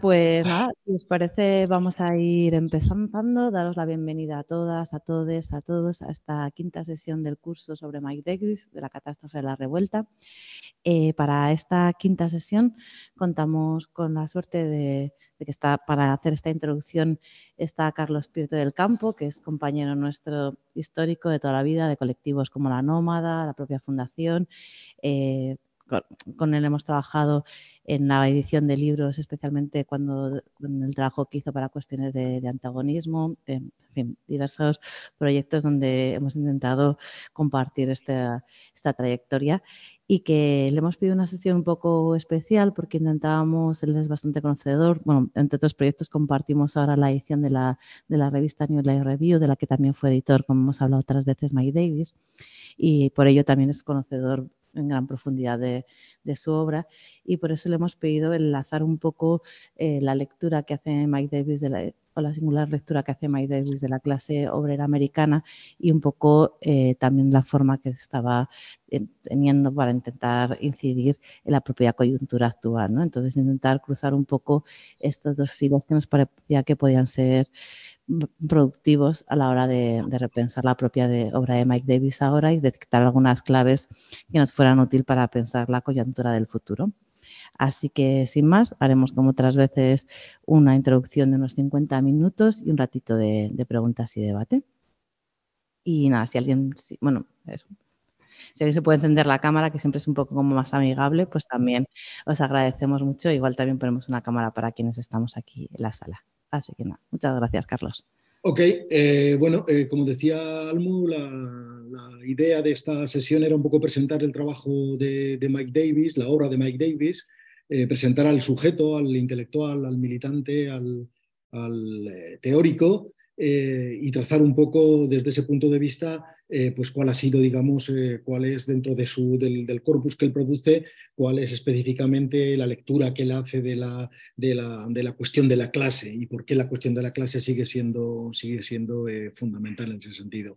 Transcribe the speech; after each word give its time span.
Pues 0.00 0.46
nada, 0.46 0.70
si 0.82 0.94
os 0.94 1.04
parece, 1.04 1.66
vamos 1.66 2.00
a 2.00 2.16
ir 2.16 2.54
empezando. 2.54 3.50
Daros 3.50 3.76
la 3.76 3.84
bienvenida 3.84 4.38
a 4.38 4.44
todas, 4.44 4.94
a 4.94 5.00
todos, 5.00 5.52
a 5.52 5.60
todos 5.60 6.00
a 6.00 6.10
esta 6.10 6.50
quinta 6.52 6.86
sesión 6.86 7.22
del 7.22 7.36
curso 7.36 7.76
sobre 7.76 8.00
Mike 8.00 8.22
Davis, 8.24 8.70
de 8.72 8.80
la 8.80 8.88
catástrofe 8.88 9.38
de 9.38 9.44
la 9.44 9.56
revuelta. 9.56 10.06
Eh, 10.84 11.12
para 11.12 11.52
esta 11.52 11.92
quinta 11.92 12.30
sesión 12.30 12.76
contamos 13.14 13.88
con 13.88 14.14
la 14.14 14.26
suerte 14.28 14.64
de, 14.64 15.12
que 15.38 15.50
está 15.50 15.76
para 15.76 16.14
hacer 16.14 16.32
esta 16.32 16.48
introducción 16.48 17.20
está 17.58 17.92
Carlos 17.92 18.28
Pirte 18.28 18.56
del 18.56 18.72
Campo, 18.72 19.14
que 19.14 19.26
es 19.26 19.42
compañero 19.42 19.96
nuestro 19.96 20.56
histórico 20.74 21.28
de 21.28 21.40
toda 21.40 21.52
la 21.52 21.62
vida, 21.62 21.88
de 21.88 21.98
colectivos 21.98 22.48
como 22.48 22.70
La 22.70 22.80
Nómada, 22.80 23.44
la 23.44 23.52
propia 23.52 23.80
Fundación. 23.80 24.48
Eh, 25.02 25.56
con, 26.36 26.54
él 26.54 26.64
hemos 26.64 26.84
trabajado 26.84 27.44
en 27.84 28.08
la 28.08 28.28
edición 28.28 28.66
de 28.66 28.76
libros, 28.76 29.18
especialmente 29.18 29.84
cuando 29.84 30.42
en 30.60 30.82
el 30.82 30.94
trabajo 30.94 31.26
que 31.26 31.38
hizo 31.38 31.52
para 31.52 31.68
cuestiones 31.68 32.14
de, 32.14 32.40
antagonismo, 32.48 33.36
en 33.46 34.16
diversos 34.26 34.80
proyectos 35.18 35.62
donde 35.62 36.14
hemos 36.14 36.36
intentado 36.36 36.98
compartir 37.32 37.90
esta, 37.90 38.44
esta 38.74 38.92
trayectoria 38.92 39.62
y 40.06 40.20
que 40.20 40.68
le 40.72 40.78
hemos 40.78 40.96
pedido 40.96 41.14
una 41.14 41.28
sesión 41.28 41.58
un 41.58 41.62
poco 41.62 42.16
especial 42.16 42.72
porque 42.72 42.98
intentábamos, 42.98 43.82
él 43.84 43.96
es 43.96 44.08
bastante 44.08 44.42
conocedor, 44.42 45.00
bueno, 45.04 45.30
entre 45.36 45.56
otros 45.56 45.74
proyectos 45.74 46.08
compartimos 46.08 46.76
ahora 46.76 46.96
la 46.96 47.12
edición 47.12 47.42
de 47.42 47.50
la, 47.50 47.78
de 48.08 48.18
la 48.18 48.28
revista 48.28 48.66
New 48.66 48.82
Life 48.82 49.04
Review, 49.04 49.38
de 49.38 49.46
la 49.46 49.54
que 49.54 49.68
también 49.68 49.94
fue 49.94 50.10
editor, 50.10 50.44
como 50.44 50.62
hemos 50.62 50.82
hablado 50.82 51.00
otras 51.00 51.24
veces, 51.24 51.54
Mike 51.54 51.72
Davis, 51.72 52.14
y 52.76 53.10
por 53.10 53.28
ello 53.28 53.44
también 53.44 53.70
es 53.70 53.84
conocedor 53.84 54.48
en 54.74 54.88
gran 54.88 55.06
profundidad 55.06 55.58
de, 55.58 55.84
su 56.36 56.52
obra 56.52 56.86
y 57.24 57.38
por 57.38 57.50
eso 57.50 57.68
le 57.68 57.74
hemos 57.74 57.96
pedido 57.96 58.32
enlazar 58.34 58.82
un 58.84 58.98
poco 58.98 59.42
eh, 59.76 60.00
la 60.00 60.14
lectura 60.14 60.62
que 60.62 60.74
hace 60.74 61.08
Mike 61.08 61.36
Davis 61.36 61.60
de 61.60 61.68
la, 61.68 61.90
o 62.14 62.20
la 62.20 62.34
singular 62.34 62.68
lectura 62.68 63.02
que 63.02 63.12
hace 63.12 63.28
Mike 63.28 63.48
Davis 63.48 63.80
de 63.80 63.88
la 63.88 64.00
clase 64.00 64.48
obrera 64.48 64.84
americana 64.84 65.44
y 65.78 65.90
un 65.90 66.00
poco 66.00 66.58
eh, 66.60 66.94
también 66.96 67.32
la 67.32 67.42
forma 67.42 67.78
que 67.78 67.90
estaba 67.90 68.48
eh, 68.88 69.06
teniendo 69.22 69.72
para 69.74 69.90
intentar 69.90 70.56
incidir 70.60 71.18
en 71.44 71.52
la 71.52 71.60
propia 71.60 71.92
coyuntura 71.92 72.48
actual. 72.48 72.92
¿no? 72.94 73.02
Entonces 73.02 73.36
intentar 73.36 73.80
cruzar 73.80 74.14
un 74.14 74.24
poco 74.24 74.64
estos 74.98 75.36
dos 75.36 75.52
siglos 75.52 75.86
que 75.86 75.94
nos 75.94 76.06
parecía 76.06 76.62
que 76.62 76.76
podían 76.76 77.06
ser 77.06 77.48
productivos 78.48 79.24
a 79.28 79.36
la 79.36 79.48
hora 79.48 79.66
de, 79.66 80.02
repensar 80.10 80.64
la 80.64 80.76
propia 80.76 81.08
obra 81.34 81.56
de 81.56 81.64
Mike 81.64 81.86
Davis 81.86 82.22
ahora 82.22 82.52
y 82.52 82.60
detectar 82.60 83.02
algunas 83.02 83.42
claves 83.42 83.88
que 84.32 84.38
nos 84.38 84.52
fueran 84.52 84.80
útiles 84.80 85.04
para 85.04 85.28
pensar 85.28 85.70
la 85.70 85.80
coyuntura 85.80 86.32
del 86.32 86.46
futuro. 86.46 86.92
Así 87.58 87.90
que 87.90 88.26
sin 88.26 88.46
más, 88.46 88.74
haremos 88.80 89.12
como 89.12 89.30
otras 89.30 89.56
veces 89.56 90.08
una 90.46 90.74
introducción 90.74 91.30
de 91.30 91.36
unos 91.36 91.54
50 91.54 92.00
minutos 92.02 92.62
y 92.64 92.70
un 92.70 92.78
ratito 92.78 93.16
de, 93.16 93.52
preguntas 93.68 94.16
y 94.16 94.22
debate. 94.22 94.62
Y 95.84 96.08
nada, 96.08 96.26
si 96.26 96.38
alguien, 96.38 96.74
bueno. 97.00 97.26
Si 98.54 98.64
alguien 98.64 98.74
se 98.74 98.82
puede 98.82 98.96
encender 98.96 99.26
la 99.26 99.38
cámara, 99.38 99.70
que 99.70 99.78
siempre 99.78 99.98
es 99.98 100.08
un 100.08 100.14
poco 100.14 100.34
como 100.34 100.54
más 100.54 100.72
amigable, 100.74 101.26
pues 101.26 101.46
también 101.46 101.86
os 102.26 102.40
agradecemos 102.40 103.02
mucho. 103.02 103.30
Igual 103.30 103.56
también 103.56 103.78
ponemos 103.78 104.08
una 104.08 104.22
cámara 104.22 104.52
para 104.52 104.72
quienes 104.72 104.98
estamos 104.98 105.36
aquí 105.36 105.68
en 105.72 105.82
la 105.82 105.92
sala. 105.92 106.24
Así 106.50 106.72
que 106.76 106.84
nada, 106.84 107.00
muchas 107.10 107.36
gracias, 107.36 107.66
Carlos. 107.66 108.04
Ok, 108.42 108.60
eh, 108.62 109.36
bueno, 109.38 109.66
eh, 109.68 109.86
como 109.86 110.06
decía 110.06 110.70
Almu, 110.70 111.06
la, 111.06 111.36
idea 112.24 112.62
de 112.62 112.72
esta 112.72 113.08
sesión 113.08 113.42
era 113.42 113.56
un 113.56 113.62
poco 113.62 113.80
presentar 113.80 114.22
el 114.22 114.30
trabajo 114.30 114.96
de, 114.96 115.38
Mike 115.40 115.72
Davis, 115.72 116.16
la 116.16 116.28
obra 116.28 116.48
de 116.48 116.58
Mike 116.58 116.78
Davis, 116.78 117.26
eh, 117.68 117.86
presentar 117.86 118.26
al 118.26 118.40
sujeto, 118.40 118.96
al 118.96 119.16
intelectual, 119.16 119.84
al 119.84 119.98
militante, 119.98 120.70
al, 120.70 121.08
teórico 122.40 123.14
y 123.36 124.08
trazar 124.12 124.40
un 124.40 124.54
poco 124.54 125.08
desde 125.08 125.30
ese 125.30 125.42
punto 125.42 125.68
de 125.68 125.80
vista 125.80 126.24
pues 126.76 126.92
cuál 126.92 127.08
ha 127.08 127.14
sido, 127.14 127.40
digamos, 127.40 127.92
cuál 128.22 128.44
es 128.44 128.66
dentro 128.66 128.94
del, 128.94 129.82
corpus 129.82 130.14
que 130.14 130.26
él 130.26 130.32
produce, 130.32 130.84
cuál 131.20 131.38
es 131.38 131.52
específicamente 131.52 132.56
la 132.56 132.66
lectura 132.66 133.12
que 133.12 133.24
él 133.24 133.32
hace 133.32 133.60
de 133.60 133.76
la, 133.76 134.10
de 134.34 134.54
la, 134.54 134.86
de 134.88 135.02
la 135.02 135.12
cuestión 135.12 135.48
de 135.50 135.56
la 135.56 135.70
clase 135.70 136.10
y 136.10 136.24
por 136.24 136.46
qué 136.46 136.54
la 136.54 136.66
cuestión 136.66 136.94
de 136.94 137.02
la 137.02 137.12
clase 137.12 137.42
sigue 137.42 137.66
siendo, 137.66 138.30
sigue 138.32 138.62
siendo 138.62 139.06
eh, 139.06 139.30
fundamental 139.34 139.90
en 139.90 139.98
ese 139.98 140.14
sentido. 140.14 140.56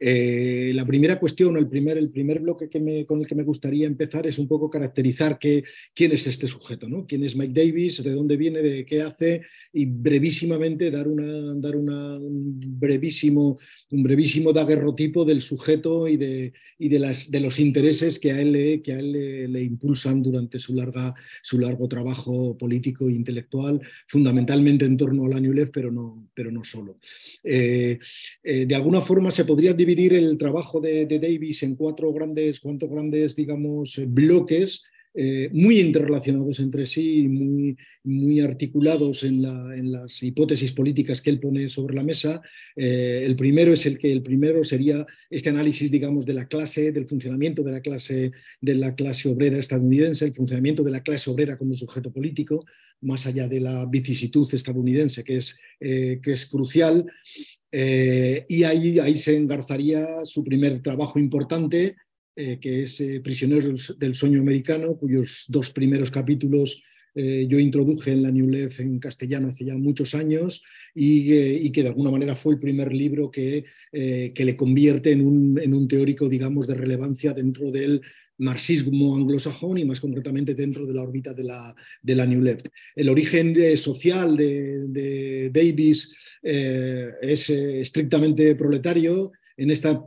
la 0.00 0.86
primera 0.86 1.20
cuestión, 1.20 1.58
el 1.58 1.68
primer, 1.68 1.98
el 1.98 2.10
primer 2.10 2.40
bloque 2.40 2.70
que 2.70 2.80
me, 2.80 3.04
con 3.04 3.20
el 3.20 3.26
que 3.26 3.34
me 3.34 3.42
gustaría 3.42 3.86
empezar 3.86 4.26
es 4.26 4.38
un 4.38 4.48
poco 4.48 4.70
caracterizar 4.70 5.38
que, 5.38 5.64
quién 5.94 6.12
es 6.12 6.26
este 6.26 6.46
sujeto, 6.46 6.88
¿no? 6.88 7.06
quién 7.06 7.22
es 7.22 7.36
Mike 7.36 7.52
Davis, 7.52 8.02
de 8.02 8.12
dónde 8.12 8.38
viene, 8.38 8.62
de 8.62 8.86
qué 8.86 9.02
hace 9.02 9.42
y 9.74 9.84
brevísimamente 9.84 10.90
dar, 10.90 11.06
una, 11.06 11.54
dar 11.56 11.76
una, 11.76 12.16
un, 12.16 12.58
brevísimo, 12.80 13.58
un 13.90 14.02
brevísimo 14.02 14.54
daguerrotipo 14.54 15.26
del 15.26 15.42
sujeto 15.42 16.08
y 16.08 16.16
de, 16.16 16.54
y 16.78 16.88
de, 16.88 16.98
las, 16.98 17.30
de 17.30 17.40
los 17.40 17.58
intereses 17.58 18.18
que 18.18 18.32
a 18.32 18.40
él, 18.40 18.52
le, 18.52 18.80
que 18.80 18.92
a 18.94 18.98
él 18.98 19.52
le, 19.52 19.62
impulsan 19.62 19.97
durante 20.22 20.58
su, 20.58 20.74
larga, 20.74 21.14
su 21.42 21.58
largo 21.58 21.88
trabajo 21.88 22.56
político 22.56 23.08
e 23.08 23.12
intelectual, 23.12 23.80
fundamentalmente 24.06 24.84
en 24.84 24.96
torno 24.96 25.26
a 25.26 25.28
la 25.28 25.40
New 25.40 25.52
Left, 25.52 25.72
pero 25.72 25.90
no, 25.90 26.28
pero 26.34 26.50
no 26.50 26.64
solo. 26.64 26.98
Eh, 27.42 27.98
eh, 28.42 28.66
de 28.66 28.74
alguna 28.74 29.00
forma 29.00 29.30
se 29.30 29.44
podría 29.44 29.72
dividir 29.72 30.14
el 30.14 30.36
trabajo 30.38 30.80
de, 30.80 31.06
Davis 31.06 31.62
en 31.62 31.74
cuatro 31.74 32.12
grandes, 32.12 32.60
cuatro 32.60 32.88
grandes 32.88 33.34
digamos, 33.34 34.00
bloques 34.06 34.84
eh, 35.20 35.50
muy 35.52 35.80
interrelacionados 35.80 36.60
entre 36.60 36.86
sí 36.86 37.26
muy, 37.26 37.76
muy 38.04 38.38
articulados 38.38 39.24
en, 39.24 39.42
las 39.90 40.22
hipótesis 40.22 40.70
políticas 40.70 41.20
que 41.20 41.30
él 41.30 41.40
pone 41.40 41.68
sobre 41.68 41.96
la 41.96 42.04
mesa. 42.04 42.40
Eh, 42.76 43.22
el 43.24 43.34
primero 43.34 43.72
es 43.72 43.84
el 43.86 43.98
que 43.98 44.12
el 44.12 44.22
primero 44.22 44.62
sería 44.62 45.04
este 45.28 45.50
análisis, 45.50 45.90
digamos, 45.90 46.24
de 46.24 46.34
la 46.34 46.46
clase, 46.46 46.92
del 46.92 47.08
funcionamiento 47.08 47.64
de 47.64 47.72
la 47.72 47.80
clase, 47.80 48.30
de 48.60 48.74
la 48.76 48.94
clase 48.94 49.28
obrera 49.28 49.58
estadounidense, 49.58 50.24
el 50.24 50.34
funcionamiento 50.34 50.84
de 50.84 50.92
la 50.92 51.02
clase 51.02 51.28
obrera 51.30 51.58
como 51.58 51.74
sujeto 51.74 52.12
político, 52.12 52.64
más 53.00 53.26
allá 53.26 53.48
de 53.48 53.58
la 53.58 53.86
vicisitud 53.86 54.48
estadounidense, 54.54 55.24
que 55.24 55.38
es, 55.38 55.58
eh, 55.80 56.20
que 56.22 56.30
es 56.30 56.46
crucial. 56.46 57.04
y 57.72 58.62
ahí, 58.62 59.00
ahí 59.00 59.16
se 59.16 59.36
engarzaría 59.36 60.24
su 60.24 60.44
primer 60.44 60.80
trabajo 60.80 61.18
importante, 61.18 61.96
eh, 62.40 62.60
que 62.60 62.82
es 62.82 63.00
eh, 63.00 63.20
Prisioneros 63.20 63.96
del 63.98 64.14
Sueño 64.14 64.40
Americano, 64.40 64.96
cuyos 64.96 65.44
dos 65.48 65.72
primeros 65.72 66.08
capítulos 66.12 66.80
eh, 67.16 67.48
yo 67.50 67.58
introduje 67.58 68.12
en 68.12 68.22
la 68.22 68.30
New 68.30 68.48
Left 68.48 68.78
en 68.78 69.00
castellano 69.00 69.48
hace 69.48 69.64
ya 69.64 69.76
muchos 69.76 70.14
años 70.14 70.62
y, 70.94 71.68
que 71.72 71.82
de 71.82 71.88
alguna 71.88 72.12
manera 72.12 72.36
fue 72.36 72.54
el 72.54 72.60
primer 72.60 72.94
libro 72.94 73.28
que, 73.28 73.64
que 73.90 74.44
le 74.44 74.56
convierte 74.56 75.10
en 75.10 75.26
un, 75.26 75.58
en 75.60 75.74
un, 75.74 75.88
teórico, 75.88 76.28
digamos, 76.28 76.68
de 76.68 76.74
relevancia 76.74 77.32
dentro 77.32 77.72
del 77.72 78.02
marxismo 78.36 79.16
anglosajón 79.16 79.78
y 79.78 79.84
más 79.84 80.00
concretamente 80.00 80.54
dentro 80.54 80.86
de 80.86 80.94
la 80.94 81.02
órbita 81.02 81.34
de 81.34 81.42
la, 81.42 81.74
de 82.00 82.14
la 82.14 82.24
New 82.24 82.40
Left. 82.40 82.68
El 82.94 83.08
origen 83.08 83.76
social 83.76 84.36
de 84.36 85.50
Davis 85.52 86.14
es 86.40 87.50
estrictamente 87.50 88.54
proletario. 88.54 89.32
En 89.56 89.72
esta 89.72 90.00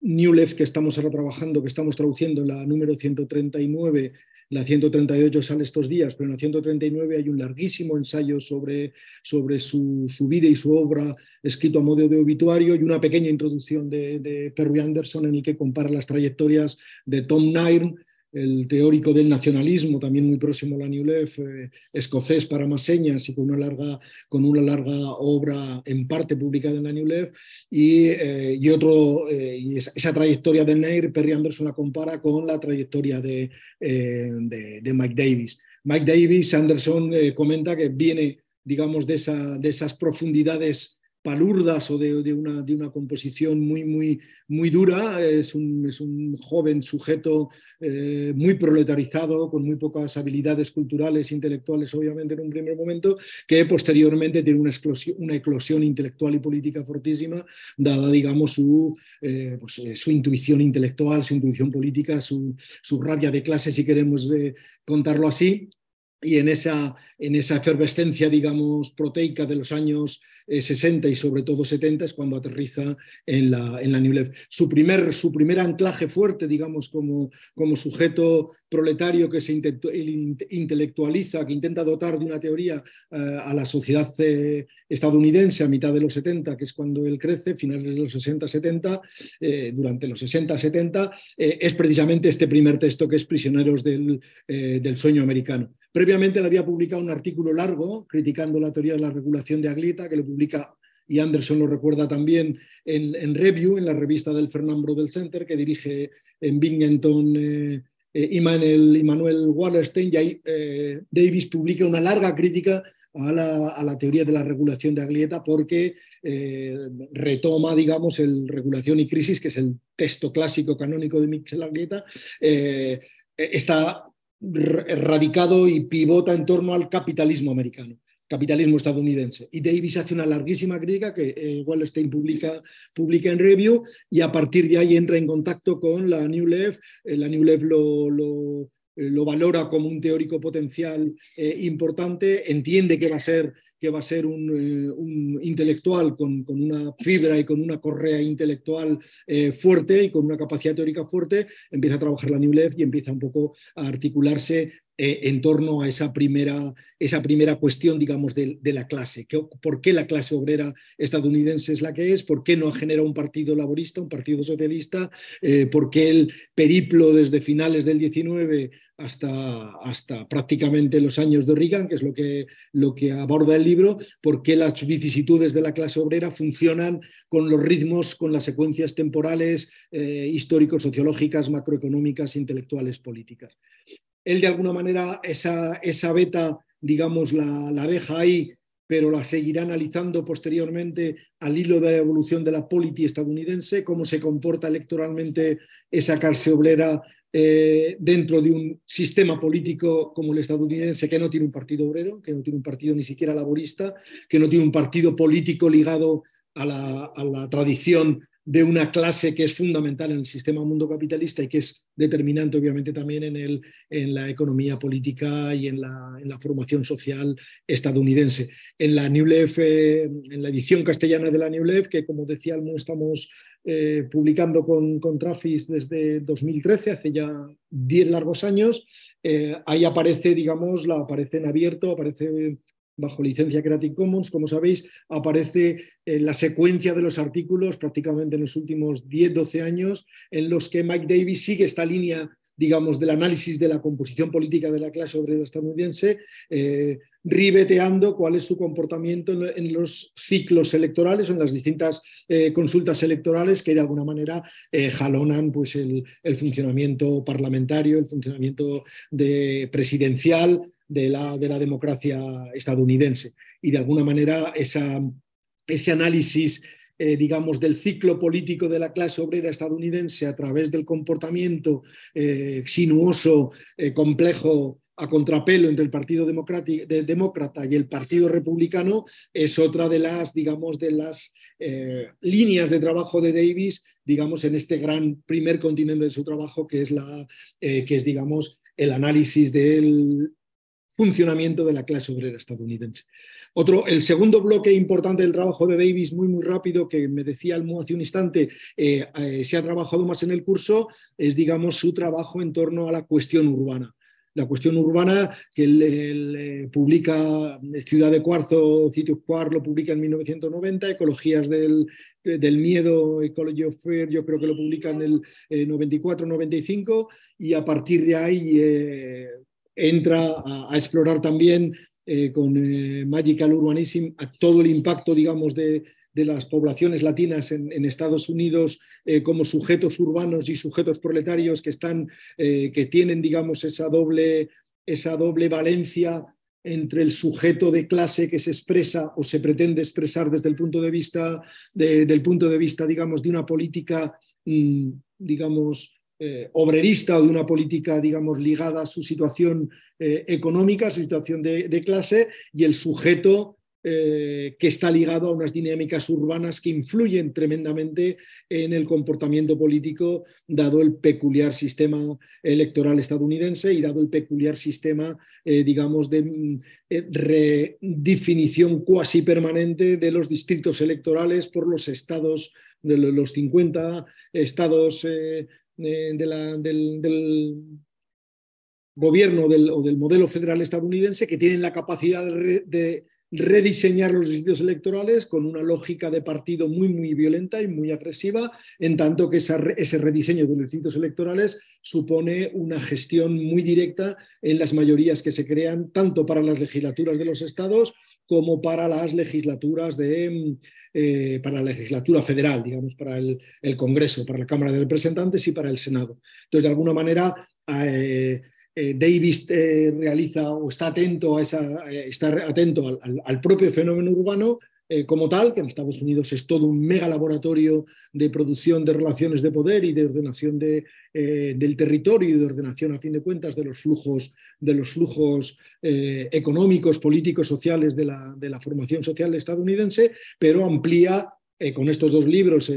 New 0.00 0.32
Left 0.32 0.56
que 0.56 0.62
estamos 0.62 0.96
ahora 0.96 1.10
trabajando, 1.10 1.60
que 1.60 1.68
estamos 1.68 1.96
traduciendo 1.96 2.44
la 2.44 2.64
número 2.64 2.94
139, 2.94 4.12
la 4.50 4.64
138 4.64 5.42
sale 5.42 5.62
estos 5.62 5.88
días, 5.88 6.14
pero 6.14 6.26
en 6.26 6.32
la 6.32 6.38
139 6.38 7.16
hay 7.16 7.28
un 7.28 7.38
larguísimo 7.38 7.96
ensayo 7.96 8.40
sobre, 8.40 8.92
sobre 9.22 9.60
su, 9.60 10.08
vida 10.20 10.48
y 10.48 10.56
su 10.56 10.76
obra 10.76 11.14
escrito 11.42 11.78
a 11.78 11.82
modo 11.82 12.08
de 12.08 12.18
obituario 12.18 12.74
y 12.74 12.82
una 12.82 13.00
pequeña 13.00 13.28
introducción 13.28 13.88
de, 13.88 14.18
de 14.18 14.50
Perry 14.50 14.80
Anderson 14.80 15.26
en 15.26 15.36
el 15.36 15.42
que 15.42 15.56
compara 15.56 15.88
las 15.88 16.06
trayectorias 16.06 16.78
de 17.06 17.22
Tom 17.22 17.52
Nairn, 17.52 17.94
el 18.32 18.68
teórico 18.68 19.12
del 19.12 19.28
nacionalismo, 19.28 19.98
también 19.98 20.26
muy 20.26 20.38
próximo 20.38 20.76
a 20.76 20.80
la 20.80 20.88
New 20.88 21.04
Left, 21.04 21.38
eh, 21.40 21.70
escocés 21.92 22.46
para 22.46 22.66
más 22.66 22.82
señas 22.82 23.28
y 23.28 23.34
con 23.34 23.50
una, 23.50 23.58
larga, 23.58 23.98
con 24.28 24.44
una 24.44 24.62
larga 24.62 25.12
obra 25.14 25.82
en 25.84 26.06
parte 26.06 26.36
publicada 26.36 26.76
en 26.76 26.84
la 26.84 26.92
New 26.92 27.06
Left, 27.06 27.34
y, 27.70 28.06
eh, 28.06 28.56
y 28.60 28.68
otro, 28.68 29.28
eh, 29.28 29.58
y 29.58 29.76
esa, 29.76 30.12
trayectoria 30.12 30.64
de 30.64 30.76
Nair, 30.76 31.12
Perry 31.12 31.32
Anderson 31.32 31.66
la 31.66 31.72
compara 31.72 32.20
con 32.20 32.46
la 32.46 32.60
trayectoria 32.60 33.20
de, 33.20 33.50
de, 33.80 34.92
Mike 34.94 35.14
Davis. 35.14 35.58
Mike 35.84 36.04
Davis, 36.04 36.54
Anderson 36.54 37.12
comenta 37.34 37.74
que 37.74 37.88
viene, 37.88 38.38
digamos, 38.64 39.06
de, 39.06 39.14
esa, 39.14 39.58
de 39.58 39.68
esas 39.68 39.94
profundidades 39.94 40.99
palurdas 41.22 41.90
o 41.90 41.98
de, 41.98 42.32
una, 42.32 42.62
de, 42.62 42.74
una, 42.74 42.90
composición 42.90 43.60
muy, 43.60 43.84
muy, 43.84 44.20
muy 44.48 44.70
dura. 44.70 45.22
Es 45.22 45.54
un, 45.54 45.86
es 45.88 46.00
un 46.00 46.36
joven 46.36 46.82
sujeto 46.82 47.50
eh, 47.80 48.32
muy 48.34 48.54
proletarizado, 48.54 49.50
con 49.50 49.64
muy 49.64 49.76
pocas 49.76 50.16
habilidades 50.16 50.70
culturales, 50.70 51.32
intelectuales, 51.32 51.94
obviamente, 51.94 52.34
en 52.34 52.40
un 52.40 52.50
primer 52.50 52.76
momento, 52.76 53.18
que 53.46 53.64
posteriormente 53.66 54.42
tiene 54.42 54.60
una, 54.60 54.70
explosión, 54.70 55.16
una 55.18 55.34
eclosión 55.34 55.82
intelectual 55.82 56.34
y 56.34 56.38
política 56.38 56.84
fortísima, 56.84 57.44
dada, 57.76 58.10
digamos, 58.10 58.52
su, 58.52 58.96
eh, 59.20 59.56
pues, 59.60 59.78
eh, 59.78 59.96
su 59.96 60.10
intuición 60.10 60.60
intelectual, 60.60 61.22
su 61.22 61.34
intuición 61.34 61.70
política, 61.70 62.20
su, 62.20 62.54
su 62.82 63.00
rabia 63.00 63.30
de 63.30 63.42
clase, 63.42 63.70
si 63.70 63.84
queremos 63.84 64.30
contarlo 64.84 65.28
así. 65.28 65.68
Y 66.22 66.36
en 66.36 66.48
esa, 66.48 66.94
en 67.18 67.34
esa 67.34 67.56
efervescencia, 67.56 68.28
digamos, 68.28 68.90
proteica 68.90 69.46
de 69.46 69.56
los 69.56 69.72
años 69.72 70.20
60 70.58 71.08
y 71.08 71.14
sobre 71.14 71.42
todo 71.42 71.64
70 71.64 72.04
es 72.04 72.14
cuando 72.14 72.36
aterriza 72.36 72.96
en 73.24 73.50
la, 73.50 73.80
en 73.80 73.92
la 73.92 74.00
New 74.00 74.12
Left. 74.12 74.34
Su 74.48 74.68
primer, 74.68 75.12
su 75.12 75.32
primer 75.32 75.60
anclaje 75.60 76.08
fuerte, 76.08 76.48
digamos, 76.48 76.88
como, 76.88 77.30
como 77.54 77.76
sujeto 77.76 78.50
proletario 78.68 79.30
que 79.30 79.40
se 79.40 79.52
intelectualiza, 80.50 81.46
que 81.46 81.52
intenta 81.52 81.84
dotar 81.84 82.18
de 82.18 82.24
una 82.24 82.40
teoría 82.40 82.82
eh, 83.10 83.16
a 83.44 83.54
la 83.54 83.64
sociedad 83.64 84.12
eh, 84.18 84.66
estadounidense 84.88 85.62
a 85.62 85.68
mitad 85.68 85.92
de 85.92 86.00
los 86.00 86.14
70, 86.14 86.56
que 86.56 86.64
es 86.64 86.72
cuando 86.72 87.06
él 87.06 87.18
crece, 87.18 87.54
finales 87.54 87.94
de 87.94 88.00
los 88.02 88.14
60-70, 88.14 89.00
eh, 89.40 89.72
durante 89.74 90.08
los 90.08 90.22
60-70, 90.22 91.10
es 91.36 91.74
precisamente 91.74 92.28
este 92.28 92.48
primer 92.48 92.78
texto 92.78 93.06
que 93.08 93.16
es 93.16 93.24
Prisioneros 93.24 93.84
del, 93.84 94.20
del 94.46 94.96
Sueño 94.96 95.22
Americano. 95.22 95.70
Previamente 95.92 96.38
él 96.38 96.46
había 96.46 96.64
publicado 96.64 97.02
un 97.02 97.10
artículo 97.10 97.52
largo 97.52 98.06
criticando 98.06 98.60
la 98.60 98.72
teoría 98.72 98.94
de 98.94 99.00
la 99.00 99.10
regulación 99.10 99.60
de 99.60 99.68
Aglieta, 99.68 100.08
que 100.08 100.16
lo 100.16 100.24
publica 100.24 100.74
y 101.10 101.18
Anderson 101.18 101.58
lo 101.58 101.66
recuerda 101.66 102.06
también 102.06 102.56
en, 102.84 103.34
Review, 103.34 103.76
en 103.78 103.84
la 103.84 103.92
revista 103.92 104.32
del 104.32 104.48
Fernand 104.48 104.80
Brodel 104.80 105.10
Center, 105.10 105.44
que 105.44 105.56
dirige 105.56 106.10
en 106.40 106.60
Binghamton 106.60 107.34
eh, 107.36 107.82
eh 108.14 108.28
Immanuel, 108.30 109.48
Wallerstein, 109.48 110.10
y 110.12 110.16
ahí 110.16 110.40
eh, 110.44 111.02
Davis 111.10 111.46
publica 111.46 111.84
una 111.84 112.00
larga 112.00 112.32
crítica 112.32 112.84
a 113.12 113.32
la, 113.82 113.98
teoría 113.98 114.24
de 114.24 114.30
la 114.30 114.44
regulación 114.44 114.94
de 114.94 115.02
Aglieta 115.02 115.42
porque 115.42 115.96
eh, 116.22 116.78
retoma, 117.12 117.74
digamos, 117.74 118.20
el 118.20 118.46
Regulación 118.46 119.00
y 119.00 119.08
Crisis, 119.08 119.40
que 119.40 119.48
es 119.48 119.56
el 119.56 119.74
texto 119.96 120.32
clásico 120.32 120.76
canónico 120.76 121.20
de 121.20 121.26
Michel 121.26 121.64
Aglieta, 121.64 122.04
está 123.36 124.09
radicado 124.40 125.68
y 125.68 125.80
pivota 125.80 126.32
en 126.32 126.46
torno 126.46 126.72
al 126.72 126.88
capitalismo 126.88 127.50
americano 127.50 127.98
capitalismo 128.30 128.76
estadounidense. 128.76 129.48
Y 129.50 129.60
Davis 129.60 129.96
hace 129.96 130.14
una 130.14 130.24
larguísima 130.24 130.78
crítica 130.78 131.12
que 131.12 131.34
eh, 131.36 131.64
publica, 132.08 132.62
publica, 132.94 133.32
en 133.32 133.40
Review 133.40 133.82
y 134.08 134.20
a 134.20 134.30
partir 134.30 134.68
de 134.68 134.78
ahí 134.78 134.96
entra 134.96 135.16
en 135.16 135.26
contacto 135.26 135.80
con 135.80 136.08
la 136.08 136.28
New 136.28 136.46
Left. 136.46 136.80
Eh, 137.02 137.16
la 137.16 137.26
New 137.26 137.42
Left 137.42 137.64
lo, 137.64 138.08
lo, 138.08 138.70
lo, 138.94 139.24
valora 139.24 139.68
como 139.68 139.88
un 139.88 140.00
teórico 140.00 140.40
potencial 140.40 141.12
eh, 141.36 141.56
importante, 141.62 142.52
entiende 142.52 143.00
que 143.00 143.08
va 143.08 143.16
a 143.16 143.20
ser 143.20 143.52
que 143.80 143.90
va 143.90 144.00
a 144.00 144.02
ser 144.02 144.26
un, 144.26 145.38
intelectual 145.42 146.16
con, 146.16 146.44
una 146.46 146.92
fibra 146.98 147.38
y 147.38 147.44
con 147.44 147.60
una 147.60 147.78
correa 147.80 148.20
intelectual 148.20 148.98
fuerte 149.52 150.04
y 150.04 150.10
con 150.10 150.26
una 150.26 150.36
capacidad 150.36 150.74
teórica 150.74 151.06
fuerte, 151.06 151.46
empieza 151.70 151.96
a 151.96 152.00
trabajar 152.00 152.30
la 152.30 152.38
New 152.38 152.52
Left 152.52 152.78
y 152.78 152.82
empieza 152.82 153.12
un 153.12 153.18
poco 153.18 153.56
a 153.76 153.86
articularse 153.86 154.72
eh, 155.02 155.30
en 155.30 155.40
torno 155.40 155.80
a 155.80 155.88
esa 155.88 156.12
primera, 156.12 156.74
esa 156.98 157.22
primera 157.22 157.56
cuestión, 157.56 157.98
digamos, 157.98 158.34
de, 158.34 158.58
la 158.62 158.86
clase. 158.86 159.26
¿Por 159.62 159.80
qué 159.80 159.94
la 159.94 160.06
clase 160.06 160.34
obrera 160.34 160.74
estadounidense 160.98 161.72
es 161.72 161.80
la 161.80 161.94
que 161.94 162.12
es? 162.12 162.22
¿Por 162.22 162.44
qué 162.44 162.54
no 162.54 162.68
ha 162.68 162.74
generado 162.74 163.08
un 163.08 163.14
partido 163.14 163.56
laborista, 163.56 164.02
un 164.02 164.10
partido 164.10 164.44
socialista? 164.44 165.10
Eh, 165.40 165.64
¿Por 165.64 165.88
qué 165.88 166.10
el 166.10 166.34
periplo 166.54 167.14
desde 167.14 167.40
finales 167.40 167.86
del 167.86 167.98
19 167.98 168.72
hasta, 169.00 169.72
hasta 169.82 170.28
prácticamente 170.28 171.00
los 171.00 171.18
años 171.18 171.46
de 171.46 171.54
Reagan, 171.54 171.88
que 171.88 171.96
es 171.96 172.02
lo 172.02 172.14
que, 172.14 172.46
lo 172.72 172.94
que 172.94 173.12
aborda 173.12 173.56
el 173.56 173.64
libro? 173.64 173.98
¿Por 174.22 174.42
qué 174.42 174.56
las 174.56 174.86
vicisitudes 174.86 175.52
de 175.52 175.62
la 175.62 175.72
clase 175.72 176.00
obrera 176.00 176.30
funcionan 176.30 177.00
con 177.28 177.50
los 177.50 177.60
ritmos, 177.62 178.14
con 178.14 178.32
las 178.32 178.44
secuencias 178.44 178.94
temporales, 178.94 179.70
eh, 179.90 180.30
históricos, 180.32 180.82
sociológicas, 180.82 181.50
macroeconómicas, 181.50 182.36
intelectuales, 182.36 182.98
políticas? 182.98 183.56
él 184.24 184.40
de 184.40 184.46
alguna 184.46 184.72
manera 184.72 185.20
esa, 185.22 185.74
esa 185.82 186.12
beta, 186.12 186.58
digamos, 186.80 187.32
la, 187.32 187.70
la, 187.70 187.86
deja 187.86 188.18
ahí, 188.18 188.52
pero 188.86 189.10
la 189.10 189.24
seguirá 189.24 189.62
analizando 189.62 190.24
posteriormente 190.24 191.16
al 191.40 191.56
hilo 191.56 191.80
de 191.80 191.92
la 191.92 191.96
evolución 191.98 192.44
de 192.44 192.52
la 192.52 192.68
política 192.68 193.06
estadounidense, 193.06 193.84
cómo 193.84 194.04
se 194.04 194.20
comporta 194.20 194.68
electoralmente 194.68 195.58
esa 195.90 196.18
clase 196.18 196.52
obrera 196.52 197.00
eh, 197.32 197.96
dentro 198.00 198.42
de 198.42 198.50
un 198.50 198.80
sistema 198.84 199.38
político 199.38 200.12
como 200.12 200.32
el 200.32 200.38
estadounidense 200.40 201.08
que 201.08 201.18
no 201.18 201.30
tiene 201.30 201.46
un 201.46 201.52
partido 201.52 201.88
obrero, 201.88 202.20
que 202.20 202.32
no 202.32 202.42
tiene 202.42 202.56
un 202.56 202.62
partido 202.62 202.94
ni 202.94 203.02
siquiera 203.02 203.34
laborista, 203.34 203.94
que 204.28 204.38
no 204.38 204.48
tiene 204.48 204.64
un 204.64 204.72
partido 204.72 205.14
político 205.14 205.68
ligado 205.68 206.24
a 206.54 206.66
la, 206.66 207.04
a 207.04 207.24
la 207.24 207.48
tradición 207.48 208.20
de 208.44 208.64
una 208.64 208.90
clase 208.90 209.32
que 209.32 209.44
es 209.44 209.54
fundamental 209.54 210.10
en 210.10 210.18
el 210.18 210.26
sistema 210.26 210.64
mundo 210.64 210.88
capitalista 210.88 211.42
y 211.42 211.46
que 211.46 211.58
es 211.58 211.86
determinante 211.94 212.56
obviamente 212.56 212.92
también 212.92 213.22
en, 213.22 213.36
el, 213.36 213.60
en 213.88 214.12
la 214.12 214.28
economía 214.28 214.78
política 214.78 215.54
y 215.54 215.68
en 215.68 215.80
la, 215.80 216.18
en 216.20 216.28
la, 216.28 216.38
formación 216.40 216.84
social 216.84 217.36
estadounidense. 217.66 218.48
En 218.76 218.96
la 218.96 219.08
New 219.08 219.26
Left, 219.26 219.58
eh, 219.58 220.04
en 220.04 220.42
la 220.42 220.48
edición 220.48 220.82
castellana 220.82 221.30
de 221.30 221.38
la 221.38 221.50
New 221.50 221.64
Left, 221.64 221.90
que 221.90 222.04
como 222.04 222.24
decía 222.24 222.56
estamos 222.74 223.30
eh, 223.64 224.08
publicando 224.10 224.64
con, 224.64 224.98
con 225.00 225.18
Trafis 225.18 225.68
desde 225.68 226.20
2013, 226.20 226.90
hace 226.92 227.12
ya 227.12 227.46
10 227.68 228.08
largos 228.08 228.42
años, 228.42 228.86
eh, 229.22 229.56
ahí 229.66 229.84
aparece, 229.84 230.34
digamos, 230.34 230.86
la 230.86 231.00
aparece 231.00 231.38
en 231.38 231.46
abierto, 231.46 231.90
aparece 231.90 232.56
bajo 232.96 233.22
licencia 233.22 233.62
Creative 233.62 233.94
Commons, 233.94 234.30
como 234.30 234.46
sabéis, 234.46 234.88
aparece 235.08 235.84
en 236.04 236.26
la 236.26 236.34
secuencia 236.34 236.94
de 236.94 237.02
los 237.02 237.18
artículos 237.18 237.76
prácticamente 237.76 238.36
en 238.36 238.42
los 238.42 238.56
últimos 238.56 239.08
10-12 239.08 239.62
años, 239.62 240.06
en 240.30 240.50
los 240.50 240.68
que 240.68 240.84
Mike 240.84 241.06
Davis 241.08 241.44
sigue 241.44 241.64
esta 241.64 241.84
línea 241.84 242.30
digamos, 242.60 243.00
del 243.00 243.08
análisis 243.08 243.58
de 243.58 243.68
la 243.68 243.80
composición 243.80 244.30
política 244.30 244.70
de 244.70 244.78
la 244.78 244.90
clase 244.90 245.16
obrera 245.16 245.42
estadounidense, 245.42 246.18
eh, 246.50 246.98
ribeteando 247.24 248.14
cuál 248.14 248.34
es 248.34 248.44
su 248.44 248.58
comportamiento 248.58 249.32
en, 249.32 249.72
los 249.72 250.12
ciclos 250.14 250.74
electorales 250.74 251.30
en 251.30 251.38
las 251.38 251.54
distintas 251.54 252.02
eh, 252.28 252.52
consultas 252.52 253.02
electorales 253.02 253.62
que 253.62 253.74
de 253.74 253.80
alguna 253.80 254.04
manera 254.04 254.42
eh, 254.70 254.90
jalonan 254.90 255.50
pues, 255.52 255.74
el, 255.74 256.04
el, 256.22 256.36
funcionamiento 256.36 257.24
parlamentario, 257.24 257.98
el 257.98 258.06
funcionamiento 258.06 258.84
de 259.10 259.66
presidencial, 259.72 260.60
de 260.86 261.08
la, 261.08 261.38
de 261.38 261.48
la 261.48 261.58
democracia 261.58 262.20
estadounidense. 262.52 263.32
Y 263.62 263.70
de 263.70 263.78
alguna 263.78 264.04
manera 264.04 264.52
esa, 264.54 265.00
ese 265.66 265.92
análisis 265.92 266.62
eh, 267.02 267.16
digamos, 267.16 267.58
del 267.58 267.76
ciclo 267.76 268.18
político 268.18 268.68
de 268.68 268.78
la 268.78 268.92
clase 268.92 269.22
obrera 269.22 269.48
estadounidense 269.48 270.26
a 270.26 270.36
través 270.36 270.70
del 270.70 270.84
comportamiento 270.84 271.82
eh, 272.12 272.62
sinuoso, 272.66 273.52
eh, 273.78 273.94
complejo 273.94 274.82
a 274.96 275.08
contrapelo 275.08 275.70
entre 275.70 275.82
el 275.82 275.90
Partido 275.90 276.26
Demócrata 276.26 277.64
y 277.64 277.74
el 277.74 277.88
Partido 277.88 278.28
Republicano 278.28 279.06
es 279.32 279.58
otra 279.58 279.88
de 279.88 279.98
las, 279.98 280.34
digamos, 280.34 280.78
de 280.78 280.90
las 280.90 281.32
líneas 282.20 282.68
de 282.68 282.80
trabajo 282.80 283.22
de 283.22 283.32
Davis, 283.32 283.82
digamos, 284.04 284.44
en 284.44 284.54
este 284.54 284.76
gran 284.76 285.22
primer 285.24 285.58
continente 285.58 286.04
de 286.04 286.10
su 286.10 286.22
trabajo, 286.22 286.66
que 286.66 286.82
es, 286.82 286.90
la, 286.90 287.26
que 287.60 287.86
es 287.88 288.04
digamos, 288.04 288.58
el 288.76 288.92
análisis 288.92 289.52
del 289.52 290.32
funcionamiento 291.00 291.64
de 291.64 291.72
la 291.72 291.86
clase 291.86 292.12
obrera 292.12 292.36
estadounidense. 292.36 293.04
Otro, 293.54 293.86
el 293.86 294.02
segundo 294.02 294.42
bloque 294.42 294.70
importante 294.70 295.22
del 295.22 295.32
trabajo 295.32 295.66
de 295.66 295.78
Davis, 295.78 296.12
muy, 296.12 296.28
muy 296.28 296.42
rápido, 296.42 296.86
que 296.86 297.08
me 297.08 297.24
decía 297.24 297.54
Almo 297.54 297.80
hace 297.80 297.94
un 297.94 298.00
instante, 298.00 298.50
eh, 298.76 299.06
eh, 299.18 299.42
se 299.42 299.56
ha 299.56 299.62
trabajado 299.62 300.04
más 300.04 300.22
en 300.24 300.30
el 300.30 300.44
curso, 300.44 300.88
es, 301.16 301.36
digamos, 301.36 301.76
su 301.76 301.94
trabajo 301.94 302.42
en 302.42 302.52
torno 302.52 302.86
a 302.86 302.92
la 302.92 303.04
cuestión 303.04 303.48
urbana. 303.48 303.94
La 304.34 304.46
cuestión 304.46 304.76
urbana 304.76 305.34
que 305.54 305.64
él, 305.64 306.36
eh, 306.38 306.68
publica 306.70 307.58
Ciudad 307.86 308.10
de 308.10 308.22
Cuarzo, 308.22 308.90
Sitio 308.92 309.22
Cuar, 309.22 309.54
lo 309.54 309.62
publica 309.62 309.92
en 309.92 310.00
1990, 310.02 310.90
Ecologías 310.90 311.48
del, 311.48 311.86
del 312.22 312.58
Miedo, 312.58 313.22
Ecology 313.22 313.64
of 313.64 313.82
Fear, 313.82 314.10
yo 314.10 314.22
creo 314.26 314.38
que 314.38 314.46
lo 314.48 314.54
publica 314.54 314.90
en 314.90 315.00
el 315.00 315.22
94-95, 315.48 317.08
y 317.38 317.54
a 317.54 317.64
partir 317.64 318.04
de 318.04 318.16
ahí 318.16 318.60
entra 319.80 320.34
a, 320.44 320.76
explorar 320.76 321.22
también 321.22 321.74
eh, 322.04 322.30
con 322.32 322.56
eh, 322.56 323.04
Magical 323.06 323.52
Urbanism 323.52 324.14
todo 324.38 324.60
el 324.60 324.66
impacto, 324.66 325.14
digamos, 325.14 325.54
de, 325.54 325.82
las 326.12 326.44
poblaciones 326.44 327.02
latinas 327.02 327.50
en, 327.50 327.84
Estados 327.86 328.28
Unidos 328.28 328.78
eh, 329.06 329.22
como 329.22 329.42
sujetos 329.42 329.98
urbanos 329.98 330.50
y 330.50 330.56
sujetos 330.56 330.98
proletarios 330.98 331.62
que, 331.62 331.70
están, 331.70 332.08
que 332.36 332.88
tienen, 332.90 333.22
digamos, 333.22 333.64
esa 333.64 333.88
doble, 333.88 334.50
esa 334.84 335.16
doble 335.16 335.48
valencia 335.48 336.26
entre 336.62 337.02
el 337.02 337.12
sujeto 337.12 337.70
de 337.70 337.88
clase 337.88 338.28
que 338.28 338.38
se 338.38 338.50
expresa 338.50 339.14
o 339.16 339.22
se 339.22 339.40
pretende 339.40 339.80
expresar 339.80 340.30
desde 340.30 340.50
el 340.50 340.56
punto 340.56 340.82
de 340.82 340.90
vista, 340.90 341.40
del 341.72 342.20
punto 342.20 342.50
de 342.50 342.58
vista 342.58 342.86
digamos, 342.86 343.22
de 343.22 343.30
una 343.30 343.46
política, 343.46 344.12
mm, 344.44 344.90
digamos, 345.16 345.99
eh, 346.22 346.50
obrerista 346.52 347.16
o 347.16 347.22
de 347.22 347.28
una 347.28 347.46
política, 347.46 347.98
digamos, 347.98 348.38
ligada 348.38 348.82
a 348.82 348.86
su 348.86 349.02
situación 349.02 349.70
eh, 349.98 350.26
económica, 350.28 350.88
a 350.88 350.90
su 350.90 351.00
situación 351.00 351.40
de, 351.40 351.82
clase, 351.82 352.28
y 352.52 352.64
el 352.64 352.74
sujeto 352.74 353.56
eh, 353.82 354.54
que 354.58 354.66
está 354.66 354.90
ligado 354.90 355.28
a 355.28 355.32
unas 355.32 355.54
dinámicas 355.54 356.10
urbanas 356.10 356.60
que 356.60 356.68
influyen 356.68 357.32
tremendamente 357.32 358.18
en 358.50 358.74
el 358.74 358.84
comportamiento 358.84 359.58
político, 359.58 360.24
dado 360.46 360.82
el 360.82 360.96
peculiar 360.96 361.54
sistema 361.54 362.18
electoral 362.42 362.98
estadounidense 362.98 363.72
y 363.72 363.80
dado 363.80 364.02
el 364.02 364.10
peculiar 364.10 364.58
sistema, 364.58 365.16
digamos, 365.42 366.10
de 366.10 366.60
redefinición 366.90 368.84
cuasi 368.84 369.22
permanente 369.22 369.96
de 369.96 370.10
los 370.10 370.28
distritos 370.28 370.82
electorales 370.82 371.48
por 371.48 371.66
los 371.66 371.88
estados, 371.88 372.52
de 372.82 372.98
los 372.98 373.32
50 373.32 374.04
estados 374.34 375.06
del, 375.80 377.62
gobierno 378.94 379.46
o 379.46 379.82
del 379.82 379.96
modelo 379.96 380.28
federal 380.28 380.60
estadounidense 380.60 381.26
que 381.26 381.38
tienen 381.38 381.62
la 381.62 381.72
capacidad 381.72 382.24
de, 382.24 383.06
rediseñar 383.32 384.12
los 384.12 384.28
distritos 384.28 384.60
electorales 384.60 385.26
con 385.26 385.46
una 385.46 385.62
lógica 385.62 386.10
de 386.10 386.22
partido 386.22 386.68
muy, 386.68 386.88
muy 386.88 387.14
violenta 387.14 387.62
y 387.62 387.68
muy 387.68 387.92
agresiva, 387.92 388.50
en 388.78 388.96
tanto 388.96 389.30
que 389.30 389.36
ese 389.36 389.98
rediseño 389.98 390.46
de 390.46 390.50
los 390.50 390.64
distritos 390.64 390.96
electorales 390.96 391.60
supone 391.80 392.50
una 392.54 392.80
gestión 392.80 393.34
muy 393.34 393.62
directa 393.62 394.16
en 394.42 394.58
las 394.58 394.72
mayorías 394.72 395.22
que 395.22 395.32
se 395.32 395.46
crean, 395.46 395.90
tanto 395.92 396.26
para 396.26 396.42
las 396.42 396.60
legislaturas 396.60 397.18
de 397.18 397.24
los 397.24 397.42
estados 397.42 397.94
como 398.26 398.60
para 398.60 398.88
las 398.88 399.14
legislaturas 399.14 399.96
de, 399.96 400.56
eh, 400.92 401.40
para 401.42 401.56
la 401.56 401.70
legislatura 401.70 402.22
federal, 402.22 402.62
digamos, 402.62 402.94
para 402.96 403.18
el, 403.18 403.40
Congreso, 403.76 404.26
para 404.26 404.40
la 404.40 404.46
Cámara 404.46 404.72
de 404.72 404.80
Representantes 404.80 405.46
y 405.46 405.52
para 405.52 405.70
el 405.70 405.78
Senado. 405.78 406.18
Entonces, 406.44 406.64
de 406.64 406.68
alguna 406.68 406.92
manera, 406.92 407.48
eh, 407.68 408.42
eh, 408.80 408.94
Davis 408.96 409.46
realiza 409.46 410.50
o 410.52 410.68
está 410.68 410.88
atento 410.88 411.36
a 411.36 411.42
esa, 411.42 411.60
está 411.90 412.28
atento 412.48 413.00
al, 413.24 413.40
propio 413.40 413.70
fenómeno 413.70 414.10
urbano 414.10 414.58
eh, 414.92 415.06
como 415.06 415.28
tal, 415.28 415.54
que 415.54 415.60
en 415.60 415.66
Estados 415.66 416.02
Unidos 416.02 416.32
es 416.32 416.48
todo 416.48 416.66
un 416.66 416.80
mega 416.80 417.06
laboratorio 417.06 417.86
de 418.12 418.28
producción 418.28 418.84
de 418.84 418.92
relaciones 418.92 419.40
de 419.40 419.52
poder 419.52 419.84
y 419.84 419.92
de 419.92 420.06
ordenación 420.06 420.58
de, 420.58 420.84
eh, 421.14 421.54
del 421.56 421.76
territorio 421.76 422.28
y 422.28 422.32
de 422.32 422.44
ordenación, 422.44 422.92
a 422.92 422.98
fin 422.98 423.12
de 423.12 423.22
cuentas, 423.22 423.54
de 423.54 423.66
los 423.66 423.78
flujos, 423.78 424.34
de 424.58 424.74
los 424.74 424.90
flujos 424.90 425.56
eh, 425.80 426.28
económicos, 426.32 426.98
políticos, 426.98 427.46
sociales 427.46 427.94
de 427.94 428.06
la, 428.06 428.34
de 428.36 428.50
la, 428.50 428.60
formación 428.60 429.04
social 429.04 429.32
estadounidense, 429.36 430.10
pero 430.40 430.66
amplía 430.66 431.28
con 431.74 431.88
estos 431.88 432.10
dos 432.10 432.26
libros, 432.26 432.72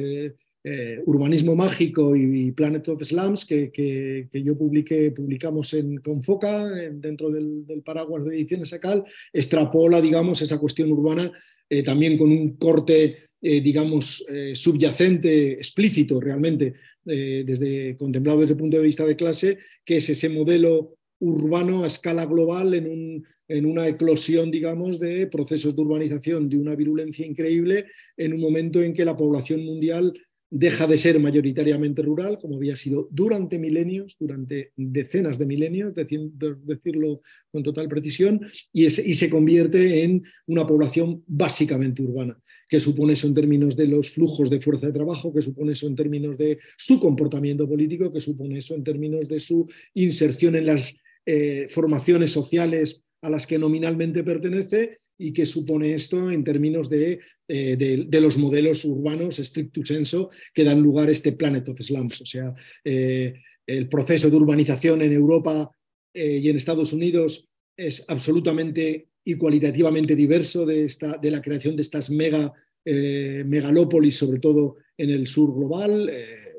Urbanismo 1.05 1.57
Mágico 1.57 2.15
y 2.15 2.51
Planet 2.53 2.87
of 2.87 3.03
Slums, 3.03 3.45
que, 3.45 4.29
yo 4.31 4.57
publiqué, 4.57 5.11
publicamos 5.11 5.73
en 5.73 5.97
Confoca, 5.97 6.69
dentro 6.69 7.29
del, 7.29 7.65
paraguas 7.83 8.23
de 8.23 8.35
ediciones 8.37 8.71
ACAL, 8.71 9.03
extrapola, 9.33 9.99
digamos, 9.99 10.41
esa 10.41 10.57
cuestión 10.57 10.91
urbana 10.91 11.31
eh, 11.69 11.81
también 11.81 12.19
con 12.19 12.29
un 12.29 12.55
corte, 12.57 13.29
eh, 13.41 13.61
digamos, 13.61 14.23
eh, 14.29 14.55
subyacente, 14.55 15.53
explícito 15.53 16.19
realmente, 16.19 16.73
desde, 17.05 17.97
contemplado 17.97 18.39
desde 18.39 18.53
el 18.53 18.59
punto 18.59 18.77
de 18.77 18.83
vista 18.83 19.05
de 19.05 19.17
clase, 19.17 19.57
que 19.83 19.97
es 19.97 20.09
ese 20.09 20.29
modelo 20.29 20.95
urbano 21.19 21.83
a 21.83 21.87
escala 21.87 22.25
global 22.25 22.73
en, 22.75 22.87
un, 22.87 23.27
en 23.49 23.65
una 23.65 23.89
eclosión, 23.89 24.49
digamos, 24.49 24.99
de 24.99 25.27
procesos 25.27 25.75
de 25.75 25.81
urbanización 25.81 26.47
de 26.47 26.57
una 26.57 26.75
virulencia 26.75 27.25
increíble 27.25 27.87
en 28.15 28.33
un 28.33 28.39
momento 28.39 28.81
en 28.81 28.93
que 28.93 29.03
la 29.03 29.17
población 29.17 29.65
mundial 29.65 30.13
deja 30.55 30.85
de 30.85 30.99
ser 30.99 31.19
mayoritariamente 31.19 32.03
rural, 32.03 32.37
como 32.39 32.57
había 32.57 32.77
sido 32.77 33.07
durante 33.09 33.57
milenios, 33.57 34.15
durante 34.19 34.71
decenas 34.75 35.39
de 35.39 35.47
milenios, 35.47 35.95
decirlo 35.95 37.21
con 37.51 37.63
total 37.63 37.87
precisión, 37.87 38.39
y, 38.71 38.87
se 38.91 39.29
convierte 39.31 40.03
en 40.03 40.23
una 40.45 40.67
población 40.67 41.23
básicamente 41.25 42.03
urbana. 42.03 42.39
¿Qué 42.69 42.79
supone 42.79 43.13
eso 43.13 43.25
en 43.25 43.33
términos 43.33 43.75
de 43.75 43.87
los 43.87 44.11
flujos 44.11 44.51
de 44.51 44.61
fuerza 44.61 44.85
de 44.85 44.93
trabajo? 44.93 45.33
¿Qué 45.33 45.41
supone 45.41 45.73
eso 45.73 45.87
en 45.87 45.95
términos 45.95 46.37
de 46.37 46.59
su 46.77 46.99
comportamiento 46.99 47.67
político? 47.67 48.13
¿Qué 48.13 48.21
supone 48.21 48.59
eso 48.59 48.75
en 48.75 48.83
términos 48.83 49.27
de 49.27 49.39
su 49.39 49.67
inserción 49.95 50.55
en 50.55 50.67
las 50.67 51.01
eh, 51.25 51.65
formaciones 51.71 52.29
sociales 52.29 53.03
a 53.23 53.29
las 53.31 53.47
que 53.47 53.57
nominalmente 53.57 54.23
pertenece? 54.23 54.99
Y 55.23 55.31
qué 55.31 55.45
supone 55.45 55.93
esto 55.93 56.29
en 56.29 56.43
términos 56.43 56.89
de, 56.89 57.21
eh, 57.47 57.77
de, 57.77 58.21
los 58.21 58.37
modelos 58.37 58.83
urbanos 58.83 59.37
stricto 59.37 59.85
senso 59.85 60.29
que 60.53 60.65
dan 60.65 60.81
lugar 60.81 61.07
a 61.07 61.13
este 61.13 61.31
Planet 61.31 61.69
of 61.69 61.79
Slums. 61.79 62.19
O 62.19 62.25
sea, 62.25 62.53
eh, 62.83 63.33
el 63.65 63.87
proceso 63.87 64.29
de 64.29 64.35
urbanización 64.35 65.01
en 65.01 65.13
Europa 65.13 65.71
eh, 66.13 66.41
y 66.43 66.49
en 66.49 66.57
Estados 66.57 66.91
Unidos 66.91 67.47
es 67.77 68.03
absolutamente 68.09 69.07
y 69.23 69.35
cualitativamente 69.35 70.13
diverso 70.13 70.65
de, 70.65 70.83
esta, 70.83 71.17
de 71.17 71.31
la 71.31 71.41
creación 71.41 71.77
de 71.77 71.83
estas 71.83 72.09
mega 72.09 72.51
megalópolis, 72.85 74.17
sobre 74.17 74.39
todo 74.39 74.75
en 74.97 75.09
el 75.09 75.25
sur 75.27 75.55
global 75.55 76.11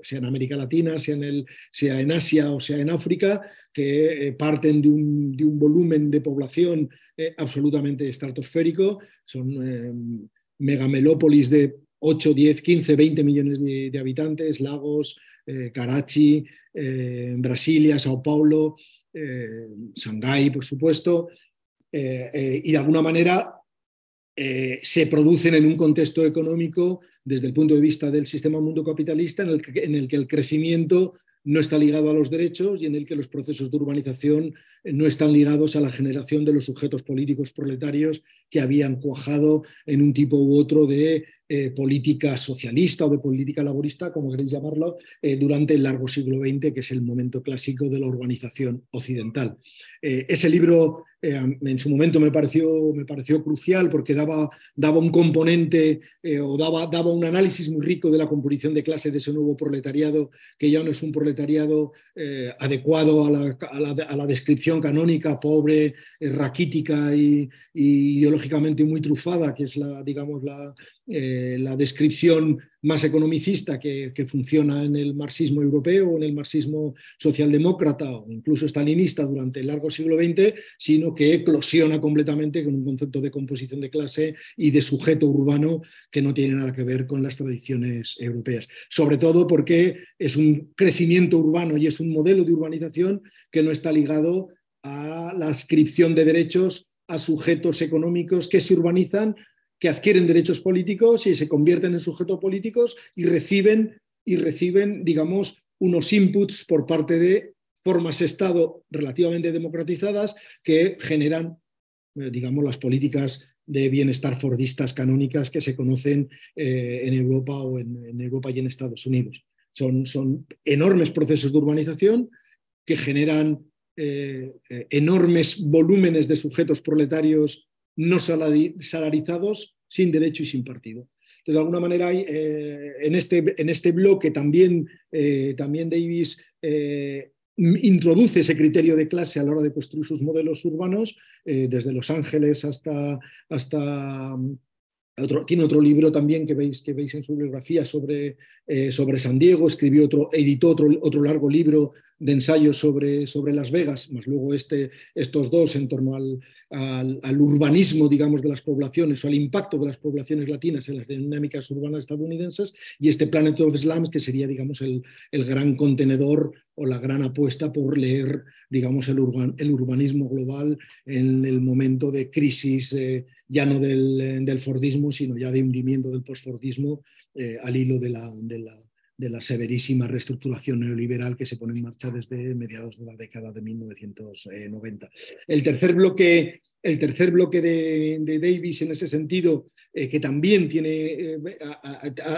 sea 0.05 0.19
en 0.19 0.27
América 0.27 0.57
Latina, 0.57 0.99
sea 0.99 1.17
en, 1.17 1.25
el, 1.25 1.47
sea 1.73 2.01
en 2.01 2.13
Asia 2.13 2.51
o 2.51 2.61
sea 2.61 2.79
en 2.79 2.91
África, 2.91 3.43
que 3.73 4.29
eh, 4.29 4.33
parten 4.33 4.81
de 4.83 4.89
un, 4.89 5.33
de 5.33 5.45
un, 5.45 5.59
volumen 5.59 6.11
de 6.11 6.21
población 6.21 6.89
eh, 7.17 7.35
absolutamente 7.37 8.09
estratosférico, 8.09 9.01
son 9.25 9.51
eh, 9.67 9.93
megamelópolis 10.59 11.51
de 11.51 11.75
8, 11.99 12.35
10, 12.35 12.63
15, 12.63 12.97
20 12.97 13.25
millones 13.25 13.65
de, 13.65 13.99
habitantes, 13.99 14.61
Lagos, 14.61 15.17
Karachi, 15.73 16.45
Brasilia, 17.39 17.99
Sao 17.99 18.23
Paulo, 18.23 18.77
Shanghái, 19.95 20.51
por 20.51 20.65
supuesto, 20.65 21.29
y 21.91 22.73
de 22.73 22.77
alguna 22.77 23.01
manera 23.01 23.55
se 24.37 25.07
producen 25.07 25.55
en 25.55 25.67
un 25.67 25.76
contexto 25.76 26.25
económico 26.25 27.00
desde 27.25 27.47
el 27.47 27.55
punto 27.55 27.75
de 27.75 27.81
vista 27.81 28.11
del 28.11 28.26
sistema 28.26 28.61
mundo 28.61 28.83
capitalista 28.83 29.43
en 29.43 29.50
el 29.50 29.62
que, 29.62 29.85
en 29.85 29.95
el, 29.95 30.09
que 30.09 30.17
el 30.17 30.26
crecimiento 30.26 31.14
no 31.45 31.61
está 31.61 31.79
ligado 31.79 32.11
a 32.11 32.14
los 32.14 32.31
derechos 32.31 32.81
y 32.81 32.87
en 32.87 32.95
el 32.95 33.07
que 33.07 33.17
los 33.17 33.29
procesos 33.29 33.71
de 33.71 33.76
urbanización 33.76 34.55
no 34.85 35.07
están 35.07 35.33
ligados 35.33 35.76
a 35.76 35.81
la 35.81 35.91
generación 35.91 36.45
de 36.45 36.55
los 36.55 36.64
sujetos 36.64 37.03
políticos 37.03 37.53
proletarios 37.53 38.23
que 38.55 38.61
habían 38.61 39.01
cuajado 39.01 39.65
en 39.85 40.01
un 40.01 40.13
tipo 40.15 40.37
u 40.37 40.57
otro 40.57 40.87
de 40.87 41.25
eh, 41.47 41.73
política 41.73 42.39
socialista 42.39 43.05
o 43.05 43.11
de 43.11 43.19
política 43.19 43.63
laborista, 43.63 44.11
como 44.11 44.31
queréis 44.31 44.53
llamarlo, 44.53 44.97
eh, 45.21 45.37
durante 45.37 45.75
el 45.75 45.83
largo 45.83 46.09
siglo 46.09 46.39
XX, 46.39 46.73
que 46.73 46.81
es 46.81 46.91
el 46.91 47.03
momento 47.03 47.43
clásico 47.43 47.87
de 47.91 47.99
la 47.99 48.07
urbanización 48.07 48.83
occidental. 48.93 49.59
Eh, 50.01 50.25
ese 50.29 50.49
libro 50.49 51.05
en 51.27 51.79
su 51.79 51.89
momento 51.89 52.21
me 52.21 52.31
pareció, 52.31 52.93
me 52.93 53.07
pareció 53.07 53.43
crucial 53.43 53.89
porque 53.89 54.13
daba, 54.13 54.51
daba 54.77 54.99
un 54.99 55.09
componente 55.09 56.01
o 56.43 56.59
daba, 56.59 56.87
daba 56.87 57.11
un 57.11 57.25
análisis 57.25 57.71
muy 57.71 57.81
rico 57.81 58.11
de 58.11 58.19
la 58.19 58.27
composición 58.27 58.75
de 58.75 58.83
clase 58.83 59.11
de 59.11 59.17
ese 59.17 59.33
nuevo 59.33 59.57
proletariado, 59.57 60.31
que 60.59 60.71
ya 60.71 60.83
no 60.83 60.91
es 60.91 61.03
un 61.03 61.13
proletariado 61.13 61.93
adecuado 62.59 63.25
a 63.25 63.31
la, 64.17 64.27
descripción 64.27 64.83
canónica, 64.83 65.41
pobre, 65.41 65.95
raquítica 66.21 67.17
y, 67.17 67.49
y, 67.73 68.27
ideológicamente 68.45 68.85
muy 68.85 69.01
trufada, 69.01 69.55
que 69.55 69.65
es 69.65 69.77
la, 69.77 70.03
digamos, 70.03 70.43
la, 70.43 70.75
eh, 71.07 71.57
la 71.61 71.77
descripción 71.77 72.59
más 72.83 73.03
economicista 73.05 73.79
que, 73.79 74.13
funciona 74.27 74.85
en 74.85 74.97
el 74.97 75.15
marxismo 75.15 75.63
europeo 75.63 76.11
o 76.11 76.17
en 76.17 76.25
el 76.25 76.35
marxismo 76.35 76.95
socialdemócrata 77.19 78.11
o 78.11 78.31
incluso 78.31 78.67
stalinista 78.67 79.25
durante 79.25 79.61
el 79.61 79.67
largo 79.67 79.91
siglo 79.91 80.17
XX, 80.17 80.55
sino 80.79 81.15
que 81.15 81.35
eclosiona 81.35 82.01
completamente 82.01 82.65
con 82.65 82.75
un 82.75 82.85
concepto 82.85 83.21
de 83.21 83.31
composición 83.31 83.81
de 83.81 83.91
clase 83.91 84.35
y 84.57 84.71
de 84.71 84.81
sujeto 84.81 85.27
urbano 85.27 85.83
que 86.11 86.23
no 86.23 86.33
tiene 86.33 86.55
nada 86.55 86.73
que 86.73 86.85
ver 86.85 87.07
con 87.07 87.23
las 87.23 87.37
tradiciones 87.37 88.17
europeas. 88.19 88.69
Sobre 88.89 89.19
todo 89.19 89.47
porque 89.47 89.99
es 90.19 90.37
un 90.37 90.73
crecimiento 90.75 91.39
urbano 91.39 91.77
y 91.77 91.87
es 91.87 92.01
un 92.01 92.11
modelo 92.11 92.45
de 92.45 92.53
urbanización 92.53 93.23
que 93.51 93.63
no 93.63 93.71
está 93.71 93.93
ligado 93.93 94.49
a 94.83 95.35
la 95.37 95.49
ascripción 95.49 96.15
de 96.15 96.27
derechos 96.27 96.94
a 97.09 97.19
sujetos 97.19 97.83
económicos 97.83 98.49
que 98.49 98.61
se 98.61 98.75
urbanizan 98.75 99.37
que 99.79 99.89
adquieren 99.89 100.27
derechos 100.27 100.61
políticos 100.61 101.27
y 101.27 101.35
se 101.35 101.49
convierten 101.49 101.93
en 101.93 101.99
sujetos 101.99 102.39
políticos 102.41 102.97
y 103.15 103.25
reciben, 103.25 104.01
y 104.25 104.37
reciben, 104.37 105.05
digamos, 105.05 105.63
unos 105.79 106.13
inputs 106.13 106.65
por 106.65 106.87
parte 106.87 107.19
de 107.19 107.55
formas 107.83 108.23
Estado 108.23 108.85
relativamente 108.91 109.53
democratizadas 109.53 110.35
que 110.63 110.97
generan, 111.01 111.59
eh, 112.17 112.31
digamos, 112.31 112.65
las 112.65 112.79
políticas 112.79 113.55
de 113.67 113.89
bienestar 113.89 114.41
fordistas 114.41 114.95
canónicas 114.95 115.51
que 115.51 115.61
se 115.61 115.77
conocen 115.77 116.31
eh, 116.57 117.03
en 117.05 117.15
Europa 117.15 117.55
o 117.55 117.79
en, 117.79 118.21
Europa 118.21 118.51
y 118.51 118.61
en 118.61 118.67
Estados 118.67 119.07
Unidos. 119.07 119.45
Son, 119.73 120.07
son 120.07 120.47
enormes 120.65 121.11
procesos 121.11 121.53
de 121.53 121.59
urbanización 121.59 122.31
que 122.87 122.97
generan 122.97 123.65
enormes 123.97 125.61
volúmenes 125.63 126.27
de 126.29 126.37
sujetos 126.37 126.81
proletarios 126.81 127.69
no 127.97 128.19
salarizados, 128.19 129.77
sin 129.89 130.11
derecho 130.11 130.43
y 130.43 130.47
sin 130.47 130.65
partido. 130.65 131.09
de 131.47 131.59
alguna 131.59 131.79
manera, 131.79 132.09
hay, 132.09 132.25
en, 132.29 133.15
este, 133.15 133.55
en 133.57 133.69
este 133.69 133.93
bloque 133.93 134.31
también, 134.31 134.89
también 135.57 135.91
Davis 135.91 136.39
introduce 137.57 138.41
ese 138.41 138.57
criterio 138.57 138.97
de 138.97 139.07
clase 139.07 139.39
a 139.39 139.45
la 139.45 139.53
hora 139.53 139.63
de 139.63 139.73
construir 139.73 140.07
sus 140.07 140.23
modelos 140.23 140.65
urbanos, 140.65 141.17
desde 141.45 141.93
Los 141.93 142.11
Ángeles 142.11 142.65
hasta, 142.65 143.21
hasta 143.49 144.37
tiene 145.47 145.64
otro 145.64 145.80
libro 145.80 146.11
también 146.11 146.47
que 146.47 146.54
veis, 146.54 146.83
que 146.83 146.92
veis 146.92 147.14
en 147.14 147.23
su 147.23 147.37
biografía 147.37 147.85
sobre, 147.85 148.37
eh, 148.66 148.90
sobre 148.90 149.18
San 149.18 149.38
Diego, 149.38 149.66
escribió 149.66 150.06
otro, 150.06 150.28
editó 150.33 150.71
otro, 150.71 150.88
otro 151.02 151.23
largo 151.23 151.49
libro 151.49 151.92
de 152.18 152.33
ensayos 152.33 152.78
sobre, 152.78 153.26
sobre 153.26 153.52
Las 153.52 153.71
Vegas, 153.71 154.11
más 154.11 154.26
luego 154.26 154.54
este, 154.54 154.90
estos 155.14 155.50
dos 155.50 155.76
en 155.76 155.88
torno 155.88 156.14
al, 156.14 156.40
al, 157.23 157.40
urbanismo, 157.40 158.09
digamos, 158.09 158.40
de 158.40 158.49
las 158.49 158.62
poblaciones 158.62 159.25
o 159.25 159.28
al 159.28 159.35
impacto 159.35 159.78
de 159.78 159.88
las 159.88 159.99
poblaciones 159.99 160.49
latinas 160.49 160.88
en 160.88 160.99
las 160.99 161.06
dinámicas 161.06 161.71
urbanas 161.71 162.00
estadounidenses, 162.00 162.73
y 162.99 163.09
este 163.09 163.26
Planet 163.26 163.61
of 163.61 163.76
Slums, 163.76 164.11
que 164.11 164.21
sería, 164.21 164.47
digamos, 164.47 164.80
el, 164.80 165.02
el 165.33 165.44
gran 165.44 165.76
contenedor 165.76 166.52
o 166.76 166.87
la 166.87 166.99
gran 166.99 167.23
apuesta 167.23 167.73
por 167.73 167.99
leer, 167.99 168.44
digamos, 168.71 169.09
el, 169.09 169.18
el 169.59 169.71
urbanismo 169.71 170.28
global 170.28 170.78
en 171.04 171.44
el 171.44 171.61
momento 171.61 172.11
de 172.11 172.30
crisis, 172.30 172.92
eh, 172.92 173.26
ya 173.49 173.67
no 173.67 173.79
del, 173.79 174.45
del, 174.45 174.61
Fordismo, 174.61 175.13
sino 175.13 175.37
ya 175.37 175.51
de 175.51 175.63
hundimiento 175.63 176.11
del 176.11 176.23
postfordismo 176.23 177.05
eh, 177.35 177.59
al 177.63 177.77
hilo 177.77 177.99
de 177.99 178.11
la, 178.11 178.31
de 178.35 178.59
la 178.59 178.75
de 179.17 179.41
severísima 179.41 180.09
reestructuración 180.09 180.81
neoliberal 180.81 181.37
que 181.37 181.47
se 181.47 181.57
pone 181.57 181.73
en 181.73 181.83
marcha 181.83 182.11
desde 182.11 182.55
mediados 182.55 182.99
de 182.99 183.07
la 183.07 183.17
década 183.17 183.53
de 183.53 183.63
1990. 183.63 185.11
El 185.47 185.63
tercer 185.63 185.95
bloque, 185.95 186.63
el 186.83 186.99
tercer 186.99 187.31
bloque 187.31 187.61
de, 187.61 188.39
Davis 188.41 188.83
en 188.83 188.91
ese 188.91 189.07
sentido, 189.07 189.67
eh, 189.97 190.09
que 190.09 190.19
también 190.19 190.69
tiene 190.69 190.91
eh, 190.91 191.39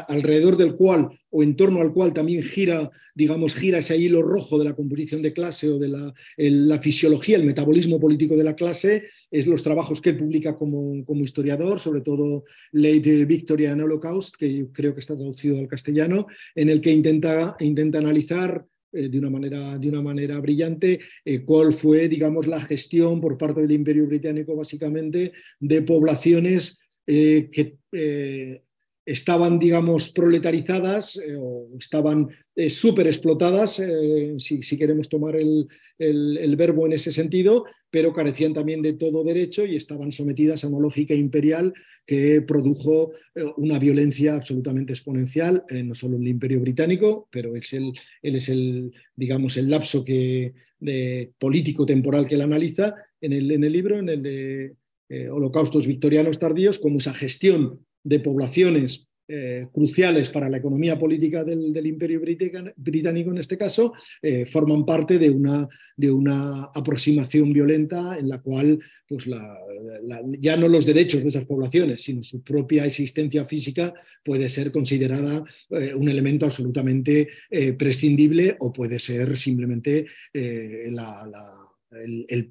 alrededor 0.09 0.59
del 0.59 0.75
cual 0.75 1.09
o 1.31 1.43
en 1.43 1.57
torno 1.57 1.81
al 1.81 1.91
cual 1.95 2.13
también 2.13 2.43
gira, 2.43 2.91
digamos, 3.15 3.55
gira 3.55 3.79
ese 3.79 3.97
hilo 3.97 4.21
rojo 4.21 4.59
de 4.59 4.67
la 4.67 4.75
composición 4.75 5.23
de 5.23 5.33
clase 5.33 5.71
o 5.71 5.79
de 5.79 5.89
la, 5.89 6.79
fisiología, 6.83 7.39
el 7.39 7.47
metabolismo 7.47 7.99
político 7.99 8.37
de 8.37 8.45
la 8.45 8.55
clase, 8.55 9.05
es 9.31 9.47
los 9.47 9.63
trabajos 9.63 10.03
que 10.03 10.13
publica 10.13 10.55
como, 10.59 11.03
como 11.07 11.25
historiador, 11.25 11.81
sobre 11.81 12.03
todo 12.03 12.45
Late 12.73 13.25
Victorian 13.25 13.81
Holocaust, 13.81 14.37
que 14.37 14.67
creo 14.71 14.93
que 14.93 15.01
está 15.01 15.17
traducido 15.17 15.59
al 15.59 15.67
castellano, 15.67 16.27
en 16.55 16.69
el 16.69 16.83
que 16.83 16.93
intenta, 16.93 17.57
intenta 17.61 17.99
analizar 17.99 18.67
eh, 18.93 19.09
de 19.09 19.19
una 19.19 19.31
manera, 19.31 19.79
de 19.79 19.89
una 19.89 20.03
manera 20.03 20.39
brillante 20.41 21.01
cuál 21.47 21.73
fue, 21.73 22.07
digamos, 22.07 22.47
la 22.47 22.61
gestión 22.61 23.19
por 23.19 23.39
parte 23.39 23.63
del 23.63 23.73
Imperio 23.73 24.07
Británico, 24.07 24.55
básicamente, 24.55 25.33
de 25.59 25.81
poblaciones 25.81 26.81
eh, 27.07 27.49
que 27.53 27.79
estaban, 29.07 29.61
digamos, 29.61 30.11
proletarizadas 30.11 31.17
eh, 31.17 31.37
o 31.39 31.69
estaban 31.79 32.29
eh, 32.57 32.69
súper 32.69 33.07
explotadas, 33.07 33.79
eh, 33.79 34.35
si, 34.39 34.77
queremos 34.77 35.09
tomar 35.09 35.37
el, 35.37 35.69
verbo 36.57 36.87
en 36.87 36.93
ese 36.93 37.13
sentido, 37.13 37.65
pero 37.89 38.13
carecían 38.13 38.53
también 38.53 38.83
de 38.83 38.95
todo 38.95 39.23
derecho 39.23 39.65
y 39.65 39.77
estaban 39.77 40.11
sometidas 40.11 40.65
a 40.65 40.69
una 40.69 40.81
lógica 40.81 41.15
imperial 41.15 41.73
que 42.05 42.43
produjo 42.43 43.13
una 43.57 43.79
violencia 43.79 44.35
absolutamente 44.35 44.93
exponencial, 44.93 45.65
no 45.71 45.95
solo 45.95 46.17
en 46.17 46.23
el 46.23 46.29
imperio 46.29 46.61
británico, 46.61 47.29
pero 47.31 47.57
es 47.57 47.73
el, 47.73 47.93
él 48.23 48.37
es 48.37 48.49
el, 48.49 48.93
digamos, 49.15 49.57
el 49.57 49.71
lapso 49.71 50.05
que, 50.05 50.53
político 51.39 51.87
temporal 51.87 52.29
que 52.29 52.35
él 52.35 52.43
analiza 52.43 52.95
en 53.21 53.33
el, 53.33 53.51
en 53.51 53.65
el 53.65 53.73
libro, 53.73 53.99
en 53.99 54.09
el 54.09 54.23
de 54.23 54.75
Holocaustos 55.09 55.87
Victorianos 55.87 56.39
Tardíos, 56.39 56.79
como 56.79 56.99
esa 56.99 57.15
gestión 57.15 57.81
de 58.03 58.21
poblaciones 58.21 59.07
eh, 59.29 59.67
cruciales 59.73 60.31
para 60.31 60.49
la 60.49 60.59
economía 60.59 60.97
política 60.97 61.43
del, 61.43 61.85
imperio 61.85 62.21
británico 62.77 63.33
en 63.33 63.39
este 63.39 63.59
caso, 63.59 63.93
eh, 64.23 64.47
forman 64.47 64.87
parte 64.87 65.19
de 65.19 65.30
una, 65.30 65.69
de 65.97 66.13
una, 66.13 66.71
aproximación 66.73 67.52
violenta 67.52 68.17
en 68.19 68.28
la 68.28 68.41
cual 68.41 68.78
pues 69.09 69.25
ya 70.39 70.57
no 70.57 70.69
los 70.69 70.87
derechos 70.87 71.23
de 71.23 71.28
esas 71.28 71.45
poblaciones, 71.45 72.02
sino 72.02 72.23
su 72.23 72.45
propia 72.45 72.87
existencia 72.87 73.45
física 73.45 73.93
puede 74.25 74.49
ser 74.49 74.71
considerada 74.71 75.43
eh, 75.71 75.93
un 75.93 76.09
elemento 76.09 76.47
absolutamente 76.47 77.26
prescindible 77.76 78.54
o 78.61 78.73
puede 78.73 79.00
ser 79.00 79.37
simplemente 79.37 80.07
el, 80.33 80.95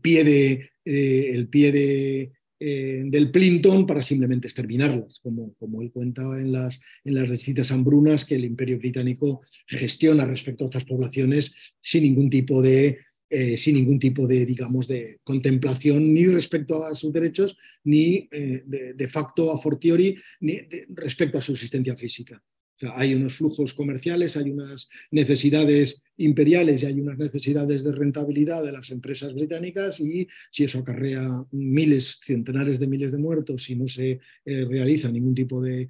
pie 0.02 0.24
de... 0.26 0.72
el 0.84 1.48
pie 1.48 1.72
de 1.72 2.32
eh, 2.60 3.04
del 3.06 3.32
Plinton 3.32 3.86
para 3.86 4.02
simplemente 4.02 4.48
exterminarlas, 4.48 5.20
como, 5.20 5.54
como 5.56 5.82
él 5.82 5.92
cuenta 5.92 6.24
en 6.40 6.52
las, 6.52 6.80
en 7.04 7.16
las 7.16 7.30
distintas 7.30 7.72
hambrunas 7.72 8.24
que 8.24 8.36
el 8.36 8.46
imperio 8.46 8.78
británico 8.78 9.42
gestiona 9.68 10.26
respecto 10.26 10.64
a 10.64 10.68
otras 10.68 10.86
poblaciones 10.86 11.54
sin 11.82 12.04
ningún 12.04 12.30
tipo 12.30 12.62
de, 12.62 13.00
eh, 13.30 13.58
sin 13.58 13.76
ningún 13.76 14.00
tipo 14.00 14.26
de, 14.26 14.46
digamos, 14.46 14.88
de 14.88 15.20
contemplación 15.24 16.14
ni 16.14 16.28
respecto 16.28 16.86
a 16.86 16.96
sus 16.96 17.12
derechos, 17.12 17.58
ni 17.84 18.30
eh, 18.32 18.64
de, 18.66 19.10
facto 19.10 19.52
a 19.52 19.60
fortiori, 19.60 20.16
ni 20.40 20.62
respecto 20.90 21.38
a 21.38 21.42
su 21.42 21.52
existencia 21.52 21.96
física 21.98 22.42
hay 22.94 23.16
unos 23.16 23.36
flujos 23.36 23.74
comerciales, 23.74 24.36
hay 24.38 24.52
unas 24.52 24.90
necesidades 25.12 26.02
imperiales 26.18 26.84
y 26.84 26.86
hay 26.86 27.00
unas 27.00 27.18
necesidades 27.18 27.84
de 27.84 27.92
rentabilidad 27.92 28.64
de 28.64 28.72
las 28.72 28.90
empresas 28.92 29.34
británicas 29.34 30.00
y 30.00 30.28
si 30.52 30.64
eso 30.64 30.80
acarrea 30.80 31.46
miles, 31.52 32.20
centenares 32.24 32.80
de 32.80 32.88
miles 32.88 33.12
de 33.12 33.18
muertos 33.18 33.70
y 33.70 33.76
no 33.76 33.88
se 33.88 34.20
eh, 34.46 34.66
realiza 34.66 35.12
ningún 35.12 35.36
tipo 35.36 35.62
de, 35.62 35.88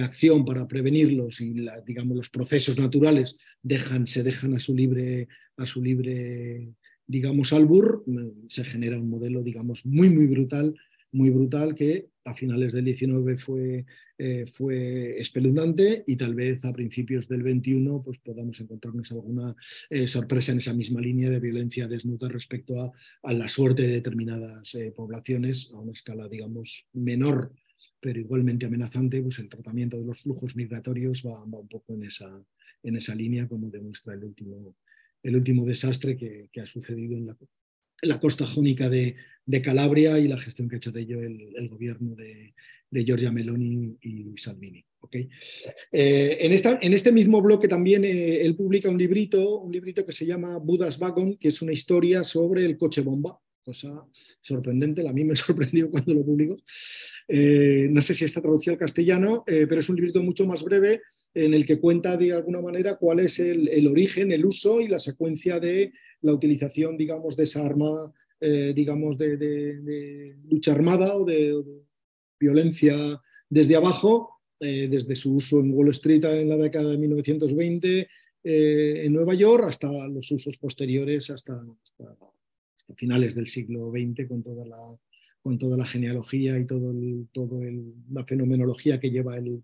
acción 0.00 0.44
para 0.44 0.66
prevenirlos 0.66 1.40
y 1.40 1.54
digamos, 1.86 2.16
los 2.16 2.30
procesos 2.30 2.76
naturales 2.78 3.36
dejan, 3.62 4.08
se 4.08 4.24
dejan 4.24 4.54
a 4.54 4.58
su 4.58 4.74
libre, 4.74 5.28
a 5.56 5.66
su 5.66 5.80
libre 5.80 6.68
digamos, 7.06 7.52
albur, 7.52 8.04
se 8.48 8.64
genera 8.64 8.98
un 8.98 9.08
modelo 9.08 9.42
digamos, 9.42 9.86
muy, 9.86 10.10
muy 10.10 10.26
brutal 10.26 10.74
muy 11.12 11.30
brutal 11.30 11.74
que 11.74 12.10
a 12.24 12.34
finales 12.34 12.72
del 12.72 12.84
19 12.84 13.38
fue, 13.38 13.86
eh, 14.18 14.44
fue 14.52 15.18
espeluznante 15.20 16.04
y 16.06 16.16
tal 16.16 16.34
vez 16.34 16.64
a 16.64 16.72
principios 16.72 17.28
del 17.28 17.42
21 17.42 18.02
pues, 18.02 18.18
podamos 18.18 18.60
encontrarnos 18.60 19.10
alguna 19.12 19.56
eh, 19.88 20.06
sorpresa 20.06 20.52
en 20.52 20.58
esa 20.58 20.74
misma 20.74 21.00
línea 21.00 21.30
de 21.30 21.40
violencia 21.40 21.88
desnuda 21.88 22.28
respecto 22.28 22.82
a, 22.82 22.92
a 23.22 23.32
la 23.32 23.48
suerte 23.48 23.82
de 23.82 23.94
determinadas 23.94 24.74
eh, 24.74 24.92
poblaciones 24.94 25.70
a 25.72 25.78
una 25.78 25.92
escala, 25.92 26.28
digamos, 26.28 26.84
menor 26.92 27.52
pero 28.00 28.20
igualmente 28.20 28.64
amenazante, 28.64 29.20
pues 29.20 29.40
el 29.40 29.48
tratamiento 29.48 29.98
de 29.98 30.04
los 30.04 30.22
flujos 30.22 30.54
migratorios 30.54 31.24
va, 31.26 31.44
va 31.44 31.58
un 31.58 31.68
poco 31.68 31.94
en 31.94 32.04
esa, 32.04 32.30
en 32.84 32.96
esa 32.96 33.12
línea, 33.14 33.48
como 33.48 33.70
demuestra 33.70 34.14
el 34.14 34.22
último, 34.22 34.76
el 35.22 35.34
último 35.34 35.64
desastre 35.64 36.16
que, 36.16 36.48
que 36.52 36.60
ha 36.60 36.66
sucedido 36.66 37.16
en 37.16 37.26
la, 37.26 37.36
la 38.02 38.20
costa 38.20 38.46
jónica 38.46 38.88
de, 38.88 39.16
Calabria 39.62 40.18
y 40.18 40.28
la 40.28 40.38
gestión 40.38 40.68
que 40.68 40.76
ha 40.76 40.78
hecho 40.78 40.92
de 40.92 41.00
ello 41.00 41.22
el, 41.22 41.68
gobierno 41.68 42.14
de, 42.14 42.54
Giorgia 42.90 43.32
Meloni 43.32 43.96
y 44.02 44.36
Salvini. 44.36 44.84
Eh, 45.92 46.38
en, 46.40 46.52
esta, 46.52 46.78
en, 46.82 46.92
este 46.92 47.12
mismo 47.12 47.40
bloque 47.40 47.68
también 47.68 48.04
eh, 48.04 48.42
él 48.42 48.56
publica 48.56 48.90
un 48.90 48.98
librito, 48.98 49.60
un 49.60 49.72
librito 49.72 50.04
que 50.04 50.12
se 50.12 50.26
llama 50.26 50.58
Budas 50.58 50.98
Wagon, 50.98 51.36
que 51.36 51.48
es 51.48 51.62
una 51.62 51.72
historia 51.72 52.24
sobre 52.24 52.66
el 52.66 52.76
coche 52.76 53.00
bomba, 53.00 53.38
cosa 53.62 54.04
sorprendente, 54.42 55.06
a 55.06 55.12
mí 55.12 55.24
me 55.24 55.36
sorprendió 55.36 55.90
cuando 55.90 56.14
lo 56.14 56.24
publicó. 56.24 56.58
Eh, 57.26 57.88
no 57.90 58.02
sé 58.02 58.12
si 58.12 58.24
está 58.24 58.42
traducido 58.42 58.72
al 58.72 58.78
castellano, 58.78 59.44
pero 59.46 59.78
es 59.78 59.88
un 59.88 59.96
librito 59.96 60.22
mucho 60.22 60.46
más 60.46 60.62
breve 60.62 61.02
en 61.34 61.54
el 61.54 61.64
que 61.64 61.78
cuenta 61.78 62.16
de 62.16 62.32
alguna 62.32 62.60
manera 62.60 62.96
cuál 62.96 63.20
es 63.20 63.38
el 63.38 63.86
origen, 63.86 64.32
el 64.32 64.44
uso 64.44 64.80
y 64.80 64.88
la 64.88 64.98
secuencia 64.98 65.60
de 65.60 65.92
la 66.22 66.32
utilización, 66.32 66.96
digamos, 66.96 67.36
de 67.36 67.44
esa 67.44 67.64
arma, 67.64 68.12
eh, 68.40 68.72
digamos, 68.74 69.16
de, 69.18 70.36
lucha 70.50 70.72
armada 70.72 71.14
o 71.14 71.24
de, 71.24 71.62
violencia 72.40 73.20
desde 73.50 73.76
abajo, 73.76 74.30
eh, 74.60 74.88
desde 74.88 75.16
su 75.16 75.34
uso 75.34 75.60
en 75.60 75.72
Wall 75.72 75.88
Street 75.90 76.24
en 76.24 76.48
la 76.48 76.56
década 76.56 76.90
de 76.90 76.98
1920 76.98 78.08
eh, 78.44 79.02
en 79.04 79.12
Nueva 79.12 79.34
York 79.34 79.64
hasta 79.66 79.90
los 80.08 80.30
usos 80.30 80.56
posteriores, 80.58 81.30
hasta, 81.30 81.60
hasta, 81.82 82.16
finales 82.96 83.34
del 83.34 83.48
siglo 83.48 83.90
XX, 83.90 84.28
con 84.28 84.42
toda 84.42 84.64
la, 84.64 84.78
con 85.42 85.58
toda 85.58 85.76
la 85.76 85.86
genealogía 85.86 86.58
y 86.58 86.64
todo, 86.64 86.94
todo 87.32 87.60
la 88.10 88.24
fenomenología 88.24 88.98
que 88.98 89.10
lleva 89.10 89.36
el, 89.36 89.62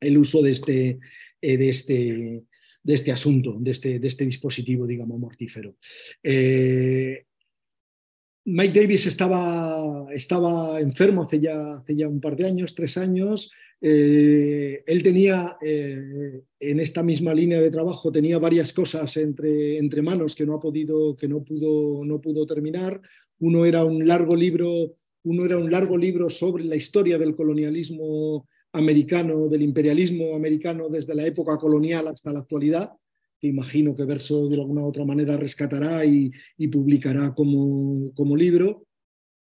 el 0.00 0.18
uso 0.18 0.42
de 0.42 0.50
este, 0.52 0.98
de 1.40 1.68
este, 1.68 2.42
de 2.82 2.94
este 2.94 3.12
asunto, 3.12 3.56
de 3.60 3.70
este, 3.70 3.98
de 3.98 4.08
este 4.08 4.24
dispositivo, 4.24 4.86
digamos, 4.86 5.18
mortífero. 5.18 5.76
Eh, 6.22 7.24
Mike 8.44 8.80
Davis 8.80 9.06
estaba, 9.06 10.06
estaba 10.12 10.80
enfermo 10.80 11.22
hace 11.22 11.40
ya, 11.40 11.74
hace 11.76 11.94
ya 11.94 12.08
un 12.08 12.20
par 12.20 12.36
de 12.36 12.46
años, 12.46 12.74
tres 12.74 12.96
años, 12.96 13.50
Eh, 13.82 14.82
él 14.86 15.02
tenía, 15.02 15.56
eh, 15.62 16.42
en 16.60 16.80
esta 16.80 17.02
misma 17.02 17.32
línea 17.32 17.58
de 17.60 17.70
trabajo, 17.70 18.12
tenía 18.12 18.38
varias 18.38 18.74
cosas 18.74 19.16
entre, 19.16 19.78
entre 19.78 20.02
manos 20.02 20.34
que 20.34 20.44
no 20.44 20.54
ha 20.54 20.60
podido, 20.60 21.16
que 21.16 21.26
no 21.26 21.42
pudo, 21.42 22.04
no 22.04 22.20
pudo 22.20 22.44
terminar. 22.44 23.00
Uno 23.38 23.64
era 23.64 23.82
un 23.84 24.06
largo 24.06 24.36
libro, 24.36 24.96
uno 25.24 25.44
era 25.46 25.56
un 25.56 25.70
largo 25.70 25.96
libro 25.96 26.28
sobre 26.28 26.64
la 26.64 26.76
historia 26.76 27.16
del 27.16 27.34
colonialismo 27.34 28.46
americano, 28.72 29.48
del 29.48 29.62
imperialismo 29.62 30.34
americano 30.34 30.88
desde 30.88 31.14
la 31.14 31.26
época 31.26 31.56
colonial 31.56 32.08
hasta 32.08 32.32
la 32.32 32.40
actualidad, 32.40 32.92
que 33.40 33.48
imagino 33.48 33.94
que 33.94 34.04
Verso 34.04 34.48
de 34.48 34.56
alguna 34.56 34.82
u 34.82 34.88
otra 34.88 35.04
manera 35.04 35.36
rescatará 35.36 36.04
y, 36.04 36.30
y 36.58 36.68
publicará 36.68 37.34
como, 37.34 38.12
como 38.14 38.36
libro. 38.36 38.84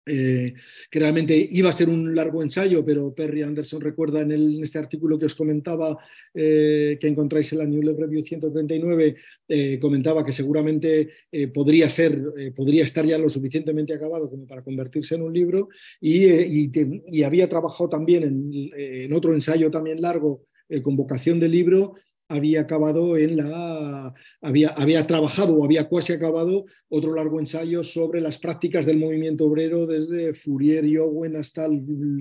Eh, 0.04 0.54
que 0.90 0.98
realmente 0.98 1.48
iba 1.52 1.70
a 1.70 1.72
ser 1.72 1.88
un 1.88 2.12
largo 2.12 2.42
ensayo, 2.42 2.84
pero 2.84 3.14
Perry 3.14 3.42
Anderson 3.42 3.80
recuerda 3.80 4.22
en, 4.22 4.60
este 4.60 4.80
artículo 4.80 5.16
que 5.16 5.26
os 5.26 5.34
comentaba, 5.36 5.96
eh, 6.34 6.98
que 7.00 7.06
encontráis 7.06 7.52
en 7.52 7.58
la 7.58 7.66
New 7.66 7.96
Review 7.96 8.20
139, 8.24 9.14
eh, 9.46 9.78
comentaba 9.80 10.24
que 10.24 10.32
seguramente 10.32 11.10
podría 11.54 11.88
ser, 11.88 12.20
podría 12.54 12.82
estar 12.82 13.06
ya 13.06 13.16
lo 13.16 13.28
suficientemente 13.28 13.94
acabado 13.94 14.28
como 14.28 14.44
para 14.46 14.62
convertirse 14.62 15.14
en 15.14 15.22
un 15.22 15.32
libro 15.32 15.68
y, 16.00 16.26
y, 16.26 17.22
había 17.22 17.48
trabajado 17.48 17.88
también 17.88 18.24
en, 18.24 18.70
en, 18.74 19.12
otro 19.12 19.32
ensayo 19.34 19.70
también 19.70 20.02
largo 20.02 20.46
con 20.82 20.96
vocación 20.96 21.38
de 21.38 21.48
libro 21.48 21.94
había 22.32 22.62
acabado 22.62 23.16
en 23.16 23.36
la. 23.36 24.14
Había, 24.40 24.70
había 24.70 25.06
trabajado 25.06 25.54
o 25.54 25.64
había 25.64 25.88
casi 25.88 26.14
acabado 26.14 26.64
otro 26.88 27.14
largo 27.14 27.38
ensayo 27.38 27.84
sobre 27.84 28.20
las 28.20 28.38
prácticas 28.38 28.86
del 28.86 28.98
movimiento 28.98 29.44
obrero 29.44 29.86
desde 29.86 30.34
Fourier 30.34 30.84
y 30.84 30.96
Owen 30.96 31.36
hasta 31.36 31.68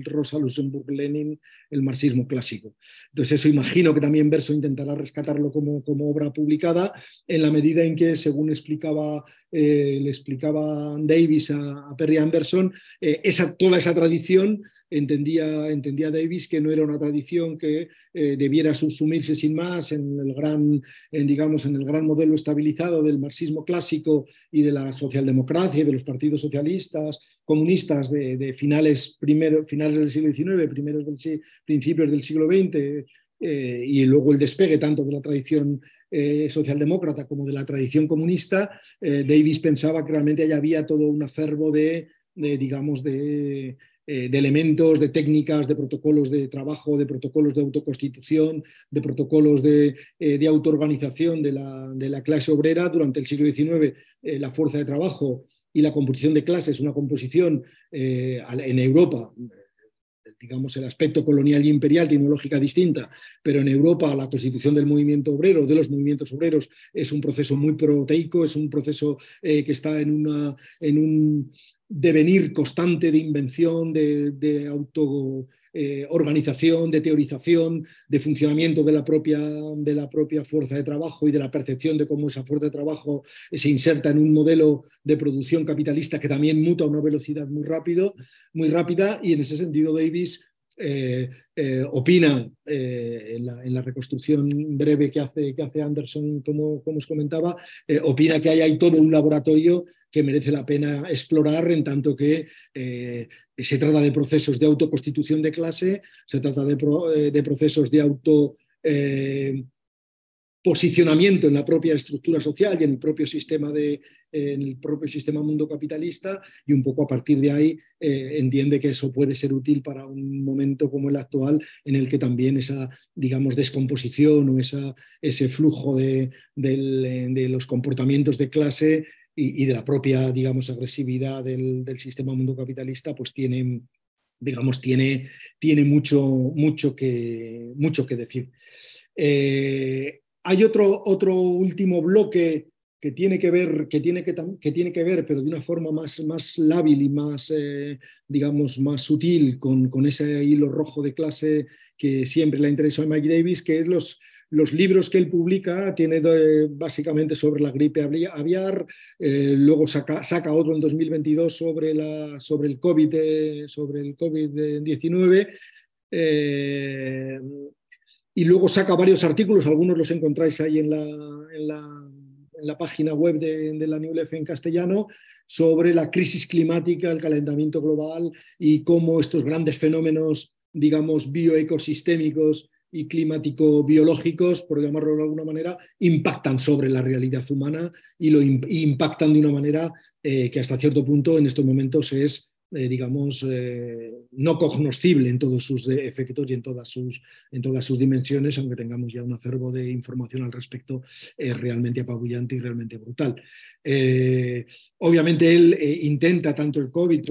Rosa 0.04 0.38
Luxemburg 0.38 0.90
Lenin, 0.90 1.40
el 1.70 1.82
marxismo 1.82 2.26
clásico. 2.26 2.74
Entonces, 3.10 3.40
eso 3.40 3.48
imagino 3.48 3.94
que 3.94 4.00
también 4.00 4.30
Verso 4.30 4.52
intentará 4.52 4.94
rescatarlo 4.94 5.50
como, 5.50 5.82
como 5.82 6.10
obra 6.10 6.32
publicada, 6.32 6.92
en 7.26 7.42
la 7.42 7.50
medida 7.50 7.82
en 7.82 7.96
que, 7.96 8.14
según 8.14 8.50
explicaba, 8.50 9.24
eh, 9.50 9.98
le 10.02 10.10
explicaba 10.10 10.96
Davis 11.00 11.50
a, 11.50 11.94
Perry 11.96 12.18
Anderson, 12.18 12.72
eh, 13.00 13.20
esa, 13.24 13.56
toda 13.56 13.78
esa 13.78 13.94
tradición 13.94 14.62
entendía, 14.92 15.68
entendía 15.70 16.10
Davis 16.10 16.48
que 16.48 16.60
no 16.60 16.70
era 16.70 16.84
una 16.84 16.98
tradición 16.98 17.58
que 17.58 17.88
eh, 18.12 18.36
debiera 18.38 18.74
subsumirse 18.74 19.34
sin 19.34 19.54
más 19.54 19.92
en 19.92 20.18
el, 20.20 20.34
gran, 20.34 20.82
digamos, 21.10 21.64
en 21.66 21.76
el 21.76 21.84
gran 21.84 22.06
modelo 22.06 22.34
estabilizado 22.34 23.02
del 23.02 23.18
marxismo 23.18 23.64
clásico 23.64 24.26
y 24.50 24.62
de 24.62 24.72
la 24.72 24.92
socialdemocracia 24.92 25.80
y 25.80 25.84
de 25.84 25.92
los 25.92 26.02
partidos 26.02 26.42
socialistas, 26.42 27.18
comunistas 27.44 28.10
de, 28.10 28.54
finales, 28.58 29.18
finales 29.66 29.98
del 29.98 30.10
siglo 30.10 30.32
XIX, 30.32 30.70
primeros 30.70 31.06
del, 31.06 31.40
principios 31.64 32.10
del 32.10 32.22
siglo 32.22 32.46
XX, 32.46 33.06
eh, 33.44 33.84
y 33.84 34.04
luego 34.04 34.32
el 34.32 34.38
despegue 34.38 34.78
tanto 34.78 35.04
de 35.04 35.12
la 35.12 35.20
tradición 35.20 35.80
eh, 36.10 36.48
socialdemócrata 36.48 37.26
como 37.26 37.44
de 37.44 37.54
la 37.54 37.64
tradición 37.64 38.06
comunista, 38.06 38.78
Davis 39.00 39.58
pensaba 39.58 40.04
que 40.04 40.12
realmente 40.12 40.42
allá 40.42 40.58
había 40.58 40.86
todo 40.86 41.08
un 41.08 41.22
acervo 41.22 41.72
de 41.72 42.08
digamos, 42.34 43.02
de, 43.02 43.76
eh, 44.04 44.28
de 44.28 44.38
elementos, 44.38 44.98
de 44.98 45.10
técnicas, 45.10 45.68
de 45.68 45.76
protocolos 45.76 46.28
de 46.28 46.48
trabajo, 46.48 46.98
de 46.98 47.06
protocolos 47.06 47.54
de 47.54 47.60
autoconstitución, 47.60 48.64
de 48.90 49.00
protocolos 49.00 49.62
de, 49.62 49.94
eh, 50.18 50.44
autoorganización 50.48 51.40
de 51.40 51.52
la, 51.52 52.22
clase 52.24 52.50
obrera. 52.50 52.88
Durante 52.88 53.20
el 53.20 53.26
siglo 53.26 53.46
XIX, 53.46 53.96
eh, 54.22 54.40
la 54.40 54.50
fuerza 54.50 54.78
de 54.78 54.86
trabajo 54.86 55.44
y 55.72 55.82
la 55.82 55.92
composición 55.92 56.34
de 56.34 56.42
clases, 56.42 56.80
una 56.80 56.92
composición 56.92 57.62
en 57.92 58.78
Europa, 58.78 59.32
digamos, 60.40 60.76
el 60.76 60.84
aspecto 60.84 61.24
colonial 61.24 61.64
y 61.64 61.68
imperial 61.68 62.08
tiene 62.08 62.24
una 62.24 62.32
lógica 62.32 62.58
distinta, 62.58 63.08
pero 63.42 63.60
en 63.60 63.68
Europa 63.68 64.14
la 64.14 64.28
constitución 64.28 64.74
del 64.74 64.84
movimiento 64.84 65.32
obrero, 65.32 65.64
de 65.64 65.74
los 65.76 65.88
movimientos 65.88 66.32
obreros, 66.32 66.68
es 66.92 67.12
un 67.12 67.20
proceso 67.20 67.56
muy 67.56 67.74
proteico, 67.74 68.44
es 68.44 68.56
un 68.56 68.68
proceso 68.68 69.16
que 69.40 69.64
está 69.68 69.98
en, 70.00 70.10
una, 70.10 70.56
en 70.80 70.98
un 70.98 71.52
devenir 71.88 72.52
constante 72.52 73.12
de 73.12 73.18
invención, 73.18 73.92
de, 73.92 74.66
autoorganización, 74.68 76.88
eh, 76.88 76.92
de 76.92 77.00
teorización, 77.00 77.86
de 78.08 78.20
funcionamiento 78.20 78.82
de 78.82 78.92
la, 78.92 79.04
propia, 79.04 79.38
de 79.38 79.94
la 79.94 80.08
propia 80.08 80.44
fuerza 80.44 80.76
de 80.76 80.84
trabajo 80.84 81.28
y 81.28 81.32
de 81.32 81.38
la 81.38 81.50
percepción 81.50 81.98
de 81.98 82.06
cómo 82.06 82.28
esa 82.28 82.44
fuerza 82.44 82.66
de 82.66 82.72
trabajo 82.72 83.24
se 83.50 83.68
inserta 83.68 84.10
en 84.10 84.18
un 84.18 84.32
modelo 84.32 84.84
de 85.02 85.16
producción 85.16 85.64
capitalista 85.64 86.18
que 86.18 86.28
también 86.28 86.62
muta 86.62 86.84
a 86.84 86.88
una 86.88 87.00
velocidad 87.00 87.48
muy, 87.48 87.64
rápido, 87.64 88.14
muy 88.52 88.68
rápida. 88.68 89.20
Y 89.22 89.32
en 89.32 89.40
ese 89.40 89.56
sentido 89.56 89.94
Davis 89.94 90.44
eh, 90.76 91.28
eh, 91.54 91.84
opina 91.92 92.48
eh, 92.64 93.36
en, 93.36 93.74
la, 93.74 93.82
reconstrucción 93.82 94.48
breve 94.78 95.10
que 95.10 95.20
hace, 95.20 95.54
que 95.54 95.62
hace 95.62 95.82
Anderson, 95.82 96.40
como, 96.40 96.82
como 96.82 96.98
os 96.98 97.06
comentaba, 97.06 97.56
opina 98.02 98.40
que 98.40 98.50
hay, 98.50 98.78
todo 98.78 98.96
un 98.96 99.10
laboratorio 99.10 99.84
que 100.10 100.22
merece 100.22 100.50
la 100.50 100.64
pena 100.64 101.04
explorar 101.08 101.70
en 101.70 101.84
tanto 101.84 102.16
que 102.16 102.46
se 102.74 103.78
trata 103.78 104.00
de 104.00 104.12
procesos 104.12 104.58
de 104.58 104.66
autoconstitución 104.66 105.42
de 105.42 105.50
clase, 105.50 106.02
se 106.26 106.40
trata 106.40 106.64
de, 106.64 107.30
de 107.30 107.42
procesos 107.42 107.90
de 107.90 108.00
auto 108.00 108.56
posicionamiento 110.62 111.48
en 111.48 111.54
la 111.54 111.64
propia 111.64 111.94
estructura 111.94 112.40
social 112.40 112.78
y 112.80 112.84
en 112.84 112.92
el 112.92 112.98
propio 112.98 113.26
sistema, 113.26 113.72
de, 113.72 114.00
en 114.30 114.62
el 114.62 114.76
propio 114.76 115.08
sistema 115.08 115.42
mundo 115.42 115.68
capitalista 115.68 116.40
y 116.64 116.72
un 116.72 116.84
poco 116.84 117.02
a 117.02 117.06
partir 117.08 117.40
de 117.40 117.50
ahí 117.50 117.78
eh, 117.98 118.36
entiende 118.38 118.78
que 118.78 118.90
eso 118.90 119.12
puede 119.12 119.34
ser 119.34 119.52
útil 119.52 119.82
para 119.82 120.06
un 120.06 120.44
momento 120.44 120.88
como 120.88 121.10
el 121.10 121.16
actual 121.16 121.60
en 121.84 121.96
el 121.96 122.08
que 122.08 122.18
también 122.18 122.56
esa, 122.58 122.88
digamos, 123.12 123.56
descomposición 123.56 124.48
o 124.48 124.60
esa, 124.60 124.94
ese 125.20 125.48
flujo 125.48 125.96
de, 125.96 126.30
los 126.54 127.66
comportamientos 127.66 128.38
de 128.38 128.48
clase 128.48 129.06
y, 129.34 129.64
de 129.64 129.72
la 129.72 129.84
propia, 129.84 130.30
digamos, 130.30 130.70
agresividad 130.70 131.42
del, 131.42 131.84
sistema 131.98 132.34
mundo 132.34 132.54
capitalista, 132.54 133.16
pues 133.16 133.32
tiene, 133.32 133.80
digamos, 134.38 134.80
tiene, 134.80 135.28
tiene 135.58 135.84
mucho, 135.84 136.22
mucho, 136.22 136.94
que, 136.94 137.72
mucho 137.74 138.06
que 138.06 138.16
decir. 138.16 138.50
Eh, 139.16 140.21
hay 140.44 140.64
otro, 140.64 141.02
otro 141.04 141.34
último 141.34 142.02
bloque 142.02 142.68
que 143.00 143.10
tiene 143.10 143.38
que 143.38 143.50
ver, 143.50 143.88
que 143.88 144.00
tiene 144.00 144.22
que, 144.22 144.32
que, 144.60 144.70
tiene 144.70 144.92
que 144.92 145.02
ver, 145.02 145.26
pero 145.26 145.42
de 145.42 145.48
una 145.48 145.60
forma 145.60 145.90
más, 145.90 146.20
más 146.20 146.56
lábil 146.58 147.02
y 147.02 147.08
más, 147.08 147.52
eh, 147.54 147.98
digamos, 148.28 148.78
más 148.78 149.02
sutil 149.02 149.58
con, 149.58 149.88
con, 149.90 150.06
ese 150.06 150.44
hilo 150.44 150.68
rojo 150.68 151.02
de 151.02 151.12
clase 151.12 151.66
que 151.98 152.24
siempre 152.26 152.60
le 152.60 152.68
ha 152.68 152.70
interesado 152.70 153.08
a 153.08 153.10
Mike 153.10 153.28
Davis, 153.28 153.62
que 153.62 153.80
es 153.80 153.88
los, 153.88 154.20
los 154.50 154.72
libros 154.72 155.10
que 155.10 155.18
él 155.18 155.28
publica, 155.28 155.94
tiene 155.94 156.20
básicamente 156.68 157.34
sobre 157.34 157.62
la 157.62 157.72
gripe 157.72 158.02
aviar, 158.02 158.86
eh, 159.18 159.54
luego 159.56 159.86
saca, 159.88 160.22
saca, 160.22 160.52
otro 160.52 160.74
en 160.74 160.80
2022 160.80 161.56
sobre, 161.56 161.94
la, 161.94 162.38
sobre 162.38 162.68
el 162.68 162.78
COVID, 162.78 163.10
eh, 163.14 163.64
sobre 163.66 164.02
el 164.02 164.16
COVID-19. 164.16 165.48
Y 168.34 168.44
luego 168.44 168.68
saca 168.68 168.94
varios 168.94 169.24
artículos, 169.24 169.66
algunos 169.66 169.98
los 169.98 170.10
encontráis 170.10 170.60
ahí 170.60 170.78
en 170.78 170.90
la, 170.90 171.02
en 171.02 172.66
la, 172.66 172.78
página 172.78 173.12
web 173.12 173.38
de, 173.38 173.86
la 173.86 173.98
New 173.98 174.14
en 174.30 174.44
castellano, 174.44 175.08
sobre 175.46 175.92
la 175.92 176.10
crisis 176.10 176.46
climática, 176.46 177.10
el 177.10 177.20
calentamiento 177.20 177.82
global 177.82 178.32
y 178.58 178.82
cómo 178.84 179.20
estos 179.20 179.44
grandes 179.44 179.76
fenómenos, 179.76 180.54
digamos, 180.72 181.30
bioecosistémicos 181.30 182.70
y 182.90 183.08
climático-biológicos, 183.08 184.62
por 184.62 184.80
llamarlo 184.80 185.16
de 185.16 185.22
alguna 185.22 185.44
manera, 185.44 185.78
impactan 185.98 186.58
sobre 186.58 186.88
la 186.88 187.02
realidad 187.02 187.44
humana 187.50 187.92
y 188.18 188.30
lo 188.30 188.40
impactan 188.40 189.32
de 189.32 189.40
una 189.40 189.52
manera 189.52 189.92
eh, 190.22 190.50
que 190.50 190.60
hasta 190.60 190.78
cierto 190.78 191.04
punto 191.04 191.36
en 191.36 191.46
estos 191.46 191.64
momentos 191.64 192.12
es 192.12 192.51
eh, 192.74 192.88
digamos, 192.88 193.46
eh, 193.48 194.12
no 194.32 194.58
cognoscible 194.58 195.28
en 195.28 195.38
todos 195.38 195.64
sus 195.64 195.88
efectos 195.88 196.48
y 196.50 196.54
en 196.54 196.62
todas 196.62 196.88
sus, 196.88 197.20
en 197.50 197.62
todas 197.62 197.84
sus 197.84 197.98
dimensiones, 197.98 198.58
aunque 198.58 198.76
tengamos 198.76 199.12
ya 199.12 199.22
un 199.22 199.32
acervo 199.32 199.70
de 199.70 199.90
información 199.90 200.42
al 200.44 200.52
respecto 200.52 201.02
es 201.36 201.58
realmente 201.58 202.00
apabullante 202.00 202.54
y 202.54 202.60
realmente 202.60 202.98
brutal. 202.98 203.36
Eh, 203.84 204.64
obviamente 204.98 205.54
él 205.54 205.76
intenta, 206.02 206.54
tanto 206.54 206.80
el 206.80 206.90
COVID 206.90 207.24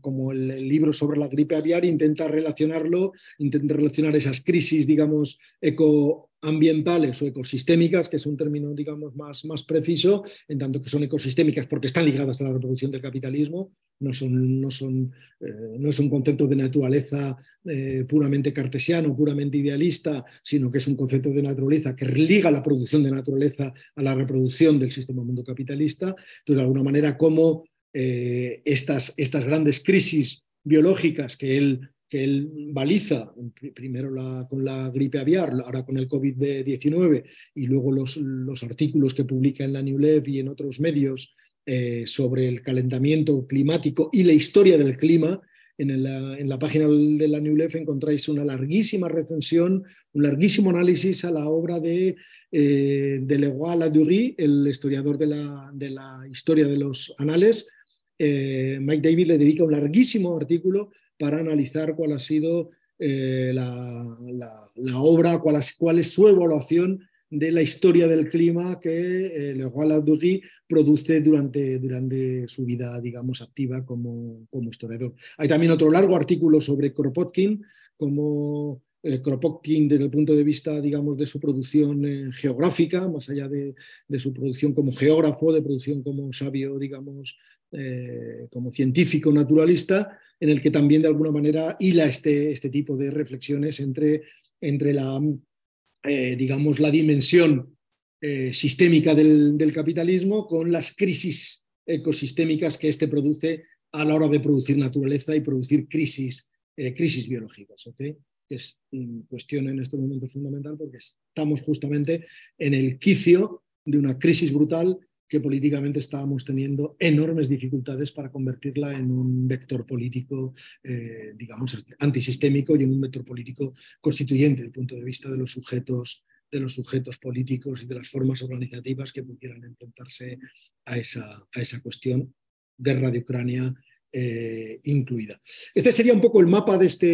como, 0.00 0.32
el, 0.32 0.68
libro 0.68 0.92
sobre 0.92 1.18
la 1.18 1.28
gripe 1.28 1.56
aviar, 1.56 1.84
intenta 1.84 2.28
relacionarlo, 2.28 3.12
intenta 3.38 3.74
relacionar 3.74 4.14
esas 4.14 4.42
crisis, 4.42 4.86
digamos, 4.86 5.38
eco 5.60 6.30
ambientales 6.44 7.20
o 7.22 7.26
ecosistémicas, 7.26 8.08
que 8.08 8.16
es 8.16 8.26
un 8.26 8.36
término, 8.36 8.72
digamos, 8.74 9.14
más, 9.16 9.64
preciso, 9.64 10.24
en 10.46 10.58
tanto 10.58 10.82
que 10.82 10.90
son 10.90 11.02
ecosistémicas 11.02 11.66
porque 11.66 11.86
están 11.86 12.04
ligadas 12.04 12.40
a 12.40 12.44
la 12.44 12.52
reproducción 12.52 12.90
del 12.90 13.00
capitalismo, 13.00 13.72
no, 14.00 14.12
son, 14.12 14.60
no, 14.60 14.68
eh, 14.68 15.88
es 15.88 15.98
un 15.98 16.10
concepto 16.10 16.46
de 16.46 16.56
naturaleza 16.56 17.36
eh, 17.64 18.04
puramente 18.06 18.52
cartesiano, 18.52 19.16
puramente 19.16 19.56
idealista, 19.56 20.24
sino 20.42 20.70
que 20.70 20.78
es 20.78 20.86
un 20.86 20.96
concepto 20.96 21.30
de 21.30 21.42
naturaleza 21.42 21.96
que 21.96 22.06
liga 22.06 22.50
la 22.50 22.62
producción 22.62 23.02
de 23.02 23.10
naturaleza 23.10 23.72
a 23.94 24.02
la 24.02 24.14
reproducción 24.14 24.78
del 24.78 24.92
sistema 24.92 25.22
mundo 25.22 25.44
capitalista. 25.44 25.93
Entonces, 26.02 26.56
de 26.56 26.60
alguna 26.60 26.82
manera, 26.82 27.16
cómo 27.16 27.64
eh, 27.92 28.62
estas, 28.64 29.14
estas 29.16 29.44
grandes 29.44 29.80
crisis 29.80 30.42
biológicas 30.64 31.36
que 31.36 31.56
él 31.58 31.88
que 32.08 32.22
él 32.22 32.48
baliza, 32.70 33.34
primero 33.74 34.08
con 34.48 34.64
la 34.64 34.88
gripe 34.90 35.18
aviar, 35.18 35.50
ahora 35.64 35.84
con 35.84 35.96
el 35.96 36.08
COVID-19, 36.08 37.24
y 37.56 37.66
luego 37.66 37.90
los, 37.90 38.16
los, 38.18 38.62
artículos 38.62 39.14
que 39.14 39.24
publica 39.24 39.64
en 39.64 39.72
la 39.72 39.82
New 39.82 39.98
Lev 39.98 40.28
y 40.28 40.38
en 40.38 40.48
otros 40.48 40.78
medios 40.78 41.34
eh, 41.66 42.04
sobre 42.06 42.46
el 42.46 42.62
calentamiento 42.62 43.46
climático 43.46 44.10
y 44.12 44.22
la 44.22 44.32
historia 44.32 44.76
del 44.76 44.96
clima, 44.96 45.40
en 45.78 46.02
la, 46.02 46.38
en 46.38 46.48
la, 46.48 46.58
página 46.58 46.86
de 46.86 47.28
la 47.28 47.40
New 47.40 47.56
Leaf 47.56 47.74
encontráis 47.74 48.28
una 48.28 48.44
larguísima 48.44 49.08
recensión, 49.08 49.82
un 50.12 50.22
larguísimo 50.22 50.70
análisis 50.70 51.24
a 51.24 51.30
la 51.30 51.48
obra 51.48 51.80
de, 51.80 52.16
eh, 52.52 53.18
de 53.20 53.38
Leroy 53.38 53.78
Ladurie, 53.78 54.34
el 54.38 54.66
historiador 54.68 55.18
de 55.18 55.26
la, 55.26 55.70
de 55.74 55.90
la, 55.90 56.20
historia 56.30 56.66
de 56.66 56.76
los 56.76 57.14
anales. 57.18 57.68
Eh, 58.18 58.78
Mike 58.80 59.08
David 59.08 59.26
le 59.26 59.38
dedica 59.38 59.64
un 59.64 59.72
larguísimo 59.72 60.36
artículo 60.36 60.90
para 61.18 61.40
analizar 61.40 61.96
cuál 61.96 62.12
ha 62.12 62.18
sido 62.18 62.70
eh, 62.98 63.50
la, 63.52 64.16
la, 64.76 65.00
obra, 65.00 65.40
cuál, 65.40 65.60
cuál, 65.78 65.98
es 65.98 66.10
su 66.12 66.28
evaluación 66.28 67.00
de 67.38 67.52
la 67.52 67.62
historia 67.62 68.06
del 68.06 68.28
clima 68.28 68.78
que 68.80 69.50
eh, 69.50 69.54
Ladurie 69.56 70.42
produce 70.66 71.20
durante, 71.20 71.78
durante 71.78 72.48
su 72.48 72.64
vida, 72.64 73.00
digamos, 73.00 73.42
activa 73.42 73.84
como, 73.84 74.46
como 74.50 74.70
historiador. 74.70 75.14
Hay 75.38 75.48
también 75.48 75.72
otro 75.72 75.90
largo 75.90 76.16
artículo 76.16 76.60
sobre 76.60 76.92
Kropotkin, 76.92 77.62
como 77.96 78.82
eh, 79.02 79.20
Kropotkin 79.20 79.86
desde 79.88 80.04
el 80.04 80.10
punto 80.10 80.34
de 80.34 80.44
vista, 80.44 80.80
digamos, 80.80 81.18
de 81.18 81.26
su 81.26 81.38
producción 81.38 82.04
eh, 82.04 82.30
geográfica, 82.32 83.08
más 83.08 83.28
allá 83.28 83.48
de, 83.48 83.74
de, 84.08 84.18
su 84.18 84.32
producción 84.32 84.72
como 84.72 84.92
geógrafo, 84.92 85.52
de 85.52 85.62
producción 85.62 86.02
como 86.02 86.32
sabio, 86.32 86.78
digamos, 86.78 87.36
eh, 87.76 88.46
como 88.50 88.70
científico 88.70 89.32
naturalista, 89.32 90.16
en 90.38 90.48
el 90.48 90.62
que 90.62 90.70
también 90.70 91.02
de 91.02 91.08
alguna 91.08 91.32
manera 91.32 91.76
hila 91.80 92.04
este, 92.04 92.52
este 92.52 92.70
tipo 92.70 92.96
de 92.96 93.10
reflexiones 93.10 93.80
entre, 93.80 94.22
entre 94.60 94.94
la 94.94 95.20
eh, 96.04 96.36
digamos, 96.36 96.80
la 96.80 96.90
dimensión 96.90 97.76
eh, 98.20 98.52
sistémica 98.52 99.14
del, 99.14 99.72
capitalismo 99.72 100.46
con 100.46 100.70
las 100.70 100.94
crisis 100.94 101.66
ecosistémicas 101.86 102.78
que 102.78 102.88
éste 102.88 103.08
produce 103.08 103.64
a 103.92 104.04
la 104.04 104.14
hora 104.14 104.28
de 104.28 104.40
producir 104.40 104.76
naturaleza 104.76 105.34
y 105.34 105.40
producir 105.40 105.88
crisis, 105.88 106.50
eh, 106.76 106.94
crisis 106.94 107.28
biológicas. 107.28 107.86
¿okay? 107.86 108.16
Es 108.48 108.78
una 108.92 109.24
cuestión 109.28 109.68
en 109.68 109.80
este 109.80 109.96
momento 109.96 110.28
fundamental 110.28 110.76
porque 110.76 110.98
estamos 110.98 111.62
justamente 111.62 112.26
en 112.58 112.74
el 112.74 112.98
quicio 112.98 113.62
de 113.84 113.98
una 113.98 114.18
crisis 114.18 114.52
brutal 114.52 114.98
que 115.34 115.40
políticamente 115.40 115.98
estábamos 115.98 116.44
teniendo 116.44 116.94
enormes 116.96 117.48
dificultades 117.48 118.12
para 118.12 118.30
convertirla 118.30 118.92
en 118.92 119.10
un 119.10 119.48
vector 119.48 119.84
político, 119.84 120.54
eh, 120.84 121.32
digamos, 121.36 121.84
antisistémico 121.98 122.76
y 122.76 122.84
en 122.84 122.92
un 122.92 123.00
vector 123.00 123.24
político 123.24 123.74
constituyente 124.00 124.58
desde 124.58 124.66
el 124.68 124.72
punto 124.72 124.94
de 124.94 125.02
vista 125.02 125.28
de 125.28 125.36
los 125.36 125.50
sujetos 125.50 126.22
de 126.52 126.60
los 126.60 126.74
sujetos 126.74 127.18
políticos 127.18 127.82
y 127.82 127.86
de 127.86 127.96
las 127.96 128.08
formas 128.08 128.40
organizativas 128.42 129.12
que 129.12 129.24
pudieran 129.24 129.64
enfrentarse 129.64 130.38
a 130.84 130.96
esa, 130.96 131.26
a 131.52 131.60
esa 131.60 131.80
cuestión, 131.80 132.32
guerra 132.78 133.10
de 133.10 133.18
Ucrania 133.18 133.74
eh, 134.12 134.78
incluida. 134.84 135.40
Este 135.74 135.90
sería 135.90 136.14
un 136.14 136.20
poco 136.20 136.40
el 136.40 136.46
mapa 136.46 136.78
de, 136.78 136.86
este, 136.86 137.06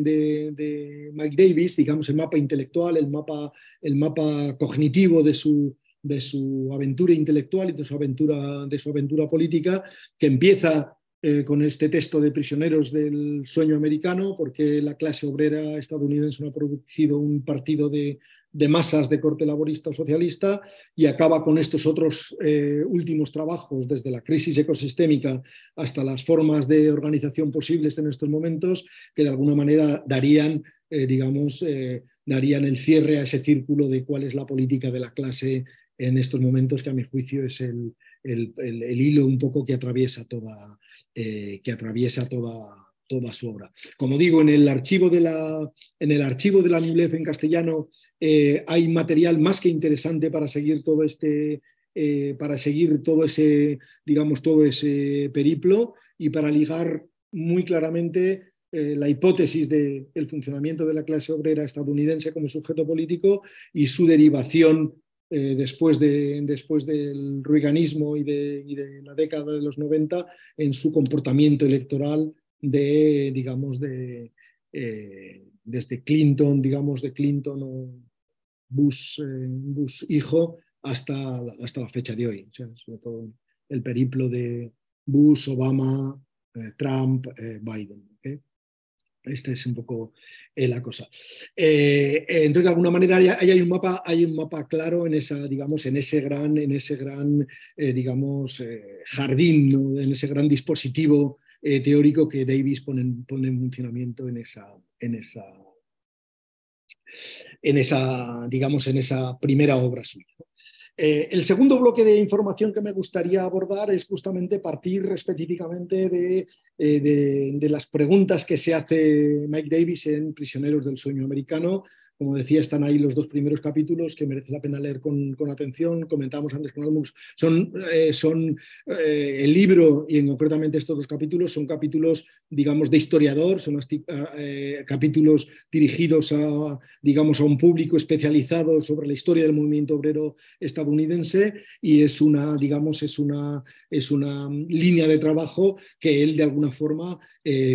de, 0.00 0.52
de, 0.52 1.10
Mike 1.12 1.36
Davis, 1.36 1.76
digamos, 1.76 2.08
el 2.08 2.16
mapa 2.16 2.38
intelectual, 2.38 2.96
el 2.96 3.08
mapa, 3.08 3.52
el 3.82 3.94
mapa 3.94 4.56
cognitivo 4.56 5.22
de 5.22 5.34
su, 5.34 5.76
de 6.02 6.20
su 6.20 6.70
aventura 6.72 7.12
intelectual 7.12 7.70
y 7.70 7.72
de 7.72 7.84
su 7.84 7.94
aventura, 7.94 8.66
de 8.66 8.78
su 8.78 8.90
aventura 8.90 9.28
política, 9.28 9.84
que 10.18 10.26
empieza 10.26 10.98
eh, 11.20 11.44
con 11.44 11.62
este 11.62 11.88
texto 11.88 12.20
de 12.20 12.30
prisioneros 12.30 12.92
del 12.92 13.42
sueño 13.44 13.74
americano, 13.74 14.36
porque 14.36 14.80
la 14.80 14.94
clase 14.94 15.26
obrera 15.26 15.76
estadounidense 15.76 16.40
no 16.40 16.50
ha 16.50 16.54
producido 16.54 17.18
un 17.18 17.44
partido 17.44 17.88
de, 17.88 18.20
masas 18.68 19.08
de 19.08 19.20
corte 19.20 19.44
laborista 19.44 19.90
o 19.90 19.94
socialista 19.94 20.60
y 20.94 21.06
acaba 21.06 21.42
con 21.42 21.58
estos 21.58 21.86
otros 21.86 22.36
eh, 22.40 22.84
últimos 22.86 23.32
trabajos, 23.32 23.88
desde 23.88 24.12
la 24.12 24.20
crisis 24.20 24.58
ecosistémica 24.58 25.42
hasta 25.74 26.04
las 26.04 26.24
formas 26.24 26.68
de 26.68 26.88
organización 26.92 27.50
posibles 27.50 27.98
en 27.98 28.06
estos 28.06 28.28
momentos, 28.28 28.84
que 29.12 29.24
de 29.24 29.30
alguna 29.30 29.56
manera 29.56 30.04
darían, 30.06 30.62
eh, 30.88 31.04
digamos, 31.08 31.64
darían 32.24 32.64
el 32.64 32.76
cierre 32.76 33.18
a 33.18 33.22
ese 33.22 33.40
círculo 33.40 33.88
de 33.88 34.04
cuál 34.04 34.22
es 34.22 34.34
la 34.34 34.46
política 34.46 34.92
de 34.92 35.00
la 35.00 35.12
clase 35.12 35.64
en 35.98 36.16
estos 36.16 36.40
momentos, 36.40 36.82
que 36.82 36.90
a 36.90 36.94
mi 36.94 37.02
juicio 37.02 37.44
es 37.44 37.60
el, 37.60 37.94
hilo 38.24 39.26
un 39.26 39.38
poco 39.38 39.64
que 39.64 39.74
atraviesa 39.74 40.24
toda, 40.24 40.78
eh, 41.14 41.60
que 41.62 41.72
atraviesa 41.72 42.28
toda, 42.28 42.86
toda 43.08 43.32
su 43.32 43.50
obra. 43.50 43.70
Como 43.96 44.16
digo, 44.16 44.40
en 44.40 44.48
el 44.48 44.68
archivo 44.68 45.10
de 45.10 45.20
la, 45.20 45.68
en 45.98 46.12
el 46.12 46.22
archivo 46.22 46.62
de 46.62 46.70
la 46.70 46.78
en 46.78 47.24
castellano 47.24 47.88
eh, 48.20 48.64
hay 48.66 48.88
material 48.88 49.38
más 49.38 49.60
que 49.60 49.68
interesante 49.68 50.30
para 50.30 50.46
seguir 50.46 50.84
todo 50.84 51.02
este, 51.02 51.62
eh, 51.94 52.36
para 52.38 52.56
seguir 52.56 53.02
todo 53.02 53.24
ese, 53.24 53.80
digamos, 54.06 54.40
todo 54.40 54.64
ese 54.64 55.30
periplo 55.34 55.94
y 56.16 56.30
para 56.30 56.50
ligar 56.50 57.04
muy 57.32 57.64
claramente 57.64 58.44
la 58.70 59.08
hipótesis 59.08 59.66
del 59.66 60.28
funcionamiento 60.28 60.84
de 60.84 60.92
la 60.92 61.02
clase 61.02 61.32
obrera 61.32 61.64
estadounidense 61.64 62.34
como 62.34 62.50
sujeto 62.50 62.86
político 62.86 63.42
y 63.72 63.86
su 63.86 64.06
derivación 64.06 64.92
eh, 65.30 65.54
después, 65.56 65.98
de, 65.98 66.40
después 66.42 66.86
del 66.86 67.44
ruiganismo 67.44 68.16
y 68.16 68.24
de, 68.24 69.02
la 69.04 69.14
década 69.14 69.52
de 69.52 69.60
los 69.60 69.76
90 69.76 70.26
en 70.56 70.72
su 70.72 70.90
comportamiento 70.90 71.66
electoral 71.66 72.34
de, 72.60 73.30
digamos, 73.34 73.78
de, 73.78 74.32
eh, 74.72 75.44
desde 75.62 76.02
Clinton, 76.02 76.62
digamos, 76.62 77.02
de 77.02 77.12
Clinton 77.12 77.60
o 77.62 77.90
Bush, 78.70 79.20
eh, 79.20 80.06
hijo 80.08 80.56
hasta, 80.82 81.42
hasta 81.62 81.80
la 81.80 81.88
fecha 81.90 82.16
de 82.16 82.26
hoy. 82.26 82.48
sobre 82.52 82.98
todo 82.98 83.30
el 83.68 83.82
periplo 83.82 84.30
de 84.30 84.72
Bush, 85.04 85.50
Obama, 85.50 86.18
Trump, 86.78 87.26
Biden. 87.60 88.07
Esta 89.30 89.52
es 89.52 89.66
un 89.66 89.74
poco 89.74 90.12
eh, 90.54 90.66
la 90.66 90.82
cosa. 90.82 91.08
Eh, 91.54 92.26
eh, 92.28 92.44
entonces, 92.44 92.64
de 92.64 92.70
alguna 92.70 92.90
manera, 92.90 93.16
hay, 93.16 93.60
un 93.60 93.68
mapa, 93.68 94.02
hay 94.04 94.24
un 94.24 94.34
mapa 94.34 94.66
claro 94.66 95.06
en, 95.06 95.14
esa, 95.14 95.46
digamos, 95.46 95.86
en 95.86 95.96
ese 95.96 96.20
gran, 96.20 96.58
en 96.58 96.72
ese 96.72 96.96
gran 96.96 97.46
digamos, 97.76 98.62
jardín, 99.06 99.98
en 99.98 100.10
ese 100.10 100.26
gran 100.26 100.48
dispositivo 100.48 101.38
teórico 101.60 102.28
que 102.28 102.44
Davis 102.44 102.80
pone, 102.80 103.02
en 103.02 103.24
funcionamiento 103.58 104.28
en 104.28 104.38
esa, 104.38 104.66
en 104.98 105.14
esa, 105.14 105.44
en 107.62 107.78
esa, 107.78 108.46
digamos, 108.48 108.86
en 108.88 108.96
esa 108.96 109.38
primera 109.38 109.76
obra 109.76 110.02
suya. 110.04 110.26
El 110.96 111.44
segundo 111.44 111.78
bloque 111.78 112.02
de 112.02 112.16
información 112.16 112.72
que 112.72 112.80
me 112.80 112.90
gustaría 112.90 113.44
abordar 113.44 113.92
es 113.92 114.04
justamente 114.06 114.58
partir 114.58 115.06
específicamente 115.12 116.08
eh, 116.78 117.00
de, 117.00 117.52
de, 117.54 117.68
las 117.68 117.86
preguntas 117.86 118.44
que 118.44 118.56
se 118.56 118.72
hace 118.72 119.46
Mike 119.48 119.68
Davis 119.68 120.06
en 120.06 120.32
Prisioneros 120.32 120.84
del 120.84 120.96
Sueño 120.96 121.24
Americano, 121.24 121.82
como 122.18 122.36
decía, 122.36 122.60
están 122.60 122.82
ahí 122.82 122.98
los 122.98 123.14
dos 123.14 123.28
primeros 123.28 123.60
capítulos 123.60 124.16
que 124.16 124.26
merece 124.26 124.50
la 124.52 124.60
pena 124.60 124.80
leer 124.80 125.00
con, 125.00 125.36
atención. 125.50 126.06
Comentamos 126.06 126.52
antes 126.52 126.72
con 126.72 126.82
Almus, 126.82 127.14
son, 127.36 127.72
eh, 127.92 128.12
son 128.12 128.58
eh, 128.86 129.40
el 129.44 129.52
libro 129.54 130.04
y 130.08 130.18
en 130.18 130.26
concretamente 130.26 130.78
estos 130.78 130.96
dos 130.96 131.06
capítulos 131.06 131.52
son 131.52 131.66
capítulos, 131.66 132.26
digamos, 132.50 132.90
de 132.90 132.96
historiador, 132.96 133.60
son 133.60 133.78
eh, 134.36 134.84
capítulos 134.84 135.46
dirigidos 135.70 136.32
a, 136.32 136.78
digamos, 137.00 137.40
a 137.40 137.44
un 137.44 137.56
público 137.56 137.96
especializado 137.96 138.80
sobre 138.80 139.06
la 139.06 139.12
historia 139.12 139.44
del 139.44 139.52
movimiento 139.52 139.94
obrero 139.94 140.34
estadounidense 140.58 141.54
y 141.80 142.02
es 142.02 142.20
una, 142.20 142.56
digamos, 142.56 143.02
es 143.04 143.20
una, 143.20 143.62
es 143.88 144.10
una 144.10 144.48
línea 144.50 145.06
de 145.06 145.18
trabajo 145.18 145.78
que 146.00 146.24
él 146.24 146.36
de 146.36 146.42
alguna 146.42 146.72
forma 146.72 147.18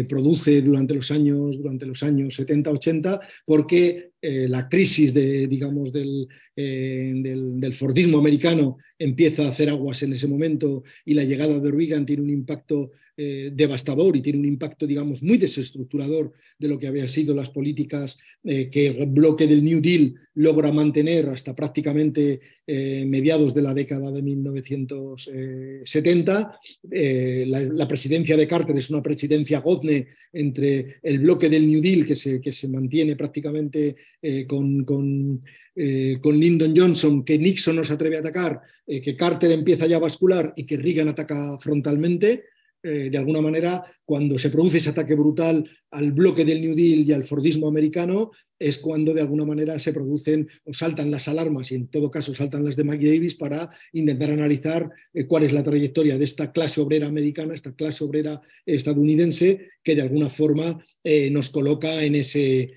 produce 0.08 0.62
durante 0.62 0.94
los 0.94 1.10
años, 1.10 1.58
durante 1.58 1.88
los 1.88 2.04
años 2.04 2.40
70-80 2.40 3.20
porque 3.46 4.13
eh, 4.26 4.48
la 4.48 4.70
crisis 4.70 5.14
de, 5.14 5.48
digamos, 5.48 5.92
eh, 5.94 7.12
del, 7.14 7.60
del, 7.60 7.74
Fordismo 7.74 8.18
americano 8.18 8.78
empieza 8.98 9.44
a 9.44 9.50
hacer 9.50 9.70
aguas 9.70 10.02
en 10.02 10.14
ese 10.14 10.30
momento 10.30 10.86
y 11.04 11.14
la 11.14 11.26
llegada 11.26 11.60
de 11.60 11.70
Reagan 11.70 12.06
tiene 12.06 12.22
un 12.22 12.30
impacto 12.30 12.92
eh, 13.16 13.52
devastador 13.54 14.16
y 14.16 14.22
tiene 14.22 14.40
un 14.40 14.46
impacto, 14.46 14.88
digamos, 14.88 15.22
muy 15.22 15.38
desestructurador 15.38 16.32
de 16.58 16.68
lo 16.68 16.80
que 16.80 16.88
había 16.88 17.08
sido 17.08 17.36
las 17.36 17.50
políticas 17.50 18.18
que 18.44 18.88
el 18.88 19.06
bloque 19.06 19.48
del 19.48 19.64
New 19.64 19.80
Deal 19.80 20.16
logra 20.36 20.74
mantener 20.74 21.30
hasta 21.30 21.56
prácticamente 21.56 22.42
mediados 22.68 23.54
de 23.54 23.62
la 23.62 23.74
década 23.74 24.12
de 24.12 24.22
1970. 24.22 26.60
La, 26.92 27.88
presidencia 27.88 28.36
de 28.36 28.48
Carter 28.48 28.76
es 28.76 28.90
una 28.90 29.02
presidencia 29.02 29.62
godne 29.62 30.08
entre 30.34 30.98
el 31.02 31.20
bloque 31.20 31.48
del 31.48 31.68
New 31.68 31.82
Deal 31.82 32.06
que 32.06 32.16
se, 32.16 32.42
que 32.42 32.52
se 32.52 32.68
mantiene 32.68 33.16
prácticamente 33.16 33.96
eh, 34.22 34.46
con, 34.48 34.84
con, 34.84 35.42
eh, 35.76 36.18
con, 36.22 36.40
Lyndon 36.40 36.74
Johnson, 36.76 37.24
que 37.24 37.38
Nixon 37.38 37.76
no 37.76 37.84
se 37.84 37.94
atreve 37.94 38.18
a 38.18 38.20
atacar, 38.20 38.62
eh, 38.88 39.02
que 39.02 39.16
Carter 39.16 39.52
empieza 39.52 39.88
ya 39.88 39.98
a 39.98 40.00
bascular 40.00 40.54
y 40.56 40.66
que 40.66 40.78
Reagan 40.78 41.10
ataca 41.10 41.58
frontalmente. 41.60 42.46
Eh, 42.86 43.10
de 43.10 43.18
alguna 43.18 43.40
manera, 43.40 43.82
cuando 44.04 44.38
se 44.38 44.50
produce 44.50 44.80
ese 44.80 44.90
ataque 44.90 45.16
brutal 45.16 45.64
al 45.92 46.12
bloque 46.12 46.44
del 46.44 46.60
New 46.60 46.76
Deal 46.76 47.00
y 47.00 47.14
al 47.14 47.24
Fordismo 47.24 47.70
americano, 47.70 48.32
es 48.60 48.78
cuando 48.78 49.14
de 49.14 49.22
alguna 49.22 49.46
manera 49.46 49.80
se 49.80 49.94
producen 49.94 50.50
o 50.66 50.74
saltan 50.74 51.10
las 51.10 51.30
alarmas 51.30 51.72
y 51.72 51.76
en 51.76 51.88
todo 51.88 52.12
caso 52.12 52.36
saltan 52.36 52.66
las 52.66 52.76
de 52.76 52.84
Mike 52.84 53.06
Davis 53.06 53.36
para 53.36 53.72
intentar 53.94 54.32
analizar 54.32 54.90
eh, 55.14 55.26
cuál 55.26 55.44
es 55.44 55.54
la 55.54 55.64
trayectoria 55.64 56.18
de 56.18 56.26
esta 56.26 56.52
clase 56.52 56.82
obrera 56.82 57.08
americana, 57.08 57.54
esta 57.54 57.74
clase 57.74 58.04
obrera 58.04 58.42
estadounidense, 58.66 59.70
que 59.82 59.96
de 59.96 60.02
alguna 60.02 60.30
forma 60.30 60.86
eh, 61.06 61.30
nos, 61.30 61.50
coloca 61.50 62.04
en 62.04 62.16
ese, 62.16 62.74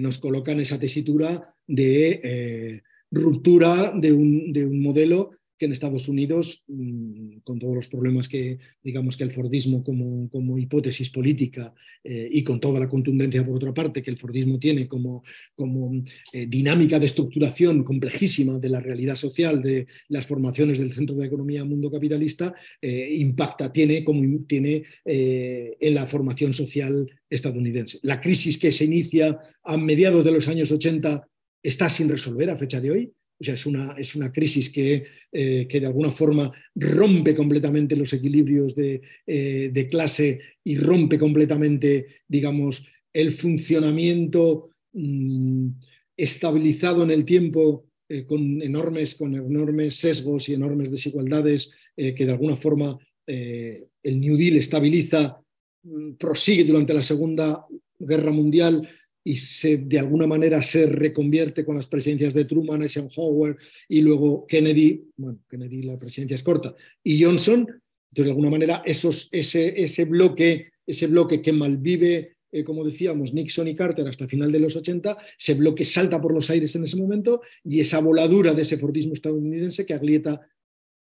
nos 0.00 0.18
coloca 0.18 0.52
en 0.52 0.60
esa 0.60 0.78
tesitura 0.80 1.54
de 1.66 2.82
ruptura 3.10 3.92
de 3.94 4.12
un, 4.12 4.52
de 4.52 4.64
un 4.64 4.80
modelo 4.80 5.32
que 5.60 5.66
en 5.66 5.72
Estados 5.72 6.08
Unidos, 6.08 6.64
mm, 6.68 7.40
con 7.44 7.58
todos 7.58 7.74
los 7.74 7.88
problemas 7.88 8.30
que, 8.30 8.58
digamos, 8.82 9.18
que 9.18 9.24
el 9.24 9.30
Fordismo 9.30 9.84
como, 9.84 10.58
hipótesis 10.58 11.10
política 11.10 11.74
eh, 12.02 12.28
y 12.32 12.42
con 12.42 12.58
toda 12.60 12.80
la 12.80 12.88
contundencia, 12.88 13.44
por 13.44 13.56
otra 13.56 13.74
parte, 13.74 14.02
que 14.02 14.10
el 14.10 14.16
Fordismo 14.16 14.58
tiene 14.58 14.88
como, 14.88 15.22
como 15.54 16.02
eh, 16.32 16.46
dinámica 16.46 16.98
de 16.98 17.04
estructuración 17.04 17.84
complejísima 17.84 18.58
de 18.58 18.70
la 18.70 18.80
realidad 18.80 19.16
social 19.16 19.60
de 19.60 19.86
las 20.08 20.26
formaciones 20.26 20.78
del 20.78 20.94
centro 20.94 21.14
de 21.14 21.26
economía 21.26 21.62
mundo 21.66 21.90
capitalista, 21.90 22.54
eh, 22.80 23.08
impacta, 23.18 23.70
tiene, 23.70 24.02
como, 24.02 24.46
tiene 24.46 24.84
en 25.04 25.94
la 25.94 26.06
formación 26.06 26.54
social 26.54 27.06
estadounidense. 27.28 27.98
La 28.02 28.18
crisis 28.18 28.56
que 28.56 28.72
se 28.72 28.86
inicia 28.86 29.38
a 29.62 29.76
mediados 29.76 30.24
de 30.24 30.32
los 30.32 30.48
años 30.48 30.72
80 30.72 31.28
está 31.62 31.90
sin 31.90 32.08
resolver 32.08 32.48
a 32.48 32.56
fecha 32.56 32.80
de 32.80 32.90
hoy. 32.90 33.12
O 33.40 33.44
sea, 33.44 33.54
es 33.54 33.64
una, 33.64 33.94
es 33.96 34.14
una 34.14 34.30
crisis 34.30 34.68
que, 34.68 35.04
eh, 35.32 35.66
que, 35.66 35.80
de 35.80 35.86
alguna 35.86 36.12
forma 36.12 36.52
rompe 36.74 37.34
completamente 37.34 37.96
los 37.96 38.12
equilibrios 38.12 38.74
de, 38.74 39.00
eh, 39.26 39.88
clase 39.90 40.40
y 40.62 40.76
rompe 40.76 41.18
completamente, 41.18 42.06
digamos, 42.28 42.84
el 43.14 43.32
funcionamiento 43.32 44.70
mm, 44.92 45.68
estabilizado 46.16 47.02
en 47.02 47.12
el 47.12 47.24
tiempo 47.24 47.86
eh, 48.10 48.26
con, 48.26 48.60
enormes, 48.60 49.14
con 49.14 49.34
enormes 49.34 49.94
sesgos 49.94 50.48
y 50.48 50.54
enormes 50.54 50.90
desigualdades 50.90 51.70
que 51.96 52.24
de 52.24 52.32
alguna 52.32 52.56
forma 52.56 52.98
el 53.26 54.20
New 54.20 54.36
Deal 54.36 54.56
estabiliza, 54.56 55.38
mm, 55.82 56.12
prosigue 56.14 56.64
durante 56.64 56.94
la 56.94 57.02
Segunda 57.02 57.66
Guerra 57.98 58.32
Mundial 58.32 58.88
y 59.22 59.36
se, 59.36 59.76
de 59.78 59.98
alguna 59.98 60.26
manera 60.26 60.62
se 60.62 60.86
reconvierte 60.86 61.64
con 61.64 61.76
las 61.76 61.86
presidencias 61.86 62.32
de 62.34 62.44
Truman, 62.44 62.82
Eisenhower 62.82 63.56
y 63.88 64.00
luego 64.00 64.46
Kennedy, 64.46 65.04
bueno, 65.16 65.40
Kennedy 65.48 65.82
la 65.82 65.98
presidencia 65.98 66.34
es 66.34 66.42
corta, 66.42 66.74
y 67.02 67.22
Johnson, 67.22 67.60
entonces 67.60 68.24
de 68.26 68.30
alguna 68.30 68.50
manera 68.50 68.82
esos, 68.84 69.28
ese, 69.30 69.80
ese, 69.80 70.04
bloque, 70.04 70.72
ese 70.86 71.06
bloque 71.06 71.42
que 71.42 71.52
malvive, 71.52 72.36
eh, 72.50 72.64
como 72.64 72.84
decíamos, 72.84 73.32
Nixon 73.32 73.68
y 73.68 73.76
Carter 73.76 74.08
hasta 74.08 74.26
final 74.26 74.50
de 74.50 74.60
los 74.60 74.74
80, 74.74 75.16
ese 75.38 75.54
bloque 75.54 75.84
salta 75.84 76.20
por 76.20 76.34
los 76.34 76.50
aires 76.50 76.74
en 76.74 76.84
ese 76.84 76.96
momento 76.96 77.42
y 77.62 77.80
esa 77.80 78.00
voladura 78.00 78.54
de 78.54 78.62
ese 78.62 78.78
Fordismo 78.78 79.12
estadounidense 79.12 79.86
que 79.86 79.94
Aglieta 79.94 80.40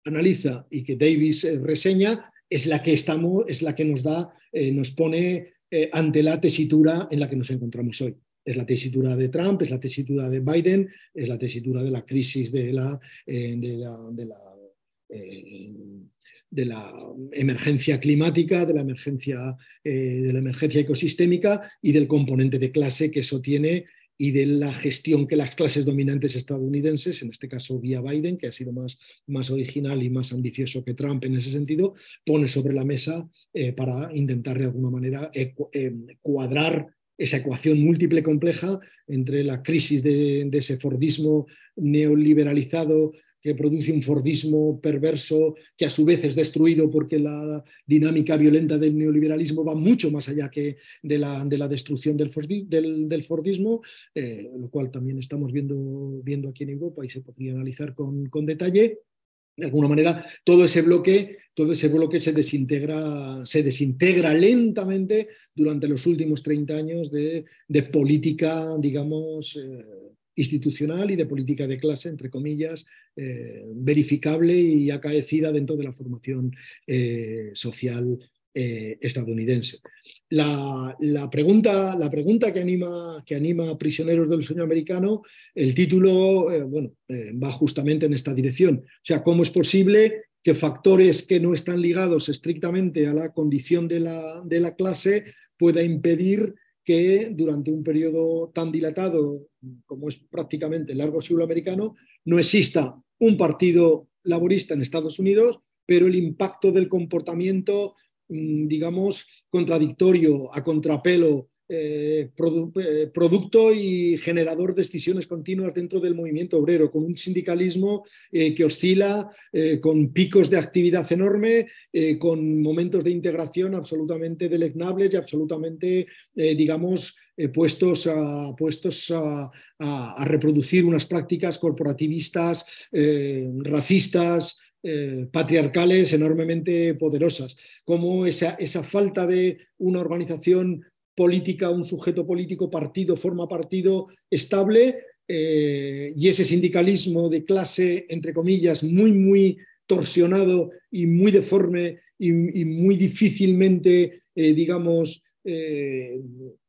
analiza 0.06 0.66
y 0.70 0.84
que 0.84 0.96
Davis 0.96 1.44
eh, 1.44 1.60
reseña, 1.60 2.32
es 2.50 2.68
la 2.68 2.82
que 2.82 2.94
estamos, 2.94 3.44
es 3.48 3.62
la 3.62 3.76
que 3.76 3.86
nos 3.86 4.04
da, 4.04 4.32
eh, 4.52 4.72
nos 4.72 4.92
pone 4.92 5.55
eh, 5.72 5.90
ante 5.92 6.22
la 6.22 6.40
tesitura 6.40 7.08
en 7.10 7.20
la 7.20 7.30
que 7.30 7.36
nos 7.36 7.50
encontramos 7.50 8.00
hoy. 8.02 8.16
Es 8.44 8.56
la 8.56 8.66
tesitura 8.66 9.16
de 9.16 9.30
Trump, 9.30 9.62
es 9.64 9.72
la 9.72 9.80
tesitura 9.80 10.30
de 10.30 10.40
Biden, 10.40 10.90
es 11.14 11.28
la 11.28 11.38
tesitura 11.38 11.82
de 11.82 11.92
la 11.92 12.06
crisis 12.06 12.52
de 12.52 12.72
la, 12.72 13.00
eh, 13.26 13.60
eh, 15.10 15.74
emergencia 17.32 18.00
climática, 18.00 18.66
de 18.66 18.74
la 18.74 18.82
emergencia, 18.82 19.58
de 19.84 20.32
la 20.32 20.40
emergencia 20.40 20.82
ecosistémica 20.82 21.70
y 21.82 21.92
del 21.92 22.08
componente 22.08 22.60
de 22.60 22.72
clase 22.72 23.12
que 23.12 23.22
eso 23.22 23.42
tiene 23.42 23.86
y 24.18 24.32
de 24.32 24.46
la 24.46 24.74
gestión 24.74 25.28
que 25.28 25.36
las 25.36 25.56
clases 25.56 25.86
dominantes 25.86 26.36
estadounidenses, 26.36 27.22
en 27.22 27.30
este 27.30 27.48
caso 27.48 27.80
vía 27.80 28.02
Biden, 28.02 28.38
que 28.38 28.48
ha 28.48 28.52
sido 28.52 28.72
más, 28.72 28.98
más 29.28 29.50
original 29.50 30.02
y 30.02 30.10
más 30.10 30.32
ambicioso 30.32 30.84
que 30.84 30.94
Trump 30.94 31.24
en 31.26 31.36
ese 31.36 31.52
sentido, 31.52 31.94
pone 32.26 32.48
sobre 32.48 32.74
la 32.74 32.86
mesa 32.86 33.28
eh, 33.54 33.74
para 33.74 34.16
intentar 34.16 34.58
de 34.58 34.66
alguna 34.66 34.90
manera 34.90 35.32
eh, 35.34 35.54
cuadrar 36.22 36.88
esa 37.18 37.38
ecuación 37.38 37.82
múltiple 37.82 38.24
compleja 38.24 38.80
entre 39.08 39.44
la 39.44 39.64
crisis 39.64 40.04
de, 40.04 40.46
de 40.50 40.58
ese 40.58 40.78
Fordismo 40.78 41.48
neoliberalizado 41.76 43.12
que 43.46 43.54
produce 43.54 43.92
un 43.92 44.02
Fordismo 44.02 44.82
perverso 44.82 45.54
que 45.78 45.86
a 45.86 45.90
su 45.92 46.04
vez 46.04 46.24
es 46.24 46.34
destruido 46.34 46.90
porque 46.90 47.20
la 47.20 47.64
dinámica 47.86 48.38
violenta 48.38 48.80
del 48.80 48.98
neoliberalismo 48.98 49.64
va 49.64 49.76
mucho 49.76 50.10
más 50.10 50.28
allá 50.30 50.50
que 50.50 50.78
de 51.04 51.20
la, 51.20 51.46
de 51.46 51.60
la 51.60 51.68
destrucción 51.68 52.18
del, 52.18 52.32
Fordismo, 53.24 53.84
eh, 54.16 54.50
lo 54.58 54.68
cual 54.72 54.90
también 54.90 55.20
estamos 55.20 55.52
viendo, 55.52 56.22
viendo 56.24 56.50
aquí 56.50 56.64
en 56.64 56.72
Europa 56.72 57.06
y 57.06 57.10
se 57.10 57.22
podría 57.22 57.54
analizar 57.54 57.94
con, 57.94 58.26
con 58.30 58.48
detalle. 58.48 59.02
De 59.56 59.66
alguna 59.66 59.90
manera 59.90 60.26
todo 60.44 60.66
ese 60.66 60.82
bloque, 60.82 61.38
todo 61.54 61.74
ese 61.74 61.90
bloque 61.90 62.20
se 62.20 62.34
desintegra, 62.34 63.46
se 63.46 63.62
desintegra 63.62 64.34
lentamente 64.34 65.28
durante 65.54 65.88
los 65.88 66.08
últimos 66.08 66.42
30 66.42 66.74
años 66.74 67.12
de, 67.12 67.46
de 67.68 67.84
política, 67.84 68.76
digamos, 68.80 69.56
eh, 69.56 70.15
institucional 70.36 71.12
y 71.12 71.16
de 71.16 71.26
política 71.26 71.68
de 71.68 71.78
clase, 71.78 72.10
entre 72.10 72.30
comillas, 72.30 72.86
eh, 73.16 73.64
verificable 73.74 74.58
y 74.58 74.92
acaecida 74.92 75.52
dentro 75.52 75.76
de 75.76 75.84
la 75.84 75.94
formación 75.94 76.54
eh, 76.86 77.52
social 77.54 78.20
eh, 78.54 78.98
estadounidense. 79.02 79.80
La, 80.30 80.96
pregunta, 81.32 81.98
la 81.98 82.10
pregunta 82.10 82.54
que, 82.54 82.60
anima, 82.60 83.24
que 83.26 83.36
anima 83.36 83.70
a 83.70 83.78
prisioneros 83.78 84.30
del 84.30 84.44
sueño 84.44 84.64
americano, 84.64 85.24
el 85.54 85.74
título 85.74 86.50
bueno, 86.68 86.94
va 87.10 87.52
justamente 87.52 88.06
en 88.06 88.14
esta 88.14 88.34
dirección. 88.34 88.84
O 88.86 89.06
sea, 89.06 89.24
¿cómo 89.24 89.44
es 89.44 89.50
posible 89.50 90.24
que 90.44 90.54
factores 90.54 91.26
que 91.26 91.40
no 91.40 91.54
están 91.54 91.82
ligados 91.82 92.30
estrictamente 92.30 93.08
a 93.08 93.14
la 93.14 93.34
condición 93.34 93.88
de 93.88 94.00
la, 94.00 94.42
de 94.46 94.60
la 94.60 94.76
clase 94.76 95.26
pueda 95.58 95.82
impedir 95.82 96.54
que 96.86 97.32
durante 97.32 97.72
un 97.72 97.84
periodo 97.84 98.52
tan 98.54 98.72
dilatado 98.72 99.48
como 99.86 100.08
es 100.08 100.18
prácticamente 100.30 100.92
el 100.92 101.00
largo 101.00 101.22
siglo 101.22 101.44
americano, 101.44 101.96
no 102.26 102.38
exista 102.38 102.96
un 103.20 103.38
partido 103.38 104.08
laborista 104.24 104.76
en 104.76 104.84
Estados 104.84 105.18
Unidos, 105.20 105.60
pero 105.86 106.08
el 106.08 106.16
impacto 106.16 106.72
del 106.72 106.88
comportamiento, 106.88 107.96
mm, 108.30 108.68
digamos, 108.68 109.28
contradictorio, 109.50 110.54
a 110.54 110.64
contrapelo 110.64 111.50
eh, 111.68 112.30
eh, 112.30 113.10
producto 113.12 113.74
y 113.74 114.20
generador 114.20 114.76
de 114.76 114.84
decisiones 114.84 115.26
continuas 115.26 115.74
dentro 115.74 116.00
del 116.00 116.14
movimiento 116.14 116.60
obrero, 116.60 116.92
con 116.92 117.04
un 117.04 117.18
sindicalismo 117.18 118.06
eh, 118.32 118.54
que 118.54 118.66
oscila, 118.66 119.32
con 119.82 120.12
picos 120.12 120.50
de 120.50 120.58
actividad 120.58 121.10
enorme, 121.12 121.68
con 122.20 122.62
momentos 122.62 123.04
de 123.04 123.12
integración 123.12 123.74
absolutamente 123.74 124.50
deleznables 124.50 125.14
y 125.14 125.18
absolutamente, 125.18 126.08
digamos, 126.36 127.16
puestos, 127.54 128.06
a, 128.08 128.54
puestos 128.58 129.12
a, 129.12 130.26
reproducir 130.26 130.86
unas 130.86 131.06
prácticas 131.06 131.58
corporativistas, 131.58 132.66
racistas, 133.64 134.60
patriarcales 135.32 136.12
enormemente 136.12 136.96
poderosas, 136.96 137.56
como 137.86 138.26
esa, 138.26 138.56
esa 138.60 138.84
falta 138.84 139.26
de 139.26 139.58
una 139.78 140.02
organización 140.02 140.84
política, 141.16 141.70
un 141.70 141.86
sujeto 141.86 142.26
político, 142.28 142.70
partido, 142.70 143.16
forma 143.16 143.48
partido 143.48 144.08
estable, 144.30 144.98
eh, 145.28 146.14
y 146.16 146.28
ese 146.28 146.44
sindicalismo 146.44 147.30
de 147.30 147.44
clase, 147.44 148.06
entre 148.10 148.34
comillas, 148.34 148.84
muy, 148.84 149.12
muy 149.12 149.58
torsionado 149.88 150.72
y 150.92 151.08
muy 151.08 151.32
deforme 151.32 152.00
y, 152.18 152.32
muy 152.32 152.96
difícilmente, 152.96 154.22
eh, 154.36 154.54
digamos, 154.54 155.24
eh, 155.44 156.20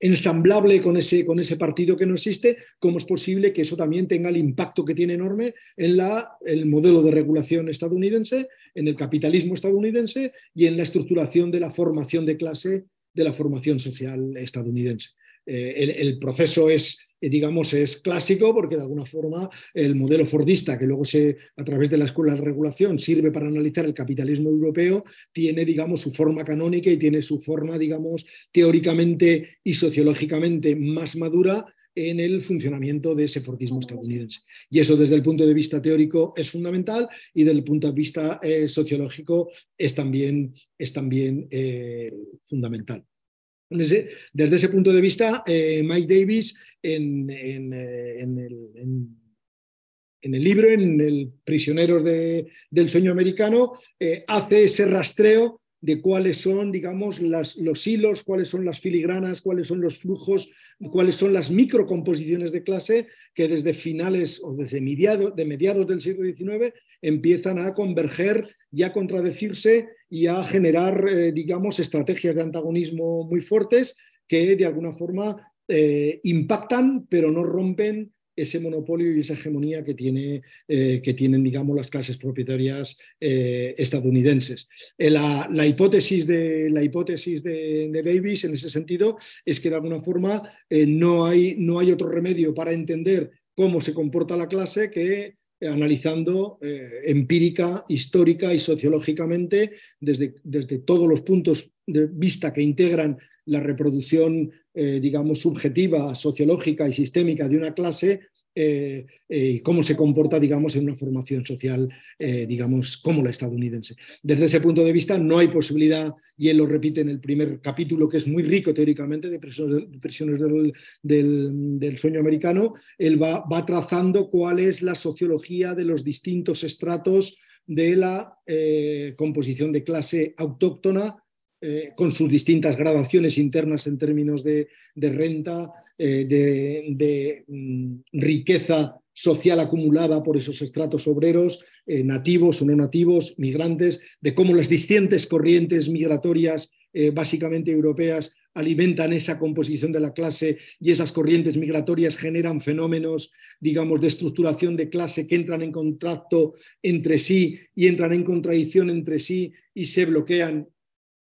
ensamblable 0.00 0.82
con 0.82 0.96
ese, 0.96 1.24
con 1.24 1.38
ese 1.40 1.56
partido 1.56 1.96
que 1.96 2.04
no 2.04 2.14
existe, 2.14 2.59
¿cómo 2.78 2.98
es 2.98 3.04
posible 3.04 3.52
que 3.52 3.62
eso 3.62 3.76
también 3.76 4.06
tenga 4.06 4.28
el 4.28 4.37
impacto 4.37 4.85
que 4.85 4.94
tiene 4.94 5.14
enorme 5.14 5.54
en 5.76 5.96
la, 5.96 6.32
el 6.44 6.66
modelo 6.66 7.02
de 7.02 7.11
regulación 7.11 7.68
estadounidense, 7.68 8.48
en 8.74 8.88
el 8.88 8.96
capitalismo 8.96 9.54
estadounidense 9.54 10.32
y 10.54 10.66
en 10.66 10.76
la 10.76 10.82
estructuración 10.82 11.50
de 11.50 11.61
la 11.61 11.70
formación 11.70 12.26
de 12.26 12.37
clase 12.37 12.84
de 13.16 13.24
la 13.24 13.32
formación 13.32 13.80
social 13.80 14.36
estadounidense. 14.36 15.10
Eh, 15.46 15.94
el, 15.98 16.18
proceso 16.18 16.68
es, 16.68 16.98
eh, 17.20 17.30
digamos, 17.30 17.72
es 17.72 17.96
clásico 17.96 18.52
porque 18.52 18.76
de 18.76 18.82
alguna 18.82 19.06
forma 19.06 19.48
el 19.72 19.94
modelo 19.94 20.26
fordista, 20.26 20.78
que 20.78 20.86
luego 20.86 21.04
se, 21.04 21.36
a 21.56 21.64
través 21.64 21.88
de 21.88 21.96
la 21.96 22.04
escuela 22.04 22.34
de 22.34 22.42
regulación 22.42 22.98
sirve 22.98 23.30
para 23.30 23.46
analizar 23.46 23.86
el 23.86 23.94
capitalismo 23.94 24.50
europeo, 24.50 25.04
tiene, 25.32 25.64
digamos, 25.64 26.00
su 26.00 26.12
forma 26.12 26.44
canónica 26.44 26.90
y 26.90 26.98
tiene 26.98 27.22
su 27.22 27.40
forma, 27.40 27.78
digamos, 27.78 28.26
teóricamente 28.52 29.58
y 29.64 29.72
sociológicamente 29.72 30.76
más 30.76 31.16
madura 31.16 31.64
en 31.97 32.20
el 32.20 32.42
funcionamiento 32.42 33.14
de 33.14 33.24
ese 33.24 33.40
fortismo 33.40 33.80
estadounidense. 33.80 34.40
Y 34.70 34.80
eso 34.80 34.97
desde 34.97 35.14
el 35.16 35.22
punto 35.22 35.47
de 35.47 35.55
vista 35.55 35.80
teórico 35.80 36.34
es 36.36 36.51
fundamental 36.51 37.09
y 37.34 37.42
desde 37.42 37.59
el 37.59 37.64
punto 37.64 37.86
de 37.86 37.94
vista 37.94 38.38
eh, 38.42 38.68
sociológico 38.68 39.51
es 39.76 39.94
también, 39.94 40.55
es 40.78 40.92
también 40.92 41.49
eh, 41.51 42.12
fundamental. 42.44 43.03
Desde, 43.68 44.11
ese 44.32 44.68
punto 44.68 44.92
de 44.92 45.01
vista, 45.01 45.42
eh, 45.47 45.82
Mike 45.82 46.14
Davis 46.14 46.57
en, 46.82 47.28
en, 47.30 47.72
el, 47.72 48.70
en, 50.20 50.34
el, 50.34 50.44
libro, 50.44 50.68
en 50.68 51.01
el 51.01 51.32
Prisioneros 51.44 52.05
del 52.05 52.88
Sueño 52.88 53.11
Americano, 53.11 53.72
hace 54.28 54.64
ese 54.64 54.86
rastreo 54.86 55.62
de 55.87 56.01
cuáles 56.01 56.39
son, 56.39 56.72
digamos, 56.72 57.20
los 57.20 57.87
hilos, 57.87 58.24
cuáles 58.24 58.49
son 58.49 58.64
las 58.64 58.80
filigranas, 58.80 59.41
cuáles 59.41 59.68
son 59.68 59.80
los 59.80 59.99
flujos, 59.99 60.51
cuáles 60.91 61.14
son 61.14 61.32
las 61.32 61.49
microcomposiciones 61.49 62.51
de 62.51 62.64
clase 62.64 63.07
que 63.32 63.47
desde 63.47 63.72
finales 63.72 64.41
o 64.43 64.53
desde 64.53 64.80
mediados, 64.80 65.37
de 65.37 65.45
mediados 65.45 65.87
del 65.87 66.01
siglo 66.01 66.24
XIX 66.24 66.74
empiezan 67.01 67.61
a 67.61 67.72
converger 67.72 68.53
y 68.72 68.82
a 68.82 68.93
contradecirse 68.93 69.89
y 70.11 70.26
a 70.26 70.43
generar, 70.43 71.09
eh, 71.09 71.30
digamos, 71.30 71.78
estrategias 71.78 72.34
de 72.34 72.43
antagonismo 72.43 73.22
muy 73.22 73.41
fuertes 73.41 73.95
que 74.26 74.57
de 74.57 74.66
alguna 74.66 74.93
forma 74.93 75.53
eh, 75.68 76.18
impactan 76.24 77.07
pero 77.09 77.30
no 77.30 77.45
rompen 77.45 78.12
ese 78.37 78.61
monopolio 78.61 79.16
y 79.16 79.20
esa 79.20 79.32
hegemonía 79.32 79.82
que, 79.82 79.95
tiene, 79.95 80.43
eh, 80.68 81.01
que 81.03 81.14
tienen, 81.14 81.43
digamos, 81.43 81.74
las 81.74 81.89
clases 81.89 82.18
propietarias 82.18 82.99
eh, 83.18 83.74
estadounidenses. 83.78 84.68
Eh, 84.99 85.11
la, 85.11 85.66
hipótesis, 85.66 86.26
de, 86.26 86.68
la 86.70 86.82
hipótesis 86.82 87.43
de, 87.43 87.91
Davis 88.05 88.45
en 88.45 88.55
ese 88.55 88.68
sentido 88.68 89.16
es 89.45 89.59
que 89.59 89.70
de 89.70 89.76
alguna 89.76 90.01
forma 90.03 90.43
no, 90.70 91.24
hay, 91.24 91.57
no 91.59 91.78
hay 91.78 91.91
otro 91.91 92.09
remedio 92.09 92.55
para 92.55 92.72
entender 92.72 93.30
cómo 93.55 93.80
se 93.80 93.95
comporta 93.95 94.37
la 94.37 94.47
clase 94.47 94.91
que 94.91 95.37
analizando 95.62 96.59
empírica, 96.61 97.87
histórica 97.89 98.53
y 98.53 98.59
sociológicamente 98.59 99.72
desde, 99.99 100.34
desde 100.45 100.78
todos 100.78 101.09
los 101.09 101.22
puntos 101.22 101.72
de 101.87 102.07
vista 102.07 102.53
que 102.53 102.61
integran 102.61 103.16
la 103.47 103.61
reproducción, 103.61 104.51
eh, 104.74 105.01
digamos, 105.01 105.40
subjetiva, 105.40 106.14
sociológica 106.14 106.88
y 106.88 106.92
sistémica 106.92 107.49
de 107.49 107.57
una 107.57 107.74
clase, 107.74 108.20
eh, 108.59 109.05
eh, 109.28 109.51
y 109.51 109.61
cómo 109.61 109.82
se 109.82 109.97
comporta, 109.97 110.40
digamos, 110.40 110.74
en 110.76 110.84
una 110.84 110.97
formación 110.97 111.44
social, 111.44 111.88
digamos, 112.18 112.97
como 112.97 113.22
la 113.22 113.30
estadounidense. 113.30 113.94
Desde 114.22 114.47
ese 114.47 114.61
punto 114.62 114.82
de 114.82 114.92
vista, 114.92 115.18
no 115.18 115.38
hay 115.38 115.49
posibilidad, 115.49 116.14
y 116.38 116.49
él 116.49 116.57
lo 116.57 116.66
repite 116.66 117.03
en 117.03 117.11
el 117.11 117.20
primer 117.20 117.61
capítulo, 117.61 118.09
que 118.09 118.16
es 118.16 118.26
muy 118.26 118.42
rico 118.42 118.72
teóricamente, 118.72 119.28
de 119.28 119.38
presiones, 119.38 120.40
del, 121.03 121.99
sueño 121.99 122.20
americano, 122.20 122.72
él 122.97 123.22
va, 123.22 123.44
va, 123.47 123.66
trazando 123.66 124.30
cuál 124.30 124.59
es 124.59 124.80
la 124.80 124.94
sociología 124.94 125.74
de 125.74 125.84
los 125.84 126.03
distintos 126.03 126.64
estratos 126.64 127.36
de 127.66 127.94
la 127.97 128.38
composición 129.16 129.70
de 129.70 129.84
clase 129.84 130.34
autóctona 130.38 131.16
eh, 131.59 131.92
con 131.96 132.12
sus 132.12 132.28
distintas 132.28 132.76
gradaciones 132.76 133.38
internas 133.38 133.86
en 133.86 133.96
términos 133.96 134.44
de, 134.44 134.68
renta, 134.94 135.72
eh, 135.96 136.26
de, 136.28 137.44
mm, 137.48 137.94
riqueza 138.12 138.96
social 139.14 139.61
acumulada 139.61 140.22
por 140.22 140.36
esos 140.36 140.61
estratos 140.61 141.07
obreros, 141.07 141.64
eh, 141.86 142.04
nativos 142.04 142.61
o 142.61 142.66
no 142.66 142.76
nativos, 142.76 143.34
migrantes, 143.38 144.00
de 144.20 144.34
cómo 144.34 144.54
las 144.54 144.68
distintas 144.68 145.26
corrientes 145.26 145.88
migratorias, 145.88 146.70
básicamente 147.12 147.70
europeas, 147.70 148.32
alimentan 148.54 149.12
esa 149.12 149.38
composición 149.38 149.92
de 149.92 150.00
la 150.00 150.14
clase 150.14 150.57
y 150.80 150.90
esas 150.90 151.12
corrientes 151.12 151.59
migratorias 151.59 152.16
generan 152.16 152.62
fenómenos, 152.62 153.32
digamos, 153.61 154.00
de 154.00 154.07
estructuración 154.07 154.76
de 154.76 154.88
clase 154.88 155.26
que 155.26 155.34
entran 155.36 155.61
en 155.61 155.72
contacto 155.72 156.54
entre 156.82 157.18
sí 157.18 157.61
y 157.74 157.86
entran 157.86 158.14
en 158.14 158.24
contradicción 158.24 158.88
entre 158.88 159.18
sí 159.18 159.52
y 159.74 159.84
se 159.84 160.07
bloquean 160.07 160.68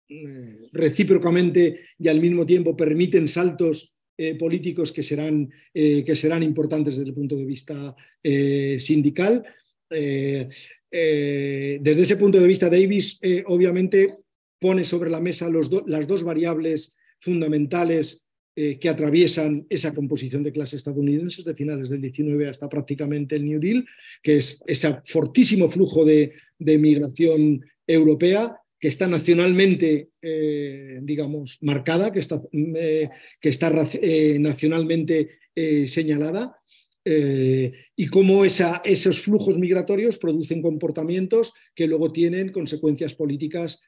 eh, 0.08 0.70
recíprocamente 0.72 1.80
y 1.98 2.08
al 2.10 2.22
mismo 2.22 2.46
tiempo 2.46 2.78
permiten 2.78 3.28
saltos 3.28 3.92
eh, 4.16 4.36
políticos 4.36 4.92
que 4.92 5.02
serán, 5.02 5.50
eh, 5.74 6.04
que 6.06 6.16
serán, 6.16 6.44
importantes 6.44 6.98
desde 6.98 7.10
el 7.10 7.16
punto 7.16 7.36
de 7.36 7.46
vista 7.46 7.96
sindical. 8.78 9.44
desde 9.90 10.52
ese 12.02 12.18
punto 12.18 12.40
de 12.40 12.48
vista, 12.48 12.70
Davis 12.70 13.20
obviamente 13.48 14.16
pone 14.60 14.84
sobre 14.84 15.10
la 15.10 15.20
mesa 15.20 15.50
las 15.50 16.08
dos 16.08 16.24
variables 16.24 16.96
fundamentales 17.20 18.24
que 18.56 18.90
atraviesan 18.90 19.66
esa 19.70 19.94
composición 19.94 20.44
de 20.44 20.52
clase 20.52 20.76
estadounidense 20.78 21.44
de 21.44 21.56
finales 21.56 21.90
del 21.90 22.02
19 22.02 22.48
hasta 22.48 22.70
prácticamente 22.70 23.36
el 23.36 23.46
New 23.46 23.60
Deal, 23.60 23.86
que 24.22 24.38
es 24.38 24.62
ese 24.66 24.98
fortísimo 25.06 25.68
flujo 25.68 26.06
de, 26.06 26.34
de 26.58 26.78
migración 26.78 27.66
europea 27.86 28.56
que 28.86 28.90
está 28.90 29.08
nacionalmente, 29.08 30.10
eh, 30.22 31.00
digamos, 31.02 31.58
marcada, 31.62 32.14
que 32.14 32.20
está, 32.20 32.40
eh, 32.54 33.10
que 33.42 33.50
está 33.50 33.74
eh, 34.00 34.38
nacionalmente 34.38 35.40
señalada, 35.88 36.56
y 37.04 38.08
cómo 38.08 38.46
esos 38.46 39.22
flujos 39.24 39.58
migratorios 39.58 40.20
producen 40.20 40.62
comportamientos 40.62 41.52
que 41.74 41.88
luego 41.88 42.12
tienen 42.12 42.52
consecuencias 42.52 43.16
políticas 43.16 43.80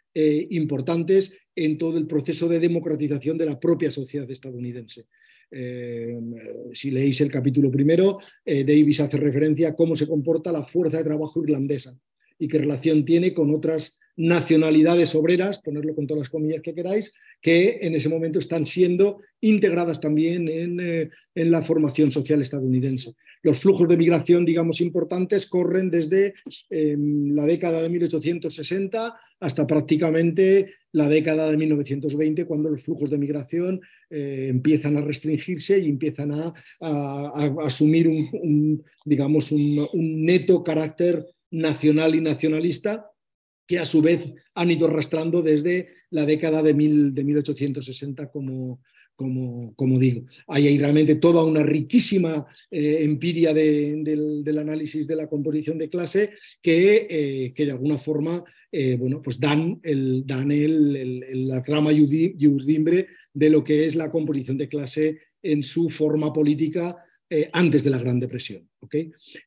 importantes 0.49 1.31
en 1.55 1.77
todo 1.77 1.97
el 1.97 2.07
proceso 2.07 2.47
de 2.47 2.59
democratización 2.59 3.37
de 3.37 3.45
la 3.45 3.59
propia 3.59 3.91
sociedad 3.91 4.29
estadounidense. 4.31 5.05
si 6.73 6.91
leéis 6.91 7.21
el 7.21 7.29
capítulo 7.29 7.69
primero, 7.69 8.17
Davis 8.45 9.01
hace 9.01 9.17
referencia 9.17 9.69
a 9.69 9.75
cómo 9.75 9.95
se 9.95 10.07
comporta 10.07 10.51
la 10.51 10.63
fuerza 10.63 10.97
de 10.97 11.03
trabajo 11.03 11.43
irlandesa 11.43 11.99
y 12.39 12.47
qué 12.47 12.59
relación 12.59 13.03
tiene 13.03 13.33
con 13.33 13.53
otras 13.53 13.99
nacionalidades 14.17 15.13
obreras, 15.13 15.59
ponerlo 15.59 15.93
con 15.93 16.07
todas 16.07 16.21
las 16.21 16.29
comillas 16.29 16.63
que 16.63 16.73
queráis, 16.73 17.13
que 17.39 17.77
en 17.81 17.93
ese 17.93 18.09
momento 18.09 18.39
están 18.39 18.65
siendo 18.65 19.19
integradas 19.41 20.01
también 20.01 20.49
en, 20.49 20.79
eh, 20.79 21.09
la 21.35 21.61
formación 21.61 22.09
social 22.09 22.41
estadounidense. 22.41 23.13
Los 23.43 23.59
flujos 23.59 23.87
de 23.87 23.95
migración, 23.95 24.43
digamos, 24.43 24.81
importantes 24.81 25.45
corren 25.45 25.91
desde 25.91 26.33
em, 26.71 27.35
la 27.35 27.45
década 27.45 27.79
de 27.83 27.89
1860 27.89 29.15
hasta 29.39 29.67
prácticamente 29.67 30.73
la 30.93 31.07
década 31.07 31.51
de 31.51 31.57
1920, 31.57 32.45
cuando 32.45 32.69
los 32.69 32.81
flujos 32.81 33.11
de 33.11 33.19
migración 33.19 33.79
eh, 34.09 34.47
empiezan 34.49 34.97
a 34.97 35.01
restringirse 35.01 35.77
y 35.77 35.89
empiezan 35.89 36.31
a, 36.31 36.53
asumir 37.63 38.07
un, 38.07 38.83
digamos, 39.05 39.51
un 39.51 40.25
neto 40.25 40.63
carácter 40.63 41.23
nacional 41.51 42.15
y 42.15 42.21
nacionalista 42.21 43.11
que 43.67 43.79
a 43.79 43.85
su 43.85 44.01
vez 44.01 44.33
han 44.55 44.71
ido 44.71 44.87
arrastrando 44.87 45.41
desde 45.41 45.89
la 46.09 46.25
década 46.25 46.63
de, 46.63 46.73
de 46.73 47.23
1860, 47.23 48.31
como, 48.31 48.81
como, 49.15 49.73
como, 49.75 49.99
digo. 49.99 50.23
Hay 50.47 50.67
ahí 50.67 50.77
realmente 50.77 51.15
toda 51.15 51.43
una 51.43 51.63
riquísima 51.63 52.47
eh, 52.71 52.99
empiria 53.01 53.53
del, 53.53 54.57
análisis 54.57 55.05
de 55.05 55.15
la 55.15 55.27
composición 55.27 55.77
de 55.77 55.89
clase 55.89 56.31
que, 56.61 57.07
eh, 57.09 57.53
que 57.53 57.65
de 57.65 57.71
alguna 57.71 57.97
forma 57.97 58.43
eh, 58.71 58.97
bueno, 58.97 59.21
pues 59.21 59.39
dan, 59.39 59.79
el, 59.83 60.25
dan 60.25 60.51
el, 60.51 61.47
la 61.47 61.63
trama 61.63 61.93
y 61.93 62.01
urdimbre 62.47 63.07
de 63.33 63.49
lo 63.49 63.63
que 63.63 63.85
es 63.85 63.95
la 63.95 64.11
composición 64.11 64.57
de 64.57 64.67
clase 64.67 65.19
en 65.41 65.63
su 65.63 65.89
forma 65.89 66.33
política 66.33 66.97
eh, 67.29 67.49
antes 67.51 67.83
de 67.83 67.89
la 67.89 67.99
Gran 67.99 68.19
Depresión. 68.19 68.69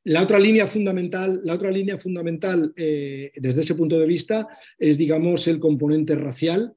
La 0.05 0.23
otra 0.23 0.39
línea 0.39 0.67
fundamental, 0.67 1.41
la 1.45 1.55
otra 1.55 1.71
línea 1.71 1.99
fundamental 1.99 2.73
eh, 2.77 3.33
desde 3.37 3.63
ese 3.63 3.75
punto 3.75 3.99
de 3.99 4.07
vista 4.07 4.49
es, 4.79 4.99
digamos, 4.99 5.47
el 5.49 5.59
componente 5.59 6.15
racial 6.15 6.75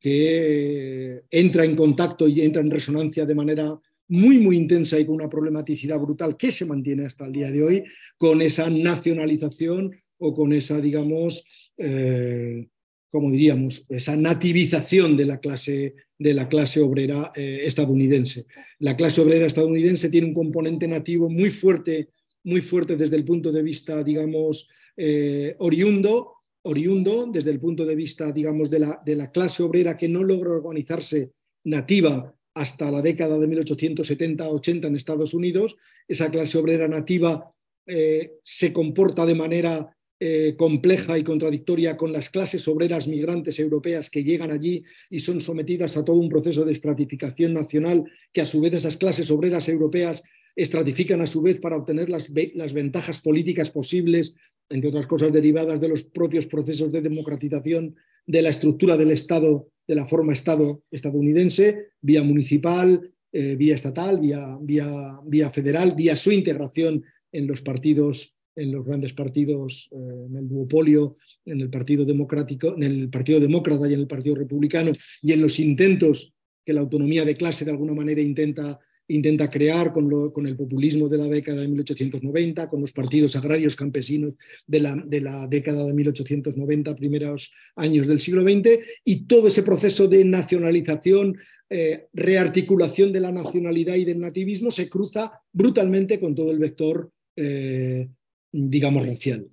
que 0.00 1.22
entra 1.30 1.64
en 1.64 1.76
contacto 1.76 2.28
y 2.28 2.42
entra 2.42 2.62
en 2.62 2.70
resonancia 2.70 3.26
de 3.26 3.34
manera 3.34 3.78
muy, 4.08 4.38
muy 4.38 4.56
intensa 4.56 4.98
y 4.98 5.04
con 5.04 5.16
una 5.16 5.28
problematicidad 5.28 5.98
brutal 5.98 6.36
que 6.36 6.50
se 6.50 6.64
mantiene 6.64 7.06
hasta 7.06 7.26
el 7.26 7.32
día 7.32 7.50
de 7.50 7.62
hoy 7.62 7.84
con 8.16 8.40
esa 8.40 8.70
nacionalización 8.70 9.94
o 10.18 10.34
con 10.34 10.52
esa, 10.52 10.80
digamos, 10.80 11.44
eh, 11.76 12.68
como 13.10 13.30
diríamos, 13.30 13.84
esa 13.88 14.16
nativización 14.16 15.16
de 15.16 15.26
la 15.26 15.38
clase, 15.38 15.94
de 16.18 16.34
la 16.34 16.48
clase 16.48 16.80
obrera 16.80 17.32
eh, 17.34 17.60
estadounidense. 17.64 18.46
La 18.80 18.96
clase 18.96 19.20
obrera 19.20 19.46
estadounidense 19.46 20.10
tiene 20.10 20.26
un 20.26 20.34
componente 20.34 20.86
nativo 20.86 21.30
muy 21.30 21.50
fuerte, 21.50 22.10
muy 22.44 22.60
fuerte 22.60 22.96
desde 22.96 23.16
el 23.16 23.24
punto 23.24 23.50
de 23.50 23.62
vista, 23.62 24.02
digamos, 24.04 24.68
eh, 24.96 25.54
oriundo, 25.58 26.34
oriundo, 26.62 27.28
desde 27.32 27.50
el 27.50 27.60
punto 27.60 27.86
de 27.86 27.94
vista, 27.94 28.30
digamos, 28.32 28.68
de 28.68 28.80
la, 28.80 29.00
de 29.04 29.16
la 29.16 29.30
clase 29.30 29.62
obrera 29.62 29.96
que 29.96 30.08
no 30.08 30.22
logra 30.22 30.50
organizarse 30.50 31.32
nativa 31.64 32.34
hasta 32.54 32.90
la 32.90 33.00
década 33.00 33.38
de 33.38 33.48
1870-80 33.48 34.86
en 34.86 34.96
Estados 34.96 35.32
Unidos. 35.32 35.76
Esa 36.06 36.30
clase 36.30 36.58
obrera 36.58 36.88
nativa 36.88 37.52
eh, 37.86 38.32
se 38.42 38.72
comporta 38.72 39.24
de 39.24 39.34
manera 39.34 39.96
eh, 40.20 40.56
compleja 40.56 41.16
y 41.16 41.22
contradictoria 41.22 41.96
con 41.96 42.12
las 42.12 42.28
clases 42.28 42.66
obreras 42.66 43.06
migrantes 43.06 43.60
europeas 43.60 44.10
que 44.10 44.24
llegan 44.24 44.50
allí 44.50 44.82
y 45.10 45.20
son 45.20 45.40
sometidas 45.40 45.96
a 45.96 46.04
todo 46.04 46.16
un 46.16 46.28
proceso 46.28 46.64
de 46.64 46.72
estratificación 46.72 47.54
nacional 47.54 48.04
que 48.32 48.40
a 48.40 48.46
su 48.46 48.60
vez 48.60 48.72
esas 48.72 48.96
clases 48.96 49.30
obreras 49.30 49.68
europeas 49.68 50.24
estratifican 50.56 51.20
a 51.20 51.26
su 51.28 51.40
vez 51.40 51.60
para 51.60 51.76
obtener 51.76 52.10
las, 52.10 52.28
las 52.54 52.72
ventajas 52.72 53.20
políticas 53.20 53.70
posibles, 53.70 54.34
entre 54.68 54.88
otras 54.88 55.06
cosas 55.06 55.32
derivadas 55.32 55.80
de 55.80 55.88
los 55.88 56.02
propios 56.02 56.46
procesos 56.46 56.90
de 56.90 57.00
democratización 57.00 57.94
de 58.26 58.42
la 58.42 58.48
estructura 58.48 58.96
del 58.96 59.12
Estado, 59.12 59.68
de 59.86 59.94
la 59.94 60.08
forma 60.08 60.32
Estado 60.32 60.82
estadounidense, 60.90 61.90
vía 62.00 62.24
municipal, 62.24 63.08
eh, 63.30 63.54
vía 63.54 63.76
estatal, 63.76 64.18
vía, 64.18 64.58
vía, 64.60 65.20
vía 65.24 65.50
federal, 65.50 65.94
vía 65.96 66.16
su 66.16 66.32
integración 66.32 67.04
en 67.30 67.46
los 67.46 67.62
partidos 67.62 68.34
en 68.58 68.72
los 68.72 68.84
grandes 68.84 69.12
partidos, 69.12 69.88
eh, 69.92 70.26
en 70.28 70.36
el 70.36 70.48
duopolio, 70.48 71.14
en 71.44 71.60
el 71.60 71.70
Partido 71.70 72.04
Democrático, 72.04 72.74
en 72.74 72.82
el 72.82 73.08
Partido 73.08 73.40
Demócrata 73.40 73.88
y 73.88 73.94
en 73.94 74.00
el 74.00 74.06
Partido 74.06 74.34
Republicano, 74.34 74.92
y 75.22 75.32
en 75.32 75.40
los 75.40 75.58
intentos 75.60 76.34
que 76.64 76.72
la 76.72 76.80
autonomía 76.80 77.24
de 77.24 77.36
clase 77.36 77.64
de 77.64 77.70
alguna 77.70 77.94
manera 77.94 78.20
intenta, 78.20 78.78
intenta 79.06 79.48
crear 79.48 79.92
con, 79.92 80.32
con 80.32 80.46
el 80.46 80.56
populismo 80.56 81.08
de 81.08 81.18
la 81.18 81.26
década 81.26 81.62
de 81.62 81.68
1890, 81.68 82.68
con 82.68 82.80
los 82.80 82.92
partidos 82.92 83.36
agrarios 83.36 83.76
campesinos 83.76 84.34
de 84.66 84.80
la, 84.80 84.96
de 84.96 85.20
la 85.20 85.46
década 85.46 85.86
de 85.86 85.94
1890, 85.94 86.94
primeros 86.96 87.52
años 87.76 88.06
del 88.06 88.20
siglo 88.20 88.42
XX, 88.42 88.80
y 89.04 89.24
todo 89.26 89.48
ese 89.48 89.62
proceso 89.62 90.08
de 90.08 90.24
nacionalización, 90.24 91.38
eh, 91.70 92.08
rearticulación 92.12 93.12
de 93.12 93.20
la 93.20 93.32
nacionalidad 93.32 93.94
y 93.94 94.04
del 94.04 94.20
nativismo 94.20 94.70
se 94.70 94.88
cruza 94.88 95.40
brutalmente 95.52 96.18
con 96.18 96.34
todo 96.34 96.50
el 96.50 96.58
vector 96.58 97.10
eh, 97.40 98.08
digamos, 98.52 99.06
racial. 99.06 99.48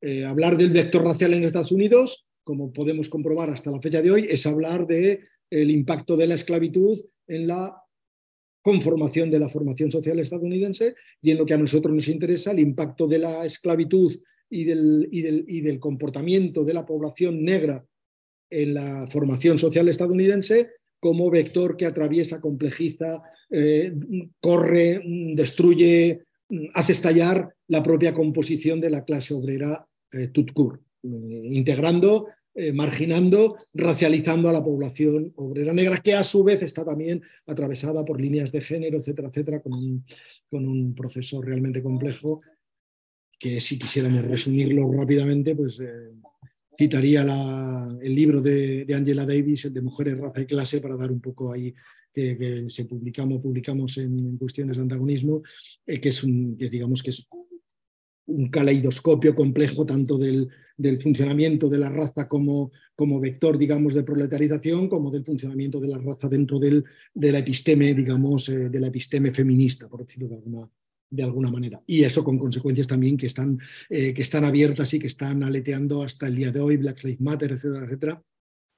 Eh, 0.00 0.24
hablar 0.24 0.56
del 0.56 0.70
vector 0.70 1.04
racial 1.04 1.34
en 1.34 1.44
Estados 1.44 1.72
Unidos, 1.72 2.26
como 2.42 2.72
podemos 2.72 3.08
comprobar 3.08 3.50
hasta 3.50 3.70
la 3.70 3.80
fecha 3.80 4.02
de 4.02 4.10
hoy, 4.10 4.26
es 4.28 4.46
hablar 4.46 4.86
del 4.86 5.20
el 5.50 5.70
impacto 5.70 6.16
de 6.16 6.26
la 6.26 6.34
esclavitud 6.34 6.98
en 7.26 7.46
la 7.46 7.74
conformación 8.62 9.30
de 9.30 9.38
la 9.38 9.48
formación 9.48 9.90
social 9.90 10.18
estadounidense 10.20 10.94
y 11.20 11.30
en 11.30 11.38
lo 11.38 11.46
que 11.46 11.54
a 11.54 11.58
nosotros 11.58 11.94
nos 11.94 12.08
interesa, 12.08 12.52
el 12.52 12.60
impacto 12.60 13.06
de 13.06 13.18
la 13.18 13.44
esclavitud 13.44 14.12
y 14.50 14.64
del, 14.64 15.08
y 15.10 15.22
del, 15.22 15.44
y 15.46 15.60
del 15.60 15.78
comportamiento 15.78 16.64
de 16.64 16.74
la 16.74 16.86
población 16.86 17.44
negra 17.44 17.84
en 18.50 18.74
la 18.74 19.06
formación 19.10 19.58
social 19.58 19.88
estadounidense 19.88 20.70
como 21.00 21.30
vector 21.30 21.76
que 21.76 21.84
atraviesa, 21.84 22.40
complejiza, 22.40 23.22
eh, 23.50 23.92
corre, 24.40 25.02
destruye, 25.34 26.22
hace 26.74 26.92
estallar 26.92 27.54
la 27.68 27.82
propia 27.82 28.12
composición 28.12 28.80
de 28.80 28.90
la 28.90 29.04
clase 29.04 29.34
obrera 29.34 29.86
eh, 30.12 30.28
Tutkur, 30.28 30.80
eh, 31.02 31.08
integrando, 31.52 32.28
eh, 32.54 32.72
marginando, 32.72 33.56
racializando 33.72 34.48
a 34.48 34.52
la 34.52 34.62
población 34.62 35.32
obrera 35.36 35.72
negra, 35.72 35.98
que 35.98 36.14
a 36.14 36.22
su 36.22 36.44
vez 36.44 36.62
está 36.62 36.84
también 36.84 37.22
atravesada 37.46 38.04
por 38.04 38.20
líneas 38.20 38.52
de 38.52 38.60
género, 38.60 38.98
etcétera, 38.98 39.28
etcétera, 39.28 39.60
con 39.60 39.72
un, 39.72 40.04
con 40.50 40.66
un 40.66 40.94
proceso 40.94 41.42
realmente 41.42 41.82
complejo 41.82 42.40
que 43.38 43.60
si 43.60 43.78
quisiéramos 43.78 44.24
resumirlo 44.24 44.90
rápidamente, 44.92 45.56
pues 45.56 45.78
citaría 46.78 47.22
el 48.00 48.14
libro 48.14 48.40
de, 48.40 48.84
de, 48.84 48.94
Angela 48.94 49.26
Davis, 49.26 49.64
el 49.66 49.74
de 49.74 49.82
Mujeres, 49.82 50.16
Raza 50.16 50.40
y 50.40 50.46
Clase, 50.46 50.80
para 50.80 50.96
dar 50.96 51.10
un 51.10 51.20
poco 51.20 51.52
ahí 51.52 51.74
que, 52.14 52.64
se 52.68 52.84
publicamos, 52.84 53.42
publicamos 53.42 53.98
en, 53.98 54.36
cuestiones 54.38 54.76
de 54.76 54.82
antagonismo, 54.82 55.42
eh, 55.86 56.00
que 56.00 56.10
es 56.10 56.22
un, 56.22 56.56
digamos 56.56 57.02
que 57.02 57.10
es 57.10 57.26
un 58.26 58.48
caleidoscopio 58.48 59.34
complejo 59.34 59.84
tanto 59.84 60.16
del, 60.16 60.48
del, 60.76 61.00
funcionamiento 61.02 61.68
de 61.68 61.78
la 61.78 61.90
raza 61.90 62.26
como, 62.26 62.72
como 62.94 63.20
vector, 63.20 63.58
digamos, 63.58 63.92
de 63.92 64.04
proletarización, 64.04 64.88
como 64.88 65.10
del 65.10 65.24
funcionamiento 65.24 65.80
de 65.80 65.88
la 65.88 65.98
raza 65.98 66.28
dentro 66.28 66.58
del, 66.58 66.84
de 67.12 67.32
la 67.32 67.40
episteme, 67.40 67.92
digamos, 67.92 68.48
eh, 68.48 68.70
de 68.70 68.80
la 68.80 68.86
episteme 68.86 69.30
feminista, 69.30 69.88
por 69.88 70.06
decirlo 70.06 70.28
de 70.28 70.36
alguna, 70.36 70.70
de 71.10 71.22
alguna 71.22 71.50
manera. 71.50 71.82
Y 71.86 72.04
eso 72.04 72.24
con 72.24 72.38
consecuencias 72.38 72.86
también 72.86 73.16
que 73.16 73.26
están, 73.26 73.58
eh, 73.90 74.14
que 74.14 74.22
están 74.22 74.44
abiertas 74.44 74.94
y 74.94 74.98
que 74.98 75.08
están 75.08 75.42
aleteando 75.42 76.02
hasta 76.02 76.26
el 76.28 76.36
día 76.36 76.50
de 76.50 76.60
hoy, 76.60 76.76
Black 76.76 77.04
Lives 77.04 77.20
Matter, 77.20 77.52
etcétera, 77.52 77.84
etcétera, 77.84 78.22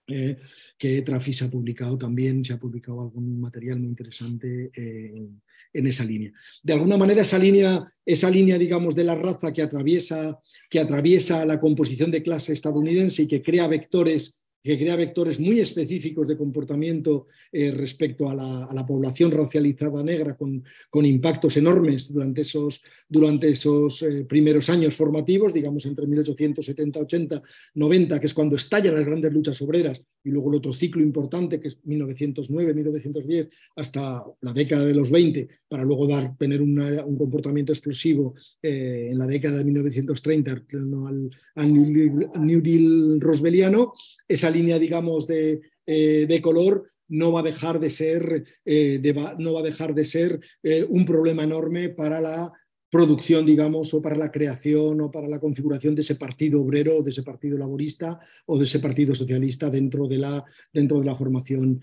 eh, 0.09 0.37
que 0.79 1.03
Trafis 1.03 1.43
ha 1.43 1.51
publicado 1.51 1.99
también, 1.99 2.45
se 2.45 2.53
ha 2.53 2.59
publicado 2.59 3.01
algún 3.01 3.41
material 3.41 3.81
muy 3.81 3.89
interesante 3.89 4.71
eh, 4.77 5.29
en, 5.73 5.87
esa 5.87 6.05
línea. 6.05 6.33
De 6.63 6.73
alguna 6.75 6.97
manera 6.97 7.23
esa 7.23 7.39
línea, 7.39 7.85
esa 8.05 8.31
línea, 8.31 8.57
digamos, 8.57 8.95
de 8.95 9.05
la 9.05 9.17
raza 9.17 9.53
que 9.53 9.63
atraviesa, 9.63 10.39
que 10.71 10.79
atraviesa 10.79 11.45
la 11.45 11.59
composición 11.59 12.11
de 12.11 12.23
clase 12.23 12.53
estadounidense 12.53 13.23
y 13.23 13.27
que 13.27 13.43
crea 13.43 13.67
vectores 13.67 14.43
que 14.67 14.77
crea 14.77 14.97
vectores 14.97 15.39
muy 15.39 15.61
específicos 15.61 16.27
de 16.27 16.37
comportamiento 16.37 17.29
eh, 17.53 17.71
respecto 17.71 18.29
a 18.29 18.35
la, 18.35 18.87
población 18.87 19.31
racializada 19.31 20.03
negra 20.03 20.37
con, 20.37 20.63
impactos 21.05 21.57
enormes 21.57 22.13
durante 22.13 22.41
esos, 22.43 22.83
durante 23.09 23.49
esos 23.49 24.03
eh, 24.03 24.25
primeros 24.25 24.69
años 24.69 24.95
formativos, 24.95 25.55
digamos 25.55 25.87
entre 25.87 26.07
1870, 26.07 27.01
80, 27.01 27.43
90, 27.75 28.21
que 28.21 28.27
es 28.27 28.35
cuando 28.35 28.57
estallan 28.57 28.95
las 28.95 29.07
grandes 29.07 29.33
luchas 29.33 29.61
obreras, 29.63 30.03
y 30.25 30.31
luego 30.31 30.51
el 30.51 30.57
otro 30.57 30.73
ciclo 30.73 31.03
importante, 31.03 31.61
que 31.61 31.69
es 31.69 31.79
1909, 31.85 32.75
1910, 32.75 33.49
hasta 33.77 34.25
la 34.41 34.53
década 34.53 34.85
de 34.85 34.95
los 34.95 35.11
20, 35.11 35.49
para 35.69 35.85
luego 35.85 36.09
tener 36.37 36.61
un 36.61 37.17
comportamiento 37.17 37.73
explosivo 37.73 38.35
eh, 38.61 39.09
en 39.13 39.19
la 39.19 39.27
década 39.27 39.59
de 39.59 39.65
1930 39.65 40.51
al, 40.51 41.31
al 41.55 41.73
New 41.73 42.61
Deal 42.61 43.21
roswelliano, 43.21 43.93
esa 44.27 44.51
línea, 44.57 44.79
digamos, 44.79 45.27
de, 45.27 45.61
eh, 45.87 46.27
de 46.29 46.43
color 46.43 46.85
no 47.09 47.31
va 47.31 47.41
a 47.41 47.45
dejar 47.45 47.79
de 47.79 47.91
ser, 47.91 48.45
eh, 48.65 49.01
no 49.39 49.53
va 49.53 49.61
a 49.61 49.63
dejar 49.63 49.95
de 49.95 50.05
ser 50.05 50.41
eh, 50.63 50.85
un 50.89 51.05
problema 51.05 51.45
enorme 51.45 51.91
para 51.91 52.21
la 52.21 52.53
producción, 52.91 53.47
digamos, 53.47 53.95
o 53.95 54.03
para 54.03 54.17
la 54.17 54.33
creación 54.33 55.01
o 55.01 55.11
para 55.11 55.29
la 55.29 55.39
configuración 55.39 55.95
de 55.95 56.01
ese 56.01 56.17
partido 56.17 56.61
obrero, 56.61 57.03
de 57.03 57.11
ese 57.11 57.23
partido 57.23 57.57
laborista 57.57 58.19
o 58.47 58.59
de 58.59 58.65
ese 58.65 58.81
partido 58.81 59.15
socialista 59.15 59.71
dentro 59.71 60.09
de 60.09 60.19
la, 60.19 60.45
dentro 60.73 60.99
de 60.99 61.07
la 61.07 61.15
formación 61.15 61.81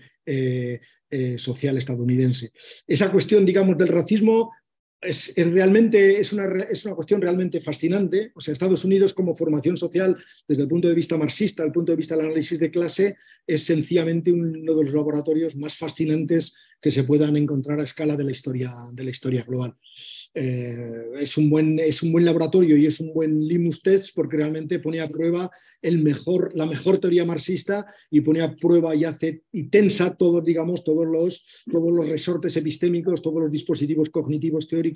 social 1.36 1.76
estadounidense. 1.76 2.50
Esa 2.88 3.12
cuestión, 3.12 3.44
digamos, 3.44 3.78
del 3.78 3.88
racismo 3.88 4.50
es, 5.04 5.32
realmente, 5.36 6.20
es 6.20 6.32
una, 6.32 6.46
es 6.70 6.84
una 6.84 6.94
cuestión 6.94 7.20
realmente 7.20 7.60
fascinante. 7.60 8.32
O 8.34 8.40
sea, 8.40 8.52
Estados 8.52 8.84
Unidos 8.84 9.14
como 9.14 9.34
formación 9.36 9.76
social, 9.76 10.16
desde 10.48 10.62
el 10.62 10.68
punto 10.68 10.88
de 10.88 10.94
vista 10.94 11.16
marxista, 11.16 11.62
el 11.62 11.72
punto 11.72 11.92
de 11.92 11.96
vista 11.96 12.16
del 12.16 12.26
análisis 12.26 12.58
de 12.58 12.70
clase, 12.70 13.16
es 13.46 13.64
sencillamente 13.64 14.32
uno 14.32 14.74
de 14.74 14.84
los 14.84 14.94
laboratorios 14.94 15.56
más 15.56 15.76
fascinantes 15.76 16.54
que 16.80 16.90
se 16.90 17.04
puedan 17.04 17.36
encontrar 17.36 17.80
a 17.80 17.84
escala 17.84 18.16
de 18.16 18.24
la 18.24 18.30
historia, 18.30 18.70
de 18.92 19.04
la 19.04 19.10
historia 19.10 19.42
global. 19.42 19.74
Eh, 20.34 21.12
es, 21.20 21.38
un 21.38 21.48
buen, 21.48 21.78
es 21.78 22.02
un 22.02 22.10
buen 22.10 22.24
laboratorio 22.24 22.76
y 22.76 22.86
es 22.86 22.98
un 22.98 23.14
buen 23.14 23.46
limus 23.46 23.82
test 23.82 24.14
porque 24.14 24.36
realmente 24.36 24.80
pone 24.80 25.00
a 25.00 25.08
prueba 25.08 25.48
el 25.80 26.02
mejor, 26.02 26.50
la 26.54 26.66
mejor 26.66 26.98
teoría 26.98 27.24
marxista 27.24 27.86
y 28.10 28.20
pone 28.20 28.40
a 28.40 28.56
prueba 28.56 28.96
y 28.96 29.04
hace 29.04 29.44
y 29.52 29.64
tensa 29.64 30.16
todos, 30.16 30.44
digamos, 30.44 30.82
todos 30.82 31.06
los, 31.06 31.46
todos 31.70 31.92
los 31.92 32.08
resortes 32.08 32.56
epistémicos, 32.56 33.22
todos 33.22 33.42
los 33.42 33.52
dispositivos 33.52 34.10
cognitivos 34.10 34.66
teóricos 34.66 34.93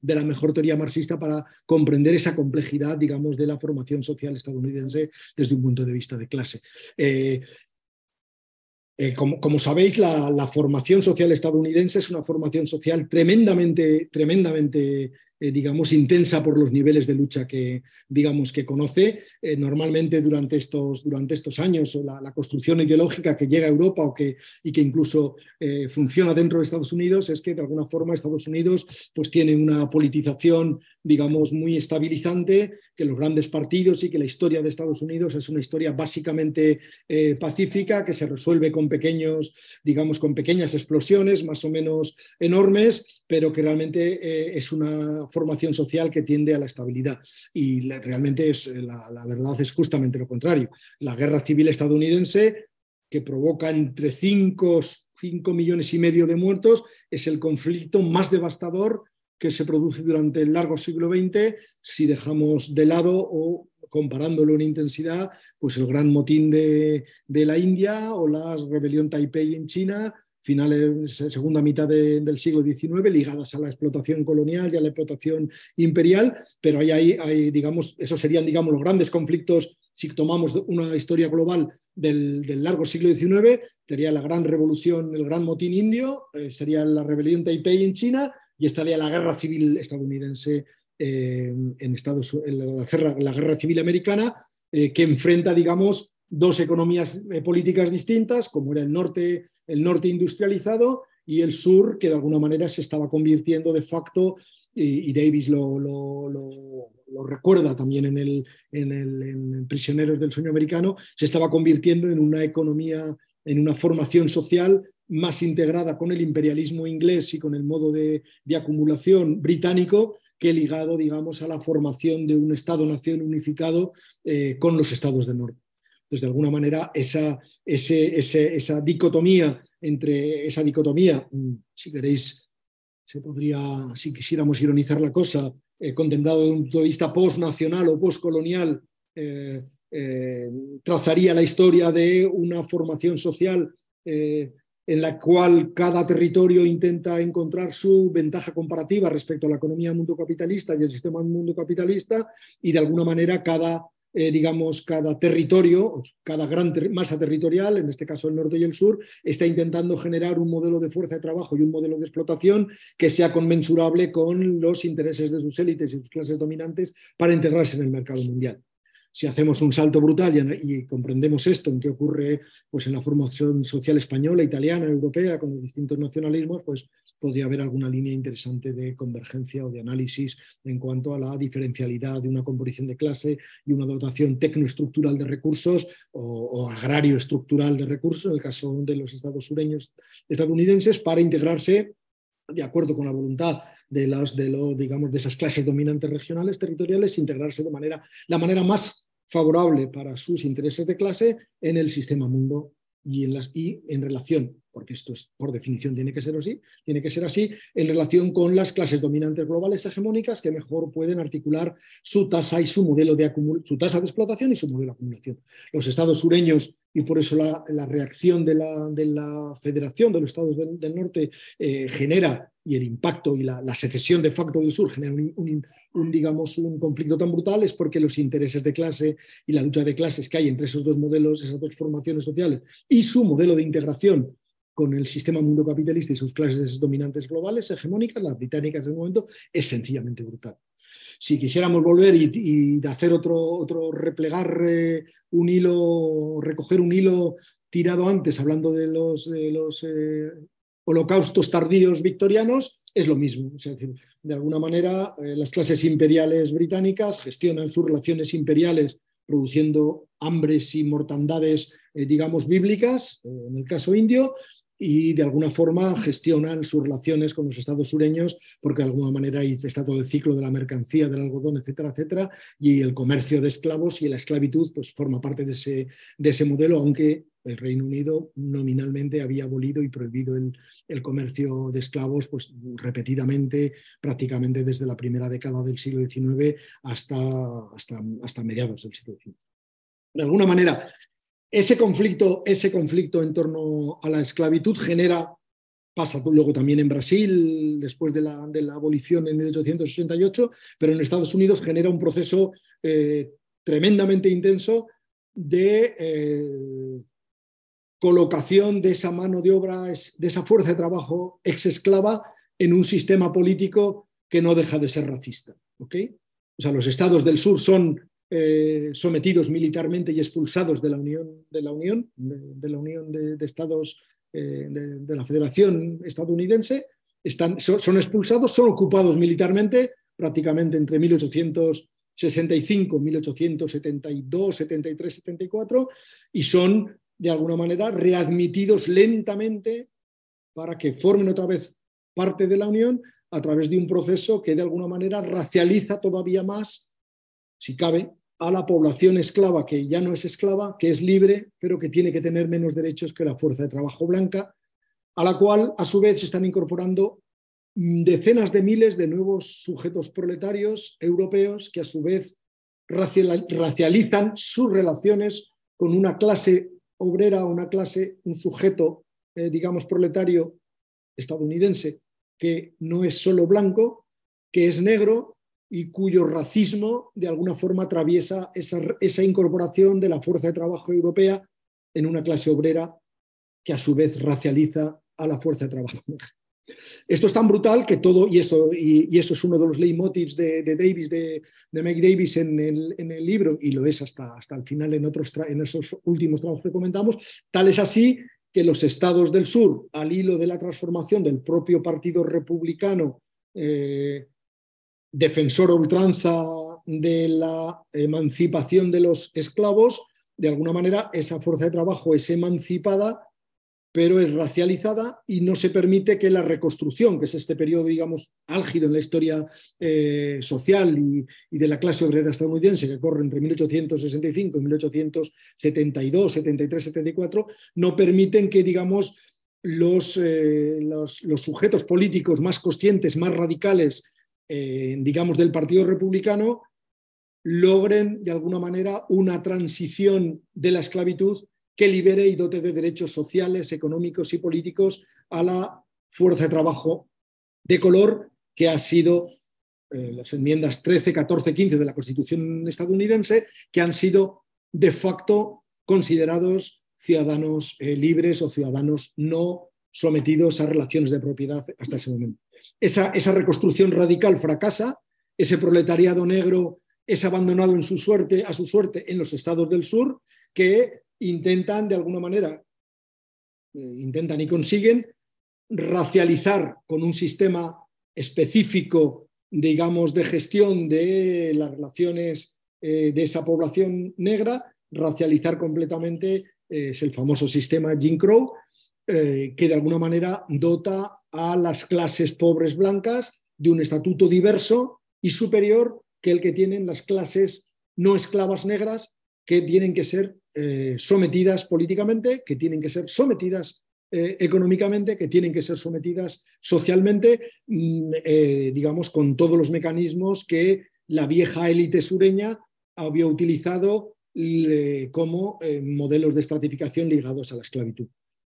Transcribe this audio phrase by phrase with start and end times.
[0.00, 5.10] de la mejor teoría marxista para comprender esa complejidad, digamos, de la formación social estadounidense
[5.36, 6.60] desde un punto de vista de clase.
[6.96, 7.40] Eh,
[9.02, 15.12] eh, como, sabéis, la, formación social estadounidense es una formación social tremendamente, tremendamente
[15.42, 19.20] eh, digamos, intensa por los niveles de lucha que, digamos, que conoce.
[19.40, 24.12] Eh, normalmente durante estos, durante estos años, la, construcción ideológica que llega a Europa o
[24.12, 28.12] que, y que incluso eh, funciona dentro de Estados Unidos es que de alguna forma
[28.12, 34.18] Estados Unidos pues, tiene una politización, digamos, muy estabilizante, que los grandes partidos y que
[34.18, 36.80] la historia de Estados Unidos es una historia básicamente
[37.38, 43.52] pacífica, que se resuelve con pequeños, digamos, con pequeñas explosiones más o menos enormes, pero
[43.52, 47.20] que realmente es una formación social que tiende a la estabilidad.
[47.52, 50.70] Y realmente es, la, verdad es justamente lo contrario.
[51.00, 52.66] La guerra civil estadounidense,
[53.08, 54.80] que provoca entre 5,
[55.52, 59.04] millones y medio de muertos, es el conflicto más devastador
[59.40, 64.60] que se produce durante el largo siglo XX si dejamos de lado o comparándolo en
[64.60, 70.14] intensidad, pues el gran motín de, de la India o la rebelión Taipei en China
[70.42, 75.50] finales, segunda mitad del siglo XIX, ligadas a la explotación colonial y a la explotación
[75.76, 81.28] imperial, pero hay, hay, digamos, esos serían, digamos, los grandes conflictos, si tomamos una historia
[81.28, 86.84] global del, largo siglo XIX, sería la gran revolución, el gran motín indio, eh, sería
[86.84, 90.64] la rebelión Taipei en China y estaría la guerra civil estadounidense
[90.96, 94.34] eh, en Estados la, la, guerra civil americana,
[94.70, 101.04] eh, que enfrenta, digamos, dos economías políticas distintas, como era el norte el norte industrializado
[101.24, 104.36] y el sur, que de alguna manera se estaba convirtiendo de facto,
[104.74, 111.26] y, Davis lo, lo, recuerda también en, el, en, el, Prisioneros del Sueño Americano, se
[111.26, 117.34] estaba convirtiendo en una economía, en una formación social más integrada con el imperialismo inglés
[117.34, 118.22] y con el modo de,
[118.56, 123.92] acumulación británico que ligado, digamos, a la formación de un Estado-nación unificado
[124.24, 125.58] eh, con los estados del norte.
[126.04, 127.38] Entonces, de alguna manera, esa,
[128.82, 132.48] dicotomía entre esa dicotomía, mm, si queréis,
[133.06, 133.58] se podría,
[133.94, 138.82] si quisiéramos ironizar la cosa, eh, contemplado desde un punto de vista postnacional o postcolonial,
[139.14, 140.50] eh, eh,
[140.82, 143.72] trazaría la historia de una formación social
[144.90, 150.16] en la cual cada territorio intenta encontrar su ventaja comparativa respecto a la economía mundo
[150.16, 152.26] capitalista y el sistema mundo capitalista,
[152.60, 158.04] y de alguna manera cada eh, digamos, cada territorio, cada gran masa territorial, en este
[158.04, 161.56] caso el norte y el sur, está intentando generar un modelo de fuerza de trabajo
[161.56, 162.66] y un modelo de explotación
[162.98, 167.76] que sea conmensurable con los intereses de sus élites y sus clases dominantes para integrarse
[167.76, 168.60] en el mercado mundial
[169.12, 172.40] si hacemos un salto brutal y, comprendemos esto, en qué ocurre
[172.70, 176.86] pues, en la formación social española, italiana, europea, con los distintos nacionalismos, pues
[177.18, 182.22] podría haber alguna línea interesante de convergencia o de análisis en cuanto a la diferencialidad
[182.22, 183.36] de una composición de clase
[183.66, 188.96] y una dotación tecnoestructural de recursos o, agrario estructural de recursos, en el caso de
[188.96, 189.92] los estados sureños
[190.28, 191.94] estadounidenses, para integrarse
[192.48, 193.60] de acuerdo con la voluntad
[193.90, 198.38] de, las, de, lo, digamos, de esas clases dominantes regionales, territoriales, integrarse de manera, la
[198.38, 202.72] manera más favorable para sus intereses de clase en el sistema mundo
[203.04, 206.60] y en, las, y en relación porque esto es, por definición tiene que ser así,
[206.84, 211.20] tiene que ser así en relación con las clases dominantes globales hegemónicas que mejor pueden
[211.20, 213.32] articular su tasa y su modelo de
[213.64, 215.40] su tasa de explotación y su modelo de acumulación.
[215.72, 220.30] Los estados sureños y por eso la, reacción de la, de la, Federación de los
[220.30, 224.90] Estados del, Norte eh, genera y el impacto y la, secesión de facto del sur
[224.90, 229.16] genera un, digamos, un conflicto tan brutal es porque los intereses de clase
[229.46, 232.62] y la lucha de clases que hay entre esos dos modelos, esas dos formaciones sociales
[232.88, 234.36] y su modelo de integración
[234.80, 239.26] con el sistema mundo capitalista y sus clases dominantes globales, hegemónicas, las británicas del momento,
[239.52, 240.56] es sencillamente brutal.
[241.18, 247.36] Si quisiéramos volver y, hacer otro, otro replegar eh, un hilo, recoger un hilo
[247.68, 249.30] tirado antes, hablando de los,
[249.86, 250.30] eh,
[250.86, 253.52] holocaustos tardíos victorianos, es lo mismo.
[254.22, 260.84] De alguna manera, eh, las clases imperiales británicas gestionan sus relaciones imperiales produciendo hambres y
[260.84, 264.32] mortandades, digamos, bíblicas, en el caso indio,
[264.82, 269.40] y de alguna forma gestionan sus relaciones con los estados sureños, porque de alguna manera
[269.40, 273.42] ahí está todo el ciclo de la mercancía, del algodón, etcétera, etcétera, y el comercio
[273.42, 277.58] de esclavos y la esclavitud pues, forma parte de ese, de ese modelo, aunque el
[277.58, 280.56] Reino Unido nominalmente había abolido y prohibido el,
[280.88, 287.16] el, comercio de esclavos pues, repetidamente, prácticamente desde la primera década del siglo XIX hasta,
[287.74, 289.36] hasta, hasta mediados del siglo XIX.
[290.12, 290.90] De alguna manera,
[291.50, 295.34] ese conflicto, ese conflicto en torno a la esclavitud genera,
[295.94, 298.42] pasa luego también en Brasil, después de la,
[298.72, 303.30] abolición en 1888, pero en Estados Unidos genera un proceso eh,
[303.64, 304.86] tremendamente intenso
[305.34, 307.02] de eh,
[307.98, 312.22] colocación de esa mano de obra, de esa fuerza de trabajo ex esclava
[312.58, 315.54] en un sistema político que no deja de ser racista.
[315.78, 316.16] ¿okay?
[316.58, 321.44] O sea, los estados del sur son eh, sometidos militarmente y expulsados de la Unión,
[321.50, 324.00] de, la Unión, de, la Unión de, Estados
[324.32, 326.86] eh, de, la Federación estadounidense,
[327.24, 335.88] están, son, expulsados, son ocupados militarmente prácticamente entre 1865, 1872, 73, 74
[336.32, 339.88] y son de alguna manera readmitidos lentamente
[340.54, 341.74] para que formen otra vez
[342.14, 343.02] parte de la Unión
[343.32, 346.88] a través de un proceso que de alguna manera racializa todavía más,
[347.58, 351.78] si cabe, a la población esclava que ya no es esclava, que es libre, pero
[351.78, 354.54] que tiene que tener menos derechos que la fuerza de trabajo blanca,
[355.16, 357.20] a la cual a su vez se están incorporando
[357.74, 362.36] decenas de miles de nuevos sujetos proletarios europeos que a su vez
[362.88, 370.56] racializan sus relaciones con una clase obrera, una clase, un sujeto, eh, digamos, proletario
[371.16, 372.00] estadounidense,
[372.38, 374.06] que no es solo blanco,
[374.50, 375.36] que es negro
[375.70, 380.92] y cuyo racismo de alguna forma atraviesa esa, esa incorporación de la fuerza de trabajo
[380.92, 381.48] europea
[381.94, 382.94] en una clase obrera
[383.64, 385.98] que a su vez racializa a la fuerza de trabajo.
[387.06, 390.36] Esto es tan brutal que todo, y eso, y, eso es uno de los leitmotivs
[390.36, 394.02] de, de Davis, de, de Meg Davis en el, en el, libro, y lo es
[394.02, 397.16] hasta, hasta el final en, otros en esos últimos trabajos que comentamos,
[397.50, 398.20] tal es así
[398.52, 403.20] que los estados del sur, al hilo de la transformación del propio Partido Republicano,
[403.54, 404.28] eh,
[405.12, 406.44] defensor ultranza
[406.86, 410.02] de la emancipación de los esclavos,
[410.36, 413.30] de alguna manera esa fuerza de trabajo es emancipada
[413.92, 418.32] pero es racializada y no se permite que la reconstrucción, que es este periodo, digamos,
[418.46, 419.44] álgido en la historia
[419.80, 426.84] eh, social y, de la clase obrera estadounidense, que corre entre 1865 y 1872, 73,
[426.84, 427.46] 74,
[427.76, 429.18] no permiten que, digamos,
[429.62, 434.04] los, eh, los, sujetos políticos más conscientes, más radicales,
[434.52, 436.62] eh, digamos, del Partido Republicano,
[437.44, 441.44] logren, de alguna manera, una transición de la esclavitud
[441.76, 447.08] que libere y dote de derechos sociales, económicos y políticos a la fuerza de trabajo
[447.62, 449.28] de color que ha sido
[449.92, 454.42] eh, las enmiendas 13, 14, 15 de la Constitución estadounidense, que han sido
[454.72, 461.96] de facto considerados ciudadanos eh, libres o ciudadanos no sometidos a relaciones de propiedad hasta
[461.96, 462.42] ese momento.
[462.80, 464.98] Esa, esa reconstrucción radical fracasa,
[465.36, 470.20] ese proletariado negro es abandonado su suerte, a su suerte en los estados del sur,
[470.54, 472.62] que intentan de alguna manera,
[473.74, 475.06] eh, intentan y consiguen
[475.68, 477.76] racializar con un sistema
[478.14, 486.90] específico, digamos, de gestión de las relaciones eh, de esa población negra, racializar completamente eh,
[486.90, 488.52] es el famoso sistema Jim Crow,
[489.10, 495.30] que de alguna manera dota a las clases pobres blancas de un estatuto diverso y
[495.30, 500.94] superior que el que tienen las clases no esclavas negras, que tienen que ser eh,
[500.98, 507.40] sometidas políticamente, que tienen que ser sometidas eh, económicamente, que tienen que ser sometidas socialmente,
[507.66, 512.58] mm, eh, digamos, con todos los mecanismos que la vieja élite sureña
[512.96, 514.16] había utilizado
[515.10, 518.06] como modelos de estratificación ligados a la esclavitud.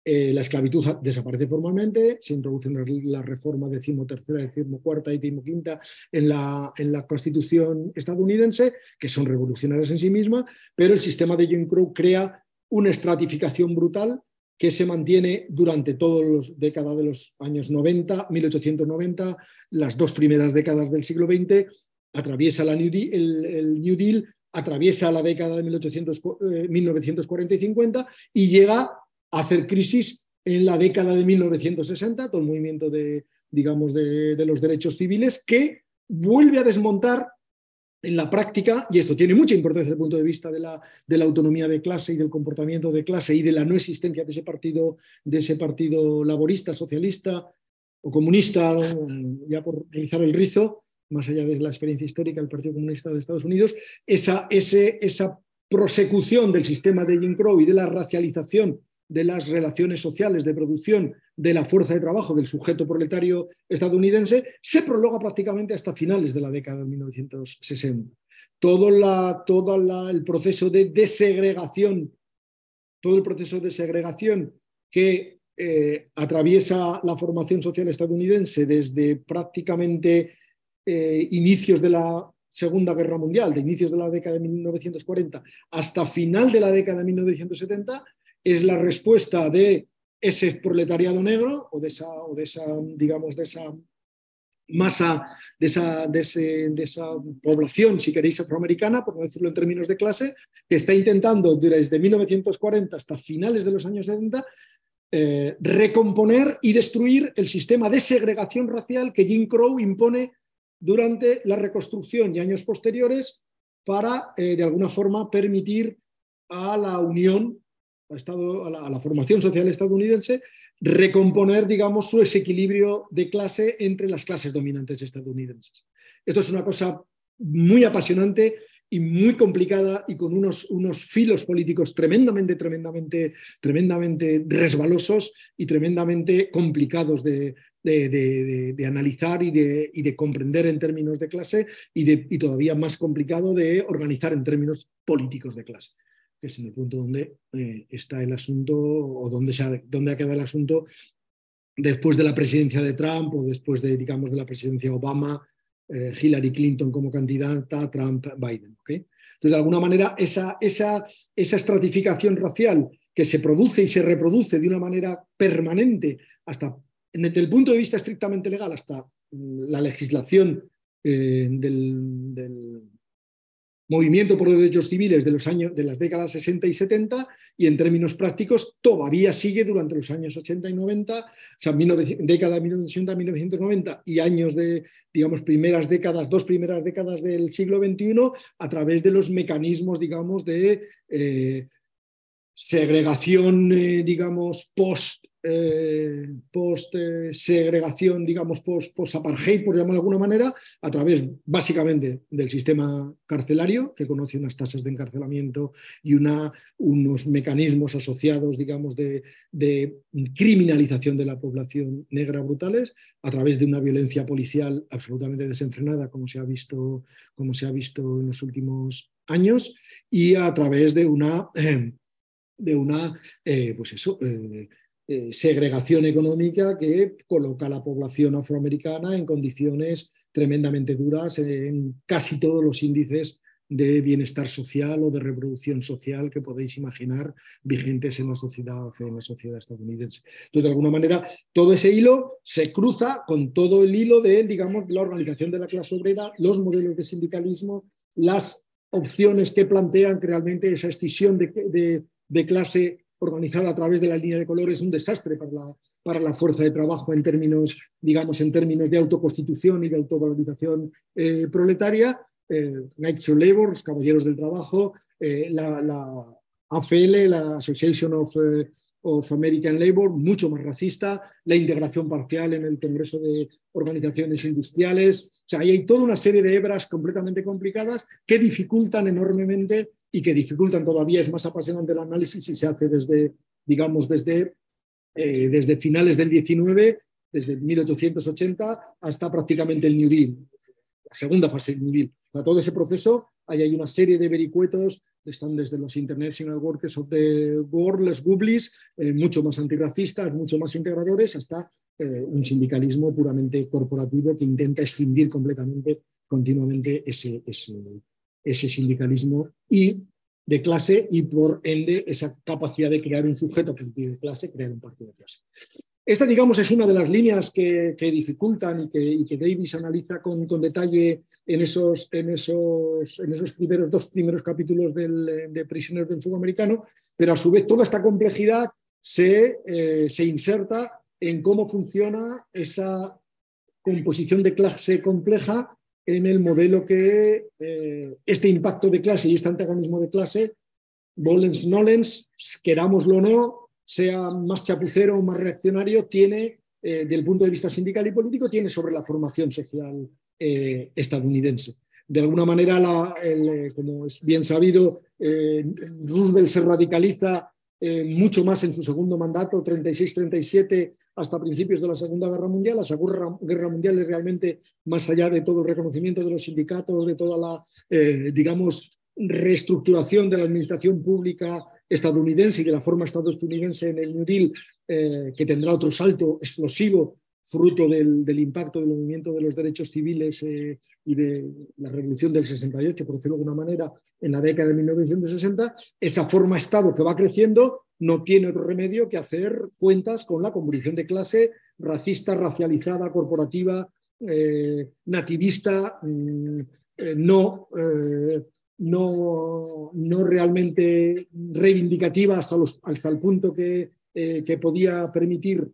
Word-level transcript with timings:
Eh, 0.09 0.31
la 0.33 0.39
esclavitud 0.39 0.85
desaparece 1.01 1.47
formalmente, 1.47 2.17
se 2.21 2.33
introduce 2.33 2.69
la 2.69 3.21
reforma 3.21 3.67
decimotercera, 3.67 4.39
decimocuarta 4.39 5.11
y 5.11 5.17
decimoquinta 5.17 5.81
en 6.09 6.29
la, 6.29 6.71
en 6.77 6.93
la 6.93 7.05
Constitución 7.05 7.91
estadounidense, 7.93 8.75
que 8.97 9.09
son 9.09 9.25
revolucionarias 9.25 9.91
en 9.91 9.97
sí 9.97 10.09
mismas, 10.09 10.45
pero 10.73 10.93
el 10.93 11.01
sistema 11.01 11.35
de 11.35 11.47
Jim 11.47 11.67
Crow 11.67 11.93
crea 11.93 12.41
una 12.69 12.89
estratificación 12.89 13.75
brutal 13.75 14.21
que 14.57 14.71
se 14.71 14.85
mantiene 14.85 15.45
durante 15.49 15.95
todas 15.95 16.25
las 16.25 16.57
décadas 16.57 16.95
de 16.95 17.03
los 17.03 17.35
años 17.39 17.69
90, 17.69 18.27
1890, 18.29 19.35
las 19.71 19.97
dos 19.97 20.13
primeras 20.13 20.53
décadas 20.53 20.89
del 20.89 21.03
siglo 21.03 21.27
XX, 21.27 21.65
atraviesa 22.13 22.63
la 22.63 22.75
New 22.77 22.89
Deal, 22.89 23.43
el, 23.43 23.81
New 23.81 23.97
Deal, 23.97 24.25
atraviesa 24.53 25.11
la 25.11 25.21
década 25.21 25.57
de 25.57 25.63
1800, 25.63 26.21
1940 26.69 27.55
y 27.55 27.59
50 27.59 28.07
y 28.33 28.47
llega 28.47 28.89
hacer 29.31 29.67
crisis 29.67 30.25
en 30.45 30.65
la 30.65 30.77
década 30.77 31.13
de 31.13 31.25
1960, 31.25 32.31
todo 32.31 32.41
el 32.41 32.47
movimiento 32.47 32.89
de, 32.89 33.25
digamos, 33.51 33.93
de, 33.93 34.45
los 34.45 34.61
derechos 34.61 34.97
civiles, 34.97 35.43
que 35.45 35.81
vuelve 36.07 36.59
a 36.59 36.63
desmontar 36.63 37.27
en 38.01 38.15
la 38.15 38.29
práctica, 38.29 38.87
y 38.91 38.99
esto 38.99 39.15
tiene 39.15 39.35
mucha 39.35 39.55
importancia 39.55 39.85
desde 39.85 39.95
el 39.95 39.99
punto 39.99 40.17
de 40.17 40.23
vista 40.23 40.51
de 40.51 40.59
la, 40.59 40.81
de 41.05 41.17
la, 41.17 41.25
autonomía 41.25 41.67
de 41.67 41.81
clase 41.81 42.13
y 42.13 42.15
del 42.15 42.29
comportamiento 42.29 42.91
de 42.91 43.03
clase 43.03 43.35
y 43.35 43.41
de 43.41 43.51
la 43.51 43.65
no 43.65 43.75
existencia 43.75 44.23
de 44.23 44.31
ese 44.31 44.43
partido, 44.43 44.97
de 45.25 45.39
ese 45.39 45.57
partido 45.57 46.23
laborista, 46.23 46.73
socialista 46.73 47.45
o 48.01 48.11
comunista, 48.11 48.77
ya 49.49 49.63
por 49.63 49.85
realizar 49.89 50.21
el 50.21 50.31
rizo, 50.31 50.83
más 51.09 51.27
allá 51.27 51.45
de 51.45 51.59
la 51.59 51.69
experiencia 51.69 52.05
histórica 52.05 52.39
del 52.39 52.49
Partido 52.49 52.75
Comunista 52.75 53.11
de 53.11 53.19
Estados 53.19 53.43
Unidos, 53.43 53.73
esa, 54.05 54.47
ese, 54.49 54.99
esa 55.01 55.39
prosecución 55.67 56.51
del 56.51 56.63
sistema 56.63 57.03
de 57.03 57.19
Jim 57.19 57.35
Crow 57.35 57.59
y 57.59 57.65
de 57.65 57.73
la 57.73 57.87
racialización 57.87 58.79
de 59.07 59.23
las 59.23 59.47
relaciones 59.47 60.01
sociales 60.01 60.43
de 60.43 60.53
producción 60.53 61.15
de 61.35 61.53
la 61.53 61.65
fuerza 61.65 61.93
de 61.93 61.99
trabajo 61.99 62.33
del 62.35 62.47
sujeto 62.47 62.87
proletario 62.87 63.47
estadounidense 63.69 64.43
se 64.61 64.81
prolonga 64.81 65.19
prácticamente 65.19 65.73
hasta 65.73 65.95
finales 65.95 66.33
de 66.33 66.41
la 66.41 66.49
década 66.49 66.79
de 66.79 66.85
1960. 66.85 68.11
Todo, 68.59 68.89
la, 68.89 69.43
todo 69.45 69.75
el 70.09 70.23
proceso 70.23 70.69
de 70.69 70.85
desegregación, 70.85 72.11
todo 72.99 73.15
el 73.15 73.23
proceso 73.23 73.59
de 73.59 74.49
que 74.89 75.39
eh, 75.55 76.09
atraviesa 76.15 76.99
la 77.03 77.17
formación 77.17 77.61
social 77.61 77.87
estadounidense 77.87 78.65
desde 78.65 79.17
prácticamente 79.17 80.37
eh, 80.85 81.27
inicios 81.31 81.81
de 81.81 81.89
la 81.89 82.31
Segunda 82.47 82.93
Guerra 82.93 83.17
Mundial, 83.17 83.53
de 83.53 83.61
inicios 83.61 83.91
de 83.91 83.97
la 83.97 84.09
década 84.09 84.35
de 84.35 84.47
1940 84.47 85.43
hasta 85.71 86.05
final 86.05 86.51
de 86.51 86.59
la 86.59 86.71
década 86.71 86.99
de 86.99 87.05
1970, 87.05 88.03
es 88.43 88.63
la 88.63 88.77
respuesta 88.77 89.49
de 89.49 89.87
ese 90.19 90.55
proletariado 90.55 91.21
negro 91.21 91.69
o 91.71 91.79
de 91.79 91.89
esa, 91.89 92.07
o 92.07 92.35
de 92.35 92.43
esa 92.43 92.65
digamos, 92.95 93.35
de 93.35 93.43
esa 93.43 93.73
masa, 94.69 95.25
de 95.59 95.67
esa, 95.67 96.07
de, 96.07 96.83
esa 96.83 97.05
población, 97.41 97.99
si 97.99 98.11
queréis, 98.11 98.39
afroamericana, 98.39 99.03
por 99.05 99.15
no 99.15 99.21
decirlo 99.21 99.47
en 99.47 99.53
términos 99.53 99.87
de 99.87 99.95
clase, 99.95 100.35
que 100.67 100.75
está 100.75 100.93
intentando 100.93 101.55
desde 101.55 101.99
1940 101.99 102.97
hasta 102.97 103.17
finales 103.17 103.63
de 103.63 103.71
los 103.71 103.85
años 103.85 104.05
70 104.07 104.45
eh, 105.09 105.55
recomponer 105.61 106.57
y 106.61 106.73
destruir 106.73 107.31
el 107.37 107.47
sistema 107.47 107.89
de 107.89 108.01
segregación 108.01 108.67
racial 108.67 109.13
que 109.13 109.23
Jim 109.23 109.47
Crow 109.47 109.79
impone 109.79 110.33
durante 110.79 111.41
la 111.45 111.55
reconstrucción 111.55 112.35
y 112.35 112.39
años 112.39 112.63
posteriores 112.63 113.41
para, 113.85 114.31
eh, 114.35 114.57
de 114.57 114.63
alguna 114.63 114.89
forma, 114.89 115.31
permitir 115.31 115.97
a 116.49 116.75
la 116.75 116.99
unión 116.99 117.57
Estado, 118.15 118.65
a, 118.65 118.89
la, 118.89 118.99
formación 118.99 119.41
social 119.41 119.67
estadounidense, 119.67 120.41
recomponer, 120.79 121.67
digamos, 121.67 122.09
su 122.09 122.19
desequilibrio 122.19 123.07
de 123.11 123.29
clase 123.29 123.75
entre 123.79 124.07
las 124.07 124.25
clases 124.25 124.53
dominantes 124.53 125.01
estadounidenses. 125.01 125.85
Esto 126.25 126.39
es 126.39 126.49
una 126.49 126.63
cosa 126.63 127.01
muy 127.39 127.83
apasionante 127.83 128.55
y 128.89 128.99
muy 128.99 129.33
complicada 129.35 130.05
y 130.07 130.15
con 130.15 130.33
unos, 130.33 130.65
unos 130.69 131.03
filos 131.03 131.43
políticos 131.43 131.93
tremendamente, 131.93 132.55
tremendamente, 132.55 133.33
tremendamente 133.59 134.45
resbalosos 134.47 135.33
y 135.57 135.65
tremendamente 135.65 136.49
complicados 136.49 137.23
de, 137.23 137.55
de, 137.83 138.85
analizar 138.85 139.43
y 139.43 139.51
de, 139.51 139.91
de, 139.93 140.15
comprender 140.15 140.67
en 140.67 140.79
términos 140.79 141.19
de 141.19 141.27
clase 141.27 141.67
y, 141.93 142.37
todavía 142.37 142.75
más 142.75 142.97
complicado 142.97 143.53
de 143.53 143.81
organizar 143.81 144.33
en 144.33 144.43
términos 144.43 144.89
políticos 145.05 145.55
de 145.55 145.63
clase, 145.63 145.91
que 146.39 146.47
es 146.47 146.59
en 146.59 146.67
el 146.67 146.73
punto 146.73 146.97
donde 146.97 147.37
eh, 147.53 147.85
está 147.89 148.21
el 148.21 148.33
asunto 148.33 148.75
o 148.75 149.29
donde, 149.29 149.53
se 149.53 149.63
ha, 149.63 149.81
quedado 149.81 150.33
el 150.33 150.39
asunto 150.39 150.85
después 151.75 152.17
de 152.17 152.23
la 152.23 152.35
presidencia 152.35 152.81
de 152.81 152.93
Trump 152.93 153.33
o 153.33 153.43
después 153.43 153.81
de, 153.81 153.97
digamos, 153.97 154.31
de 154.31 154.37
la 154.37 154.45
presidencia 154.45 154.93
Obama, 154.93 155.41
eh, 155.89 156.11
Hillary 156.19 156.51
Clinton 156.51 156.91
como 156.91 157.11
candidata, 157.11 157.89
Trump, 157.89 158.27
Biden. 158.37 158.77
Entonces, 158.87 159.51
de 159.51 159.55
alguna 159.55 159.79
manera, 159.79 160.15
esa, 160.17 160.57
esa, 160.59 161.05
esa 161.35 161.55
estratificación 161.55 162.35
racial 162.35 162.89
que 163.13 163.25
se 163.25 163.39
produce 163.39 163.83
y 163.83 163.87
se 163.87 164.01
reproduce 164.01 164.59
de 164.59 164.67
una 164.67 164.79
manera 164.79 165.23
permanente 165.37 166.17
hasta 166.45 166.77
desde 167.13 167.39
el 167.39 167.49
punto 167.49 167.71
de 167.71 167.77
vista 167.77 167.97
estrictamente 167.97 168.49
legal 168.49 168.71
hasta 168.71 169.05
mm, 169.31 169.69
la 169.69 169.81
legislación 169.81 170.63
eh, 171.03 171.47
del, 171.49 172.83
movimiento 173.89 174.37
por 174.37 174.49
los 174.49 174.57
derechos 174.57 174.89
civiles 174.89 175.23
de, 175.23 175.31
los 175.31 175.47
años, 175.47 175.73
de 175.73 175.83
las 175.83 175.97
décadas 175.97 176.31
60 176.31 176.67
y 176.67 176.73
70 176.73 177.27
y 177.57 177.67
en 177.67 177.77
términos 177.77 178.13
prácticos 178.13 178.77
todavía 178.81 179.31
sigue 179.33 179.63
durante 179.63 179.95
los 179.95 180.11
años 180.11 180.35
80 180.35 180.69
y 180.69 180.73
90, 180.73 181.19
o 181.19 181.25
sea, 181.59 181.73
década 181.73 182.55
de 182.55 182.61
1980 182.61 183.15
1990 183.15 184.01
y 184.05 184.19
años 184.19 184.55
de, 184.55 184.83
digamos, 185.13 185.41
primeras 185.41 185.89
décadas, 185.89 186.29
dos 186.29 186.43
primeras 186.43 186.83
décadas 186.83 187.21
del 187.21 187.51
siglo 187.51 187.79
XXI 187.79 188.13
a 188.59 188.69
través 188.69 189.03
de 189.03 189.11
los 189.11 189.29
mecanismos, 189.29 189.99
digamos, 189.99 190.43
de 190.43 190.83
eh, 191.09 191.67
segregación, 192.53 193.71
eh, 193.71 194.03
digamos, 194.03 194.71
post 194.75 195.25
eh, 195.49 196.27
post 196.51 196.93
segregación, 197.31 198.25
digamos, 198.25 198.59
post, 198.59 198.93
post 198.93 199.15
apartheid, 199.15 199.63
por 199.63 199.75
llamarlo 199.75 199.93
de 199.93 199.99
alguna 199.99 200.19
manera, 200.19 200.53
a 200.81 200.91
través 200.91 201.23
básicamente 201.45 202.23
del 202.29 202.49
sistema 202.49 203.13
carcelario, 203.25 203.93
que 203.95 204.05
conoce 204.05 204.37
unas 204.37 204.57
tasas 204.57 204.83
de 204.83 204.91
encarcelamiento 204.91 205.71
y 206.03 206.15
unos 206.15 207.27
mecanismos 207.27 207.95
asociados, 207.95 208.57
digamos, 208.57 208.95
de, 208.95 209.23
criminalización 210.35 211.15
de 211.15 211.25
la 211.25 211.39
población 211.39 212.05
negra 212.09 212.41
brutales, 212.41 212.93
a 213.21 213.31
través 213.31 213.57
de 213.57 213.65
una 213.65 213.79
violencia 213.79 214.25
policial 214.25 214.85
absolutamente 214.89 215.47
desenfrenada, 215.47 216.09
como 216.09 216.27
se 216.27 216.39
ha 216.39 216.43
visto, 216.43 217.03
como 217.35 217.53
se 217.53 217.65
ha 217.65 217.71
visto 217.71 218.19
en 218.19 218.27
los 218.27 218.41
últimos 218.43 219.11
años, 219.27 219.75
y 220.09 220.35
a 220.35 220.53
través 220.53 220.93
de 220.93 221.05
una, 221.05 221.49
de 222.57 222.75
una 222.75 223.17
eh, 223.45 223.73
pues 223.75 223.93
eso, 223.93 224.19
eh, 224.21 224.67
eh, 225.09 225.31
segregación 225.31 226.05
económica 226.05 226.77
que 226.77 227.15
coloca 227.27 227.67
a 227.67 227.69
la 227.69 227.81
población 227.81 228.35
afroamericana 228.35 229.15
en 229.15 229.25
condiciones 229.25 230.11
tremendamente 230.33 230.95
duras 230.95 231.39
en 231.39 232.01
casi 232.05 232.41
todos 232.41 232.61
los 232.61 232.83
índices 232.83 233.39
de 233.69 234.01
bienestar 234.01 234.49
social 234.49 235.01
o 235.03 235.09
de 235.09 235.21
reproducción 235.21 235.81
social 235.81 236.29
que 236.29 236.41
podéis 236.41 236.77
imaginar 236.77 237.33
vigentes 237.63 238.19
en 238.19 238.27
la 238.29 238.35
sociedad, 238.35 238.91
en 238.99 239.15
la 239.15 239.21
sociedad 239.21 239.57
estadounidense. 239.57 240.23
Entonces, 240.47 240.63
de 240.63 240.69
alguna 240.69 240.89
manera, 240.89 241.25
todo 241.53 241.71
ese 241.71 241.89
hilo 241.89 242.39
se 242.43 242.73
cruza 242.73 243.23
con 243.25 243.53
todo 243.53 243.85
el 243.85 243.95
hilo 243.95 244.21
de, 244.21 244.43
digamos, 244.43 244.89
la 244.89 245.01
organización 245.01 245.51
de 245.51 245.59
la 245.59 245.67
clase 245.67 245.95
obrera, 245.95 246.33
los 246.37 246.59
modelos 246.59 246.97
de 246.97 247.03
sindicalismo, 247.03 247.89
las 248.15 248.67
opciones 248.89 249.51
que 249.51 249.65
plantean 249.65 250.21
realmente 250.21 250.69
esa 250.69 250.89
escisión 250.89 251.37
de 251.37 252.45
clase 252.45 253.06
organizada 253.19 253.69
a 253.69 253.75
través 253.75 254.01
de 254.01 254.07
la 254.07 254.17
línea 254.17 254.37
de 254.37 254.45
color 254.45 254.69
es 254.69 254.81
un 254.81 254.91
desastre 254.91 255.35
para 255.35 255.51
la, 255.51 255.75
para 256.03 256.19
la 256.19 256.33
fuerza 256.33 256.63
de 256.63 256.71
trabajo 256.71 257.13
en 257.13 257.23
términos, 257.23 257.77
digamos, 257.99 258.39
en 258.41 258.51
términos 258.51 258.89
de 258.89 258.97
autoconstitución 258.97 259.83
y 259.83 259.89
de 259.89 259.97
autovalorización 259.97 260.91
eh, 261.15 261.47
proletaria. 261.51 262.19
Eh, 262.49 262.87
Knights 262.95 263.29
of 263.29 263.37
Labor, 263.37 263.69
los 263.69 263.83
Caballeros 263.83 264.23
del 264.23 264.37
Trabajo, 264.37 264.93
eh, 265.19 265.49
la, 265.51 265.81
AFL, 266.69 267.29
la 267.29 267.57
Association 267.57 268.13
of, 268.13 268.35
eh, 268.37 268.69
of, 269.01 269.31
American 269.31 269.79
Labor, 269.79 270.09
mucho 270.11 270.49
más 270.49 270.63
racista, 270.63 271.23
la 271.45 271.55
integración 271.55 272.07
parcial 272.07 272.53
en 272.53 272.65
el 272.65 272.79
Congreso 272.79 273.19
de 273.19 273.49
Organizaciones 273.73 274.43
Industriales. 274.45 275.43
O 275.45 275.49
sea, 275.49 275.59
ahí 275.59 275.71
hay 275.71 275.85
toda 275.85 276.03
una 276.03 276.15
serie 276.15 276.41
de 276.41 276.55
hebras 276.55 276.87
completamente 276.87 277.43
complicadas 277.43 278.05
que 278.25 278.39
dificultan 278.39 279.07
enormemente 279.07 279.91
y 280.11 280.21
que 280.21 280.33
dificultan 280.33 280.85
todavía, 280.85 281.21
es 281.21 281.31
más 281.31 281.45
apasionante 281.45 281.91
el 281.91 281.99
análisis 281.99 282.43
si 282.43 282.55
se 282.55 282.67
hace 282.67 282.87
desde, 282.87 283.33
digamos, 283.65 284.07
desde, 284.07 284.55
eh, 285.15 285.49
desde 285.49 285.77
finales 285.77 286.17
del 286.17 286.29
19, 286.29 286.99
desde 287.31 287.55
1880 287.57 288.97
hasta 289.01 289.31
prácticamente 289.31 289.87
el 289.87 289.97
New 289.97 290.09
Deal, 290.09 290.37
la 291.03 291.13
segunda 291.13 291.49
fase 291.49 291.73
del 291.73 291.83
New 291.83 291.91
Deal. 291.91 292.11
Para 292.31 292.45
todo 292.45 292.59
ese 292.59 292.71
proceso 292.71 293.27
hay, 293.45 293.61
hay 293.61 293.75
una 293.75 293.87
serie 293.87 294.17
de 294.17 294.29
vericuetos, 294.29 295.01
están 295.25 295.55
desde 295.55 295.77
los 295.77 295.95
International 295.97 296.57
Workers 296.57 296.97
of 296.97 297.09
the 297.09 297.59
World, 297.59 298.07
los 298.07 298.23
Gublis, 298.23 298.73
eh, 298.95 299.11
mucho 299.11 299.43
más 299.43 299.59
antirracistas, 299.59 300.33
mucho 300.33 300.57
más 300.57 300.73
integradores, 300.75 301.35
hasta 301.35 301.69
eh, 301.99 302.23
un 302.25 302.43
sindicalismo 302.43 303.13
puramente 303.13 303.67
corporativo 303.67 304.35
que 304.35 304.45
intenta 304.45 304.81
extinguir 304.81 305.29
completamente, 305.29 306.03
continuamente 306.27 307.03
ese, 307.05 307.41
ese 308.49 308.69
sindicalismo 308.69 309.49
y 309.69 309.97
de 310.45 310.61
clase 310.61 311.07
y 311.11 311.23
por 311.23 311.59
ende 311.63 312.05
esa 312.07 312.37
capacidad 312.43 312.89
de 312.89 313.01
crear 313.01 313.25
un 313.25 313.35
sujeto 313.35 313.75
político 313.75 314.11
de 314.11 314.17
clase, 314.17 314.51
crear 314.51 314.71
un 314.71 314.79
partido 314.79 315.09
de 315.09 315.15
clase. 315.15 315.39
Esta, 316.05 316.25
digamos, 316.25 316.57
es 316.57 316.71
una 316.71 316.87
de 316.87 316.93
las 316.93 317.09
líneas 317.09 317.51
que, 317.51 317.93
dificultan 317.99 318.83
y 318.83 318.89
que, 318.89 319.03
y 319.03 319.25
que, 319.25 319.37
Davis 319.37 319.75
analiza 319.75 320.21
con, 320.21 320.47
con, 320.47 320.61
detalle 320.61 321.23
en 321.45 321.61
esos, 321.61 322.07
en, 322.13 322.29
esos, 322.29 323.19
en 323.19 323.33
esos 323.33 323.51
primeros 323.51 323.91
dos 323.91 324.05
primeros 324.07 324.41
capítulos 324.41 324.95
del, 324.95 325.51
de 325.51 325.65
Prisioneros 325.65 326.07
del 326.07 326.21
Sudamericano, 326.21 326.85
pero 327.17 327.33
a 327.33 327.37
su 327.37 327.51
vez 327.51 327.67
toda 327.67 327.83
esta 327.83 328.01
complejidad 328.01 328.69
se, 329.01 329.59
eh, 329.65 330.07
se 330.09 330.23
inserta 330.23 331.01
en 331.19 331.41
cómo 331.41 331.67
funciona 331.67 332.45
esa 332.53 333.19
composición 333.81 334.41
de 334.43 334.53
clase 334.53 335.01
compleja 335.01 335.76
en 336.07 336.25
el 336.25 336.39
modelo 336.39 336.85
que 336.85 337.49
eh, 337.59 338.17
este 338.25 338.47
impacto 338.47 338.89
de 338.89 339.01
clase 339.01 339.27
y 339.27 339.35
este 339.35 339.49
antagonismo 339.49 339.99
de 339.99 340.09
clase, 340.09 340.53
volens 341.17 341.67
nolens, 341.67 342.29
querámoslo 342.63 343.17
o 343.17 343.21
no, 343.21 343.69
sea 343.83 344.31
más 344.31 344.63
chapucero 344.63 345.19
o 345.19 345.21
más 345.21 345.37
reaccionario, 345.37 346.05
tiene, 346.05 346.59
eh, 346.81 347.03
desde 347.03 347.15
el 347.15 347.25
punto 347.25 347.43
de 347.43 347.51
vista 347.51 347.69
sindical 347.69 348.07
y 348.07 348.11
político, 348.11 348.49
tiene 348.49 348.69
sobre 348.69 348.93
la 348.93 349.03
formación 349.03 349.51
social 349.51 350.07
eh, 350.39 350.91
estadounidense. 350.95 351.75
De 352.07 352.21
alguna 352.21 352.45
manera, 352.45 353.13
como 353.75 354.05
es 354.05 354.21
bien 354.21 354.41
sabido, 354.41 355.01
Roosevelt 355.19 356.47
se 356.47 356.61
radicaliza 356.61 357.51
mucho 358.05 358.45
más 358.45 358.63
en 358.63 358.71
su 358.71 358.81
segundo 358.81 359.17
mandato, 359.17 359.61
36-37, 359.61 360.93
hasta 361.17 361.39
principios 361.39 361.81
de 361.81 361.87
la 361.87 361.95
Segunda 361.95 362.29
Guerra 362.29 362.47
Mundial. 362.47 362.77
La 362.77 362.83
Segunda 362.83 363.37
Guerra 363.41 363.69
Mundial 363.69 363.99
es 363.99 364.07
realmente 364.07 364.59
más 364.85 365.09
allá 365.09 365.29
de 365.29 365.41
todo 365.41 365.61
el 365.61 365.67
reconocimiento 365.67 366.23
de 366.23 366.31
los 366.31 366.43
sindicatos, 366.43 367.05
de 367.05 367.15
toda 367.15 367.37
la, 367.37 367.63
eh, 367.89 368.31
digamos, 368.33 368.89
reestructuración 369.15 370.29
de 370.29 370.37
la 370.37 370.43
administración 370.43 371.01
pública 371.01 371.65
estadounidense 371.89 372.61
y 372.61 372.65
de 372.65 372.71
la 372.71 372.81
forma 372.81 373.05
estadounidense 373.05 373.89
en 373.89 373.97
el 373.97 374.13
New 374.13 374.25
Deal, 374.25 374.53
eh, 374.87 375.33
que 375.35 375.45
tendrá 375.45 375.73
otro 375.73 375.89
salto 375.89 376.37
explosivo 376.39 377.17
fruto 377.43 377.87
del, 377.87 378.39
impacto 378.39 378.79
del 378.79 378.89
movimiento 378.89 379.31
de 379.33 379.41
los 379.41 379.55
derechos 379.55 379.89
civiles 379.89 380.43
eh, 380.43 380.79
y 381.05 381.15
de 381.15 381.49
la 381.77 381.89
revolución 381.89 382.31
del 382.33 382.45
68, 382.45 383.05
por 383.05 383.15
decirlo 383.15 383.37
de 383.37 383.43
alguna 383.43 383.55
manera, 383.55 383.91
en 384.19 384.31
la 384.33 384.41
década 384.41 384.67
de 384.67 384.75
1960, 384.75 385.73
esa 385.99 386.25
forma 386.25 386.57
Estado 386.57 386.93
que 386.93 387.03
va 387.03 387.15
creciendo 387.15 387.86
no 387.99 388.23
tiene 388.23 388.47
otro 388.47 388.63
remedio 388.63 389.09
que 389.09 389.17
hacer 389.17 389.69
cuentas 389.77 390.23
con 390.23 390.41
la 390.43 390.51
convulsión 390.51 390.95
de 390.95 391.05
clase 391.05 391.51
racista, 391.79 392.35
racializada, 392.35 393.11
corporativa, 393.11 393.87
eh, 394.19 394.89
nativista, 395.05 395.99
mm, 396.01 396.59
eh, 396.97 397.15
no, 397.15 397.67
eh, 397.77 398.43
no, 398.79 399.91
no, 399.93 400.23
realmente 400.23 401.27
reivindicativa 401.31 402.37
hasta, 402.37 402.55
el 403.09 403.19
punto 403.19 403.53
que, 403.53 403.91
que 404.13 404.57
podía 404.59 405.11
permitir 405.11 405.67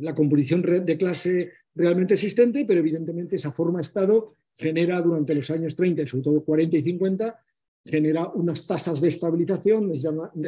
la 0.00 0.14
composición 0.14 0.62
de 0.62 0.98
clase 0.98 1.50
realmente 1.74 2.14
existente, 2.14 2.64
pero 2.66 2.80
evidentemente 2.80 3.36
esa 3.36 3.52
forma 3.52 3.80
Estado 3.80 4.32
genera 4.56 5.00
durante 5.00 5.34
los 5.34 5.50
años 5.50 5.74
30 5.76 6.02
y 6.02 6.06
sobre 6.06 6.24
todo 6.24 6.44
40 6.44 6.76
y 6.76 6.82
50 6.82 7.38
genera 7.84 8.28
unas 8.34 8.66
tasas 8.66 9.00
de 9.00 9.08
estabilización, 9.08 9.92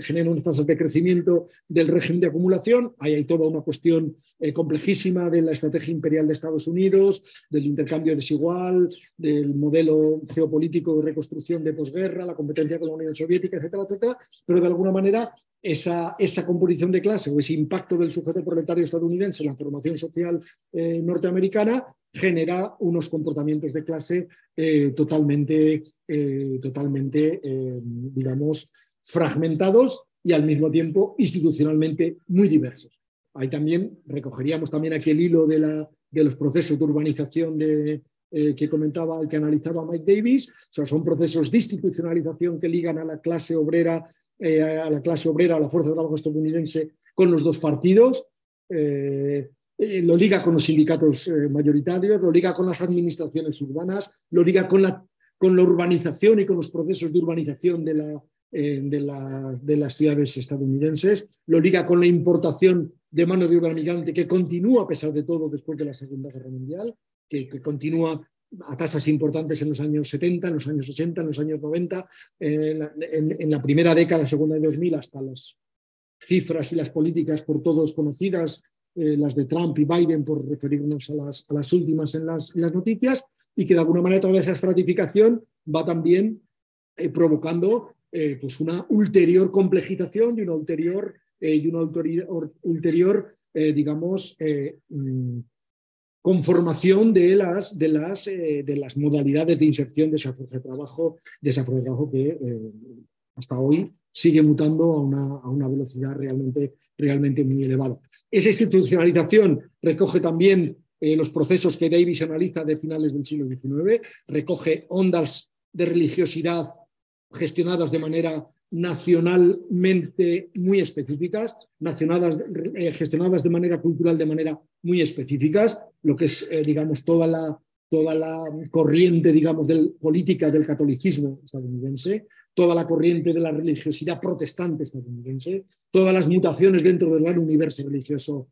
genera 0.02 0.30
unas 0.30 0.42
tasas 0.42 0.66
de 0.66 0.76
crecimiento 0.76 1.46
del 1.68 1.88
régimen 1.88 2.20
de 2.20 2.26
acumulación. 2.26 2.94
Ahí 2.98 3.14
hay 3.14 3.24
toda 3.24 3.48
una 3.48 3.62
cuestión 3.62 4.16
eh, 4.38 4.52
complejísima 4.52 5.30
de 5.30 5.42
la 5.42 5.52
estrategia 5.52 5.92
imperial 5.92 6.26
de 6.26 6.32
Estados 6.32 6.66
Unidos, 6.66 7.22
del 7.48 7.66
intercambio 7.66 8.14
desigual, 8.14 8.94
del 9.16 9.54
modelo 9.56 10.22
geopolítico 10.32 10.96
de 10.96 11.02
reconstrucción 11.02 11.64
de 11.64 11.72
posguerra, 11.72 12.26
la 12.26 12.34
competencia 12.34 12.78
con 12.78 12.88
la 12.88 12.94
Unión 12.94 13.14
Soviética, 13.14 13.56
etcétera, 13.56 13.84
etcétera. 13.88 14.18
Pero 14.44 14.60
de 14.60 14.66
alguna 14.66 14.92
manera 14.92 15.32
esa, 15.62 16.16
composición 16.46 16.90
de 16.90 17.02
clase 17.02 17.30
o 17.30 17.38
ese 17.38 17.54
impacto 17.54 17.96
del 17.96 18.10
sujeto 18.10 18.44
proletario 18.44 18.84
estadounidense 18.84 19.42
en 19.42 19.48
la 19.48 19.56
formación 19.56 19.98
social 19.98 20.40
eh, 20.72 21.00
norteamericana 21.02 21.84
genera 22.12 22.74
unos 22.80 23.08
comportamientos 23.08 23.72
de 23.72 23.84
clase 23.84 24.28
eh, 24.56 24.92
totalmente, 24.96 25.84
eh, 26.10 26.58
totalmente 26.60 27.40
digamos, 27.82 28.72
fragmentados 29.02 30.04
y 30.22 30.32
al 30.32 30.44
mismo 30.44 30.70
tiempo 30.70 31.14
institucionalmente 31.18 32.18
muy 32.28 32.48
diversos. 32.48 33.00
Ahí 33.34 33.48
también 33.48 33.98
recogeríamos 34.06 34.70
también 34.70 34.94
aquí 34.94 35.10
el 35.10 35.20
hilo 35.20 35.46
de, 35.46 35.58
la, 35.58 35.88
de 36.10 36.24
los 36.24 36.36
procesos 36.36 36.78
de 36.78 36.84
urbanización 36.84 37.56
de, 37.56 38.02
que 38.30 38.68
comentaba, 38.68 39.26
que 39.28 39.36
analizaba 39.36 39.84
Mike 39.84 40.14
Davis. 40.14 40.50
O 40.50 40.72
sea, 40.72 40.86
son 40.86 41.02
procesos 41.02 41.50
de 41.50 41.58
institucionalización 41.58 42.60
que 42.60 42.68
ligan 42.68 42.98
a 42.98 43.04
la 43.04 43.20
clase 43.20 43.56
obrera 43.56 44.06
eh, 44.42 44.62
a 44.62 44.88
la 44.88 45.02
clase 45.02 45.28
obrera, 45.28 45.56
a 45.56 45.60
la 45.60 45.68
fuerza 45.68 45.90
de 45.90 45.94
trabajo 45.94 46.14
estadounidense 46.14 46.92
con 47.14 47.30
los 47.30 47.44
dos 47.44 47.58
partidos, 47.58 48.26
eh, 48.70 49.50
eh, 49.76 50.00
lo 50.00 50.16
liga 50.16 50.42
con 50.42 50.54
los 50.54 50.64
sindicatos 50.64 51.28
mayoritarios, 51.50 52.18
lo 52.22 52.30
liga 52.30 52.54
con 52.54 52.66
las 52.66 52.80
administraciones 52.80 53.60
urbanas, 53.60 54.10
lo 54.30 54.42
liga 54.42 54.66
con 54.66 54.80
la, 54.80 55.04
con 55.40 55.56
la 55.56 55.62
urbanización 55.62 56.38
y 56.38 56.44
con 56.44 56.56
los 56.56 56.68
procesos 56.68 57.10
de 57.10 57.18
urbanización 57.18 57.82
de, 57.82 57.94
la, 57.94 58.22
de, 58.52 59.76
las 59.78 59.94
ciudades 59.94 60.36
estadounidenses, 60.36 61.30
lo 61.46 61.58
liga 61.58 61.86
con 61.86 61.98
la 61.98 62.04
importación 62.04 62.92
de 63.10 63.24
mano 63.24 63.48
de 63.48 63.56
obra 63.56 63.72
migrante 63.72 64.12
que 64.12 64.28
continúa 64.28 64.82
a 64.82 64.86
pesar 64.86 65.14
de 65.14 65.22
todo 65.22 65.48
después 65.48 65.78
de 65.78 65.86
la 65.86 65.94
Segunda 65.94 66.30
Guerra 66.30 66.50
Mundial, 66.50 66.94
que, 67.26 67.48
continúa 67.62 68.20
a 68.66 68.76
tasas 68.76 69.08
importantes 69.08 69.62
en 69.62 69.70
los 69.70 69.80
años 69.80 70.10
70, 70.10 70.48
en 70.48 70.54
los 70.54 70.66
años 70.68 70.84
60, 70.84 71.22
en 71.22 71.26
los 71.28 71.38
años 71.38 71.58
90, 71.58 72.10
en, 72.38 73.50
la 73.50 73.62
primera 73.62 73.94
década, 73.94 74.26
segunda 74.26 74.56
de 74.56 74.60
2000, 74.60 74.94
hasta 74.96 75.22
las 75.22 75.56
cifras 76.20 76.70
y 76.74 76.76
las 76.76 76.90
políticas 76.90 77.40
por 77.40 77.62
todos 77.62 77.94
conocidas, 77.94 78.62
eh, 78.94 79.16
las 79.16 79.34
de 79.34 79.46
Trump 79.46 79.78
y 79.78 79.86
Biden, 79.86 80.22
por 80.22 80.46
referirnos 80.46 81.08
a 81.08 81.54
las 81.54 81.72
últimas 81.72 82.14
en 82.14 82.26
las, 82.26 82.54
noticias, 82.54 83.24
y 83.56 83.66
que 83.66 83.74
de 83.74 83.80
alguna 83.80 84.02
manera 84.02 84.20
toda 84.20 84.40
esa 84.40 84.52
estratificación 84.52 85.44
va 85.74 85.84
también 85.84 86.42
eh, 86.96 87.08
provocando 87.08 87.94
eh, 88.12 88.38
pues 88.40 88.60
una 88.60 88.84
ulterior 88.88 89.50
complejización 89.50 90.38
y 90.38 90.42
una 90.42 90.54
ulterior, 90.54 91.14
y 91.42 91.66
una 91.68 91.80
ulterior, 92.62 93.32
digamos, 93.54 94.36
mm, 94.90 95.38
conformación 96.22 97.14
de 97.14 97.34
las, 97.34 97.78
de 97.78 97.88
las, 97.88 98.26
eh, 98.26 98.62
de 98.64 98.76
las 98.76 98.96
modalidades 98.96 99.58
de 99.58 99.64
inserción 99.64 100.10
de 100.10 100.16
esa 100.16 100.32
fuerza 100.32 100.56
de 100.56 100.62
trabajo, 100.62 101.16
de 101.40 101.50
de 101.50 101.82
trabajo 101.82 102.10
que 102.10 102.28
eh, 102.28 102.72
hasta 103.36 103.58
hoy 103.58 103.90
sigue 104.12 104.42
mutando 104.42 104.84
a 104.92 105.00
una, 105.00 105.36
a 105.38 105.48
una, 105.48 105.68
velocidad 105.68 106.14
realmente, 106.14 106.74
realmente 106.98 107.44
muy 107.44 107.64
elevada. 107.64 107.98
Esa 108.30 108.48
institucionalización 108.48 109.60
recoge 109.80 110.20
también 110.20 110.76
eh, 111.00 111.16
los 111.16 111.30
procesos 111.30 111.76
que 111.76 111.88
Davis 111.88 112.22
analiza 112.22 112.64
de 112.64 112.76
finales 112.76 113.14
del 113.14 113.24
siglo 113.24 113.48
XIX, 113.48 114.06
recoge 114.28 114.86
ondas 114.90 115.50
de 115.72 115.86
religiosidad 115.86 116.68
gestionadas 117.32 117.90
de 117.90 117.98
manera 117.98 118.46
nacionalmente 118.72 120.50
muy 120.54 120.80
específicas, 120.80 121.56
eh, 121.80 122.92
gestionadas 122.92 123.42
de 123.42 123.50
manera 123.50 123.80
cultural 123.80 124.16
de 124.16 124.26
manera 124.26 124.60
muy 124.82 125.00
específicas, 125.00 125.80
lo 126.02 126.14
que 126.14 126.26
es, 126.26 126.46
eh, 126.50 126.62
digamos, 126.64 127.04
toda 127.04 127.26
la, 127.26 127.60
toda 127.88 128.14
la 128.14 128.44
corriente, 128.70 129.32
digamos, 129.32 129.66
del, 129.66 129.94
política 130.00 130.50
del 130.50 130.66
catolicismo 130.66 131.40
estadounidense, 131.44 132.26
toda 132.54 132.74
la 132.74 132.86
corriente 132.86 133.32
de 133.32 133.40
la 133.40 133.50
religiosidad 133.52 134.20
protestante 134.20 134.84
estadounidense, 134.84 135.64
todas 135.90 136.14
las 136.14 136.28
mutaciones 136.28 136.82
dentro 136.82 137.12
del 137.14 137.24
gran 137.24 137.38
universo 137.38 137.82
religioso 137.84 138.48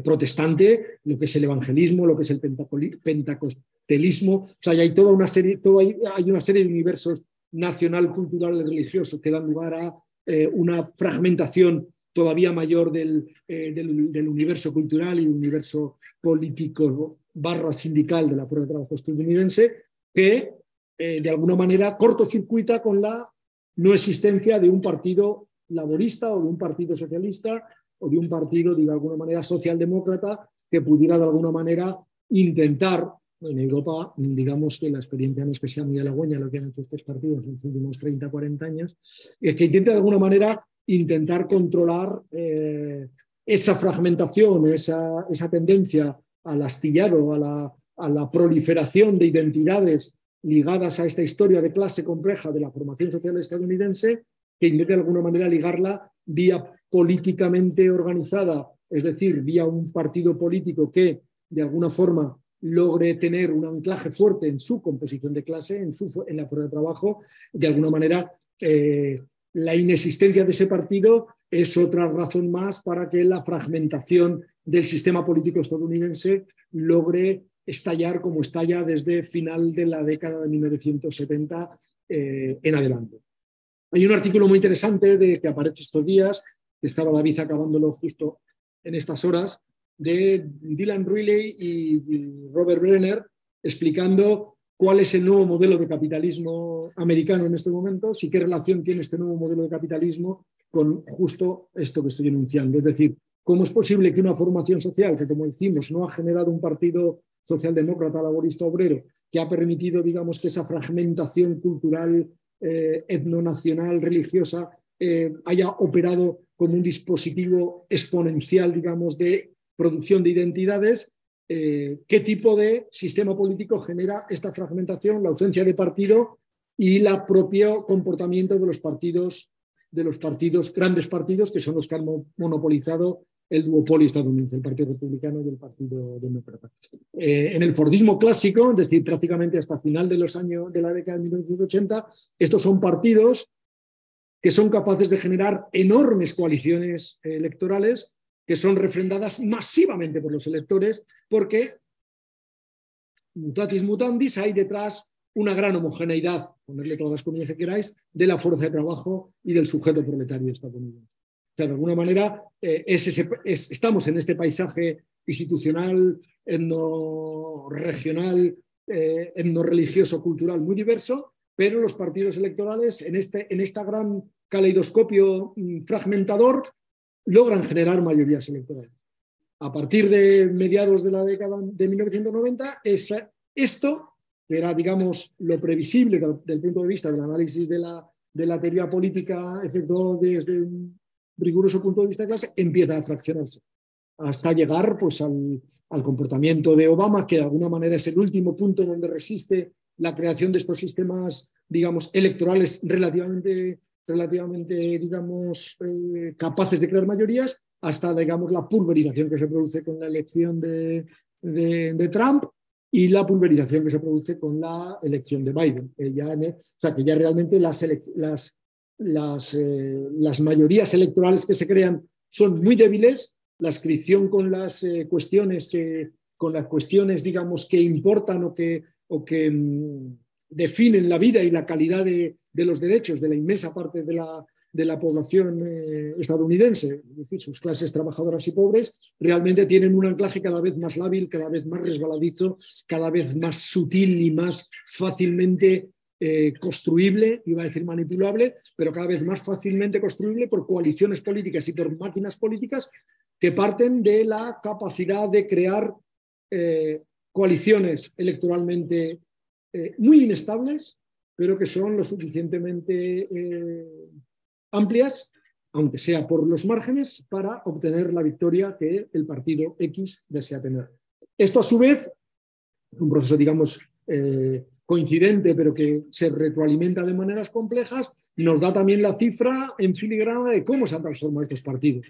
protestante, 0.00 0.98
lo 1.04 1.18
que 1.18 1.26
es 1.26 1.36
el 1.36 1.44
evangelismo, 1.44 2.06
lo 2.06 2.16
que 2.16 2.22
es 2.22 2.30
el 2.30 2.40
pentecostelismo, 2.40 4.34
o 4.34 4.56
sea, 4.58 4.72
hay 4.72 4.94
toda 4.94 5.12
una 5.12 5.26
serie, 5.26 5.60
hay, 5.78 5.96
hay 6.14 6.30
una 6.30 6.40
serie 6.40 6.62
de 6.62 6.68
universos 6.68 7.22
nacional, 7.52 8.12
cultural 8.12 8.54
y 8.56 8.62
religioso 8.62 9.20
que 9.20 9.30
dan 9.30 9.46
lugar 9.46 9.74
a 9.74 9.94
eh, 10.26 10.46
una 10.46 10.90
fragmentación 10.96 11.88
todavía 12.12 12.52
mayor 12.52 12.92
del, 12.92 13.28
eh, 13.48 13.72
del, 13.72 14.28
universo 14.28 14.72
cultural 14.72 15.18
y 15.18 15.26
universo 15.26 15.98
político 16.20 17.18
barra 17.34 17.72
sindical 17.72 18.28
de 18.28 18.36
la 18.36 18.46
fuerza 18.46 18.66
de 18.66 18.72
trabajo 18.72 18.94
estadounidense, 18.94 19.72
que 20.14 20.54
eh, 20.98 21.20
de 21.22 21.30
alguna 21.30 21.56
manera 21.56 21.96
cortocircuita 21.96 22.82
con 22.82 23.00
la 23.00 23.28
no 23.76 23.94
existencia 23.94 24.58
de 24.58 24.68
un 24.68 24.80
partido 24.82 25.48
laborista 25.68 26.32
o 26.34 26.42
de 26.42 26.48
un 26.48 26.58
partido 26.58 26.96
socialista 26.96 27.66
o 28.02 28.08
de 28.08 28.18
un 28.18 28.28
partido, 28.28 28.74
de 28.74 28.90
alguna 28.90 29.16
manera, 29.16 29.42
socialdemócrata 29.42 30.48
que 30.70 30.82
pudiera 30.82 31.16
de 31.16 31.24
alguna 31.24 31.50
manera 31.50 31.96
intentar 32.30 33.12
en 33.40 33.58
Europa, 33.58 34.12
digamos 34.16 34.78
que 34.78 34.90
la 34.90 34.98
experiencia 34.98 35.44
no 35.44 35.52
es 35.52 35.60
que 35.60 35.68
sea 35.68 35.84
muy 35.84 35.98
halagüeña 35.98 36.38
lo 36.38 36.50
que 36.50 36.58
han 36.58 36.68
hecho 36.68 36.80
estos 36.80 37.02
partidos 37.02 37.44
en 37.44 37.54
los 37.54 37.64
últimos 37.64 37.98
30, 37.98 38.28
40 38.28 38.66
años, 38.66 38.96
es 39.40 39.54
que 39.54 39.64
intenta 39.64 39.92
de 39.92 39.96
alguna 39.98 40.18
manera 40.18 40.64
intentar 40.86 41.48
controlar 41.48 42.22
eh, 42.30 43.08
esa 43.44 43.74
fragmentación, 43.74 44.72
esa, 44.72 45.26
esa, 45.30 45.50
tendencia 45.50 46.16
al 46.44 46.62
astillado, 46.62 47.32
a 47.32 47.38
la, 47.38 47.72
a 47.96 48.08
la 48.08 48.30
proliferación 48.30 49.18
de 49.18 49.26
identidades 49.26 50.16
ligadas 50.42 50.98
a 50.98 51.06
esta 51.06 51.22
historia 51.22 51.60
de 51.60 51.72
clase 51.72 52.04
compleja 52.04 52.50
de 52.50 52.60
la 52.60 52.70
formación 52.70 53.10
social 53.12 53.38
estadounidense, 53.38 54.24
que 54.58 54.66
intenta 54.68 54.94
de 54.94 55.00
alguna 55.00 55.20
manera 55.20 55.48
ligarla 55.48 56.10
vía 56.24 56.64
políticamente 56.92 57.90
organizada, 57.90 58.70
es 58.90 59.02
decir, 59.02 59.40
vía 59.40 59.64
un 59.64 59.90
partido 59.90 60.36
político 60.36 60.92
que 60.92 61.22
de 61.48 61.62
alguna 61.62 61.88
forma 61.88 62.36
logre 62.60 63.14
tener 63.14 63.50
un 63.50 63.64
anclaje 63.64 64.10
fuerte 64.10 64.46
en 64.46 64.60
su 64.60 64.82
composición 64.82 65.32
de 65.32 65.42
clase, 65.42 65.78
en, 65.78 65.94
su, 65.94 66.22
en 66.28 66.36
la 66.36 66.46
fuerza 66.46 66.64
de 66.64 66.70
trabajo, 66.70 67.22
de 67.50 67.66
alguna 67.66 67.90
manera 67.90 68.30
eh, 68.60 69.22
la 69.54 69.74
inexistencia 69.74 70.44
de 70.44 70.50
ese 70.50 70.66
partido 70.66 71.28
es 71.50 71.78
otra 71.78 72.06
razón 72.08 72.50
más 72.50 72.82
para 72.82 73.08
que 73.08 73.24
la 73.24 73.42
fragmentación 73.42 74.44
del 74.62 74.84
sistema 74.84 75.24
político 75.24 75.60
estadounidense 75.60 76.44
logre 76.72 77.44
estallar 77.64 78.20
como 78.20 78.42
estalla 78.42 78.82
desde 78.82 79.22
final 79.22 79.74
de 79.74 79.86
la 79.86 80.04
década 80.04 80.42
de 80.42 80.48
1970 80.48 81.78
eh, 82.10 82.58
en 82.62 82.74
adelante. 82.74 83.16
Hay 83.92 84.04
un 84.04 84.12
artículo 84.12 84.46
muy 84.46 84.56
interesante 84.56 85.16
de, 85.16 85.40
que 85.40 85.48
aparece 85.48 85.82
estos 85.82 86.04
días, 86.04 86.42
estaba 86.86 87.12
David 87.12 87.40
acabándolo 87.40 87.92
justo 87.92 88.40
en 88.84 88.94
estas 88.94 89.24
horas, 89.24 89.60
de 89.96 90.44
Dylan 90.60 91.06
Riley 91.06 91.54
y 91.58 92.48
Robert 92.52 92.80
Brenner 92.80 93.24
explicando 93.62 94.56
cuál 94.76 95.00
es 95.00 95.14
el 95.14 95.24
nuevo 95.24 95.46
modelo 95.46 95.78
de 95.78 95.86
capitalismo 95.86 96.90
americano 96.96 97.46
en 97.46 97.54
este 97.54 97.70
momento 97.70 98.12
y 98.20 98.28
qué 98.28 98.40
relación 98.40 98.82
tiene 98.82 99.02
este 99.02 99.16
nuevo 99.16 99.36
modelo 99.36 99.62
de 99.62 99.68
capitalismo 99.68 100.46
con 100.70 101.04
justo 101.04 101.68
esto 101.74 102.02
que 102.02 102.08
estoy 102.08 102.28
enunciando. 102.28 102.78
Es 102.78 102.84
decir, 102.84 103.16
cómo 103.44 103.62
es 103.64 103.70
posible 103.70 104.12
que 104.12 104.20
una 104.20 104.34
formación 104.34 104.80
social 104.80 105.16
que, 105.16 105.26
como 105.26 105.46
decimos, 105.46 105.90
no 105.92 106.04
ha 106.04 106.10
generado 106.10 106.50
un 106.50 106.60
partido 106.60 107.20
socialdemócrata, 107.42 108.22
laborista, 108.22 108.64
obrero, 108.64 109.04
que 109.30 109.38
ha 109.38 109.48
permitido, 109.48 110.02
digamos, 110.02 110.40
que 110.40 110.48
esa 110.48 110.64
fragmentación 110.64 111.60
cultural, 111.60 112.28
eh, 112.60 113.04
etnonacional, 113.08 114.00
religiosa, 114.00 114.70
eh, 114.98 115.32
haya 115.44 115.68
operado 115.70 116.40
como 116.62 116.74
un 116.74 116.82
dispositivo 116.84 117.86
exponencial, 117.90 118.72
digamos, 118.72 119.18
de 119.18 119.50
producción 119.74 120.22
de 120.22 120.30
identidades, 120.30 121.12
eh, 121.48 121.98
qué 122.06 122.20
tipo 122.20 122.54
de 122.54 122.86
sistema 122.92 123.36
político 123.36 123.80
genera 123.80 124.26
esta 124.30 124.52
fragmentación, 124.52 125.24
la 125.24 125.30
ausencia 125.30 125.64
de 125.64 125.74
partido 125.74 126.38
y 126.78 127.04
el 127.04 127.08
propio 127.26 127.84
comportamiento 127.84 128.56
de 128.56 128.64
los 128.64 128.78
partidos, 128.78 129.50
de 129.90 130.04
los 130.04 130.18
partidos, 130.18 130.72
grandes 130.72 131.08
partidos, 131.08 131.50
que 131.50 131.58
son 131.58 131.74
los 131.74 131.88
que 131.88 131.96
han 131.96 132.06
monopolizado 132.36 133.24
el 133.50 133.64
duopolio 133.64 134.06
estadounidense, 134.06 134.54
el 134.54 134.62
Partido 134.62 134.92
Republicano 134.92 135.42
y 135.44 135.48
el 135.48 135.56
Partido 135.56 136.20
Demócrata. 136.20 136.70
Eh, 137.12 137.56
en 137.56 137.64
el 137.64 137.74
Fordismo 137.74 138.20
clásico, 138.20 138.70
es 138.70 138.76
decir, 138.76 139.02
prácticamente 139.02 139.58
hasta 139.58 139.80
final 139.80 140.08
de 140.08 140.16
los 140.16 140.36
años 140.36 140.72
de 140.72 140.80
la 140.80 140.92
década 140.92 141.18
de 141.18 141.24
1980, 141.24 142.06
estos 142.38 142.62
son 142.62 142.78
partidos 142.78 143.50
que 144.42 144.50
son 144.50 144.68
capaces 144.68 145.08
de 145.08 145.16
generar 145.16 145.68
enormes 145.72 146.34
coaliciones 146.34 147.18
electorales 147.22 148.14
que 148.44 148.56
son 148.56 148.76
refrendadas 148.76 149.40
masivamente 149.40 150.20
por 150.20 150.32
los 150.32 150.46
electores, 150.46 151.06
porque 151.28 151.76
mutatis 153.34 153.82
mutandis 153.82 154.36
hay 154.36 154.52
detrás 154.52 155.10
una 155.34 155.54
gran 155.54 155.76
homogeneidad, 155.76 156.50
ponerle 156.66 156.96
todas 156.96 157.12
las 157.12 157.22
comillas 157.22 157.48
que 157.48 157.56
queráis, 157.56 157.94
de 158.12 158.26
la 158.26 158.38
fuerza 158.38 158.64
de 158.64 158.70
trabajo 158.70 159.32
y 159.44 159.54
del 159.54 159.66
sujeto 159.66 160.04
proletario 160.04 160.52
estadounidense. 160.52 161.16
O 161.16 161.54
sea, 161.56 161.66
de 161.66 161.72
alguna 161.72 161.94
manera, 161.94 162.42
eh, 162.60 162.84
estamos 162.86 164.06
en 164.08 164.18
este 164.18 164.34
paisaje 164.34 165.04
institucional, 165.26 166.20
etno-regional, 166.44 168.56
eh, 168.86 169.32
etno-religioso, 169.36 170.22
cultural 170.22 170.60
muy 170.60 170.74
diverso, 170.74 171.31
pero 171.54 171.80
los 171.80 171.94
partidos 171.94 172.36
electorales 172.36 173.02
en, 173.02 173.16
este, 173.16 173.52
en 173.52 173.60
esta 173.60 173.84
gran 173.84 174.22
caleidoscopio 174.48 175.52
mm, 175.56 175.84
fragmentador, 175.84 176.68
logran 177.26 177.64
generar 177.64 178.02
mayorías 178.02 178.48
electorales. 178.48 178.92
A 179.60 179.70
partir 179.70 180.08
de 180.08 180.46
mediados 180.46 181.04
de 181.04 181.12
la 181.12 181.24
década 181.24 181.58
de 181.62 181.88
1990, 181.88 182.80
es 182.82 183.14
esto, 183.54 184.14
que 184.48 184.58
era, 184.58 184.74
digamos, 184.74 185.32
lo 185.38 185.60
previsible 185.60 186.18
desde 186.18 186.52
el 186.54 186.60
punto 186.60 186.82
de 186.82 186.88
vista 186.88 187.12
del 187.12 187.20
análisis 187.20 187.68
de 187.68 187.78
la, 187.78 188.04
de 188.32 188.46
la 188.46 188.60
teoría 188.60 188.90
política 188.90 189.62
efectuado 189.64 190.16
desde 190.16 190.60
un 190.60 190.98
riguroso 191.36 191.80
punto 191.80 192.02
de 192.02 192.08
vista 192.08 192.24
de 192.24 192.28
clase, 192.28 192.52
empieza 192.56 192.96
a 192.96 193.02
fraccionarse 193.02 193.60
hasta 194.18 194.52
llegar 194.52 194.96
pues, 194.98 195.20
al, 195.20 196.02
comportamiento 196.02 196.76
de 196.76 196.88
Obama, 196.88 197.26
que 197.26 197.36
de 197.36 197.42
alguna 197.42 197.68
manera 197.68 197.96
es 197.96 198.06
el 198.06 198.18
último 198.18 198.56
punto 198.56 198.84
donde 198.84 199.08
resiste 199.08 199.72
la 199.98 200.14
creación 200.14 200.52
de 200.52 200.58
estos 200.58 200.78
sistemas, 200.78 201.52
digamos, 201.68 202.10
electorales 202.12 202.80
relativamente, 202.82 203.80
relativamente 204.06 204.74
digamos, 204.74 205.76
eh, 205.80 206.34
capaces 206.36 206.80
de 206.80 206.88
crear 206.88 207.06
mayorías, 207.06 207.60
hasta, 207.80 208.14
digamos, 208.14 208.52
la 208.52 208.68
pulverización 208.68 209.28
que 209.28 209.38
se 209.38 209.48
produce 209.48 209.82
con 209.84 209.98
la 209.98 210.06
elección 210.06 210.60
de, 210.60 211.04
de, 211.40 212.08
Trump 212.08 212.44
y 212.90 213.08
la 213.08 213.26
pulverización 213.26 213.84
que 213.84 213.90
se 213.90 213.98
produce 213.98 214.38
con 214.38 214.60
la 214.60 214.98
elección 215.02 215.44
de 215.44 215.52
Biden. 215.52 215.92
ya, 216.14 216.28
o 216.28 216.56
sea, 216.78 216.94
que 216.94 217.02
ya 217.02 217.16
realmente 217.16 217.58
las, 217.58 217.84
las, 218.14 218.56
las, 218.98 219.54
eh, 219.54 220.00
las 220.18 220.40
mayorías 220.40 220.94
electorales 220.94 221.44
que 221.44 221.54
se 221.54 221.66
crean 221.66 222.08
son 222.30 222.62
muy 222.62 222.76
débiles 222.76 223.34
la 223.58 223.68
inscripción 223.68 224.28
con 224.28 224.50
las 224.50 224.82
eh, 224.82 225.06
cuestiones 225.08 225.68
que 225.68 226.10
con 226.42 226.52
las 226.52 226.66
cuestiones 226.66 227.22
digamos 227.22 227.66
que 227.66 227.80
importan 227.80 228.42
o 228.42 228.52
que, 228.52 228.82
o 229.06 229.24
que 229.24 229.48
mm, 229.48 230.18
definen 230.50 231.08
la 231.08 231.16
vida 231.16 231.40
y 231.40 231.52
la 231.52 231.64
calidad 231.64 232.04
de, 232.04 232.36
los 232.52 232.80
derechos 232.80 233.20
de 233.20 233.28
la 233.28 233.36
inmensa 233.36 233.72
parte 233.72 234.02
de 234.02 234.14
la, 234.14 234.44
de 234.72 234.84
la 234.84 234.98
población 234.98 235.62
eh, 235.64 236.14
estadounidense, 236.18 237.02
es 237.10 237.16
decir, 237.16 237.40
sus 237.40 237.60
clases 237.60 237.92
trabajadoras 237.92 238.44
y 238.48 238.50
pobres, 238.50 238.98
realmente 239.20 239.66
tienen 239.66 239.94
un 239.94 240.04
anclaje 240.04 240.42
cada 240.42 240.60
vez 240.60 240.76
más 240.76 240.96
lábil, 240.96 241.28
cada 241.28 241.48
vez 241.48 241.64
más 241.64 241.80
resbaladizo, 241.80 242.58
cada 242.88 243.08
vez 243.08 243.36
más 243.36 243.58
sutil 243.58 244.20
y 244.20 244.32
más 244.32 244.68
fácilmente 244.84 245.90
eh, 246.18 246.54
construible, 246.58 247.42
iba 247.46 247.62
a 247.62 247.66
decir 247.66 247.84
manipulable, 247.84 248.56
pero 248.76 248.90
cada 248.90 249.06
vez 249.06 249.22
más 249.22 249.42
fácilmente 249.44 250.00
construible 250.00 250.48
por 250.48 250.66
coaliciones 250.66 251.20
políticas 251.20 251.68
y 251.68 251.72
por 251.72 251.96
máquinas 251.96 252.36
políticas 252.36 252.90
que 253.38 253.52
parten 253.52 254.02
de 254.02 254.24
la 254.24 254.58
capacidad 254.60 255.28
de 255.28 255.46
crear 255.46 255.92
eh, 256.54 257.02
coaliciones 257.32 258.12
electoralmente 258.14 259.18
eh, 259.72 259.94
muy 259.96 260.24
inestables, 260.24 260.98
pero 261.34 261.56
que 261.56 261.64
son 261.64 261.96
lo 261.96 262.04
suficientemente 262.04 263.26
eh, 263.34 264.10
amplias, 264.70 265.32
aunque 265.72 265.96
sea 265.96 266.28
por 266.28 266.46
los 266.46 266.66
márgenes, 266.66 267.24
para 267.30 267.62
obtener 267.64 268.12
la 268.12 268.22
victoria 268.22 268.76
que 268.78 269.08
el 269.14 269.24
partido 269.24 269.76
X 269.78 270.26
desea 270.28 270.60
tener. 270.60 270.90
Esto, 271.38 271.60
a 271.60 271.62
su 271.62 271.78
vez, 271.78 272.10
un 272.98 273.08
proceso, 273.08 273.38
digamos, 273.38 273.80
coincidente, 274.84 275.54
pero 275.54 275.72
que 275.72 276.02
se 276.10 276.28
retroalimenta 276.28 277.02
de 277.02 277.14
maneras 277.14 277.48
complejas, 277.48 278.12
nos 278.36 278.60
da 278.60 278.74
también 278.74 279.00
la 279.00 279.16
cifra 279.16 279.72
en 279.78 279.94
filigrana 279.94 280.50
de 280.50 280.62
cómo 280.66 280.86
se 280.86 280.96
han 280.96 281.02
transformado 281.02 281.44
estos 281.44 281.62
partidos 281.62 282.04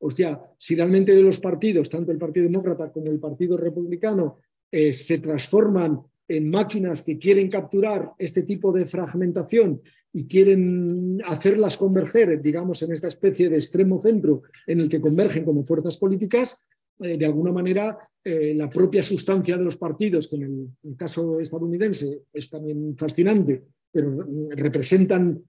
hostia, 0.00 0.40
si 0.58 0.74
realmente 0.74 1.14
los 1.14 1.38
partidos, 1.38 1.88
tanto 1.88 2.10
el 2.10 2.18
Partido 2.18 2.44
Demócrata 2.44 2.90
como 2.90 3.10
el 3.10 3.18
Partido 3.18 3.56
Republicano, 3.56 4.38
eh, 4.70 4.92
se 4.92 5.18
transforman 5.18 6.00
en 6.26 6.48
máquinas 6.48 7.02
que 7.02 7.18
quieren 7.18 7.48
capturar 7.48 8.12
este 8.18 8.44
tipo 8.44 8.72
de 8.72 8.86
fragmentación 8.86 9.82
y 10.12 10.26
quieren 10.26 11.20
hacerlas 11.24 11.76
converger, 11.76 12.40
digamos, 12.40 12.82
en 12.82 12.92
esta 12.92 13.08
especie 13.08 13.48
de 13.48 13.56
extremo 13.56 14.00
centro 14.00 14.42
en 14.66 14.80
el 14.80 14.88
que 14.88 15.00
convergen 15.00 15.44
como 15.44 15.64
fuerzas 15.64 15.96
políticas, 15.96 16.66
eh, 17.00 17.16
de 17.16 17.26
alguna 17.26 17.52
manera 17.52 17.98
eh, 18.24 18.54
la 18.54 18.70
propia 18.70 19.02
sustancia 19.02 19.56
de 19.56 19.64
los 19.64 19.76
partidos, 19.76 20.28
que 20.28 20.36
en 20.36 20.42
el, 20.82 20.96
caso 20.96 21.40
estadounidense 21.40 22.22
es 22.32 22.48
también 22.48 22.96
fascinante, 22.96 23.64
pero 23.90 24.26
representan 24.50 25.42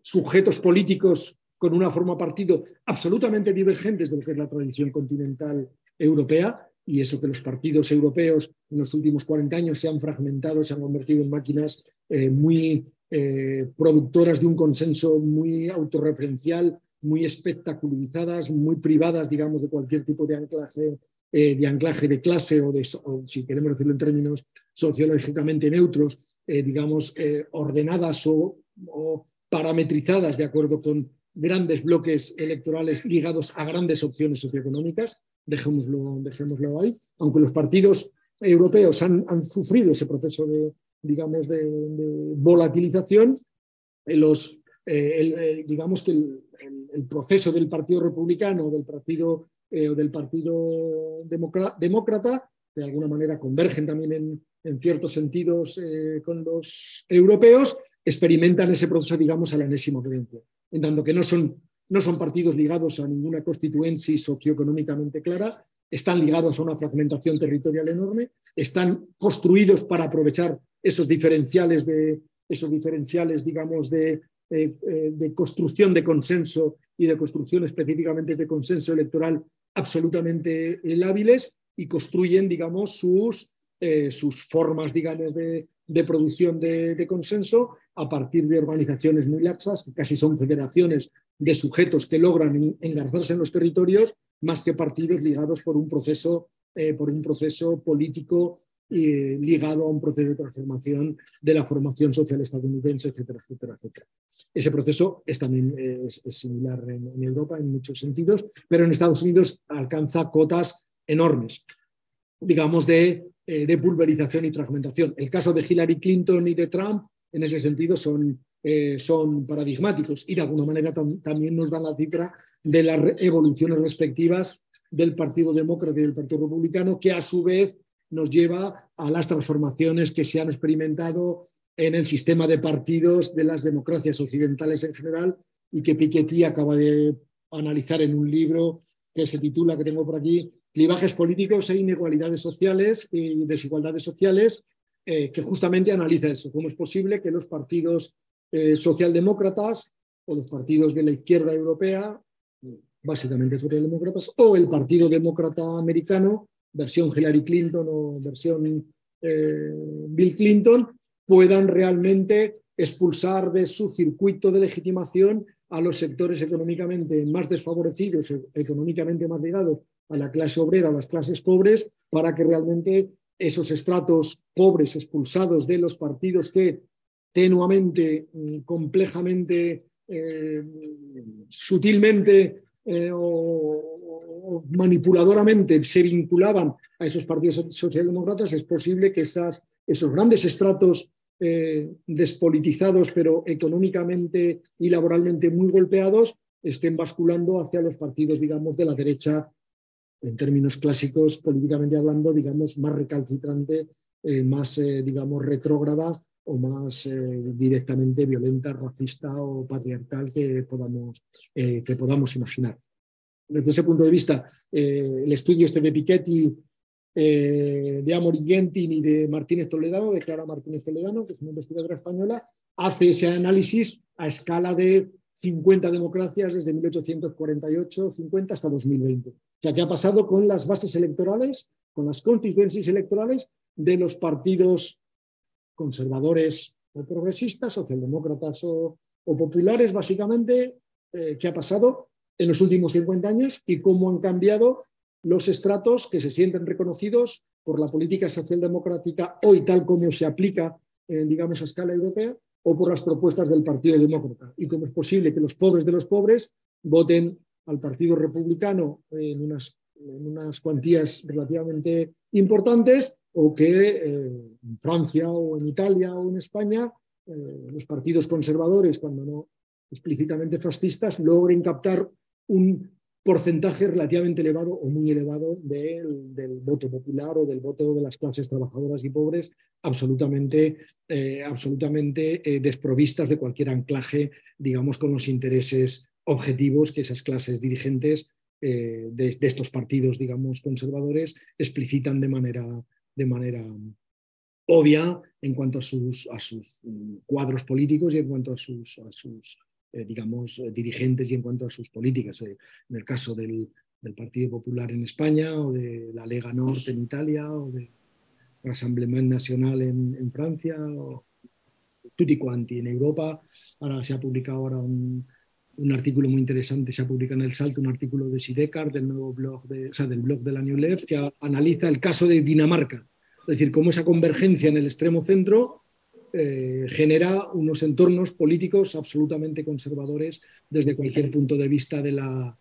sujetos 0.00 0.58
políticos 0.58 1.38
con 1.62 1.74
una 1.74 1.92
forma 1.92 2.18
partido 2.18 2.64
absolutamente 2.86 3.52
divergentes 3.52 4.10
de 4.10 4.16
lo 4.16 4.24
que 4.24 4.32
es 4.32 4.36
la 4.36 4.48
tradición 4.48 4.90
continental 4.90 5.70
europea, 5.96 6.68
y 6.84 7.00
eso 7.00 7.20
que 7.20 7.28
los 7.28 7.40
partidos 7.40 7.92
europeos 7.92 8.50
en 8.68 8.78
los 8.78 8.92
últimos 8.94 9.24
40 9.24 9.54
años 9.54 9.78
se 9.78 9.86
han 9.86 10.00
fragmentado, 10.00 10.64
se 10.64 10.74
han 10.74 10.80
convertido 10.80 11.22
en 11.22 11.30
máquinas 11.30 11.84
eh, 12.08 12.28
muy 12.30 12.84
eh, 13.08 13.68
productoras 13.76 14.40
de 14.40 14.46
un 14.46 14.56
consenso 14.56 15.20
muy 15.20 15.68
autorreferencial, 15.68 16.80
muy 17.02 17.24
espectacularizadas, 17.24 18.50
muy 18.50 18.74
privadas, 18.74 19.30
digamos, 19.30 19.62
de 19.62 19.68
cualquier 19.68 20.04
tipo 20.04 20.26
de 20.26 20.34
anclaje, 20.34 20.98
eh, 21.30 21.54
de, 21.54 21.66
anclaje 21.68 22.08
de 22.08 22.20
clase 22.20 22.60
o, 22.60 22.72
de, 22.72 22.82
si 23.26 23.46
queremos 23.46 23.70
decirlo 23.70 23.92
en 23.92 23.98
términos 23.98 24.44
sociológicamente 24.72 25.70
neutros, 25.70 26.18
digamos, 26.44 27.14
ordenadas 27.52 28.26
o, 28.26 28.58
o 28.88 29.24
parametrizadas 29.48 30.36
de 30.36 30.42
acuerdo 30.42 30.82
con 30.82 31.08
grandes 31.34 31.82
bloques 31.82 32.34
electorales 32.36 33.04
ligados 33.04 33.52
a 33.56 33.64
grandes 33.64 34.02
opciones 34.02 34.40
socioeconómicas, 34.40 35.22
dejémoslo, 35.46 36.18
dejémoslo 36.20 36.80
ahí, 36.80 36.98
aunque 37.18 37.40
los 37.40 37.52
partidos 37.52 38.12
europeos 38.40 39.02
han, 39.02 39.42
sufrido 39.44 39.92
ese 39.92 40.06
proceso 40.06 40.46
de, 40.46 40.72
digamos, 41.00 41.48
de, 41.48 41.62
volatilización, 42.36 43.40
eh, 44.06 44.16
los, 44.16 44.60
eh, 44.84 45.64
digamos 45.66 46.02
que 46.02 46.12
el, 46.12 47.04
proceso 47.08 47.50
del 47.50 47.68
Partido 47.68 48.00
Republicano 48.00 48.70
del 48.70 48.84
Partido, 48.84 49.48
eh, 49.70 49.88
o 49.88 49.94
del 49.94 50.10
partido 50.10 51.22
Demócrata, 51.24 52.48
de 52.74 52.84
alguna 52.84 53.08
manera 53.08 53.38
convergen 53.38 53.86
también 53.86 54.12
en, 54.12 54.44
en 54.64 54.80
ciertos 54.80 55.12
sentidos 55.12 55.80
con 56.24 56.44
los 56.44 57.04
europeos, 57.08 57.76
experimentan 58.04 58.70
ese 58.70 58.88
proceso, 58.88 59.16
digamos, 59.16 59.52
a 59.52 59.58
la 59.58 59.64
enésima 59.64 60.02
potencia 60.02 60.40
en 60.72 60.80
tanto 60.80 61.04
que 61.04 61.14
no 61.14 61.22
son, 61.22 61.54
no 61.88 62.00
son 62.00 62.18
partidos 62.18 62.56
ligados 62.56 62.98
a 63.00 63.06
ninguna 63.06 63.44
constituencia 63.44 64.16
socioeconómicamente 64.18 65.22
clara, 65.22 65.64
están 65.90 66.24
ligados 66.24 66.58
a 66.58 66.62
una 66.62 66.76
fragmentación 66.76 67.38
territorial 67.38 67.88
enorme, 67.88 68.30
están 68.56 69.06
construidos 69.18 69.84
para 69.84 70.04
aprovechar 70.04 70.58
esos 70.82 71.06
diferenciales 71.06 71.84
de, 71.84 72.20
esos 72.48 72.70
diferenciales, 72.70 73.44
digamos, 73.44 73.90
de, 73.90 74.22
eh, 74.50 74.74
de 75.12 75.34
construcción 75.34 75.92
de 75.94 76.02
consenso 76.02 76.76
y 76.96 77.06
de 77.06 77.16
construcción 77.16 77.64
específicamente 77.64 78.36
de 78.36 78.46
consenso 78.46 78.92
electoral 78.92 79.42
absolutamente 79.74 80.80
lábiles 80.82 81.54
y 81.76 81.86
construyen, 81.86 82.48
digamos, 82.48 82.98
sus, 82.98 83.50
eh, 83.80 84.10
sus 84.10 84.44
formas, 84.44 84.92
digamos, 84.92 85.34
de, 85.34 85.68
de 85.86 86.04
producción 86.04 86.60
de, 86.60 87.06
consenso 87.06 87.76
a 87.94 88.08
partir 88.08 88.46
de 88.48 88.58
organizaciones 88.58 89.28
muy 89.28 89.42
laxas, 89.42 89.82
que 89.84 89.92
casi 89.92 90.16
son 90.16 90.38
federaciones 90.38 91.10
de 91.38 91.54
sujetos 91.54 92.06
que 92.06 92.18
logran 92.18 92.76
engarzarse 92.80 93.32
en 93.32 93.38
los 93.40 93.52
territorios, 93.52 94.14
más 94.42 94.62
que 94.62 94.74
partidos 94.74 95.22
ligados 95.22 95.62
por 95.62 95.76
un 95.76 95.88
proceso, 95.88 96.48
eh, 96.74 96.94
por 96.94 97.10
un 97.10 97.22
proceso 97.22 97.80
político 97.80 98.58
eh, 98.90 99.38
ligado 99.40 99.84
a 99.84 99.88
un 99.88 100.00
proceso 100.00 100.28
de 100.28 100.34
transformación 100.34 101.16
de 101.40 101.54
la 101.54 101.64
formación 101.64 102.12
social 102.12 102.40
estadounidense, 102.40 103.08
etcétera, 103.08 103.38
etcétera, 103.42 103.74
etcétera. 103.74 104.06
Ese 104.52 104.70
proceso 104.70 105.22
es 105.24 105.38
también 105.38 105.74
es, 105.78 106.20
similar 106.28 106.84
en, 106.88 107.22
Europa 107.22 107.58
en 107.58 107.72
muchos 107.72 107.98
sentidos, 107.98 108.44
pero 108.68 108.84
en 108.84 108.90
Estados 108.90 109.22
Unidos 109.22 109.62
alcanza 109.68 110.30
cotas 110.30 110.86
enormes, 111.06 111.64
digamos, 112.40 112.86
de 112.86 113.32
eh, 113.44 113.66
de 113.66 113.76
pulverización 113.76 114.44
y 114.44 114.52
fragmentación. 114.52 115.14
El 115.16 115.28
caso 115.28 115.52
de 115.52 115.66
Hillary 115.68 115.98
Clinton 115.98 116.46
y 116.46 116.54
de 116.54 116.68
Trump, 116.68 117.08
en 117.32 117.42
ese 117.42 117.58
sentido, 117.58 117.96
son, 117.96 118.38
eh, 118.62 118.98
son 118.98 119.46
paradigmáticos 119.46 120.24
y 120.26 120.34
de 120.34 120.42
alguna 120.42 120.64
manera 120.64 120.92
también 120.92 121.56
nos 121.56 121.70
dan 121.70 121.82
la 121.82 121.96
cifra 121.96 122.32
de 122.62 122.82
las 122.82 123.00
evoluciones 123.18 123.78
respectivas 123.78 124.62
del 124.90 125.14
Partido 125.14 125.52
Demócrata 125.52 125.98
y 125.98 126.02
del 126.02 126.14
Partido 126.14 126.42
Republicano, 126.42 127.00
que 127.00 127.12
a 127.12 127.20
su 127.20 127.42
vez 127.42 127.76
nos 128.10 128.28
lleva 128.28 128.90
a 128.96 129.10
las 129.10 129.26
transformaciones 129.26 130.12
que 130.12 130.24
se 130.24 130.40
han 130.40 130.48
experimentado 130.48 131.48
en 131.76 131.94
el 131.94 132.04
sistema 132.04 132.46
de 132.46 132.58
partidos 132.58 133.34
de 133.34 133.44
las 133.44 133.62
democracias 133.62 134.20
occidentales 134.20 134.84
en 134.84 134.94
general 134.94 135.38
y 135.70 135.82
que 135.82 135.94
Piketty 135.94 136.44
acaba 136.44 136.76
de 136.76 137.16
analizar 137.50 138.02
en 138.02 138.14
un 138.14 138.30
libro 138.30 138.82
que 139.14 139.26
se 139.26 139.38
titula, 139.38 139.76
que 139.76 139.84
tengo 139.84 140.04
por 140.04 140.16
aquí, 140.16 140.52
clivajes 140.72 141.14
políticos 141.14 141.70
e 141.70 141.76
inigualidades 141.76 142.40
sociales 142.40 143.08
y 143.10 143.44
desigualdades 143.46 144.02
sociales, 144.02 144.64
eh, 145.04 145.30
que 145.32 145.42
justamente 145.42 145.92
analiza 145.92 146.28
eso, 146.28 146.52
cómo 146.52 146.68
es 146.68 146.74
posible 146.74 147.20
que 147.20 147.30
los 147.30 147.46
partidos 147.46 148.16
eh, 148.52 148.76
socialdemócratas 148.76 149.92
o 150.26 150.34
los 150.36 150.46
partidos 150.46 150.94
de 150.94 151.02
la 151.02 151.10
izquierda 151.10 151.52
europea, 151.52 152.20
básicamente 153.02 153.58
socialdemócratas, 153.58 154.30
o 154.36 154.56
el 154.56 154.68
Partido 154.68 155.08
Demócrata 155.08 155.78
Americano, 155.78 156.48
versión 156.72 157.12
Hillary 157.14 157.42
Clinton 157.42 157.86
o 157.88 158.20
versión 158.20 158.92
eh, 159.20 159.72
Bill 160.08 160.36
Clinton, 160.36 160.88
puedan 161.26 161.68
realmente 161.68 162.60
expulsar 162.76 163.52
de 163.52 163.66
su 163.66 163.88
circuito 163.88 164.50
de 164.50 164.60
legitimación 164.60 165.46
a 165.70 165.80
los 165.80 165.98
sectores 165.98 166.40
económicamente 166.42 167.24
más 167.26 167.48
desfavorecidos, 167.48 168.30
e, 168.30 168.40
económicamente 168.54 169.26
más 169.26 169.40
ligados 169.40 169.78
a 170.10 170.16
la 170.16 170.30
clase 170.30 170.60
obrera, 170.60 170.88
a 170.88 170.92
las 170.92 171.06
clases 171.06 171.40
pobres, 171.40 171.90
para 172.10 172.34
que 172.34 172.44
realmente 172.44 173.10
esos 173.38 173.70
estratos 173.70 174.38
pobres 174.54 174.96
expulsados 174.96 175.66
de 175.66 175.78
los 175.78 175.96
partidos 175.96 176.50
que 176.50 176.82
tenuamente, 177.32 178.28
mm, 178.32 178.58
complejamente, 178.60 179.86
eh, 180.08 180.62
sutilmente 181.48 182.62
eh, 182.84 183.10
o, 183.12 184.64
manipuladoramente 184.70 185.82
se 185.84 186.02
vinculaban 186.02 186.74
a 186.98 187.06
esos 187.06 187.24
partidos 187.24 187.64
socialdemócratas, 187.70 188.52
es 188.52 188.64
posible 188.64 189.12
que 189.12 189.22
esas, 189.22 189.62
esos 189.86 190.10
grandes 190.12 190.44
estratos 190.44 191.10
eh, 191.40 191.90
despolitizados, 192.06 193.12
pero 193.12 193.44
económicamente 193.46 194.62
y 194.78 194.90
laboralmente 194.90 195.48
muy 195.50 195.70
golpeados, 195.70 196.34
estén 196.62 196.96
basculando 196.96 197.60
hacia 197.60 197.80
los 197.80 197.96
partidos, 197.96 198.40
digamos, 198.40 198.76
de 198.76 198.84
la 198.84 198.94
derecha, 198.94 199.50
en 200.22 200.36
términos 200.36 200.76
clásicos, 200.76 201.38
políticamente 201.38 201.96
hablando, 201.96 202.32
digamos, 202.32 202.78
más 202.78 202.94
recalcitrante, 202.94 203.88
más, 204.44 204.80
digamos, 205.04 205.44
retrógrada 205.44 206.22
o 206.44 206.58
más 206.58 207.06
eh, 207.06 207.12
directamente 207.54 208.26
violenta, 208.26 208.72
racista 208.72 209.30
o 209.40 209.66
patriarcal 209.66 210.32
que 210.32 210.64
podamos, 210.64 211.22
eh, 211.54 211.82
que 211.84 211.96
podamos 211.96 212.34
imaginar. 212.36 212.78
Desde 213.48 213.70
ese 213.70 213.82
punto 213.82 214.04
de 214.04 214.10
vista, 214.10 214.50
eh, 214.70 215.22
el 215.24 215.32
estudio 215.32 215.66
este 215.66 215.80
de 215.80 215.92
Piketty, 215.92 216.56
de 217.14 218.14
Amor 218.14 218.42
Gentin 218.42 218.90
y 218.90 219.02
de 219.02 219.28
Martínez 219.28 219.68
Toledano, 219.68 220.12
de 220.12 220.20
Clara 220.20 220.46
Martínez 220.46 220.82
Toledano, 220.82 221.26
que 221.26 221.34
es 221.34 221.42
una 221.42 221.50
investigadora 221.50 221.96
española, 221.96 222.42
hace 222.74 223.10
ese 223.10 223.28
análisis 223.28 224.00
a 224.16 224.28
escala 224.28 224.72
de 224.72 225.10
50 225.34 225.90
democracias 225.90 226.54
desde 226.54 226.74
1848-50 226.74 228.52
hasta 228.52 228.70
2020. 228.70 229.30
Sea, 229.62 229.72
¿qué 229.72 229.82
ha 229.82 229.88
pasado 229.88 230.26
con 230.26 230.48
las 230.48 230.66
bases 230.66 230.92
electorales, 230.96 231.70
con 231.92 232.06
las 232.06 232.20
constituencias 232.20 232.88
electorales 232.88 233.48
de 233.76 233.96
los 233.96 234.16
partidos 234.16 235.00
conservadores 235.76 236.74
o 236.94 237.04
progresistas, 237.04 237.72
socialdemócratas 237.74 238.64
o, 238.64 238.98
populares, 239.24 239.92
básicamente, 239.92 240.78
eh, 241.12 241.36
qué 241.38 241.46
ha 241.46 241.52
pasado 241.52 242.08
en 242.36 242.48
los 242.48 242.60
últimos 242.60 242.90
50 242.90 243.28
años 243.28 243.62
y 243.64 243.80
cómo 243.80 244.10
han 244.10 244.18
cambiado 244.18 244.84
los 245.22 245.46
estratos 245.46 246.08
que 246.08 246.18
se 246.18 246.30
sienten 246.30 246.66
reconocidos 246.66 247.44
por 247.62 247.78
la 247.78 247.86
política 247.86 248.28
socialdemocrática 248.28 249.38
hoy 249.44 249.64
tal 249.64 249.86
como 249.86 250.10
se 250.10 250.26
aplica, 250.26 250.76
digamos, 251.06 251.60
a 251.60 251.64
escala 251.64 251.92
europea, 251.92 252.36
o 252.64 252.76
por 252.76 252.90
las 252.90 253.02
propuestas 253.02 253.48
del 253.48 253.62
Partido 253.62 253.96
Demócrata. 253.98 254.52
Y 254.56 254.66
cómo 254.66 254.86
es 254.86 254.92
posible 254.92 255.32
que 255.32 255.40
los 255.40 255.54
pobres 255.54 255.84
de 255.84 255.92
los 255.92 256.06
pobres 256.06 256.52
voten 256.82 257.38
al 257.66 257.80
Partido 257.80 258.16
Republicano 258.16 259.02
en 259.10 259.42
unas, 259.42 259.78
en 259.96 260.26
unas 260.26 260.60
cuantías 260.60 261.22
relativamente 261.26 262.14
importantes 262.32 263.14
o 263.32 263.54
que 263.54 263.88
eh, 263.88 264.58
en 264.62 264.78
Francia 264.78 265.30
o 265.30 265.56
en 265.58 265.68
Italia 265.68 266.14
o 266.14 266.28
en 266.28 266.36
España 266.36 266.92
eh, 267.26 267.66
los 267.70 267.86
partidos 267.86 268.26
conservadores, 268.26 268.98
cuando 268.98 269.24
no 269.24 269.48
explícitamente 269.90 270.58
fascistas, 270.58 271.20
logren 271.20 271.62
captar 271.62 272.08
un 272.48 272.90
porcentaje 273.22 273.86
relativamente 273.86 274.40
elevado 274.40 274.72
o 274.72 274.88
muy 274.88 275.10
elevado 275.10 275.56
del, 275.62 276.60
voto 276.62 276.90
popular 276.90 277.38
o 277.38 277.46
del 277.46 277.60
voto 277.60 277.94
de 277.94 278.02
las 278.02 278.16
clases 278.16 278.48
trabajadoras 278.48 279.04
y 279.04 279.10
pobres, 279.10 279.52
absolutamente, 279.82 280.78
eh, 281.06 281.44
absolutamente 281.44 282.42
desprovistas 282.60 283.28
de 283.28 283.38
cualquier 283.38 283.68
anclaje, 283.68 284.32
digamos, 284.58 284.98
con 284.98 285.12
los 285.12 285.28
intereses 285.28 286.11
objetivos 286.24 286.92
que 286.92 287.02
esas 287.02 287.22
clases 287.22 287.60
dirigentes 287.60 288.30
de, 288.60 289.10
de, 289.12 289.46
estos 289.46 289.70
partidos, 289.70 290.18
digamos, 290.18 290.60
conservadores 290.60 291.34
explicitan 291.58 292.20
de 292.20 292.28
manera, 292.28 292.64
de 293.16 293.26
manera 293.26 293.66
obvia 294.66 295.20
en 295.40 295.54
cuanto 295.54 295.78
a 295.80 295.82
sus, 295.82 296.28
a 296.30 296.38
sus 296.38 296.78
mm, 296.82 297.16
cuadros 297.26 297.64
políticos 297.64 298.14
y 298.14 298.18
en 298.18 298.28
cuanto 298.28 298.52
a 298.52 298.56
sus, 298.56 299.00
sus 299.10 299.58
eh, 299.92 300.04
digamos, 300.06 300.58
eh, 300.58 300.70
dirigentes 300.70 301.30
y 301.30 301.34
en 301.34 301.42
cuanto 301.42 301.66
a 301.66 301.70
sus 301.70 301.90
políticas. 301.90 302.40
Eh, 302.42 302.56
en 302.88 302.96
el 302.96 303.04
caso 303.04 303.34
del, 303.34 303.68
Partido 304.16 304.50
Popular 304.50 304.90
en 304.90 305.04
España 305.04 305.54
o 305.54 305.72
de 305.72 306.10
la 306.12 306.26
Lega 306.26 306.52
Norte 306.52 306.90
en 306.90 307.02
Italia 307.02 307.52
o 307.52 307.70
de 307.70 307.88
Rassemblement 308.64 309.30
Nacional 309.30 309.80
en, 309.80 310.16
en 310.18 310.32
Francia 310.32 310.74
o 310.76 311.24
tutti 312.16 312.36
quanti 312.36 312.80
en 312.80 312.88
Europa. 312.88 313.40
Ahora 313.78 314.02
se 314.02 314.12
ha 314.12 314.18
publicado 314.18 314.58
ahora 314.58 314.78
un, 314.78 315.24
un 315.76 315.92
artículo 315.92 316.28
muy 316.28 316.40
interesante, 316.40 316.92
se 316.92 317.02
ha 317.02 317.08
publicado 317.08 317.40
en 317.40 317.46
El 317.46 317.54
Salto, 317.54 317.80
un 317.80 317.88
artículo 317.88 318.28
de 318.28 318.38
Sidecar, 318.38 318.92
del 318.92 319.08
nuevo 319.08 319.32
blog, 319.32 319.66
de, 319.66 319.88
o 319.88 319.94
sea, 319.94 320.06
del 320.06 320.20
blog 320.20 320.40
de 320.40 320.52
la 320.52 320.62
New 320.62 320.76
Left, 320.76 321.04
que 321.04 321.30
analiza 321.40 321.88
el 321.88 322.00
caso 322.00 322.26
de 322.26 322.42
Dinamarca. 322.42 323.06
Es 323.40 323.46
decir, 323.46 323.72
cómo 323.72 323.90
esa 323.90 324.04
convergencia 324.04 324.68
en 324.68 324.76
el 324.76 324.84
extremo 324.84 325.24
centro 325.24 325.82
eh, 326.34 326.86
genera 326.88 327.48
unos 327.52 327.82
entornos 327.82 328.32
políticos 328.32 328.94
absolutamente 328.94 329.64
conservadores 329.64 330.40
desde 330.70 330.96
cualquier 330.96 331.30
punto 331.30 331.56
de 331.56 331.68
vista 331.68 332.00
del 332.00 332.54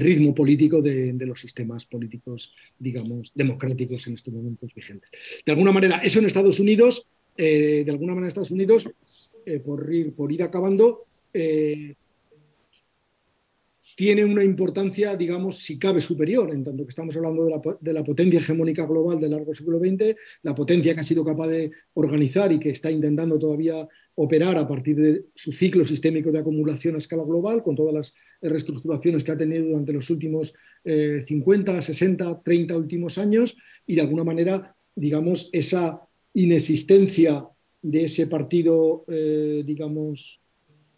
ritmo 0.00 0.32
político 0.32 0.80
de, 0.80 1.14
los 1.26 1.40
sistemas 1.40 1.86
políticos, 1.86 2.54
digamos, 2.78 3.32
democráticos 3.34 4.06
en 4.06 4.14
estos 4.14 4.32
momentos 4.32 4.72
vigentes. 4.74 5.10
De 5.44 5.52
alguna 5.52 5.72
manera, 5.72 5.96
eso 5.96 6.20
en 6.20 6.26
Estados 6.26 6.60
Unidos, 6.60 7.06
eh, 7.36 7.82
de 7.84 7.90
alguna 7.90 8.14
manera 8.14 8.28
Estados 8.28 8.52
Unidos, 8.52 8.88
eh, 9.46 9.58
por, 9.58 9.92
ir, 9.92 10.12
por 10.12 10.30
ir 10.30 10.42
acabando, 10.42 11.06
eh, 11.32 11.94
tiene 13.96 14.24
una 14.24 14.42
importancia, 14.42 15.16
digamos, 15.16 15.58
si 15.58 15.78
cabe 15.78 16.00
superior, 16.00 16.50
en 16.54 16.64
tanto 16.64 16.84
que 16.84 16.90
estamos 16.90 17.14
hablando 17.16 17.44
de 17.80 17.92
la, 17.92 18.04
potencia 18.04 18.40
hegemónica 18.40 18.86
global 18.86 19.20
del 19.20 19.32
largo 19.32 19.54
siglo 19.54 19.78
XX, 19.78 20.16
la 20.42 20.54
potencia 20.54 20.94
que 20.94 21.00
ha 21.00 21.04
sido 21.04 21.24
capaz 21.24 21.48
de 21.48 21.70
organizar 21.94 22.50
y 22.50 22.58
que 22.58 22.70
está 22.70 22.90
intentando 22.90 23.38
todavía 23.38 23.86
operar 24.14 24.56
a 24.56 24.66
partir 24.66 24.96
de 24.96 25.24
su 25.34 25.52
ciclo 25.52 25.86
sistémico 25.86 26.32
de 26.32 26.38
acumulación 26.38 26.94
a 26.94 26.98
escala 26.98 27.24
global, 27.24 27.62
con 27.62 27.76
todas 27.76 27.94
las 27.94 28.14
reestructuraciones 28.40 29.22
que 29.22 29.32
ha 29.32 29.36
tenido 29.36 29.66
durante 29.66 29.92
los 29.92 30.08
últimos 30.08 30.54
50, 30.82 31.82
60, 31.82 32.40
30 32.42 32.76
últimos 32.76 33.18
años, 33.18 33.56
y 33.86 33.96
de 33.96 34.00
alguna 34.00 34.24
manera, 34.24 34.74
digamos, 34.94 35.50
esa 35.52 36.00
inexistencia 36.32 37.44
de 37.82 38.04
ese 38.04 38.26
partido, 38.26 39.04
eh, 39.08 39.62
digamos, 39.64 40.39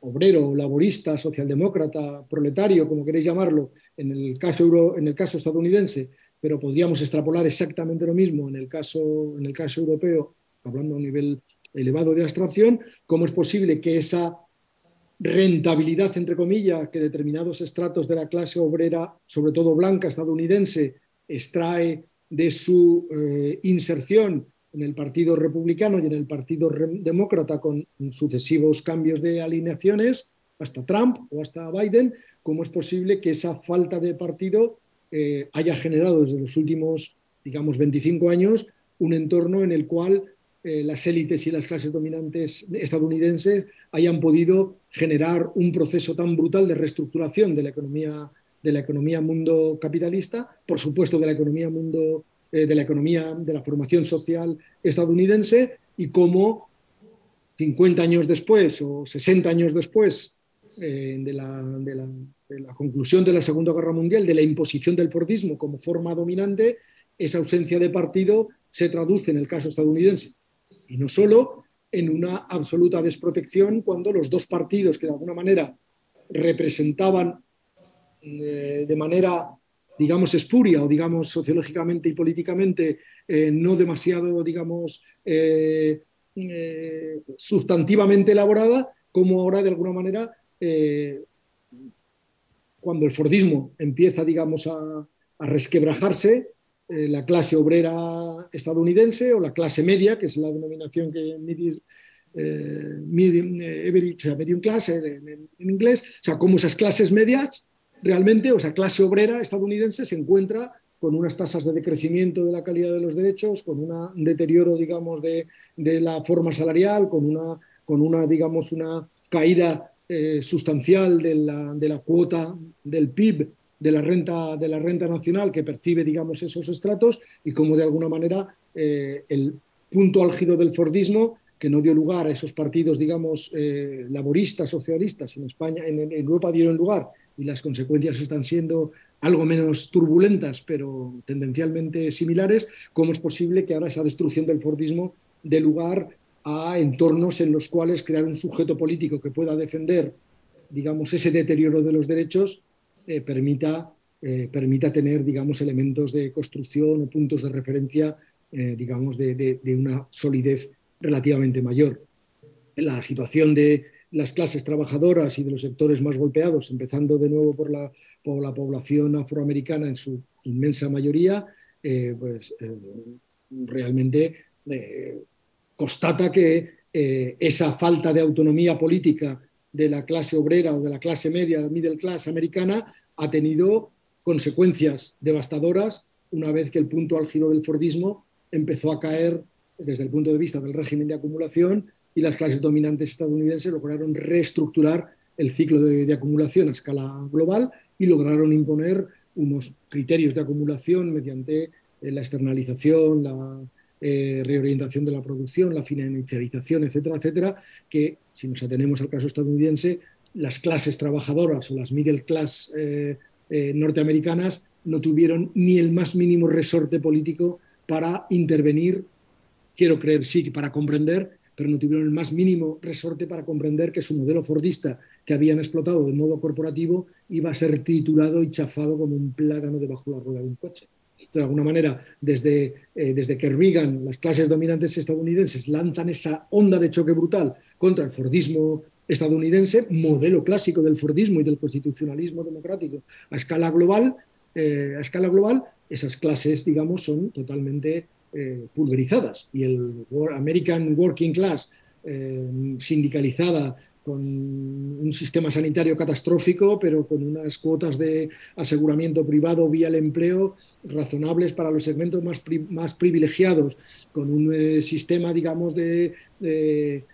obrero, 0.03 0.55
laborista, 0.55 1.17
socialdemócrata, 1.17 2.27
proletario, 2.29 2.89
como 2.89 3.05
queréis 3.05 3.27
llamarlo, 3.27 3.73
en 3.97 4.13
el 4.13 4.39
caso, 4.39 4.97
en 4.97 5.09
el 5.09 5.15
caso 5.15 5.37
estadounidense, 5.37 6.11
pero 6.41 6.59
podríamos 6.59 7.01
extrapolar 7.01 7.47
exactamente 7.47 8.07
lo 8.07 8.15
mismo 8.15 8.49
en 8.49 8.57
el 8.57 8.69
caso, 8.69 9.39
en 9.39 9.47
el 9.47 9.53
caso 9.53 9.81
europeo, 9.81 10.35
hablando 10.65 10.95
a 10.95 10.97
un 10.97 11.05
nivel 11.05 11.41
elevado 11.73 12.15
de 12.15 12.23
abstracción, 12.23 12.81
cómo 13.07 13.27
es 13.27 13.33
posible 13.33 13.81
que 13.81 13.99
esa 13.99 14.37
rentabilidad, 15.21 16.17
entre 16.17 16.35
comillas, 16.35 16.89
que 16.89 16.99
determinados 16.99 17.61
estratos 17.61 18.09
de 18.09 18.17
la 18.17 18.29
clase 18.29 18.59
obrera, 18.59 19.15
sobre 19.27 19.53
todo 19.53 19.75
blanca 19.75 20.09
estadounidense, 20.09 20.97
extrae 21.29 22.05
de 22.29 22.51
su 22.51 23.09
eh, 23.11 23.61
inserción 23.63 24.52
en 24.73 24.83
el 24.83 24.95
Partido 24.95 25.37
Republicano 25.37 25.99
y 25.99 26.07
en 26.07 26.13
el 26.13 26.27
Partido 26.27 26.71
Demócrata 26.71 27.61
con 27.61 27.87
sucesivos 28.11 28.83
cambios 28.83 29.21
de 29.21 29.43
alineaciones, 29.43 30.31
hasta 30.59 30.85
Trump 30.87 31.19
o 31.31 31.43
hasta 31.43 31.71
Biden, 31.71 32.15
cómo 32.43 32.63
es 32.63 32.69
posible 32.69 33.21
que 33.21 33.31
esa 33.31 33.57
falta 33.57 34.01
de 34.01 34.15
partido 34.15 34.79
eh, 35.11 35.49
haya 35.53 35.75
generado 35.77 36.23
desde 36.23 36.41
los 36.41 36.57
últimos, 36.57 37.17
digamos, 37.45 37.79
25 37.79 38.31
años 38.31 38.67
un 38.99 39.13
entorno 39.13 39.63
en 39.63 39.73
el 39.73 39.87
cual 39.87 40.23
eh, 40.65 40.85
las 40.85 41.07
élites 41.07 41.47
y 41.47 41.51
las 41.51 41.67
clases 41.67 41.93
dominantes 41.93 42.67
estadounidenses 42.73 43.67
hayan 43.91 44.21
podido 44.21 44.77
generar 44.91 45.51
un 45.57 45.73
proceso 45.73 46.15
tan 46.15 46.37
brutal 46.37 46.69
de 46.69 46.77
reestructuración 46.77 47.55
de 47.55 47.63
la 47.65 47.69
economía 47.71 48.31
de 48.63 48.73
la 48.73 48.79
economía 48.79 49.21
mundo 49.21 49.77
capitalista, 49.81 50.49
por 50.67 50.79
supuesto 50.79 51.19
de 51.19 51.27
la 51.27 51.33
economía 51.33 51.69
mundo 51.69 52.25
eh, 52.53 52.67
de 52.67 52.75
la 52.75 52.83
economía, 52.83 53.35
de 53.35 53.55
la 53.55 53.63
formación 53.63 54.05
social 54.05 54.59
estadounidense 54.83 55.79
y 55.97 56.09
cómo 56.09 56.69
50 57.57 58.03
años 58.03 58.29
después 58.29 58.83
o 58.83 59.07
60 59.07 59.49
años 59.49 59.73
después 59.73 60.37
eh, 60.77 61.17
de, 61.19 61.33
la, 61.33 62.75
conclusión 62.75 63.25
de 63.25 63.33
la 63.33 63.41
Segunda 63.41 63.73
Guerra 63.73 63.93
Mundial, 63.93 64.27
de 64.27 64.35
la 64.35 64.43
imposición 64.43 64.95
del 64.97 65.11
Fordismo 65.11 65.57
como 65.57 65.79
forma 65.79 66.15
dominante, 66.15 66.77
esa 67.17 67.39
ausencia 67.39 67.79
de 67.79 67.89
partido 67.89 68.49
se 68.71 68.91
traduce 68.91 69.31
en 69.31 69.39
el 69.39 69.49
caso 69.49 69.69
estadounidense. 69.69 70.35
Y 70.89 70.99
no 70.99 71.09
solo 71.09 71.65
en 71.91 72.11
una 72.11 72.37
absoluta 72.51 73.01
desprotección 73.01 73.81
cuando 73.81 74.13
los 74.13 74.29
dos 74.29 74.47
partidos 74.47 74.99
que 74.99 75.07
de 75.07 75.13
alguna 75.13 75.33
manera 75.35 75.75
representaban 76.29 77.43
eh, 78.21 78.85
de 78.87 78.97
manera 78.97 79.51
digamos, 79.99 80.35
espuria 80.35 80.83
o, 80.83 80.89
digamos, 80.89 81.29
sociológicamente 81.29 82.09
y 82.09 82.15
políticamente 82.15 82.99
eh, 83.29 83.51
no 83.53 83.77
demasiado, 83.77 84.43
digamos, 84.43 85.03
eh, 85.25 86.03
eh, 86.35 87.21
sustantivamente 87.37 88.33
elaborada, 88.33 88.93
cómo 89.11 89.41
ahora 89.41 89.63
de 89.63 89.69
alguna 89.69 89.93
manera, 89.93 90.31
cuando 92.81 93.05
el 93.05 93.13
Fordismo 93.13 93.73
empieza, 93.79 94.25
digamos, 94.25 94.67
a, 94.67 95.07
resquebrajarse, 95.39 96.51
la 96.89 97.25
clase 97.25 97.57
obrera 97.57 97.93
estadounidense 98.53 99.33
o 99.33 99.41
la 99.41 99.53
clase 99.53 99.83
media, 99.83 100.19
que 100.21 100.27
es 100.27 100.37
la 100.37 100.53
denominación 100.53 101.11
que 101.11 101.37
eh, 102.35 102.97
medium, 103.05 104.61
class 104.63 104.89
en, 104.89 105.51
inglés, 105.59 106.03
o 106.03 106.25
sea, 106.25 106.39
como 106.39 106.57
esas 106.57 106.75
clases 106.75 107.13
medias 107.13 107.69
realmente, 108.03 108.53
o 108.53 108.59
sea, 108.59 108.73
clase 108.73 109.03
obrera 109.03 109.41
estadounidense 109.41 110.05
se 110.05 110.17
encuentra 110.17 110.73
con 110.99 111.15
unas 111.15 111.37
tasas 111.37 111.65
de 111.65 111.73
decrecimiento 111.73 112.45
de 112.45 112.53
la 112.53 112.63
calidad 112.63 112.93
de 112.93 113.01
los 113.01 113.17
derechos, 113.17 113.65
con 113.65 113.81
un 113.81 114.25
deterioro, 114.25 114.77
digamos, 114.77 115.21
de, 115.21 115.47
la 115.77 116.23
forma 116.23 116.53
salarial, 116.53 117.09
con 117.09 117.27
una, 117.27 117.59
con 117.85 118.01
una 118.01 118.25
digamos, 118.27 118.71
una 118.71 119.09
caída 119.29 119.93
eh, 120.09 120.41
sustancial 120.43 121.19
de 121.19 121.35
la, 121.35 121.75
de 121.75 121.89
la, 121.89 121.99
cuota 121.99 122.55
del 122.85 123.09
PIB 123.09 123.49
de 123.81 123.91
la, 123.91 124.01
renta, 124.01 124.57
de 124.57 124.69
la 124.69 124.79
renta 124.79 125.09
nacional 125.09 125.51
que 125.51 125.65
percibe, 125.65 126.05
digamos, 126.05 126.41
esos 126.41 126.69
estratos 126.69 127.19
y 127.43 127.51
como 127.51 127.77
de 127.77 127.83
alguna 127.83 128.09
manera 128.09 128.55
eh, 128.73 129.25
el 129.29 129.55
punto 129.91 130.23
álgido 130.23 130.57
del 130.57 130.73
Fordismo 130.73 131.39
que 131.59 131.69
no 131.69 131.81
dio 131.81 131.95
lugar 131.95 132.29
a 132.29 132.31
esos 132.31 132.53
partidos, 132.53 132.99
digamos, 132.99 133.51
eh, 133.55 134.07
laboristas, 134.09 134.71
socialistas 134.71 135.37
en 135.37 135.47
España, 135.47 135.85
en 135.85 136.13
Europa 136.13 136.53
dieron 136.53 136.77
lugar 136.77 137.09
y 137.37 137.45
las 137.45 137.63
consecuencias 137.63 138.21
están 138.21 138.45
siendo 138.45 138.93
algo 139.21 139.45
menos 139.45 139.91
turbulentas, 139.91 140.61
pero 140.63 141.15
tendencialmente 141.25 142.11
similares, 142.11 142.69
¿cómo 142.93 143.13
es 143.13 143.19
posible 143.19 143.65
que 143.65 143.75
ahora 143.75 143.89
esa 143.89 144.03
destrucción 144.03 144.47
del 144.47 144.61
Fordismo 144.61 145.15
dé 145.43 145.61
lugar 145.61 146.09
a 146.45 146.79
entornos 146.79 147.41
en 147.41 147.53
los 147.53 147.69
cuales 147.69 148.03
crear 148.03 148.25
un 148.25 148.35
sujeto 148.35 148.77
político 148.77 149.21
que 149.21 149.31
pueda 149.31 149.55
defender, 149.55 150.13
digamos, 150.71 151.13
ese 151.13 151.31
deterioro 151.31 151.83
de 151.83 151.93
los 151.93 152.09
derechos 152.09 152.63
eh, 153.07 153.21
permita, 153.21 153.93
eh, 154.21 154.49
permita 154.51 154.93
tener, 154.93 155.25
digamos, 155.25 155.61
elementos 155.61 156.13
de 156.13 156.33
construcción 156.33 157.03
o 157.03 157.07
puntos 157.07 157.43
de 157.43 157.49
referencia, 157.49 158.17
eh, 158.51 158.75
digamos, 158.77 159.17
de, 159.17 159.35
de 159.35 159.77
una 159.77 160.07
solidez 160.11 160.73
relativamente 161.01 161.63
mayor. 161.63 162.03
La 162.77 163.03
situación 163.03 163.55
de 163.55 163.85
las 164.13 164.33
clases 164.33 164.63
trabajadoras 164.63 165.39
y 165.39 165.43
de 165.43 165.51
los 165.51 165.63
sectores 165.63 166.01
más 166.01 166.17
golpeados, 166.17 166.71
empezando 166.71 167.19
de 167.19 167.29
nuevo 167.29 167.55
por 167.55 167.71
la, 167.71 167.91
por 168.23 168.41
la 168.41 168.53
población 168.55 169.17
afroamericana 169.17 169.89
en 169.89 169.97
su 169.97 170.23
inmensa 170.45 170.89
mayoría, 170.89 171.47
eh, 171.83 172.15
pues 172.19 172.55
eh, 172.61 172.73
realmente 173.51 174.37
eh, 174.67 175.19
constata 175.77 176.31
que 176.31 176.83
esa 176.95 177.79
falta 177.79 178.13
de 178.13 178.21
autonomía 178.21 178.77
política 178.77 179.41
de 179.73 179.89
la 179.89 180.05
clase 180.05 180.37
obrera 180.37 180.75
o 180.75 180.83
de 180.83 180.91
la 180.91 180.99
clase 180.99 181.31
media, 181.31 181.67
middle 181.71 181.97
class 181.97 182.29
americana, 182.29 182.85
ha 183.17 183.31
tenido 183.31 183.91
consecuencias 184.23 185.17
devastadoras 185.19 186.05
una 186.31 186.53
vez 186.53 186.71
que 186.71 186.79
el 186.79 186.89
punto 186.89 187.17
álgido 187.17 187.49
del 187.49 187.65
Fordismo 187.65 188.27
empezó 188.51 188.93
a 188.93 189.01
caer 189.01 189.43
desde 189.79 190.05
el 190.05 190.11
punto 190.11 190.31
de 190.31 190.39
vista 190.39 190.61
del 190.61 190.75
régimen 190.75 191.09
de 191.09 191.15
acumulación 191.15 191.91
y 192.15 192.21
las 192.21 192.37
clases 192.37 192.61
dominantes 192.61 193.11
estadounidenses 193.11 193.73
lograron 193.73 194.15
reestructurar 194.15 195.15
el 195.37 195.51
ciclo 195.51 195.81
de, 195.83 196.13
acumulación 196.13 196.69
a 196.69 196.73
escala 196.73 197.27
global 197.31 197.71
y 197.99 198.07
lograron 198.07 198.53
imponer 198.53 199.07
unos 199.35 199.73
criterios 199.89 200.35
de 200.35 200.41
acumulación 200.43 201.13
mediante 201.13 201.65
eh, 201.65 201.71
la 202.11 202.21
externalización, 202.21 203.23
la 203.23 203.61
eh, 204.01 204.43
reorientación 204.45 205.05
de 205.05 205.13
la 205.13 205.23
producción, 205.23 205.75
la 205.75 205.83
financiarización, 205.83 206.85
etcétera, 206.85 207.17
etcétera, 207.17 207.57
que 207.89 208.19
si 208.33 208.49
nos 208.49 208.63
atenemos 208.63 209.01
al 209.01 209.09
caso 209.09 209.27
estadounidense, 209.27 210.01
las 210.35 210.59
clases 210.59 210.99
trabajadoras 210.99 211.71
o 211.71 211.77
las 211.77 211.93
middle 211.93 212.25
class 212.25 212.73
eh, 212.77 213.17
norteamericanas 213.75 214.65
no 214.85 215.01
tuvieron 215.01 215.51
ni 215.55 215.79
el 215.79 215.93
más 215.93 216.15
mínimo 216.15 216.49
resorte 216.49 217.01
político 217.01 217.61
para 217.87 218.27
intervenir, 218.31 219.05
quiero 219.77 219.99
creer 219.99 220.25
sí, 220.25 220.51
para 220.51 220.73
comprender 220.73 221.39
pero 221.55 221.69
no 221.69 221.79
tuvieron 221.79 222.05
el 222.05 222.11
más 222.11 222.33
mínimo 222.33 222.79
resorte 222.81 223.27
para 223.27 223.45
comprender 223.45 223.93
que 223.93 224.03
su 224.03 224.15
modelo 224.15 224.43
fordista 224.43 224.99
que 225.25 225.35
habían 225.35 225.59
explotado 225.59 226.05
de 226.05 226.13
modo 226.13 226.41
corporativo 226.41 227.07
iba 227.29 227.51
a 227.51 227.55
ser 227.55 227.83
triturado 227.85 228.43
y 228.43 228.51
chafado 228.51 228.99
como 228.99 229.15
un 229.15 229.33
plátano 229.33 229.79
debajo 229.79 230.11
de 230.11 230.17
la 230.17 230.23
rueda 230.23 230.41
de 230.41 230.47
un 230.47 230.57
coche. 230.57 230.89
de 231.33 231.43
alguna 231.43 231.63
manera, 231.63 231.99
desde, 232.21 232.75
eh, 232.95 233.15
desde 233.15 233.39
que 233.39 233.49
Reagan, 233.49 234.05
las 234.05 234.19
clases 234.19 234.49
dominantes 234.49 234.99
estadounidenses 234.99 235.67
lanzan 235.67 236.11
esa 236.11 236.47
onda 236.51 236.79
de 236.79 236.91
choque 236.91 237.13
brutal 237.13 237.55
contra 237.79 238.05
el 238.05 238.11
Fordismo 238.11 238.83
estadounidense, 239.09 239.87
modelo 239.89 240.45
clásico 240.45 240.83
del 240.83 240.97
Fordismo 240.97 241.41
y 241.41 241.45
del 241.45 241.59
constitucionalismo 241.59 242.43
democrático 242.43 243.03
a 243.31 243.37
escala 243.37 243.71
global, 243.71 244.17
eh, 244.55 244.95
a 244.97 245.01
escala 245.01 245.29
global, 245.29 245.63
esas 245.89 246.17
clases, 246.17 246.65
digamos, 246.65 247.05
son 247.05 247.31
totalmente 247.31 248.07
eh, 248.33 248.67
pulverizadas. 248.75 249.49
Y 249.53 249.65
el 249.65 250.07
American 250.35 250.95
Working 250.97 251.33
Class 251.33 251.71
eh, 252.05 252.49
sindicalizada 252.79 253.77
con 254.03 254.21
un 254.21 255.13
sistema 255.13 255.51
sanitario 255.51 255.97
catastrófico, 255.97 256.79
pero 256.79 257.07
con 257.07 257.23
unas 257.23 257.59
cuotas 257.59 257.97
de 257.99 258.31
aseguramiento 258.57 259.25
privado 259.25 259.69
vía 259.69 259.89
el 259.89 259.95
empleo 259.97 260.57
razonables 260.85 261.53
para 261.53 261.71
los 261.71 261.85
segmentos 261.85 262.25
más, 262.25 262.43
más 262.71 262.95
privilegiados, 262.95 263.77
con 264.13 264.31
un 264.33 264.53
eh, 264.53 264.83
sistema, 264.83 265.33
digamos, 265.33 265.75
de, 265.75 266.15
de, 266.41 267.05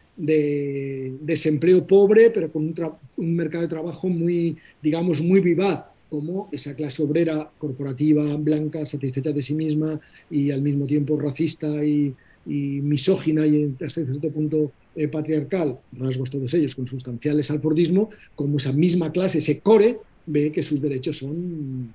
desempleo 1.20 1.86
pobre, 1.86 2.30
pero 2.30 2.50
con 2.50 2.74
un, 3.16 3.36
mercado 3.36 3.62
de 3.62 3.68
trabajo 3.68 4.08
muy, 4.08 4.56
digamos, 4.82 5.20
muy 5.20 5.40
vivaz 5.40 5.84
como 6.08 6.48
esa 6.52 6.74
clase 6.74 7.02
obrera 7.02 7.50
corporativa, 7.58 8.36
blanca, 8.36 8.84
satisfecha 8.86 9.32
de 9.32 9.42
sí 9.42 9.54
misma 9.54 10.00
y 10.30 10.50
al 10.50 10.62
mismo 10.62 10.86
tiempo 10.86 11.18
racista 11.18 11.84
y, 11.84 12.14
misógina 12.46 13.46
y 13.46 13.74
hasta 13.84 14.06
cierto 14.06 14.30
punto 14.30 14.72
eh, 14.96 15.06
patriarcal, 15.06 15.80
rasgos 15.92 16.30
todos 16.30 16.54
ellos 16.54 16.74
consustanciales 16.74 17.50
al 17.50 17.60
Fordismo, 17.60 18.08
como 18.34 18.56
esa 18.56 18.72
misma 18.72 19.12
clase, 19.12 19.40
ese 19.40 19.60
core, 19.60 19.98
ve 20.24 20.50
que 20.50 20.62
sus 20.62 20.80
derechos 20.80 21.18
son 21.18 21.92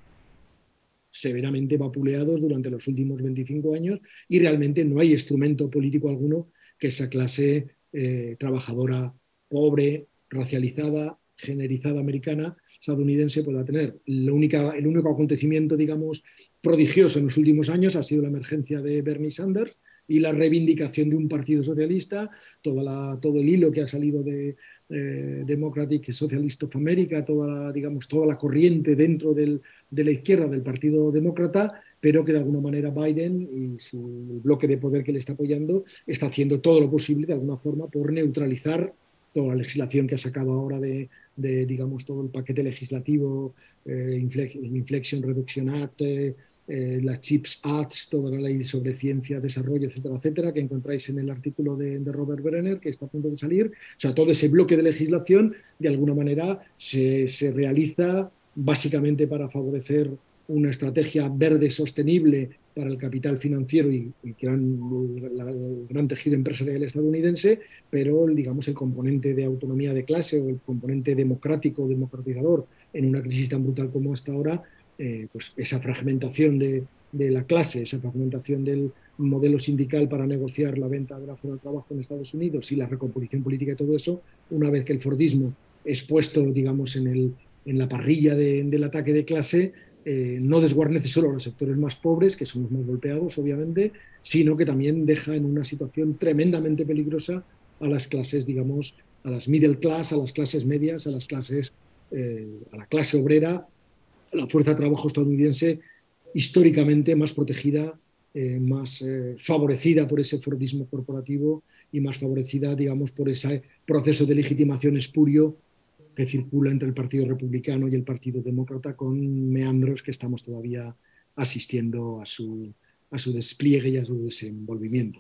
severamente 1.10 1.77
vapuleados 1.77 2.40
durante 2.40 2.69
los 2.69 2.88
últimos 2.88 3.22
25 3.22 3.73
años 3.73 3.99
y 4.27 4.40
realmente 4.40 4.85
no 4.85 4.99
hay 4.99 5.14
instrumento 5.14 5.72
político 5.72 6.10
alguno 6.10 6.48
que 6.77 6.88
esa 6.88 7.10
clase 7.10 7.68
eh, 7.91 8.35
trabajadora 8.40 9.14
pobre, 9.48 10.07
racializada, 10.30 11.18
generizada 11.35 11.99
americana 11.99 12.57
estadounidense 12.84 13.43
pueda 13.43 13.64
tener. 13.64 13.95
única, 14.05 14.72
el 14.72 14.85
único 14.85 15.10
acontecimiento, 15.10 15.77
digamos, 15.77 16.22
prodigioso 16.61 17.18
en 17.18 17.26
los 17.26 17.38
últimos 17.38 17.69
años 17.69 17.95
ha 17.95 18.03
sido 18.03 18.23
la 18.23 18.27
emergencia 18.27 18.81
de 18.81 19.01
Bernie 19.01 19.31
Sanders 19.31 19.77
y 20.05 20.19
la 20.19 20.34
reivindicación 20.34 21.10
de 21.10 21.15
un 21.15 21.30
partido 21.30 21.64
socialista, 21.64 22.30
toda 22.61 22.84
la, 22.84 23.18
todo 23.22 23.39
el 23.39 23.47
hilo 23.47 23.72
que 23.72 23.84
ha 23.84 23.88
salido 23.88 24.22
de 24.22 24.57
eh, 24.89 25.43
Democratic 25.45 26.11
Socialist 26.11 26.64
of 26.64 26.76
America, 26.76 27.23
toda 27.23 27.47
la, 27.47 27.72
digamos, 27.72 28.05
toda 28.10 28.27
la 28.27 28.38
corriente 28.38 28.97
dentro 28.97 29.34
del, 29.34 29.61
de 29.89 30.03
la 30.03 30.11
izquierda 30.11 30.49
del 30.49 30.61
Partido 30.61 31.10
Demócrata, 31.10 31.81
pero 32.01 32.26
que 32.26 32.34
de 32.34 32.39
alguna 32.39 32.60
manera 32.60 32.89
Biden 32.89 33.77
y 33.77 33.80
su 33.80 34.41
bloque 34.43 34.68
de 34.68 34.77
poder 34.77 35.05
que 35.05 35.14
le 35.14 35.19
está 35.19 35.31
apoyando 35.31 35.85
está 36.05 36.26
haciendo 36.26 36.60
todo 36.60 36.81
lo 36.81 36.91
posible 36.91 37.27
de 37.27 37.34
alguna 37.34 37.55
forma 37.55 37.88
por 37.88 38.11
neutralizar 38.11 38.93
toda 39.34 39.47
la 39.47 39.55
legislación 39.55 40.05
que 40.05 40.15
ha 40.15 40.18
sacado 40.18 40.51
ahora 40.51 40.81
de, 40.81 41.10
digamos, 41.35 42.05
todo 42.05 42.23
el 42.23 42.30
paquete 42.30 42.64
legislativo, 42.64 43.53
eh, 43.85 44.19
Inflection 44.22 45.22
Reduction 45.22 45.69
Act, 45.69 46.01
eh, 46.01 46.35
eh, 46.65 47.01
las 47.03 47.19
CHIPS 47.19 47.60
Acts, 47.64 48.07
toda 48.10 48.31
la 48.31 48.39
ley 48.39 48.64
sobre 48.64 48.93
ciencia, 48.93 49.39
desarrollo, 49.39 49.88
etcétera, 49.88 50.15
etcétera, 50.15 50.53
que 50.53 50.61
encontráis 50.61 51.10
en 51.10 51.19
el 51.19 51.30
artículo 51.30 51.76
de, 51.76 51.99
Robert 52.05 52.41
Brenner, 52.41 52.80
que 52.80 52.89
está 52.89 53.05
a 53.05 53.10
punto 53.10 53.30
de 53.30 53.35
salir. 53.35 53.68
O 53.68 53.99
sea, 53.99 54.14
todo 54.14 54.31
ese 54.31 54.47
bloque 54.47 54.77
de 54.77 54.84
legislación, 54.84 55.55
de 55.80 55.89
alguna 55.89 56.15
manera, 56.15 56.64
se, 56.77 57.27
se 57.27 57.51
realiza 57.51 58.31
básicamente 58.55 59.27
para 59.27 59.49
favorecer 59.49 60.10
una 60.47 60.69
estrategia 60.69 61.27
verde 61.30 61.69
sostenible 61.69 62.51
para 62.74 62.90
el 62.90 62.98
capital 62.98 63.38
financiero 63.38 63.91
y, 63.91 64.12
el 64.24 65.88
gran 65.90 66.08
tejido 66.08 66.36
empresarial 66.36 66.84
estadounidense, 66.84 67.60
pero 67.90 68.26
digamos 68.28 68.68
el 68.68 68.74
componente 68.74 69.34
de 69.34 69.45
autonomía 69.45 69.94
de 69.94 70.04
clase 70.04 70.41
o 70.41 70.50
el 70.50 70.60
componente 70.66 71.16
democrático, 71.16 71.88
democratizador 71.88 72.66
en 72.94 73.06
una 73.06 73.22
crisis 73.22 73.50
tan 73.50 73.64
brutal 73.64 73.90
como 73.90 74.14
esta 74.14 74.32
ahora, 74.32 74.64
eh, 74.98 75.28
pues 75.32 75.54
esa 75.58 75.80
fragmentación 75.80 76.60
de, 76.60 76.86
la 77.12 77.44
clase, 77.44 77.84
esa 77.84 78.00
fragmentación 78.00 78.64
del 78.64 78.91
modelo 79.18 79.60
sindical 79.60 80.10
para 80.10 80.26
negociar 80.26 80.78
la 80.78 80.88
venta 80.88 81.20
de 81.20 81.28
la 81.28 81.36
fuerza 81.36 81.56
de 81.56 81.62
trabajo 81.62 81.88
en 81.91 82.00
Estados 82.00 82.34
Unidos 82.34 82.72
y 82.72 82.76
la 82.76 82.88
recomposición 82.88 83.44
política 83.44 83.74
y 83.74 83.76
todo 83.76 83.95
eso, 83.95 84.22
una 84.50 84.72
vez 84.72 84.84
que 84.84 84.94
el 84.94 85.02
Fordismo 85.02 85.54
es 85.86 86.02
puesto, 86.02 86.44
digamos, 86.44 86.95
en, 86.95 87.08
el, 87.08 87.34
en 87.66 87.78
la 87.78 87.88
parrilla 87.88 88.36
del 88.36 88.84
ataque 88.84 89.14
de 89.14 89.26
clase, 89.26 89.74
eh, 90.06 90.38
no 90.42 90.60
desguarnece 90.60 91.08
solo 91.08 91.30
a 91.30 91.34
los 91.34 91.44
sectores 91.44 91.78
más 91.78 91.96
pobres, 91.96 92.36
que 92.36 92.46
son 92.46 92.64
los 92.64 92.72
más 92.72 92.86
golpeados, 92.86 93.38
obviamente, 93.38 93.94
sino 94.22 94.58
que 94.58 94.66
también 94.66 95.06
deja 95.06 95.36
en 95.36 95.46
una 95.46 95.64
situación 95.64 96.18
tremendamente 96.18 96.86
peligrosa 96.86 97.44
a 97.80 97.88
las 97.88 98.08
clases, 98.08 98.46
digamos, 98.46 98.96
a 99.24 99.30
las 99.30 99.48
middle 99.48 99.80
class, 99.80 100.12
a 100.12 100.18
las 100.18 100.34
clases 100.34 100.66
medias, 100.66 101.08
a 101.08 101.12
las 101.12 101.26
clases, 101.26 101.74
eh, 102.12 102.48
a 102.72 102.78
la 102.78 102.86
clase 102.86 103.18
obrera, 103.18 103.66
a 104.34 104.36
la 104.36 104.48
fuerza 104.48 104.72
de 104.72 104.78
trabajo 104.78 105.08
estadounidense 105.08 105.80
históricamente 106.34 107.16
más 107.16 107.32
protegida, 107.32 107.98
eh, 108.34 108.60
más 108.60 109.06
favorecida 109.38 110.08
por 110.08 110.20
ese 110.20 110.40
Fordismo 110.40 110.88
corporativo 110.88 111.64
y 111.92 112.02
más 112.02 112.18
favorecida, 112.18 112.76
digamos, 112.76 113.12
por 113.12 113.30
ese 113.30 113.62
proceso 113.86 114.26
de 114.26 114.36
legitimación 114.36 114.98
espurio 114.98 115.56
que 116.15 116.26
circula 116.26 116.72
entre 116.72 116.88
el 116.88 116.94
Partido 116.94 117.26
Republicano 117.26 117.88
y 117.88 117.95
el 117.95 118.03
Partido 118.03 118.41
Demócrata 118.41 118.95
con 118.95 119.52
meandros 119.52 120.03
que 120.03 120.11
estamos 120.11 120.44
todavía 120.44 120.95
asistiendo 121.35 122.22
a 122.22 122.26
su, 122.26 122.73
a 123.11 123.19
su 123.19 123.34
despliegue 123.34 123.90
y 123.90 123.98
a 123.98 124.06
su 124.06 124.23
desenvolvimiento. 124.23 125.19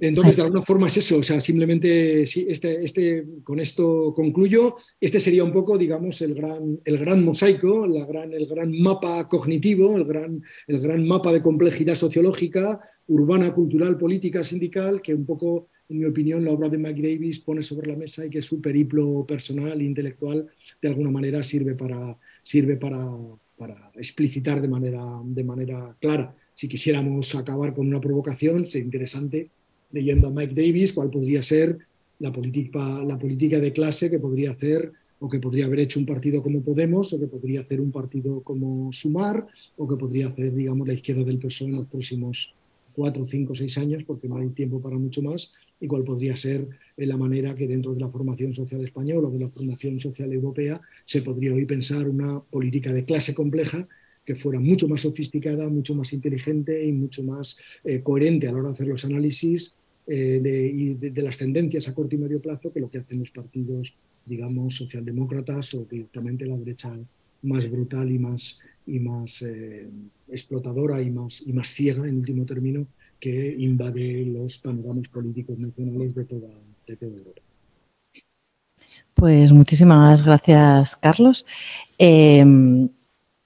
Entonces, 0.00 0.36
de 0.36 0.42
alguna 0.42 0.62
forma 0.62 0.86
es 0.86 0.96
eso, 0.96 1.18
o 1.18 1.22
sea, 1.22 1.40
simplemente 1.40 2.22
este, 2.22 2.82
este, 2.82 3.26
con 3.44 3.60
esto 3.60 4.14
concluyo. 4.14 4.76
Este 4.98 5.20
sería 5.20 5.44
un 5.44 5.52
poco, 5.52 5.76
digamos, 5.76 6.22
el 6.22 6.34
gran, 6.34 6.80
el 6.86 6.98
gran 6.98 7.22
mosaico, 7.22 7.86
gran, 8.06 8.32
el 8.32 8.46
gran 8.46 8.72
mapa 8.80 9.28
cognitivo, 9.28 9.96
el 9.96 10.04
gran, 10.04 10.42
el 10.68 10.80
gran 10.80 11.06
mapa 11.06 11.32
de 11.34 11.42
complejidad 11.42 11.96
sociológica, 11.96 12.80
urbana, 13.10 13.52
cultural, 13.52 13.98
política, 13.98 14.44
sindical, 14.44 15.02
que 15.02 15.12
un 15.12 15.26
poco, 15.26 15.66
en 15.88 15.98
mi 15.98 16.04
opinión, 16.04 16.44
la 16.44 16.52
obra 16.52 16.68
de 16.68 16.78
Mike 16.78 17.02
Davis 17.02 17.40
pone 17.40 17.60
sobre 17.60 17.90
la 17.90 17.96
mesa 17.96 18.24
y 18.24 18.30
que 18.30 18.40
su 18.40 18.60
periplo 18.60 19.26
personal 19.26 19.80
e 19.80 19.84
intelectual, 19.84 20.46
de 20.80 20.88
alguna 20.88 21.10
manera, 21.10 21.42
sirve 21.42 21.74
para, 21.74 22.16
sirve 22.42 22.76
para, 22.76 23.10
para 23.58 23.90
explicitar 23.96 24.62
de 24.62 24.68
manera, 24.68 25.02
de 25.24 25.42
manera 25.42 25.96
clara. 26.00 26.34
Si 26.54 26.68
quisiéramos 26.68 27.34
acabar 27.34 27.74
con 27.74 27.88
una 27.88 28.00
provocación, 28.00 28.70
sería 28.70 28.84
interesante 28.84 29.50
leyendo 29.90 30.28
a 30.28 30.30
Mike 30.30 30.54
Davis, 30.54 30.92
cuál 30.92 31.10
podría 31.10 31.42
ser 31.42 31.78
la 32.20 32.32
política, 32.32 33.02
la 33.02 33.18
política 33.18 33.58
de 33.58 33.72
clase 33.72 34.08
que 34.08 34.20
podría 34.20 34.52
hacer 34.52 34.92
o 35.18 35.28
que 35.28 35.40
podría 35.40 35.66
haber 35.66 35.80
hecho 35.80 35.98
un 35.98 36.06
partido 36.06 36.42
como 36.42 36.62
Podemos, 36.62 37.12
o 37.12 37.20
que 37.20 37.26
podría 37.26 37.60
hacer 37.60 37.80
un 37.80 37.90
partido 37.90 38.40
como 38.42 38.90
Sumar, 38.92 39.46
o 39.76 39.86
que 39.86 39.96
podría 39.96 40.28
hacer, 40.28 40.54
digamos, 40.54 40.86
la 40.86 40.94
izquierda 40.94 41.24
del 41.24 41.38
PSOE 41.38 41.68
en 41.68 41.76
los 41.76 41.88
próximos 41.88 42.54
cuatro, 43.00 43.24
cinco, 43.24 43.54
seis 43.54 43.78
años, 43.78 44.04
porque 44.06 44.28
no 44.28 44.36
hay 44.36 44.50
tiempo 44.50 44.78
para 44.78 44.98
mucho 44.98 45.22
más, 45.22 45.54
y 45.80 45.86
cuál 45.86 46.04
podría 46.04 46.36
ser 46.36 46.68
eh, 46.98 47.06
la 47.06 47.16
manera 47.16 47.54
que 47.54 47.66
dentro 47.66 47.94
de 47.94 48.00
la 48.00 48.10
formación 48.10 48.54
social 48.54 48.84
española 48.84 49.28
o 49.28 49.30
de 49.30 49.38
la 49.38 49.48
formación 49.48 49.98
social 49.98 50.30
europea 50.30 50.78
se 51.06 51.22
podría 51.22 51.54
hoy 51.54 51.64
pensar 51.64 52.06
una 52.06 52.40
política 52.40 52.92
de 52.92 53.04
clase 53.04 53.34
compleja 53.34 53.82
que 54.22 54.36
fuera 54.36 54.60
mucho 54.60 54.86
más 54.86 55.00
sofisticada, 55.00 55.66
mucho 55.70 55.94
más 55.94 56.12
inteligente 56.12 56.84
y 56.84 56.92
mucho 56.92 57.22
más 57.22 57.56
eh, 57.84 58.02
coherente 58.02 58.46
a 58.46 58.52
la 58.52 58.58
hora 58.58 58.68
de 58.68 58.74
hacer 58.74 58.88
los 58.88 59.04
análisis 59.06 59.76
eh, 60.06 60.40
de, 60.42 61.22
las 61.22 61.38
tendencias 61.38 61.88
a 61.88 61.94
corto 61.94 62.16
y 62.16 62.18
medio 62.18 62.38
plazo 62.38 62.70
que 62.70 62.80
lo 62.80 62.90
que 62.90 62.98
hacen 62.98 63.20
los 63.20 63.30
partidos, 63.30 63.94
digamos, 64.26 64.76
socialdemócratas 64.76 65.72
o 65.72 65.86
directamente 65.90 66.44
la 66.44 66.58
derecha 66.58 66.94
más 67.42 67.70
brutal 67.70 68.12
y 68.12 68.18
más, 68.18 68.58
y 68.86 68.98
más 68.98 69.40
eh, 69.40 69.88
explotadora 70.30 71.00
y 71.00 71.10
más, 71.10 71.42
y 71.46 71.52
más 71.52 71.68
ciega, 71.68 72.06
en 72.06 72.18
último 72.18 72.44
término, 72.46 72.86
que 73.18 73.54
invade 73.58 74.24
los 74.26 74.58
panoramas 74.58 75.08
políticos 75.08 75.58
nacionales 75.58 76.14
de 76.14 76.24
toda, 76.24 76.48
de 76.86 76.96
toda 76.96 77.12
Europa. 77.12 77.40
Pues 79.14 79.52
muchísimas 79.52 80.24
gracias, 80.24 80.96
Carlos. 80.96 81.44
Eh, 81.98 82.44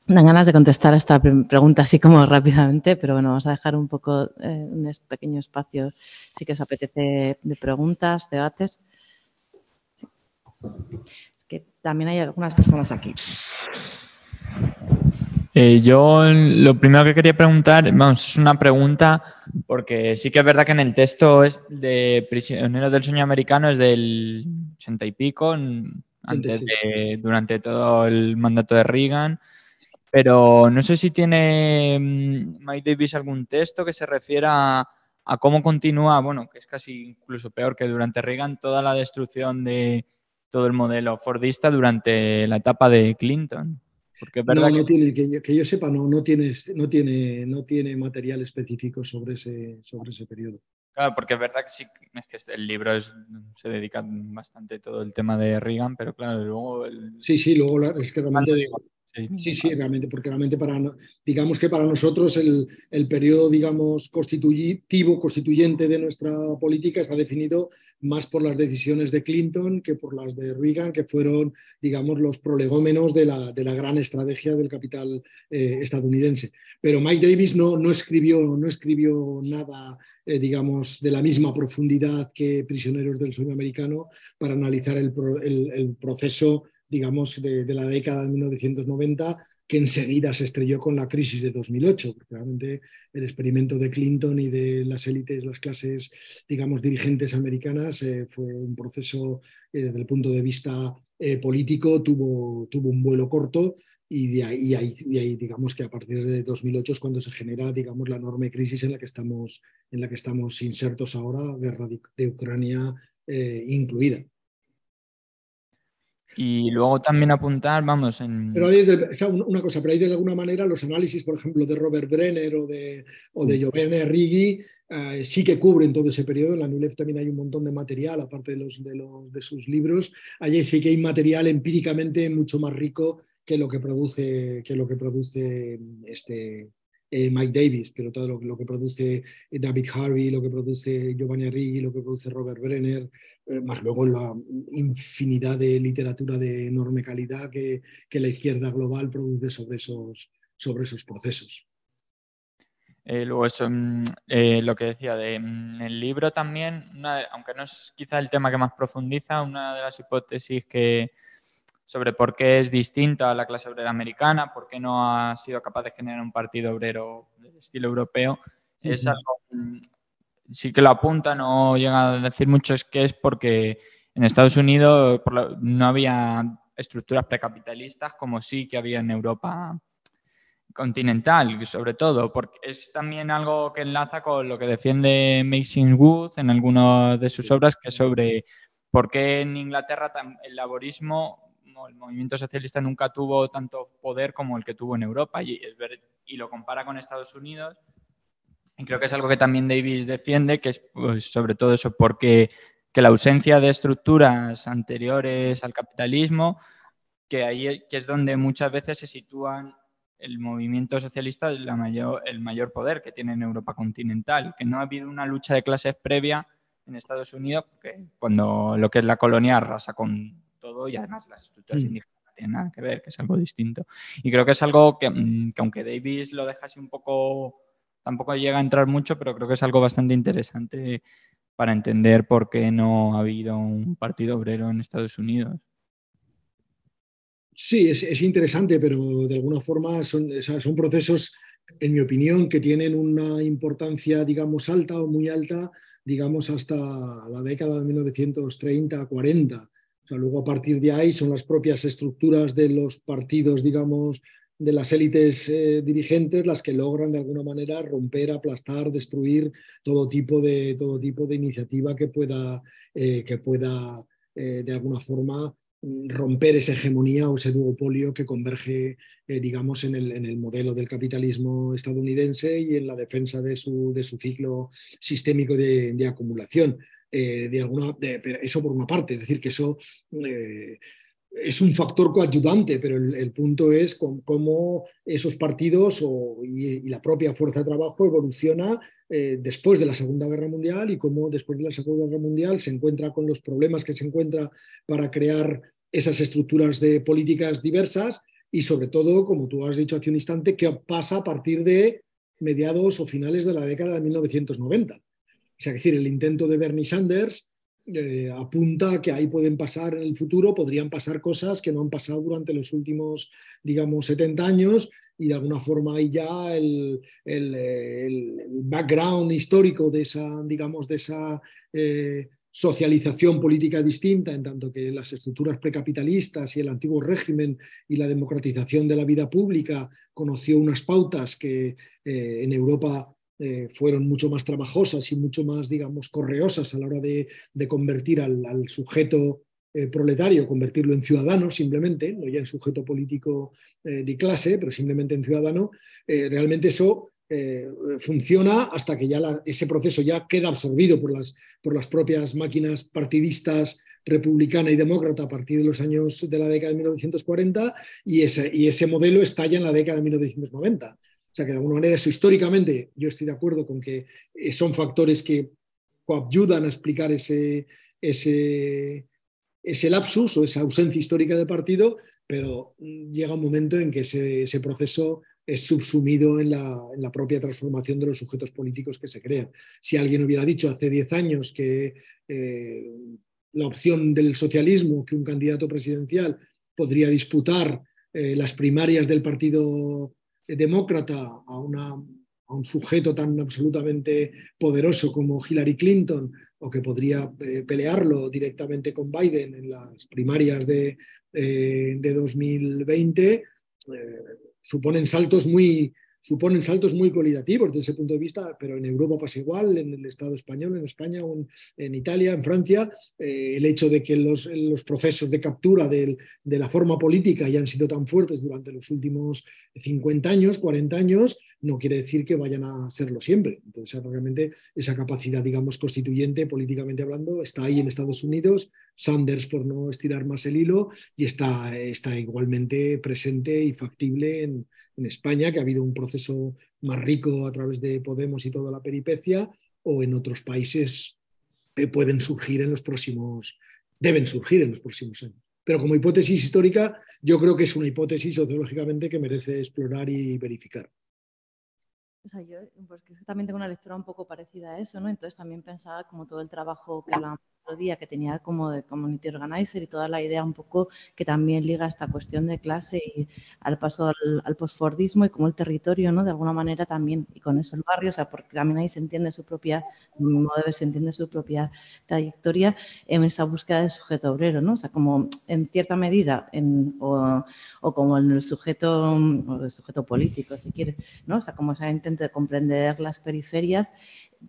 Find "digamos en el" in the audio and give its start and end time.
269.27-270.13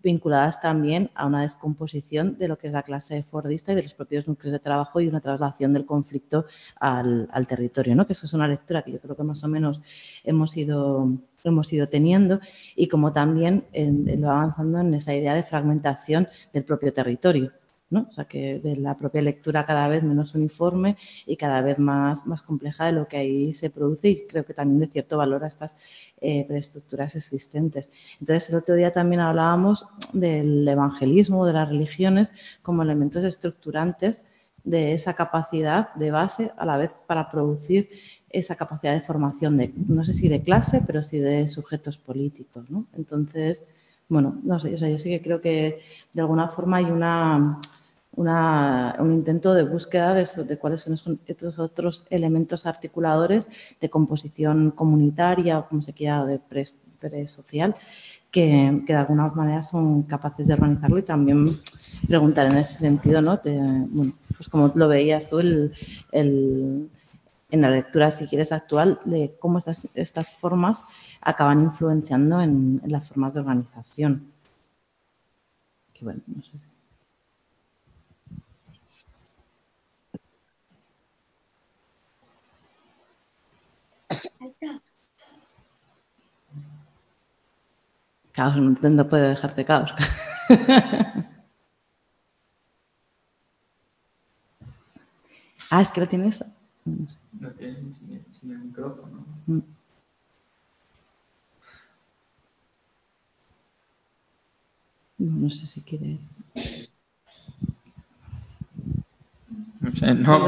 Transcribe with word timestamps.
vinculadas 0.04 0.62
también 0.62 1.10
a 1.16 1.26
una 1.26 1.42
descomposición 1.42 2.38
de 2.38 2.48
lo 2.48 2.58
que 2.58 2.68
es 2.68 2.74
la 2.74 2.84
clase 2.84 3.24
fordista 3.24 3.72
y 3.72 3.76
de 3.76 3.84
los 3.84 3.94
propios 3.94 4.28
núcleos 4.28 4.54
de 4.54 4.60
trabajo 4.60 5.02
y 5.02 5.08
una 5.08 5.22
traslación 5.22 5.74
del 5.74 5.86
conflicto 5.86 6.46
al, 6.80 7.28
territorio, 7.48 7.96
¿no? 7.96 8.08
que 8.08 8.14
eso 8.14 8.26
es 8.26 8.34
una 8.34 8.48
lectura 8.48 8.82
que 8.82 8.92
yo 8.92 9.00
creo 9.00 9.16
que 9.16 9.24
más 9.24 9.44
o 9.44 9.48
menos 9.48 9.82
hemos 10.24 10.56
ido, 10.58 11.08
hemos 11.44 11.72
ido 11.74 11.88
teniendo 11.90 12.40
y 12.76 12.88
como 12.88 13.14
también 13.14 13.66
lo 13.74 14.32
avanzando 14.32 14.80
en 14.80 14.94
esa 14.94 15.14
idea 15.14 15.34
de 15.34 15.44
fragmentación 15.44 16.28
del 16.54 16.64
propio 16.64 16.94
territorio. 16.94 17.52
¿No? 17.90 18.08
O 18.10 18.12
sea, 18.12 18.26
que 18.26 18.60
de 18.60 18.76
la 18.78 18.98
propia 18.98 19.22
lectura 19.22 19.66
cada 19.66 19.88
vez 19.88 20.04
menos 20.04 20.34
uniforme 20.36 20.98
y 21.26 21.38
cada 21.38 21.62
vez 21.62 21.80
más, 21.80 22.26
más 22.26 22.42
compleja 22.42 22.86
de 22.86 22.92
lo 22.94 23.08
que 23.08 23.18
ahí 23.18 23.54
se 23.54 23.70
produce 23.70 24.10
y 24.10 24.28
creo 24.28 24.46
que 24.46 24.54
también 24.54 24.80
de 24.80 24.88
cierto 24.88 25.18
valor 25.18 25.44
a 25.44 25.48
estas 25.48 25.76
eh, 26.20 26.46
preestructuras 26.48 27.16
existentes. 27.16 27.90
Entonces, 28.20 28.50
el 28.50 28.56
otro 28.56 28.76
día 28.76 28.92
también 28.92 29.22
hablábamos 29.22 29.88
del 30.14 30.68
evangelismo, 30.68 31.46
de 31.46 31.54
las 31.54 31.70
religiones, 31.70 32.34
como 32.62 32.84
elementos 32.84 33.24
estructurantes 33.24 34.24
de 34.64 34.94
esa 34.94 35.14
capacidad 35.14 35.94
de 35.94 36.10
base 36.10 36.52
a 36.58 36.66
la 36.66 36.78
vez 36.78 36.92
para 37.06 37.30
producir 37.30 37.90
esa 38.30 38.56
capacidad 38.56 38.94
de 38.94 39.02
formación 39.02 39.58
de, 39.58 39.72
no 39.76 40.04
sé 40.04 40.12
si 40.12 40.28
de 40.28 40.42
clase, 40.42 40.82
pero 40.86 41.04
sí 41.04 41.20
de 41.20 41.48
sujetos 41.48 41.98
políticos. 41.98 42.66
Entonces, 42.94 43.64
bueno, 44.08 44.40
no 44.44 44.60
sé, 44.60 44.74
o 44.74 44.78
sea, 44.78 44.90
yo 44.90 44.98
sí 44.98 45.10
que 45.10 45.22
creo 45.22 45.42
que 45.42 45.80
de 46.14 46.22
alguna 46.22 46.48
forma 46.50 46.78
hay 46.78 46.86
una, 46.86 47.60
un 48.16 49.12
intento 49.12 49.54
de 49.54 49.64
búsqueda 49.64 50.14
de, 50.14 50.58
cuáles 50.58 50.82
son 50.82 51.20
estos 51.28 51.60
otros 51.60 52.06
elementos 52.10 52.66
articuladores 52.66 53.48
de 53.80 53.90
composición 53.90 54.72
comunitaria 54.72 55.60
o 55.60 55.68
como 55.68 55.82
se 55.82 55.94
quiera, 55.94 56.26
de 56.26 56.40
pre-social, 57.00 57.76
que, 58.32 58.84
de 58.86 58.94
alguna 58.94 59.30
manera 59.30 59.64
son 59.64 60.04
capaces 60.04 60.48
de 60.48 60.54
organizarlo 60.54 60.98
y 61.00 61.04
también 61.04 61.60
preguntar 62.08 62.48
en 62.48 62.58
ese 62.58 62.74
sentido, 62.74 63.22
¿no? 63.22 63.40
bueno, 63.44 64.14
pues 64.36 64.50
como 64.50 64.72
lo 64.76 64.88
veías 64.88 65.28
tú, 65.28 65.40
el, 65.40 65.72
en 67.50 67.62
la 67.62 67.70
lectura, 67.70 68.12
si 68.12 68.28
quieres, 68.28 68.52
actual, 68.52 69.00
de 69.06 69.38
cómo 69.40 69.58
estas, 69.60 69.88
estas 69.94 70.34
formas 70.34 70.86
acaban 71.22 71.62
influenciando 71.62 72.42
en, 72.42 72.82
las 72.86 73.10
formas 73.10 73.34
de 73.34 73.40
organización. 73.42 74.32
Que 75.94 76.06
bueno, 76.06 76.22
no 76.28 76.42
sé 76.44 76.60
si... 76.60 76.68
Caos, 88.32 88.58
no 88.58 89.08
puede 89.08 89.30
dejarte 89.30 89.64
caos. 89.64 89.94
ah, 95.72 95.82
es 95.82 95.92
que 95.92 96.02
lo 96.02 96.08
tienes. 96.08 96.44
No, 96.86 97.08
sé. 97.10 97.18
no 97.40 97.50
tienes 97.52 97.98
sin, 98.32 98.52
el 98.52 98.60
micrófono. 98.60 99.26
Mm. 99.48 99.60
No 105.18 105.50
sé 105.50 105.66
si 105.66 105.82
quieres. 105.82 106.38
No 109.80 109.92
sé, 109.92 110.14
no, 110.14 110.46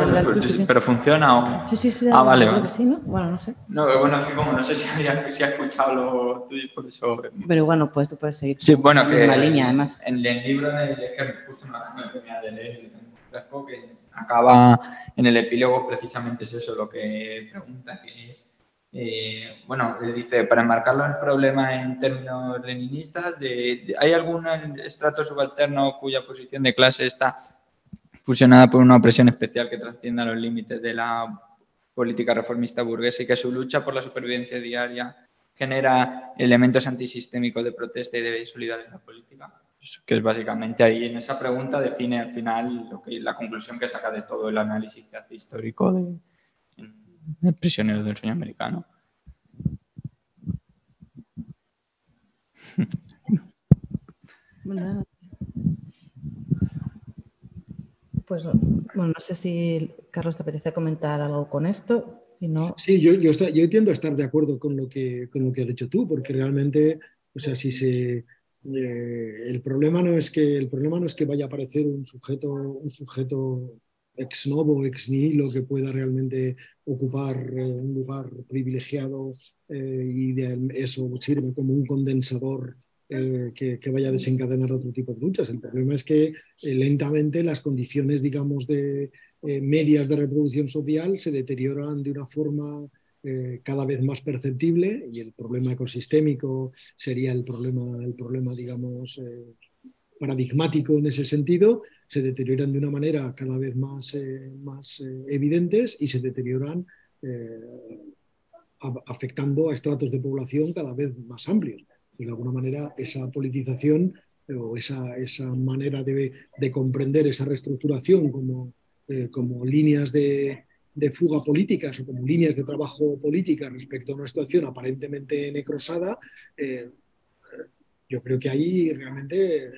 pero, 0.68 0.82
funciona 0.82 1.64
o... 1.64 1.68
Sí, 1.68 1.76
sí, 1.78 1.92
sí. 1.92 2.08
Ah, 2.12 2.22
vale, 2.22 2.46
vale. 2.46 2.70
sí, 2.70 2.86
¿no? 2.86 2.98
Bueno, 2.98 3.32
no 3.32 3.40
sé. 3.40 3.56
No, 3.68 3.86
pero 3.86 4.00
bueno, 4.02 4.22
es 4.22 4.28
que 4.28 4.36
como 4.36 4.52
no 4.52 4.64
sé 4.64 4.76
si, 4.76 4.90
había, 4.90 5.32
si 5.32 5.44
ha 5.44 5.50
escuchado 5.50 5.96
lo 5.96 6.42
tuyo, 6.50 6.68
por 6.76 6.86
eso... 6.86 7.22
Pero 7.48 7.66
bueno, 7.66 7.92
pues 7.92 8.10
tú 8.10 8.18
puedes 8.18 8.38
seguir. 8.38 8.58
Sí, 8.60 8.76
bueno, 8.76 9.08
que... 9.08 9.24
En 9.24 9.30
la 9.30 9.38
línea, 9.38 9.66
además. 9.66 10.00
En 10.06 10.24
el 10.26 10.44
libro 10.44 10.70
de, 10.72 10.96
de 10.96 11.16
que 11.16 11.34
justo 11.48 11.66
no 11.68 12.12
tenía 12.12 12.42
de 12.42 12.52
leer, 12.52 12.92
que 13.32 13.98
acaba 14.18 14.80
en 15.16 15.26
el 15.26 15.38
epílogo 15.38 15.88
precisamente 15.88 16.46
es 16.46 16.54
eso 16.54 16.76
lo 16.76 16.90
que 16.90 17.48
pregunta, 17.52 18.02
que 18.02 18.32
es 18.32 18.44
eh, 18.94 19.64
bueno, 19.68 19.98
dice, 20.16 20.46
para 20.46 20.62
enmarcarlo 20.62 21.06
en 21.06 21.12
el 21.12 21.18
problema 21.18 21.76
en 21.76 22.00
términos 22.00 22.60
leninistas, 22.66 23.38
de, 23.40 23.96
¿hay 24.00 24.14
algún 24.14 24.48
estrato 24.80 25.24
subalterno 25.24 25.98
cuya 26.00 26.26
posición 26.26 26.64
de 26.64 26.74
clase 26.74 27.06
está 27.06 27.36
fusionada 28.24 28.70
por 28.70 28.82
una 28.82 28.96
opresión 28.96 29.30
especial 29.30 29.70
que 29.70 29.78
trascienda 29.78 30.26
los 30.26 30.38
límites 30.38 30.82
de 30.82 30.94
la 30.94 31.40
política 31.94 32.34
reformista 32.34 32.82
burguesa 32.82 33.24
y 33.24 33.28
que 33.28 33.36
su 33.36 33.52
lucha 33.52 33.84
por 33.84 33.94
la 33.94 34.02
supervivencia 34.02 34.60
diaria 34.60 35.16
genera 35.56 36.34
elementos 36.38 36.88
antisistémicos 36.88 37.64
de 37.64 37.72
protesta 37.74 38.18
y 38.18 38.22
de 38.22 38.46
solidaridad 38.46 38.94
en 38.94 39.67
política? 39.96 40.04
Que 40.06 40.18
es 40.18 40.24
básicamente 40.24 40.84
ahí 40.84 41.06
en 41.06 41.18
esa 41.18 41.40
pregunta 41.40 41.80
define 41.80 42.20
al 42.20 42.34
final 42.34 42.88
lo 42.90 43.02
que, 43.02 43.20
la 43.20 43.36
conclusión 43.36 43.80
que 43.80 43.88
saca 43.88 44.12
de 44.12 44.24
todo 44.24 44.50
el 44.50 44.58
análisis 44.58 45.06
que 45.08 45.18
hace 45.18 45.36
histórico 45.36 45.92
de, 45.94 46.18
el 47.42 47.54
prisionero 47.54 48.04
del 48.04 48.18
sueño 48.18 48.34
americano. 48.34 48.86
Pues 58.26 58.44
bueno, 58.44 59.14
no 59.14 59.20
sé 59.20 59.36
si 59.36 59.92
Carlos 60.12 60.36
te 60.36 60.44
apetece 60.44 60.74
comentar 60.74 61.22
algo 61.22 61.50
con 61.50 61.66
esto. 61.66 62.20
Si 62.38 62.48
no... 62.48 62.76
Sí, 62.78 63.00
yo, 63.00 63.14
yo, 63.14 63.32
yo 63.32 63.70
tiendo 63.70 63.90
a 63.90 63.94
estar 63.94 64.16
de 64.16 64.24
acuerdo 64.24 64.60
con 64.60 64.76
lo 64.76 64.90
que, 64.90 65.30
con 65.30 65.46
lo 65.46 65.54
que 65.54 65.62
has 65.62 65.68
dicho 65.68 65.88
tú, 65.88 66.08
porque 66.08 66.34
realmente, 66.34 67.00
o 67.34 67.40
sea, 67.40 67.56
si 67.56 67.72
se, 67.72 68.26
eh, 68.74 69.50
el 69.50 69.62
problema 69.62 70.02
no 70.02 70.18
es 70.18 70.30
que 70.32 70.58
el 70.58 70.70
problema 70.70 71.00
no 71.00 71.06
es 71.06 71.16
que 71.16 71.26
vaya 71.26 71.46
a 71.46 71.48
aparecer 71.48 71.86
un 71.88 72.06
sujeto, 72.06 72.52
un 72.52 72.90
sujeto 72.90 73.80
ex 74.18 74.48
novo, 74.48 74.86
ex 74.86 75.10
nihilo 75.10 75.50
que 75.50 75.62
pueda 75.62 75.92
realmente 75.92 76.58
ocupar 76.86 77.38
eh, 77.38 77.64
un 77.64 77.94
lugar 77.94 78.30
privilegiado 78.48 79.36
eh, 79.70 80.12
y 80.14 80.34
de 80.34 80.70
eso 80.76 81.10
sirve 81.20 81.54
como 81.54 81.74
un 81.74 81.86
condensador 81.86 82.76
eh, 83.10 83.52
que, 83.56 83.90
vaya 83.92 84.10
a 84.10 84.12
desencadenar 84.12 84.72
otro 84.72 84.92
tipo 84.92 85.14
de 85.14 85.22
luchas. 85.22 85.50
El 85.50 85.60
problema 85.60 85.96
es 85.96 86.04
que 86.04 86.34
lentamente 86.62 87.44
las 87.44 87.62
condiciones, 87.62 88.22
digamos, 88.22 88.68
de 88.68 89.12
medias 89.42 90.10
de 90.10 90.16
reproducción 90.16 90.68
social 90.68 91.20
se 91.20 91.32
deterioran 91.32 92.04
de 92.04 92.12
una 92.12 92.26
forma 92.26 92.90
cada 93.64 93.86
vez 93.86 94.02
más 94.02 94.22
perceptible 94.22 95.10
y 95.12 95.20
el 95.20 95.34
problema 95.34 95.74
ecosistémico 95.74 96.72
sería 96.96 97.32
el 97.32 97.44
problema, 97.44 98.04
el 98.04 98.14
problema 98.14 98.56
digamos, 98.56 99.20
paradigmático 100.20 100.98
en 100.98 101.08
ese 101.08 101.26
sentido, 101.26 101.84
se 102.08 102.22
deterioran 102.22 102.72
de 102.72 102.80
una 102.80 102.92
manera 102.92 103.34
cada 103.36 103.58
vez 103.58 103.76
más, 103.76 104.14
eh, 104.14 104.52
más 104.64 105.02
eh, 105.02 105.26
evidentes 105.30 105.98
y 106.00 106.08
se 106.08 106.20
deterioran 106.20 106.86
eh, 107.22 107.60
afectando 108.80 109.70
a 109.70 109.74
estratos 109.74 110.12
de 110.12 110.20
población 110.20 110.74
cada 110.74 110.94
vez 110.94 111.18
más 111.18 111.48
amplios. 111.50 111.84
De 112.18 112.26
alguna 112.26 112.52
manera, 112.52 112.94
esa 112.98 113.30
politización 113.30 114.14
o 114.50 114.78
esa, 114.78 115.18
esa 115.18 115.54
manera 115.54 116.04
de, 116.04 116.32
de, 116.58 116.72
comprender 116.72 117.28
esa 117.28 117.46
reestructuración 117.46 118.32
como, 118.32 118.74
como 119.32 119.66
líneas 119.66 120.12
de, 120.12 120.67
de 120.98 121.12
fuga 121.12 121.44
políticas 121.44 122.00
o 122.00 122.06
como 122.06 122.26
líneas 122.26 122.56
de 122.56 122.64
trabajo 122.64 123.20
política 123.22 123.70
respecto 123.70 124.12
a 124.12 124.16
una 124.16 124.28
situación 124.28 124.66
aparentemente 124.66 125.52
necrosada, 125.52 126.18
yo 128.10 128.24
creo 128.24 128.40
que 128.40 128.50
ahí 128.50 128.92
realmente 128.94 129.72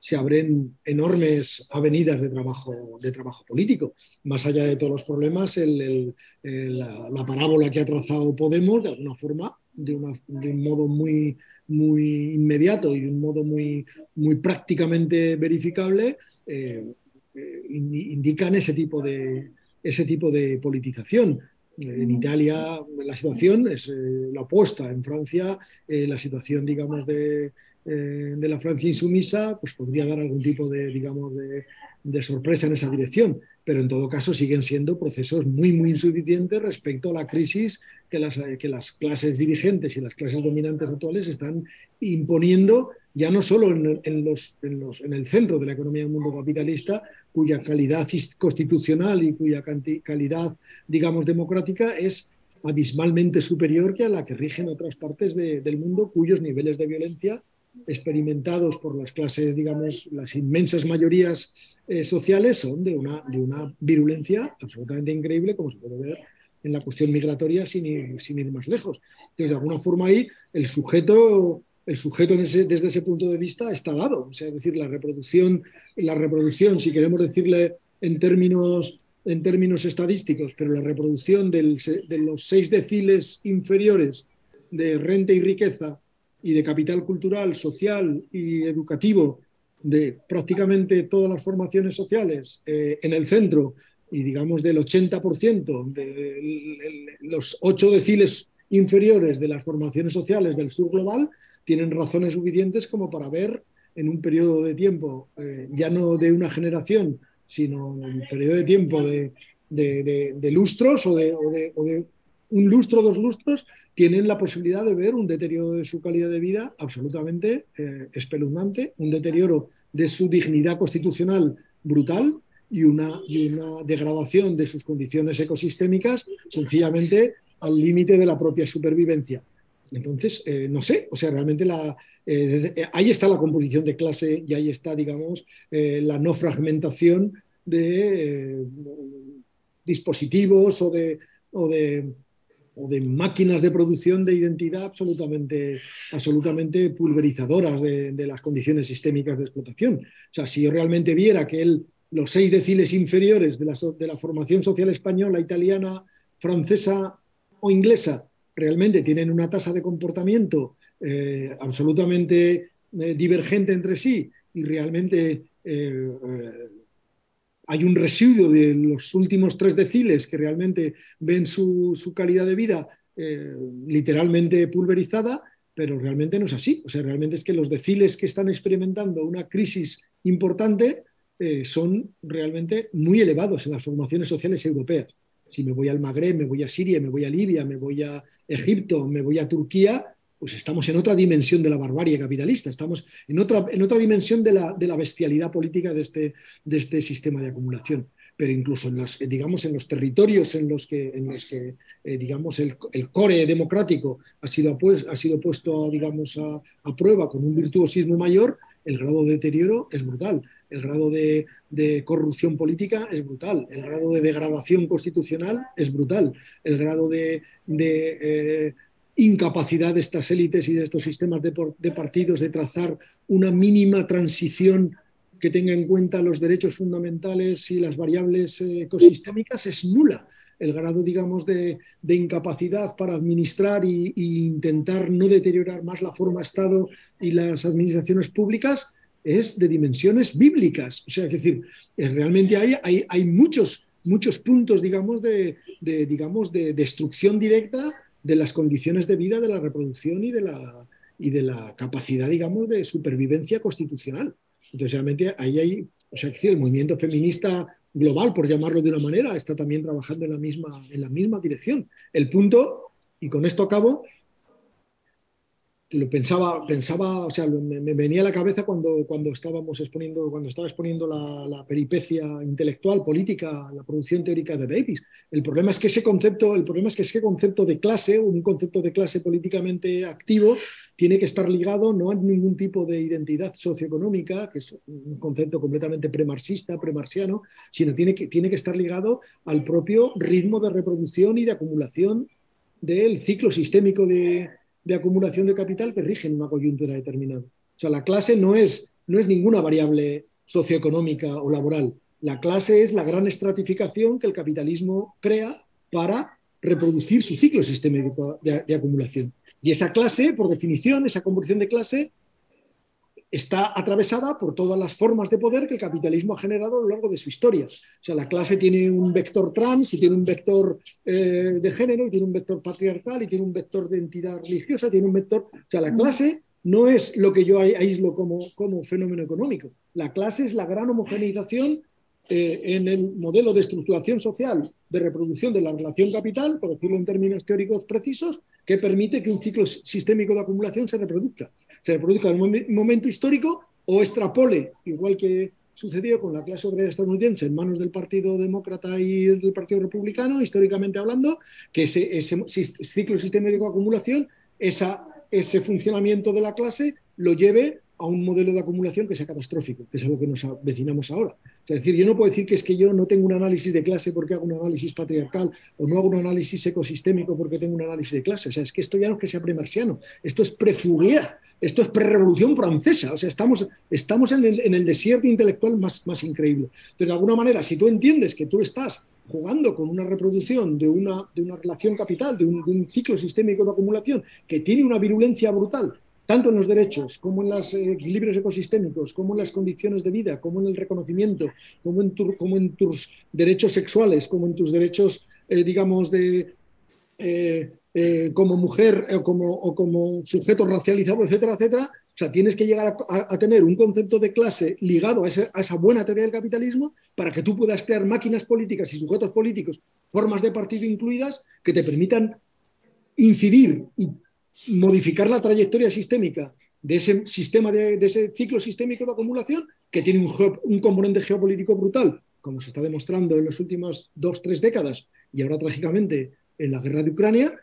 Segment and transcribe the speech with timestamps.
[0.00, 3.94] se abren enormes avenidas de trabajo, de trabajo político.
[4.24, 9.56] Más allá de todos los problemas, la, parábola que ha trazado Podemos, de alguna forma,
[9.72, 11.36] de, un modo muy,
[11.68, 16.84] muy inmediato y un modo muy, muy prácticamente verificable, eh,
[17.34, 19.50] eh, indican ese tipo de,
[19.88, 21.40] ese tipo de politización.
[21.78, 24.90] En Italia la situación es eh, la opuesta.
[24.90, 27.52] En Francia la situación, digamos, de,
[27.90, 32.74] eh, de la Francia insumisa, pues podría dar algún tipo de, digamos, de, sorpresa en
[32.74, 33.40] esa dirección.
[33.64, 38.18] Pero en todo caso siguen siendo procesos muy, muy insuficientes respecto a la crisis que
[38.18, 41.64] las, que las clases dirigentes y las clases dominantes actuales están
[42.00, 47.02] imponiendo, ya no solo en, los, en, el centro de la economía del mundo capitalista,
[47.32, 48.06] cuya calidad
[48.36, 49.62] constitucional y cuya
[50.02, 50.56] calidad,
[50.86, 52.30] digamos, democrática es
[52.62, 57.42] abismalmente superior que a la que rigen otras partes del mundo cuyos niveles de violencia
[57.86, 61.54] experimentados por las clases, digamos, las inmensas mayorías
[61.86, 66.18] eh, sociales son de una, de una virulencia absolutamente increíble, como se puede ver
[66.64, 69.00] en la cuestión migratoria sin ir, sin ir más lejos.
[69.30, 73.94] Entonces, de alguna forma ahí el sujeto, el sujeto desde ese punto de vista está
[73.94, 74.28] dado.
[74.30, 75.62] Sea, es decir, la reproducción,
[75.96, 81.62] la reproducción, si queremos decirle en términos, en términos estadísticos, pero la reproducción de
[82.18, 84.26] los seis deciles inferiores
[84.70, 85.98] de renta y riqueza
[86.42, 89.40] y de capital cultural, social y educativo
[89.82, 93.74] de prácticamente todas las formaciones sociales eh, en el centro
[94.10, 100.90] y digamos del 80% de los ocho deciles inferiores de las formaciones sociales del sur
[100.90, 101.30] global
[101.64, 103.62] tienen razones suficientes como para ver
[103.94, 108.64] en un periodo de tiempo, eh, ya no de una generación, sino un periodo de
[108.64, 109.32] tiempo de,
[110.52, 112.04] lustros o, de,
[112.50, 116.38] un lustro, dos lustros, tienen la posibilidad de ver un deterioro de su calidad de
[116.38, 122.36] vida absolutamente eh, espeluznante, un deterioro de su dignidad constitucional brutal
[122.70, 123.20] y una
[123.84, 129.42] degradación de sus condiciones ecosistémicas sencillamente al límite de la propia supervivencia.
[129.90, 134.44] Entonces, eh, no sé, o sea, realmente la, eh, ahí está la composición de clase
[134.46, 137.32] y ahí está, digamos, la no fragmentación
[137.64, 138.66] de
[139.84, 141.18] dispositivos o de,
[141.52, 142.12] o de
[142.80, 145.80] o de máquinas de producción de identidad absolutamente,
[146.12, 149.96] absolutamente pulverizadoras de, las condiciones sistémicas de explotación.
[149.96, 151.80] O sea, si yo realmente viera que
[152.10, 156.04] los seis deciles inferiores de la, de la formación social española, italiana,
[156.38, 157.18] francesa
[157.60, 158.28] o inglesa
[158.58, 166.10] realmente tienen una tasa de comportamiento eh, absolutamente eh, divergente entre sí y realmente eh,
[167.68, 172.88] hay un residuo de los últimos tres deciles que realmente ven su, calidad de vida
[173.86, 175.42] literalmente pulverizada,
[175.74, 176.82] pero realmente no es así.
[176.86, 181.02] O sea, realmente es que los deciles que están experimentando una crisis importante
[181.64, 185.14] son realmente muy elevados en las formaciones sociales europeas.
[185.48, 188.02] Si me voy al Magreb, me voy a Siria, me voy a Libia, me voy
[188.02, 192.70] a Egipto, me voy a Turquía, pues estamos en otra dimensión de la barbarie capitalista,
[192.70, 196.34] estamos en otra, en otra dimensión de la, de la bestialidad política de este,
[196.64, 198.06] de este sistema de acumulación.
[198.36, 202.18] Pero incluso en los, digamos, en los territorios en los que, en los que eh,
[202.18, 207.28] digamos, el, el, core democrático ha sido, pues, ha sido puesto digamos, a, a, prueba
[207.28, 210.42] con un virtuosismo mayor, el grado de deterioro es brutal.
[210.70, 211.46] El grado de,
[212.04, 216.32] corrupción política es brutal, el grado de degradación constitucional es brutal,
[216.62, 218.74] el grado de, de eh,
[219.18, 222.96] incapacidad de estas élites y de estos sistemas de, partidos de trazar
[223.26, 224.96] una mínima transición
[225.40, 230.26] que tenga en cuenta los derechos fundamentales y las variables eh, ecosistémicas es nula.
[230.58, 231.78] El grado, digamos, de,
[232.08, 236.88] incapacidad para administrar e intentar no deteriorar más la forma Estado
[237.20, 241.04] y las administraciones públicas es de dimensiones bíblicas.
[241.06, 241.62] O sea, es decir,
[241.96, 248.36] eh, realmente hay, hay, hay muchos, muchos puntos, digamos, de, digamos, de destrucción directa de
[248.36, 250.88] las condiciones de vida de la reproducción y de la,
[251.18, 254.34] y de la capacidad, digamos, de supervivencia constitucional.
[254.72, 258.98] Entonces, realmente ahí hay, o sea, que el movimiento feminista global, por llamarlo de una
[258.98, 261.88] manera, está también trabajando en la misma, en la misma dirección.
[262.12, 264.04] El punto, y con esto acabo,
[265.90, 270.50] lo pensaba, pensaba, o sea, me, venía a la cabeza cuando, cuando estábamos exponiendo, cuando
[270.50, 275.02] estaba exponiendo la, peripecia intelectual, política, la producción teórica de Davis.
[275.30, 278.42] El problema es que ese concepto, el problema es que ese concepto de clase, un
[278.42, 280.56] concepto de clase políticamente activo,
[280.94, 285.58] tiene que estar ligado no a ningún tipo de identidad socioeconómica, que es un concepto
[285.58, 291.38] completamente premarxista, premarxiano, sino tiene que, tiene que estar ligado al propio ritmo de reproducción
[291.38, 292.28] y de acumulación
[292.80, 294.48] del ciclo sistémico de,
[294.88, 297.42] de acumulación de capital que rigen una coyuntura determinada.
[297.42, 301.92] O sea, la clase no es, no es ninguna variable socioeconómica o laboral.
[302.22, 305.62] La clase es la gran estratificación que el capitalismo crea
[305.92, 309.30] para reproducir su ciclo sistémico de, acumulación.
[309.60, 312.10] Y esa clase, por definición, esa conversión de clase,
[313.30, 316.88] está atravesada por todas las formas de poder que el capitalismo ha generado a lo
[316.88, 317.66] largo de su historia.
[317.66, 322.06] O sea, la clase tiene un vector trans y tiene un vector eh, de género
[322.06, 325.48] y tiene un vector patriarcal y tiene un vector de entidad religiosa, tiene un vector...
[325.52, 329.70] O sea, la clase no es lo que yo aíslo como, como fenómeno económico.
[329.94, 331.82] La clase es la gran homogeneización
[332.30, 336.96] eh, en el modelo de estructuración social de reproducción de la relación capital, por decirlo
[336.96, 341.50] en términos teóricos precisos, que permite que un ciclo sistémico de acumulación se reproduzca
[341.82, 346.88] se produzca en un momento histórico o extrapole, igual que sucedió con la clase obrera
[346.88, 351.38] estadounidense en manos del Partido Demócrata y del Partido Republicano, históricamente hablando,
[351.72, 354.28] que ese, ese ciclo sistémico de acumulación,
[354.58, 359.86] ese funcionamiento de la clase lo lleve a un modelo de acumulación que sea catastrófico,
[359.90, 361.36] que es algo que nos avecinamos ahora.
[361.68, 363.82] Es decir, yo no puedo decir que es que yo no tengo un análisis de
[363.82, 367.82] clase porque hago un análisis patriarcal o no hago un análisis ecosistémico porque tengo un
[367.82, 368.48] análisis de clase.
[368.48, 371.28] O sea, es que esto ya no es que sea premarsiano, esto es prefugier,
[371.60, 373.12] esto es pre-revolución francesa.
[373.12, 376.70] O sea, estamos, estamos en, el, desierto intelectual más, más increíble.
[376.92, 380.88] Entonces, de alguna manera, si tú entiendes que tú estás jugando con una reproducción de
[380.88, 384.84] una, de una relación capital, de un, de un ciclo sistémico de acumulación que tiene
[384.84, 385.92] una virulencia brutal
[386.28, 390.38] tanto en los derechos como en los equilibrios ecosistémicos, como en las condiciones de vida,
[390.38, 391.46] como en el reconocimiento,
[391.82, 396.52] como en, tus derechos sexuales, como en tus derechos, eh, digamos, de,
[397.16, 401.84] eh, eh, como mujer o como, o como sujeto racializado, etcétera, etcétera.
[401.90, 405.76] O sea, tienes que llegar a, tener un concepto de clase ligado a, a, esa
[405.76, 409.80] buena teoría del capitalismo para que tú puedas crear máquinas políticas y sujetos políticos,
[410.12, 412.36] formas de partido incluidas, que te permitan
[413.16, 414.10] incidir y
[414.66, 420.20] modificar la trayectoria sistémica de ese sistema de, ese ciclo sistémico de acumulación que tiene
[420.20, 425.08] un, un, componente geopolítico brutal, como se está demostrando en las últimas dos, tres décadas
[425.32, 427.58] y ahora trágicamente en la guerra de Ucrania,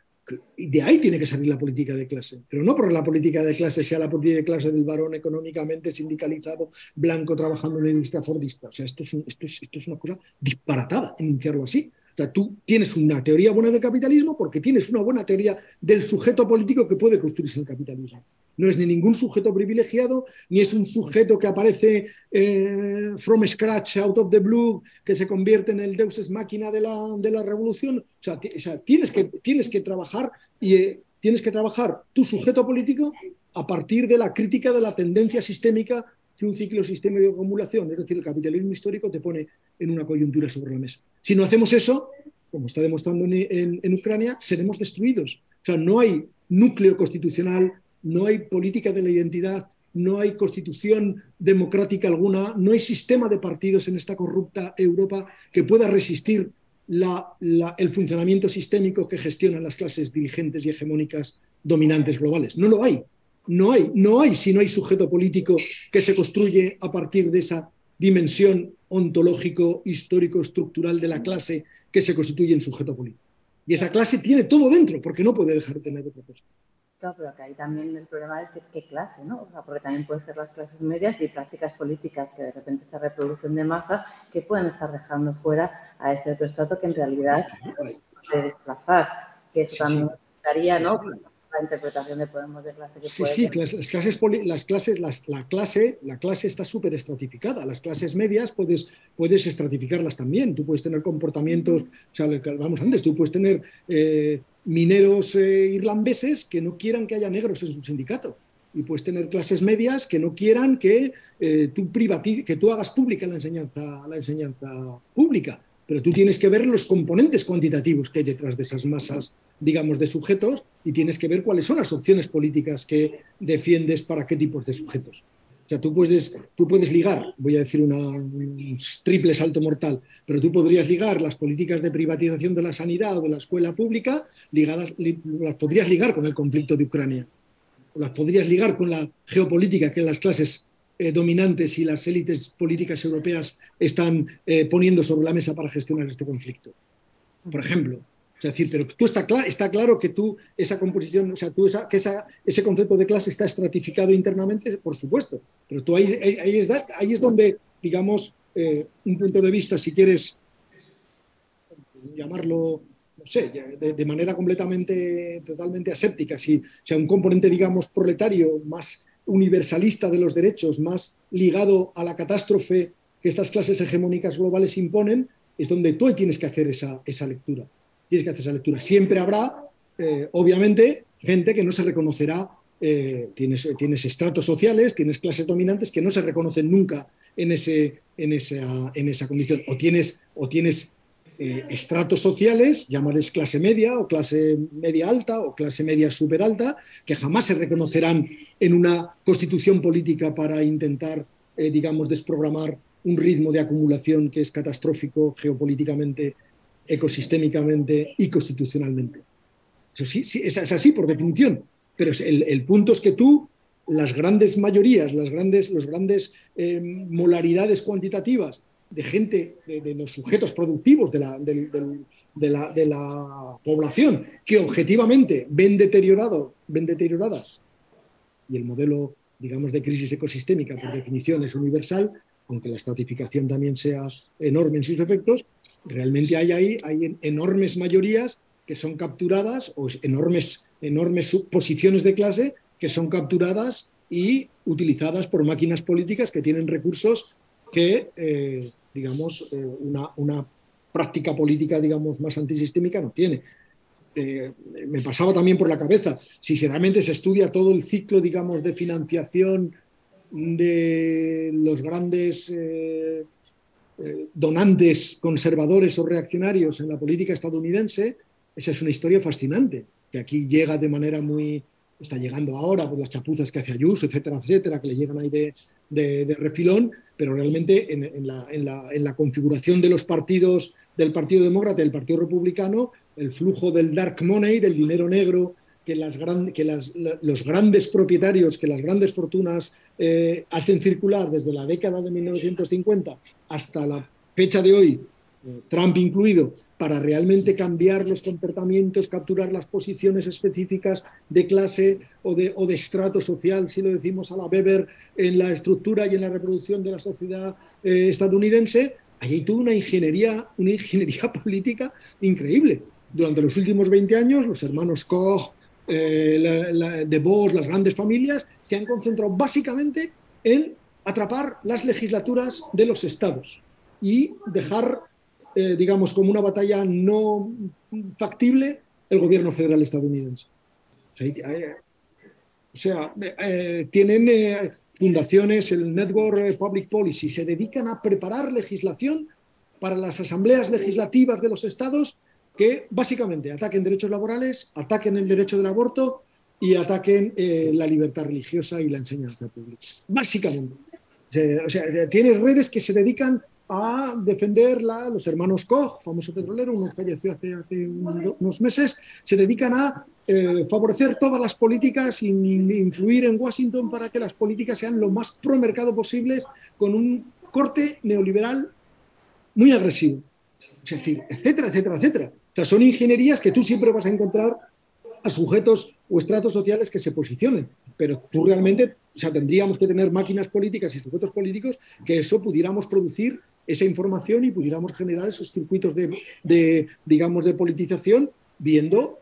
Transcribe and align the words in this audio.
y 0.58 0.68
de 0.68 0.82
ahí 0.82 0.98
tiene 0.98 1.20
que 1.20 1.26
salir 1.26 1.48
la 1.48 1.58
política 1.58 1.94
de 1.96 2.08
clase, 2.08 2.42
pero 2.50 2.64
no 2.64 2.76
porque 2.76 2.94
la 2.94 3.04
política 3.04 3.44
de 3.44 3.56
clase 3.56 3.84
sea 3.84 4.00
la 4.00 4.10
política 4.10 4.38
de 4.38 4.44
clase 4.44 4.72
del 4.72 4.84
varón 4.84 5.14
económicamente 5.14 5.92
sindicalizado, 5.92 6.72
blanco, 6.96 7.36
trabajando 7.36 7.78
en 7.80 7.86
la 7.86 7.92
industria 7.92 8.24
fordista. 8.24 8.70
O 8.70 8.72
sea, 8.72 8.86
esto 8.86 9.04
es, 9.04 9.14
esto 9.14 9.46
es, 9.46 9.62
esto 9.62 9.80
es 9.80 9.88
una 9.88 10.00
cosa 10.00 10.18
disparatada, 10.40 11.16
enunciarlo 11.20 11.66
así. 11.66 11.92
O 12.16 12.24
sea, 12.24 12.32
tú 12.32 12.56
tienes 12.64 12.96
una 12.96 13.22
teoría 13.22 13.52
buena 13.52 13.70
del 13.70 13.82
capitalismo 13.82 14.38
porque 14.38 14.62
tienes 14.62 14.90
una 14.90 15.02
buena 15.02 15.26
teoría 15.26 15.60
del 15.82 16.04
sujeto 16.04 16.48
político 16.48 16.88
que 16.88 16.96
puede 16.96 17.20
construirse 17.20 17.60
el 17.60 17.66
capitalismo. 17.66 18.24
No 18.56 18.70
es 18.70 18.78
ni 18.78 18.86
ningún 18.86 19.14
sujeto 19.16 19.54
privilegiado, 19.54 20.26
ni 20.48 20.62
es 20.62 20.74
un 20.74 20.86
sujeto 20.86 21.38
que 21.38 21.48
aparece 21.48 22.08
eh, 22.32 23.16
from 23.18 23.46
scratch, 23.46 23.98
out 23.98 24.18
of 24.18 24.32
the 24.32 24.40
blue, 24.40 24.82
que 25.04 25.14
se 25.14 25.28
convierte 25.28 25.74
en 25.74 25.82
el 25.82 25.98
deus 25.98 26.18
ex 26.18 26.30
máquina 26.30 26.72
de 26.72 26.80
la, 26.80 27.18
de 27.18 27.32
la 27.32 27.44
revolución. 27.44 28.00
O 28.00 28.24
sea, 28.24 28.40
tienes, 28.40 29.12
que, 29.12 29.26
tienes 29.26 29.70
que 29.70 29.82
trabajar 29.82 30.32
y 30.62 30.76
eh, 30.76 31.02
tienes 31.20 31.42
que 31.42 31.52
trabajar 31.52 32.04
tu 32.14 32.24
sujeto 32.24 32.66
político 32.66 33.12
a 33.56 33.68
partir 33.68 34.08
de 34.08 34.18
la 34.18 34.34
crítica 34.34 34.72
de 34.72 34.82
la 34.82 34.96
tendencia 34.96 35.42
sistémica 35.42 36.06
que 36.38 36.46
un 36.46 36.54
ciclo 36.54 36.84
sistémico 36.84 37.24
de 37.24 37.30
acumulación, 37.30 37.92
es 37.92 37.98
decir, 37.98 38.18
el 38.18 38.24
capitalismo 38.24 38.72
histórico, 38.72 39.10
te 39.10 39.20
pone 39.20 39.48
en 39.80 39.90
una 39.92 40.06
coyuntura 40.06 40.50
sobre 40.50 40.74
la 40.74 40.80
mesa. 40.80 41.00
Si 41.22 41.36
no 41.36 41.44
hacemos 41.44 41.72
eso, 41.74 42.10
como 42.52 42.68
está 42.68 42.82
demostrando 42.82 43.26
en, 43.26 43.94
Ucrania, 43.94 44.38
seremos 44.40 44.80
destruidos. 44.80 45.42
O 45.62 45.66
sea, 45.66 45.78
no 45.78 46.00
hay 46.00 46.26
núcleo 46.50 46.96
constitucional, 46.96 47.74
no 48.04 48.26
hay 48.26 48.40
política 48.40 48.92
de 48.92 49.02
la 49.02 49.10
identidad, 49.10 49.68
no 49.94 50.20
hay 50.20 50.36
constitución 50.36 51.22
democrática 51.40 52.08
alguna, 52.08 52.54
no 52.58 52.72
hay 52.72 52.80
sistema 52.80 53.28
de 53.28 53.40
partidos 53.40 53.88
en 53.88 53.96
esta 53.96 54.16
corrupta 54.16 54.74
Europa 54.78 55.28
que 55.52 55.64
pueda 55.64 55.88
resistir 55.88 56.52
el 56.88 57.90
funcionamiento 57.90 58.48
sistémico 58.48 59.08
que 59.08 59.18
gestionan 59.18 59.64
las 59.64 59.76
clases 59.76 60.14
dirigentes 60.14 60.66
y 60.66 60.70
hegemónicas 60.70 61.40
dominantes 61.64 62.20
globales. 62.20 62.58
No 62.58 62.68
lo 62.68 62.84
hay. 62.84 63.04
No 63.48 63.72
hay, 63.72 63.92
no 63.94 64.22
hay 64.22 64.36
si 64.36 64.54
no 64.54 64.60
hay 64.60 64.68
sujeto 64.68 65.10
político 65.10 65.56
que 65.92 66.02
se 66.02 66.16
construye 66.16 66.78
a 66.82 66.92
partir 66.92 67.32
de 67.32 67.40
esa 67.40 67.70
dimensión 67.98 68.74
ontológico, 68.90 69.82
histórico, 69.86 70.42
estructural 70.42 71.00
de 71.00 71.08
la 71.08 71.22
clase 71.22 71.66
que 71.92 72.02
se 72.02 72.16
constituye 72.16 72.54
en 72.54 72.62
sujeto 72.62 72.96
político. 72.96 73.24
Y 73.68 73.74
esa 73.74 73.90
clase 73.90 74.20
tiene 74.20 74.44
todo 74.44 74.70
dentro, 74.70 75.02
porque 75.02 75.24
no 75.24 75.34
puede 75.34 75.56
dejar 75.56 75.76
de 75.76 75.82
tener 75.82 76.08
otra 76.08 76.22
cosa. 76.24 76.44
Claro, 77.00 77.16
pero 77.18 77.36
que 77.36 77.44
ahí 77.44 77.54
también 77.56 77.96
el 77.96 78.08
problema 78.08 78.42
es 78.42 78.52
qué 78.72 78.88
clase, 78.88 79.26
¿no? 79.26 79.42
O 79.42 79.50
sea, 79.50 79.62
porque 79.64 79.82
también 79.82 80.06
pueden 80.06 80.24
ser 80.24 80.38
las 80.38 80.52
clases 80.52 80.82
medias 80.82 81.20
y 81.20 81.28
prácticas 81.28 81.74
políticas 81.74 82.32
que 82.36 82.44
de 82.44 82.52
repente 82.52 82.86
esa 82.86 83.00
reproducción 83.00 83.54
de 83.56 83.64
masa 83.64 84.06
que 84.32 84.42
pueden 84.42 84.68
estar 84.68 84.92
dejando 84.92 85.34
fuera 85.36 85.96
a 86.00 86.14
ese 86.14 86.32
otro 86.32 86.46
estrato 86.46 86.80
que 86.80 86.88
en 86.88 86.96
realidad 86.96 87.48
puede 88.30 88.44
desplazar, 88.44 89.08
que 89.54 89.64
eso 89.64 89.84
también 89.84 90.10
estaría, 90.38 90.80
¿no? 90.80 91.02
La 91.56 91.64
interpretación 91.64 92.20
de 92.20 92.28
Podemos 92.28 92.64
de 92.64 92.74
clase 92.74 93.00
que 93.00 93.10
Sí, 93.10 93.24
sí, 93.26 93.50
las, 93.54 93.90
clases, 93.90 94.20
las 94.46 94.66
clases 94.66 95.00
la, 95.00 95.48
clase, 95.48 96.00
la 96.04 96.18
clase 96.18 96.48
está 96.48 96.66
súper 96.66 96.94
estratificada. 96.94 97.66
Las 97.66 97.82
clases 97.82 98.16
medias 98.16 98.52
puedes, 98.52 98.88
puedes 99.16 99.48
estratificarlas 99.48 100.18
también. 100.18 100.56
Tú 100.56 100.66
puedes 100.66 100.84
tener 100.84 101.02
comportamientos, 101.02 101.84
o 101.84 101.86
sea, 102.12 102.28
vamos 102.58 102.82
antes, 102.82 103.02
tú 103.02 103.16
puedes 103.16 103.32
tener 103.32 103.62
eh, 103.88 104.42
mineros 104.66 105.36
eh, 105.36 105.68
irlandeses 105.68 106.46
que 106.46 106.62
no 106.62 106.78
quieran 106.78 107.08
que 107.08 107.16
haya 107.16 107.30
negros 107.30 107.62
en 107.64 107.72
su 107.72 107.82
sindicato. 107.82 108.38
Y 108.74 108.84
puedes 108.84 109.04
tener 109.04 109.30
clases 109.30 109.62
medias 109.62 110.06
que 110.06 110.20
no 110.20 110.36
quieran 110.36 110.78
que, 110.78 111.14
eh, 111.40 111.72
tú, 111.74 111.90
que 111.92 112.58
tú 112.58 112.72
hagas 112.72 112.90
pública 112.90 113.26
la 113.26 113.36
enseñanza, 113.36 114.06
la 114.08 114.18
enseñanza 114.18 115.00
pública 115.14 115.62
pero 115.88 116.02
tú 116.02 116.12
tienes 116.12 116.40
que 116.40 116.50
ver 116.50 116.66
los 116.66 116.86
componentes 116.86 117.46
cuantitativos 117.46 118.10
que 118.10 118.20
hay 118.20 118.26
detrás 118.26 118.58
de 118.58 118.64
esas 118.64 118.86
masas, 118.86 119.36
digamos, 119.60 120.00
de 120.00 120.08
sujetos 120.08 120.64
y 120.84 120.92
tienes 120.92 121.20
que 121.20 121.28
ver 121.28 121.44
cuáles 121.44 121.66
son 121.66 121.78
las 121.78 121.94
opciones 121.94 122.28
políticas 122.28 122.86
que 122.86 123.20
defiendes 123.40 124.02
para 124.02 124.26
qué 124.26 124.36
tipos 124.36 124.66
de 124.66 124.74
sujetos. 124.74 125.24
O 125.66 125.70
sea, 125.70 125.82
tú 125.82 125.94
puedes, 125.94 126.38
tú 126.54 126.68
puedes 126.68 126.94
ligar, 126.94 127.34
voy 127.38 127.56
a 127.56 127.60
decir 127.60 127.82
una, 127.82 127.98
un 127.98 128.78
triple 129.04 129.34
salto 129.34 129.60
mortal, 129.62 130.00
pero 130.26 130.40
tú 130.40 130.52
podrías 130.52 130.88
ligar 130.88 131.20
las 131.22 131.36
políticas 131.36 131.82
de 131.82 131.90
privatización 131.90 132.54
de 132.54 132.62
la 132.62 132.72
sanidad 132.72 133.18
o 133.18 133.22
de 133.22 133.30
la 133.30 133.38
escuela 133.38 133.76
pública, 133.76 134.26
ligadas, 134.52 134.94
las 135.40 135.56
podrías 135.56 135.90
ligar 135.90 136.14
con 136.14 136.26
el 136.26 136.36
conflicto 136.36 136.78
de 136.78 136.84
Ucrania, 136.84 137.28
las 137.96 138.12
podrías 138.12 138.48
ligar 138.48 138.78
con 138.78 138.92
la 138.92 139.10
geopolítica 139.26 139.92
que 139.92 140.02
las 140.02 140.20
clases 140.20 140.68
eh, 140.98 141.12
dominantes 141.12 141.78
y 141.78 141.84
las 141.84 142.08
élites 142.08 142.50
políticas 142.50 143.04
europeas 143.04 143.60
están 143.80 144.28
eh, 144.46 144.66
poniendo 144.66 145.04
sobre 145.04 145.26
la 145.26 145.34
mesa 145.34 145.54
para 145.54 145.70
gestionar 145.70 146.08
este 146.08 146.26
conflicto. 146.26 146.74
Por 147.52 147.60
ejemplo, 147.60 148.00
es 148.38 148.44
decir, 148.44 148.70
pero 148.72 148.88
tú 148.88 149.06
está, 149.06 149.26
claro, 149.26 149.46
está 149.48 149.70
claro 149.70 150.00
que 150.00 150.10
tú 150.10 150.38
esa 150.58 150.80
composición, 150.80 151.32
o 151.32 151.38
sea, 151.38 151.52
tú 151.52 151.68
que 151.90 151.98
ese 151.98 152.64
concepto 152.64 152.98
de 152.98 153.06
clase 153.06 153.30
está 153.30 153.46
estratificado 153.46 154.12
internamente, 154.12 154.78
por 154.78 154.96
supuesto, 154.96 155.42
pero 155.68 155.84
tú 155.84 155.96
ahí, 155.96 156.06
ahí, 156.42 156.60
es, 156.60 156.70
ahí 156.70 157.14
es 157.14 157.22
donde, 157.22 157.58
digamos, 157.82 158.34
eh, 158.54 158.88
un 159.06 159.18
punto 159.18 159.42
de 159.42 159.52
vista, 159.52 159.78
si 159.78 159.94
quieres 159.94 160.38
llamarlo, 162.16 162.82
no 163.18 163.26
sé, 163.26 163.52
de, 163.80 163.94
de 163.94 164.06
manera 164.06 164.34
completamente, 164.34 165.42
totalmente 165.46 165.92
aséptica, 165.92 166.38
si, 166.38 166.58
o 166.58 166.62
sea, 166.84 166.98
un 166.98 167.08
componente, 167.08 167.50
digamos, 167.50 167.88
proletario 167.88 168.62
más 168.66 169.05
universalista 169.26 170.10
de 170.10 170.20
los 170.20 170.36
derechos, 170.36 170.80
más 170.80 171.18
ligado 171.32 171.92
a 171.96 172.04
la 172.04 172.16
catástrofe 172.16 172.92
que 173.22 173.30
estas 173.30 173.50
clases 173.50 173.82
hegemónicas 173.82 174.38
globales 174.38 174.78
imponen, 174.78 175.28
es 175.58 175.70
donde 175.70 175.94
tú 175.94 176.12
tienes 176.14 176.38
que 176.38 176.46
hacer 176.46 176.68
esa, 176.68 177.02
esa 177.06 177.26
lectura. 177.26 177.66
Tienes 178.10 178.24
que 178.24 178.30
hacer 178.30 178.42
esa 178.42 178.54
lectura. 178.54 178.80
Siempre 178.80 179.20
habrá, 179.20 179.56
eh, 179.98 180.30
obviamente, 180.34 181.06
gente 181.20 181.54
que 181.54 181.64
no 181.64 181.72
se 181.72 181.84
reconocerá. 181.84 182.50
Eh, 182.82 183.30
tienes, 183.34 183.68
tienes 183.78 184.04
estratos 184.06 184.46
sociales, 184.46 184.94
tienes 184.94 185.18
clases 185.18 185.48
dominantes 185.48 185.92
que 185.92 186.02
no 186.02 186.12
se 186.12 186.22
reconocen 186.22 186.70
nunca 186.70 187.08
en, 187.36 187.52
ese, 187.54 188.02
en, 188.18 188.34
esa, 188.34 188.92
en 188.94 189.10
esa 189.10 189.28
condición. 189.28 189.62
O 189.68 189.78
tienes, 189.78 190.22
o 190.36 190.48
tienes 190.50 190.95
eh, 191.38 191.66
estratos 191.70 192.22
sociales, 192.22 192.88
llámales 192.88 193.32
clase 193.32 193.60
media 193.60 193.98
o 194.00 194.08
clase 194.08 194.58
media 194.72 195.10
alta 195.10 195.40
o 195.40 195.56
clase 195.56 195.84
media 195.84 196.10
super 196.12 196.42
alta, 196.42 196.78
que 197.06 197.16
jamás 197.16 197.46
se 197.46 197.56
reconocerán 197.56 198.28
en 198.60 198.74
una 198.74 199.16
constitución 199.26 199.82
política 199.82 200.34
para 200.34 200.64
intentar, 200.64 201.26
eh, 201.58 201.72
digamos, 201.72 202.10
desprogramar 202.10 202.78
un 203.04 203.18
ritmo 203.18 203.52
de 203.52 203.60
acumulación 203.60 204.30
que 204.30 204.42
es 204.42 204.52
catastrófico 204.52 205.36
geopolíticamente, 205.38 206.36
ecosistémicamente 206.88 208.16
y 208.18 208.30
constitucionalmente. 208.30 209.22
Eso 209.94 210.06
sí, 210.06 210.42
es, 210.44 210.58
así 210.58 210.92
por 210.92 211.08
definición, 211.08 211.64
pero 211.96 212.12
el, 212.20 212.64
punto 212.66 212.92
es 212.92 213.00
que 213.00 213.12
tú, 213.12 213.48
las 213.88 214.14
grandes 214.14 214.58
mayorías, 214.58 215.14
las 215.14 215.30
grandes, 215.30 215.72
los 215.72 215.86
grandes 215.86 216.34
eh, 216.56 216.82
molaridades 216.82 217.82
cuantitativas 217.82 218.62
de 218.90 219.04
gente, 219.04 219.58
de, 219.66 219.96
los 219.96 220.12
sujetos 220.12 220.52
productivos 220.52 221.12
de 221.12 221.20
la, 221.20 221.40
de 221.40 222.86
la, 222.86 223.58
población 223.64 224.26
que 224.46 224.58
objetivamente 224.58 225.48
ven, 225.50 225.78
deteriorado, 225.78 226.54
ven 226.68 226.86
deterioradas, 226.86 227.62
y 228.48 228.58
el 228.58 228.66
modelo, 228.66 229.16
digamos, 229.40 229.72
de 229.72 229.82
crisis 229.82 230.12
ecosistémica, 230.12 230.76
por 230.76 230.94
definición, 230.94 231.44
es 231.44 231.56
universal, 231.56 232.12
aunque 232.48 232.70
la 232.70 232.78
estratificación 232.78 233.48
también 233.48 233.76
sea 233.76 234.08
enorme 234.38 234.78
en 234.78 234.84
sus 234.84 235.00
efectos, 235.00 235.46
realmente 235.84 236.38
hay 236.38 236.52
ahí 236.52 236.78
hay 236.84 237.18
enormes 237.22 237.76
mayorías 237.76 238.40
que 238.66 238.76
son 238.76 238.96
capturadas, 238.96 239.74
o 239.76 239.88
enormes, 240.02 240.66
enormes 240.82 241.36
posiciones 241.52 242.04
de 242.04 242.14
clase 242.14 242.56
que 242.80 242.90
son 242.90 243.10
capturadas 243.10 243.92
y 244.10 244.50
utilizadas 244.66 245.28
por 245.28 245.44
máquinas 245.44 245.82
políticas 245.82 246.32
que 246.32 246.42
tienen 246.42 246.68
recursos 246.68 247.38
que, 247.72 248.12
eh, 248.16 248.72
digamos, 248.94 249.48
eh, 249.52 249.56
una, 249.56 250.10
una 250.18 250.46
práctica 250.92 251.36
política, 251.36 251.80
digamos, 251.80 252.20
más 252.20 252.38
antisistémica 252.38 253.02
no 253.02 253.12
tiene. 253.12 253.42
Eh, 254.16 254.52
me 254.88 255.02
pasaba 255.02 255.34
también 255.34 255.58
por 255.58 255.68
la 255.68 255.78
cabeza, 255.78 256.18
si 256.40 256.56
realmente 256.68 257.02
se 257.02 257.12
estudia 257.12 257.52
todo 257.52 257.72
el 257.72 257.84
ciclo, 257.84 258.22
digamos, 258.22 258.64
de 258.64 258.74
financiación 258.74 259.76
de 260.32 261.52
los 261.54 261.82
grandes 261.82 262.52
donantes 264.34 265.18
conservadores 265.22 265.98
o 266.00 266.06
reaccionarios 266.06 266.80
en 266.80 266.90
la 266.90 267.00
política 267.00 267.34
estadounidense, 267.34 268.18
esa 268.56 268.72
es 268.72 268.82
una 268.82 268.90
historia 268.90 269.20
fascinante, 269.20 269.86
que 270.12 270.20
aquí 270.20 270.48
llega 270.48 270.78
de 270.78 270.90
manera 270.90 271.22
muy, 271.22 271.62
está 272.00 272.18
llegando 272.18 272.58
ahora 272.58 272.90
por 272.90 273.00
las 273.00 273.10
chapuzas 273.10 273.52
que 273.52 273.60
hace 273.60 273.74
Ayuso, 273.74 274.06
etcétera, 274.06 274.38
etcétera, 274.38 274.82
que 274.82 274.88
le 274.88 274.96
llegan 274.96 275.20
ahí 275.20 275.30
de, 275.30 275.54
de, 275.90 276.36
refilón, 276.40 276.92
pero 277.18 277.34
realmente 277.34 277.94
en, 277.94 278.28
la, 278.28 278.48
en, 278.50 278.66
la, 278.66 278.90
en, 278.92 279.04
la, 279.04 279.16
configuración 279.16 279.82
de 279.82 279.90
los 279.90 280.04
partidos 280.04 280.74
del 280.98 281.12
Partido 281.12 281.44
Demócrata 281.44 281.82
y 281.82 281.84
del 281.86 281.92
Partido 281.92 282.20
Republicano, 282.20 282.92
el 283.16 283.32
flujo 283.32 283.72
del 283.72 283.94
dark 283.94 284.22
money, 284.22 284.60
del 284.60 284.76
dinero 284.76 285.08
negro 285.08 285.56
que, 285.86 285.96
las 285.96 286.18
que 286.54 286.66
los 287.22 287.44
grandes 287.44 287.88
propietarios, 287.88 288.58
que 288.58 288.68
las 288.68 288.82
grandes 288.82 289.14
fortunas 289.14 289.74
eh, 289.98 290.46
hacen 290.50 290.82
circular 290.82 291.30
desde 291.30 291.54
la 291.54 291.66
década 291.66 292.02
de 292.02 292.12
1950 292.12 293.18
hasta 293.50 293.86
la 293.86 294.10
fecha 294.36 294.62
de 294.62 294.74
hoy, 294.74 295.00
Trump 295.70 295.96
incluido, 295.98 296.54
para 296.78 297.00
realmente 297.00 297.56
cambiar 297.56 298.08
los 298.08 298.22
comportamientos, 298.22 299.08
capturar 299.08 299.52
las 299.52 299.66
posiciones 299.66 300.28
específicas 300.28 301.06
de 301.30 301.48
clase 301.48 302.00
o 302.24 302.36
de, 302.36 302.54
estrato 302.70 303.22
social, 303.22 303.70
si 303.70 303.82
lo 303.82 303.90
decimos 303.90 304.32
a 304.32 304.38
la 304.38 304.46
Weber, 304.46 304.88
en 305.16 305.38
la 305.38 305.52
estructura 305.52 306.06
y 306.06 306.16
en 306.16 306.22
la 306.22 306.30
reproducción 306.30 306.84
de 306.84 306.92
la 306.92 307.00
sociedad 307.00 307.56
eh, 307.84 308.10
estadounidense, 308.10 308.96
hay 309.20 309.42
toda 309.42 309.60
una 309.60 309.74
ingeniería, 309.74 310.48
una 310.58 310.72
ingeniería 310.72 311.32
política 311.44 311.94
increíble. 312.22 312.82
Durante 313.14 313.42
los 313.42 313.56
últimos 313.56 313.90
20 313.90 314.16
años, 314.16 314.46
los 314.46 314.62
hermanos 314.64 315.06
Koch, 315.06 315.54
eh, 315.88 317.06
de 317.08 317.20
Bosch, 317.20 317.54
las 317.54 317.68
grandes 317.68 317.96
familias, 317.96 318.48
se 318.62 318.76
han 318.76 318.86
concentrado 318.86 319.32
básicamente 319.32 320.12
en 320.44 320.74
atrapar 321.06 321.60
las 321.64 321.86
legislaturas 321.86 322.64
de 322.74 322.86
los 322.86 323.04
estados 323.04 323.62
y 324.02 324.34
dejar, 324.48 325.00
eh, 325.56 325.76
digamos, 325.78 326.14
como 326.14 326.32
una 326.32 326.42
batalla 326.42 326.84
no 326.84 327.52
factible 328.20 328.82
el 329.10 329.20
gobierno 329.20 329.52
federal 329.52 329.82
estadounidense. 329.82 330.48
O 332.74 332.78
sea, 332.78 333.14
eh, 333.40 333.88
tienen 333.90 334.74
fundaciones, 334.94 335.72
el 335.72 335.96
Network 335.96 336.58
Public 336.58 336.90
Policy, 336.90 337.30
se 337.30 337.46
dedican 337.46 337.88
a 337.88 338.02
preparar 338.02 338.52
legislación 338.52 339.28
para 339.80 339.96
las 339.96 340.20
asambleas 340.20 340.70
legislativas 340.70 341.42
de 341.42 341.50
los 341.50 341.64
estados 341.64 342.18
que 342.58 342.88
básicamente 342.90 343.52
ataquen 343.52 343.84
derechos 343.84 344.10
laborales, 344.10 344.72
ataquen 344.76 345.18
el 345.18 345.28
derecho 345.28 345.58
del 345.58 345.66
aborto 345.66 346.24
y 346.60 346.76
ataquen 346.76 347.34
eh, 347.36 347.72
la 347.74 347.86
libertad 347.86 348.26
religiosa 348.26 348.80
y 348.82 348.90
la 348.90 348.98
enseñanza 348.98 349.48
pública. 349.48 349.86
Básicamente. 350.08 350.76
O 351.66 351.70
sea, 351.70 352.08
tiene 352.10 352.38
redes 352.38 352.70
que 352.70 352.80
se 352.80 352.94
dedican 352.94 353.44
a 353.68 354.16
defender 354.18 354.82
los 354.82 355.26
hermanos 355.26 355.66
Koch, 355.66 356.02
famoso 356.04 356.34
petrolero, 356.34 356.74
uno 356.74 356.92
falleció 356.96 357.32
hace, 357.32 357.56
unos 357.88 358.62
meses, 358.62 358.96
se 359.24 359.36
dedican 359.36 359.74
a 359.74 360.06
eh, 360.28 360.66
favorecer 360.70 361.16
todas 361.16 361.42
las 361.42 361.56
políticas 361.56 362.22
y 362.22 362.28
influir 362.28 363.26
en 363.26 363.40
Washington 363.40 363.90
para 363.90 364.10
que 364.10 364.20
las 364.20 364.34
políticas 364.34 364.80
sean 364.80 365.00
lo 365.00 365.10
más 365.10 365.32
pro 365.32 365.58
mercado 365.58 365.96
posibles 365.96 366.44
con 366.78 366.94
un 366.94 367.26
corte 367.52 368.00
neoliberal 368.04 368.70
muy 369.56 369.72
agresivo. 369.72 370.22
Es 370.84 370.90
decir, 370.92 371.24
etcétera, 371.30 371.68
etcétera, 371.68 371.96
etcétera. 371.96 372.26
O 372.28 372.56
sea, 372.56 372.66
son 372.66 372.82
ingenierías 372.82 373.40
que 373.42 373.52
tú 373.52 373.64
siempre 373.64 373.92
vas 373.92 374.06
a 374.06 374.10
encontrar 374.10 374.58
a 375.24 375.30
sujetos 375.30 375.96
o 376.08 376.20
estratos 376.20 376.54
sociales 376.54 376.90
que 376.90 377.00
se 377.00 377.12
posicionen, 377.12 377.68
pero 377.98 378.22
tú 378.32 378.46
realmente, 378.46 378.96
o 379.16 379.18
sea, 379.18 379.34
tendríamos 379.34 379.80
que 379.80 379.88
tener 379.88 380.12
máquinas 380.12 380.48
políticas 380.48 380.94
y 380.96 381.00
sujetos 381.00 381.32
políticos 381.32 381.80
que 382.06 382.20
eso 382.20 382.40
pudiéramos 382.42 382.86
producir 382.86 383.40
esa 383.68 383.86
información 383.86 384.46
y 384.46 384.52
pudiéramos 384.52 384.94
generar 384.94 385.28
esos 385.28 385.52
circuitos 385.52 385.96
de, 385.96 386.88
digamos, 387.06 387.46
de 387.46 387.54
politización 387.54 388.30
viendo 388.60 389.20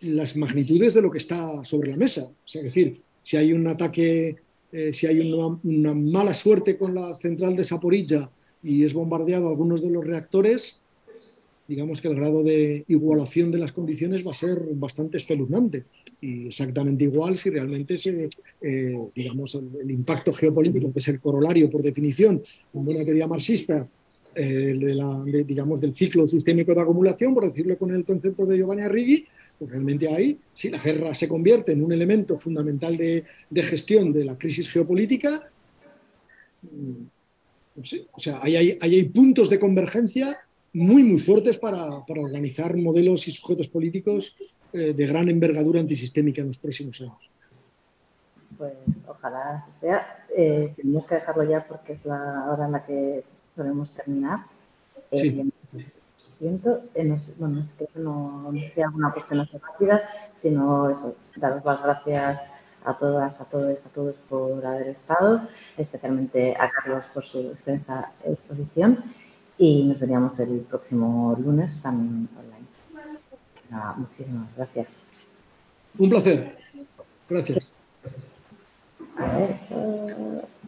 las 0.00 0.36
magnitudes 0.36 0.94
de 0.94 1.02
lo 1.02 1.10
que 1.10 1.18
está 1.18 1.64
sobre 1.64 1.90
la 1.90 1.96
mesa. 1.96 2.30
Es 2.46 2.62
decir, 2.62 3.00
si 3.22 3.36
hay 3.36 3.52
un 3.52 3.66
ataque, 3.66 4.36
eh, 4.72 4.92
si 4.92 5.06
hay 5.06 5.20
una, 5.20 5.58
una, 5.62 5.94
mala 5.94 6.34
suerte 6.34 6.76
con 6.76 6.94
la 6.94 7.14
central 7.14 7.54
de 7.54 7.64
Saporilla 7.64 8.30
y 8.62 8.84
es 8.84 8.92
bombardeado 8.92 9.48
algunos 9.48 9.82
de 9.82 9.90
los 9.90 10.04
reactores, 10.04 10.79
digamos 11.70 12.00
que 12.00 12.08
el 12.08 12.16
grado 12.16 12.42
de 12.42 12.84
igualación 12.88 13.52
de 13.52 13.58
las 13.58 13.70
condiciones 13.70 14.26
va 14.26 14.32
a 14.32 14.34
ser 14.34 14.58
bastante 14.74 15.18
espeluznante. 15.18 15.84
Y 16.20 16.48
exactamente 16.48 17.04
igual 17.04 17.38
si 17.38 17.48
realmente 17.48 17.94
eh, 18.60 18.98
digamos, 19.14 19.54
el, 19.54 19.88
impacto 19.88 20.32
geopolítico, 20.32 20.92
que 20.92 20.98
es 20.98 21.06
el 21.06 21.20
corolario 21.20 21.70
por 21.70 21.80
definición, 21.80 22.42
como 22.72 22.90
una 22.90 23.04
teoría 23.04 23.28
marxista, 23.28 23.88
eh, 24.34 24.74
de 24.76 24.94
la, 24.96 25.22
digamos, 25.46 25.80
del 25.80 25.94
ciclo 25.94 26.26
sistémico 26.26 26.74
de 26.74 26.80
acumulación, 26.80 27.34
por 27.34 27.46
decirlo 27.46 27.78
con 27.78 27.94
el 27.94 28.04
concepto 28.04 28.44
de 28.46 28.56
Giovanni 28.56 28.82
Arrighi, 28.82 29.24
pues 29.56 29.70
realmente 29.70 30.12
ahí, 30.12 30.36
si 30.52 30.70
la 30.70 30.78
guerra 30.78 31.14
se 31.14 31.28
convierte 31.28 31.70
en 31.70 31.84
un 31.84 31.92
elemento 31.92 32.36
fundamental 32.36 32.96
de, 32.96 33.24
gestión 33.62 34.12
de 34.12 34.24
la 34.24 34.36
crisis 34.36 34.68
geopolítica, 34.68 35.48
mm, 36.62 37.80
o 38.10 38.18
sea, 38.18 38.40
ahí 38.42 38.56
hay, 38.56 38.78
hay 38.80 39.04
puntos 39.04 39.48
de 39.48 39.60
convergencia 39.60 40.36
muy, 40.72 41.02
muy 41.02 41.18
fuertes 41.18 41.58
para, 41.58 41.86
organizar 42.08 42.76
modelos 42.76 43.26
y 43.28 43.30
sujetos 43.30 43.68
políticos 43.68 44.36
eh, 44.72 44.92
de 44.94 45.06
gran 45.06 45.28
envergadura 45.28 45.80
antisistémica 45.80 46.42
en 46.42 46.48
los 46.48 46.58
próximos 46.58 47.00
años. 47.00 47.30
Pues 48.56 48.74
ojalá 49.06 49.66
sea. 49.80 50.26
Eh, 50.36 50.72
tenemos 50.76 51.06
que 51.06 51.16
dejarlo 51.16 51.44
ya 51.44 51.66
porque 51.66 51.94
es 51.94 52.04
la 52.04 52.46
hora 52.50 52.66
en 52.66 52.72
la 52.72 52.84
que 52.84 53.24
podemos 53.56 53.90
terminar. 53.92 54.40
Eh, 55.10 55.18
sí. 55.18 55.52
siento, 56.38 56.82
bueno, 57.38 57.60
es 57.60 57.72
que 57.72 57.88
no, 57.98 58.52
sea 58.74 58.88
una 58.90 59.12
cuestión 59.12 59.40
así 59.40 59.58
rápida, 59.58 60.08
sino 60.38 60.90
eso, 60.90 61.16
daros 61.36 61.64
las 61.64 61.82
gracias 61.82 62.40
a 62.84 62.96
todas, 62.96 63.40
a 63.40 63.44
todos, 63.44 63.84
a 63.84 63.88
todos 63.88 64.14
por 64.28 64.64
haber 64.64 64.88
estado, 64.88 65.48
especialmente 65.76 66.54
a 66.56 66.70
Carlos 66.70 67.04
por 67.12 67.24
su 67.24 67.40
extensa 67.50 68.12
exposición 68.24 69.04
y 69.60 69.84
nos 69.84 70.00
veríamos 70.00 70.38
el 70.40 70.60
próximo 70.60 71.36
lunes 71.38 71.70
también 71.82 72.30
online. 72.34 73.94
muchísimas 73.98 74.56
gracias. 74.56 74.88
Un 75.98 76.08
placer. 76.08 76.56
Gracias. 77.28 77.70
A 79.18 79.36
ver, 79.36 79.60
eh, 79.70 80.44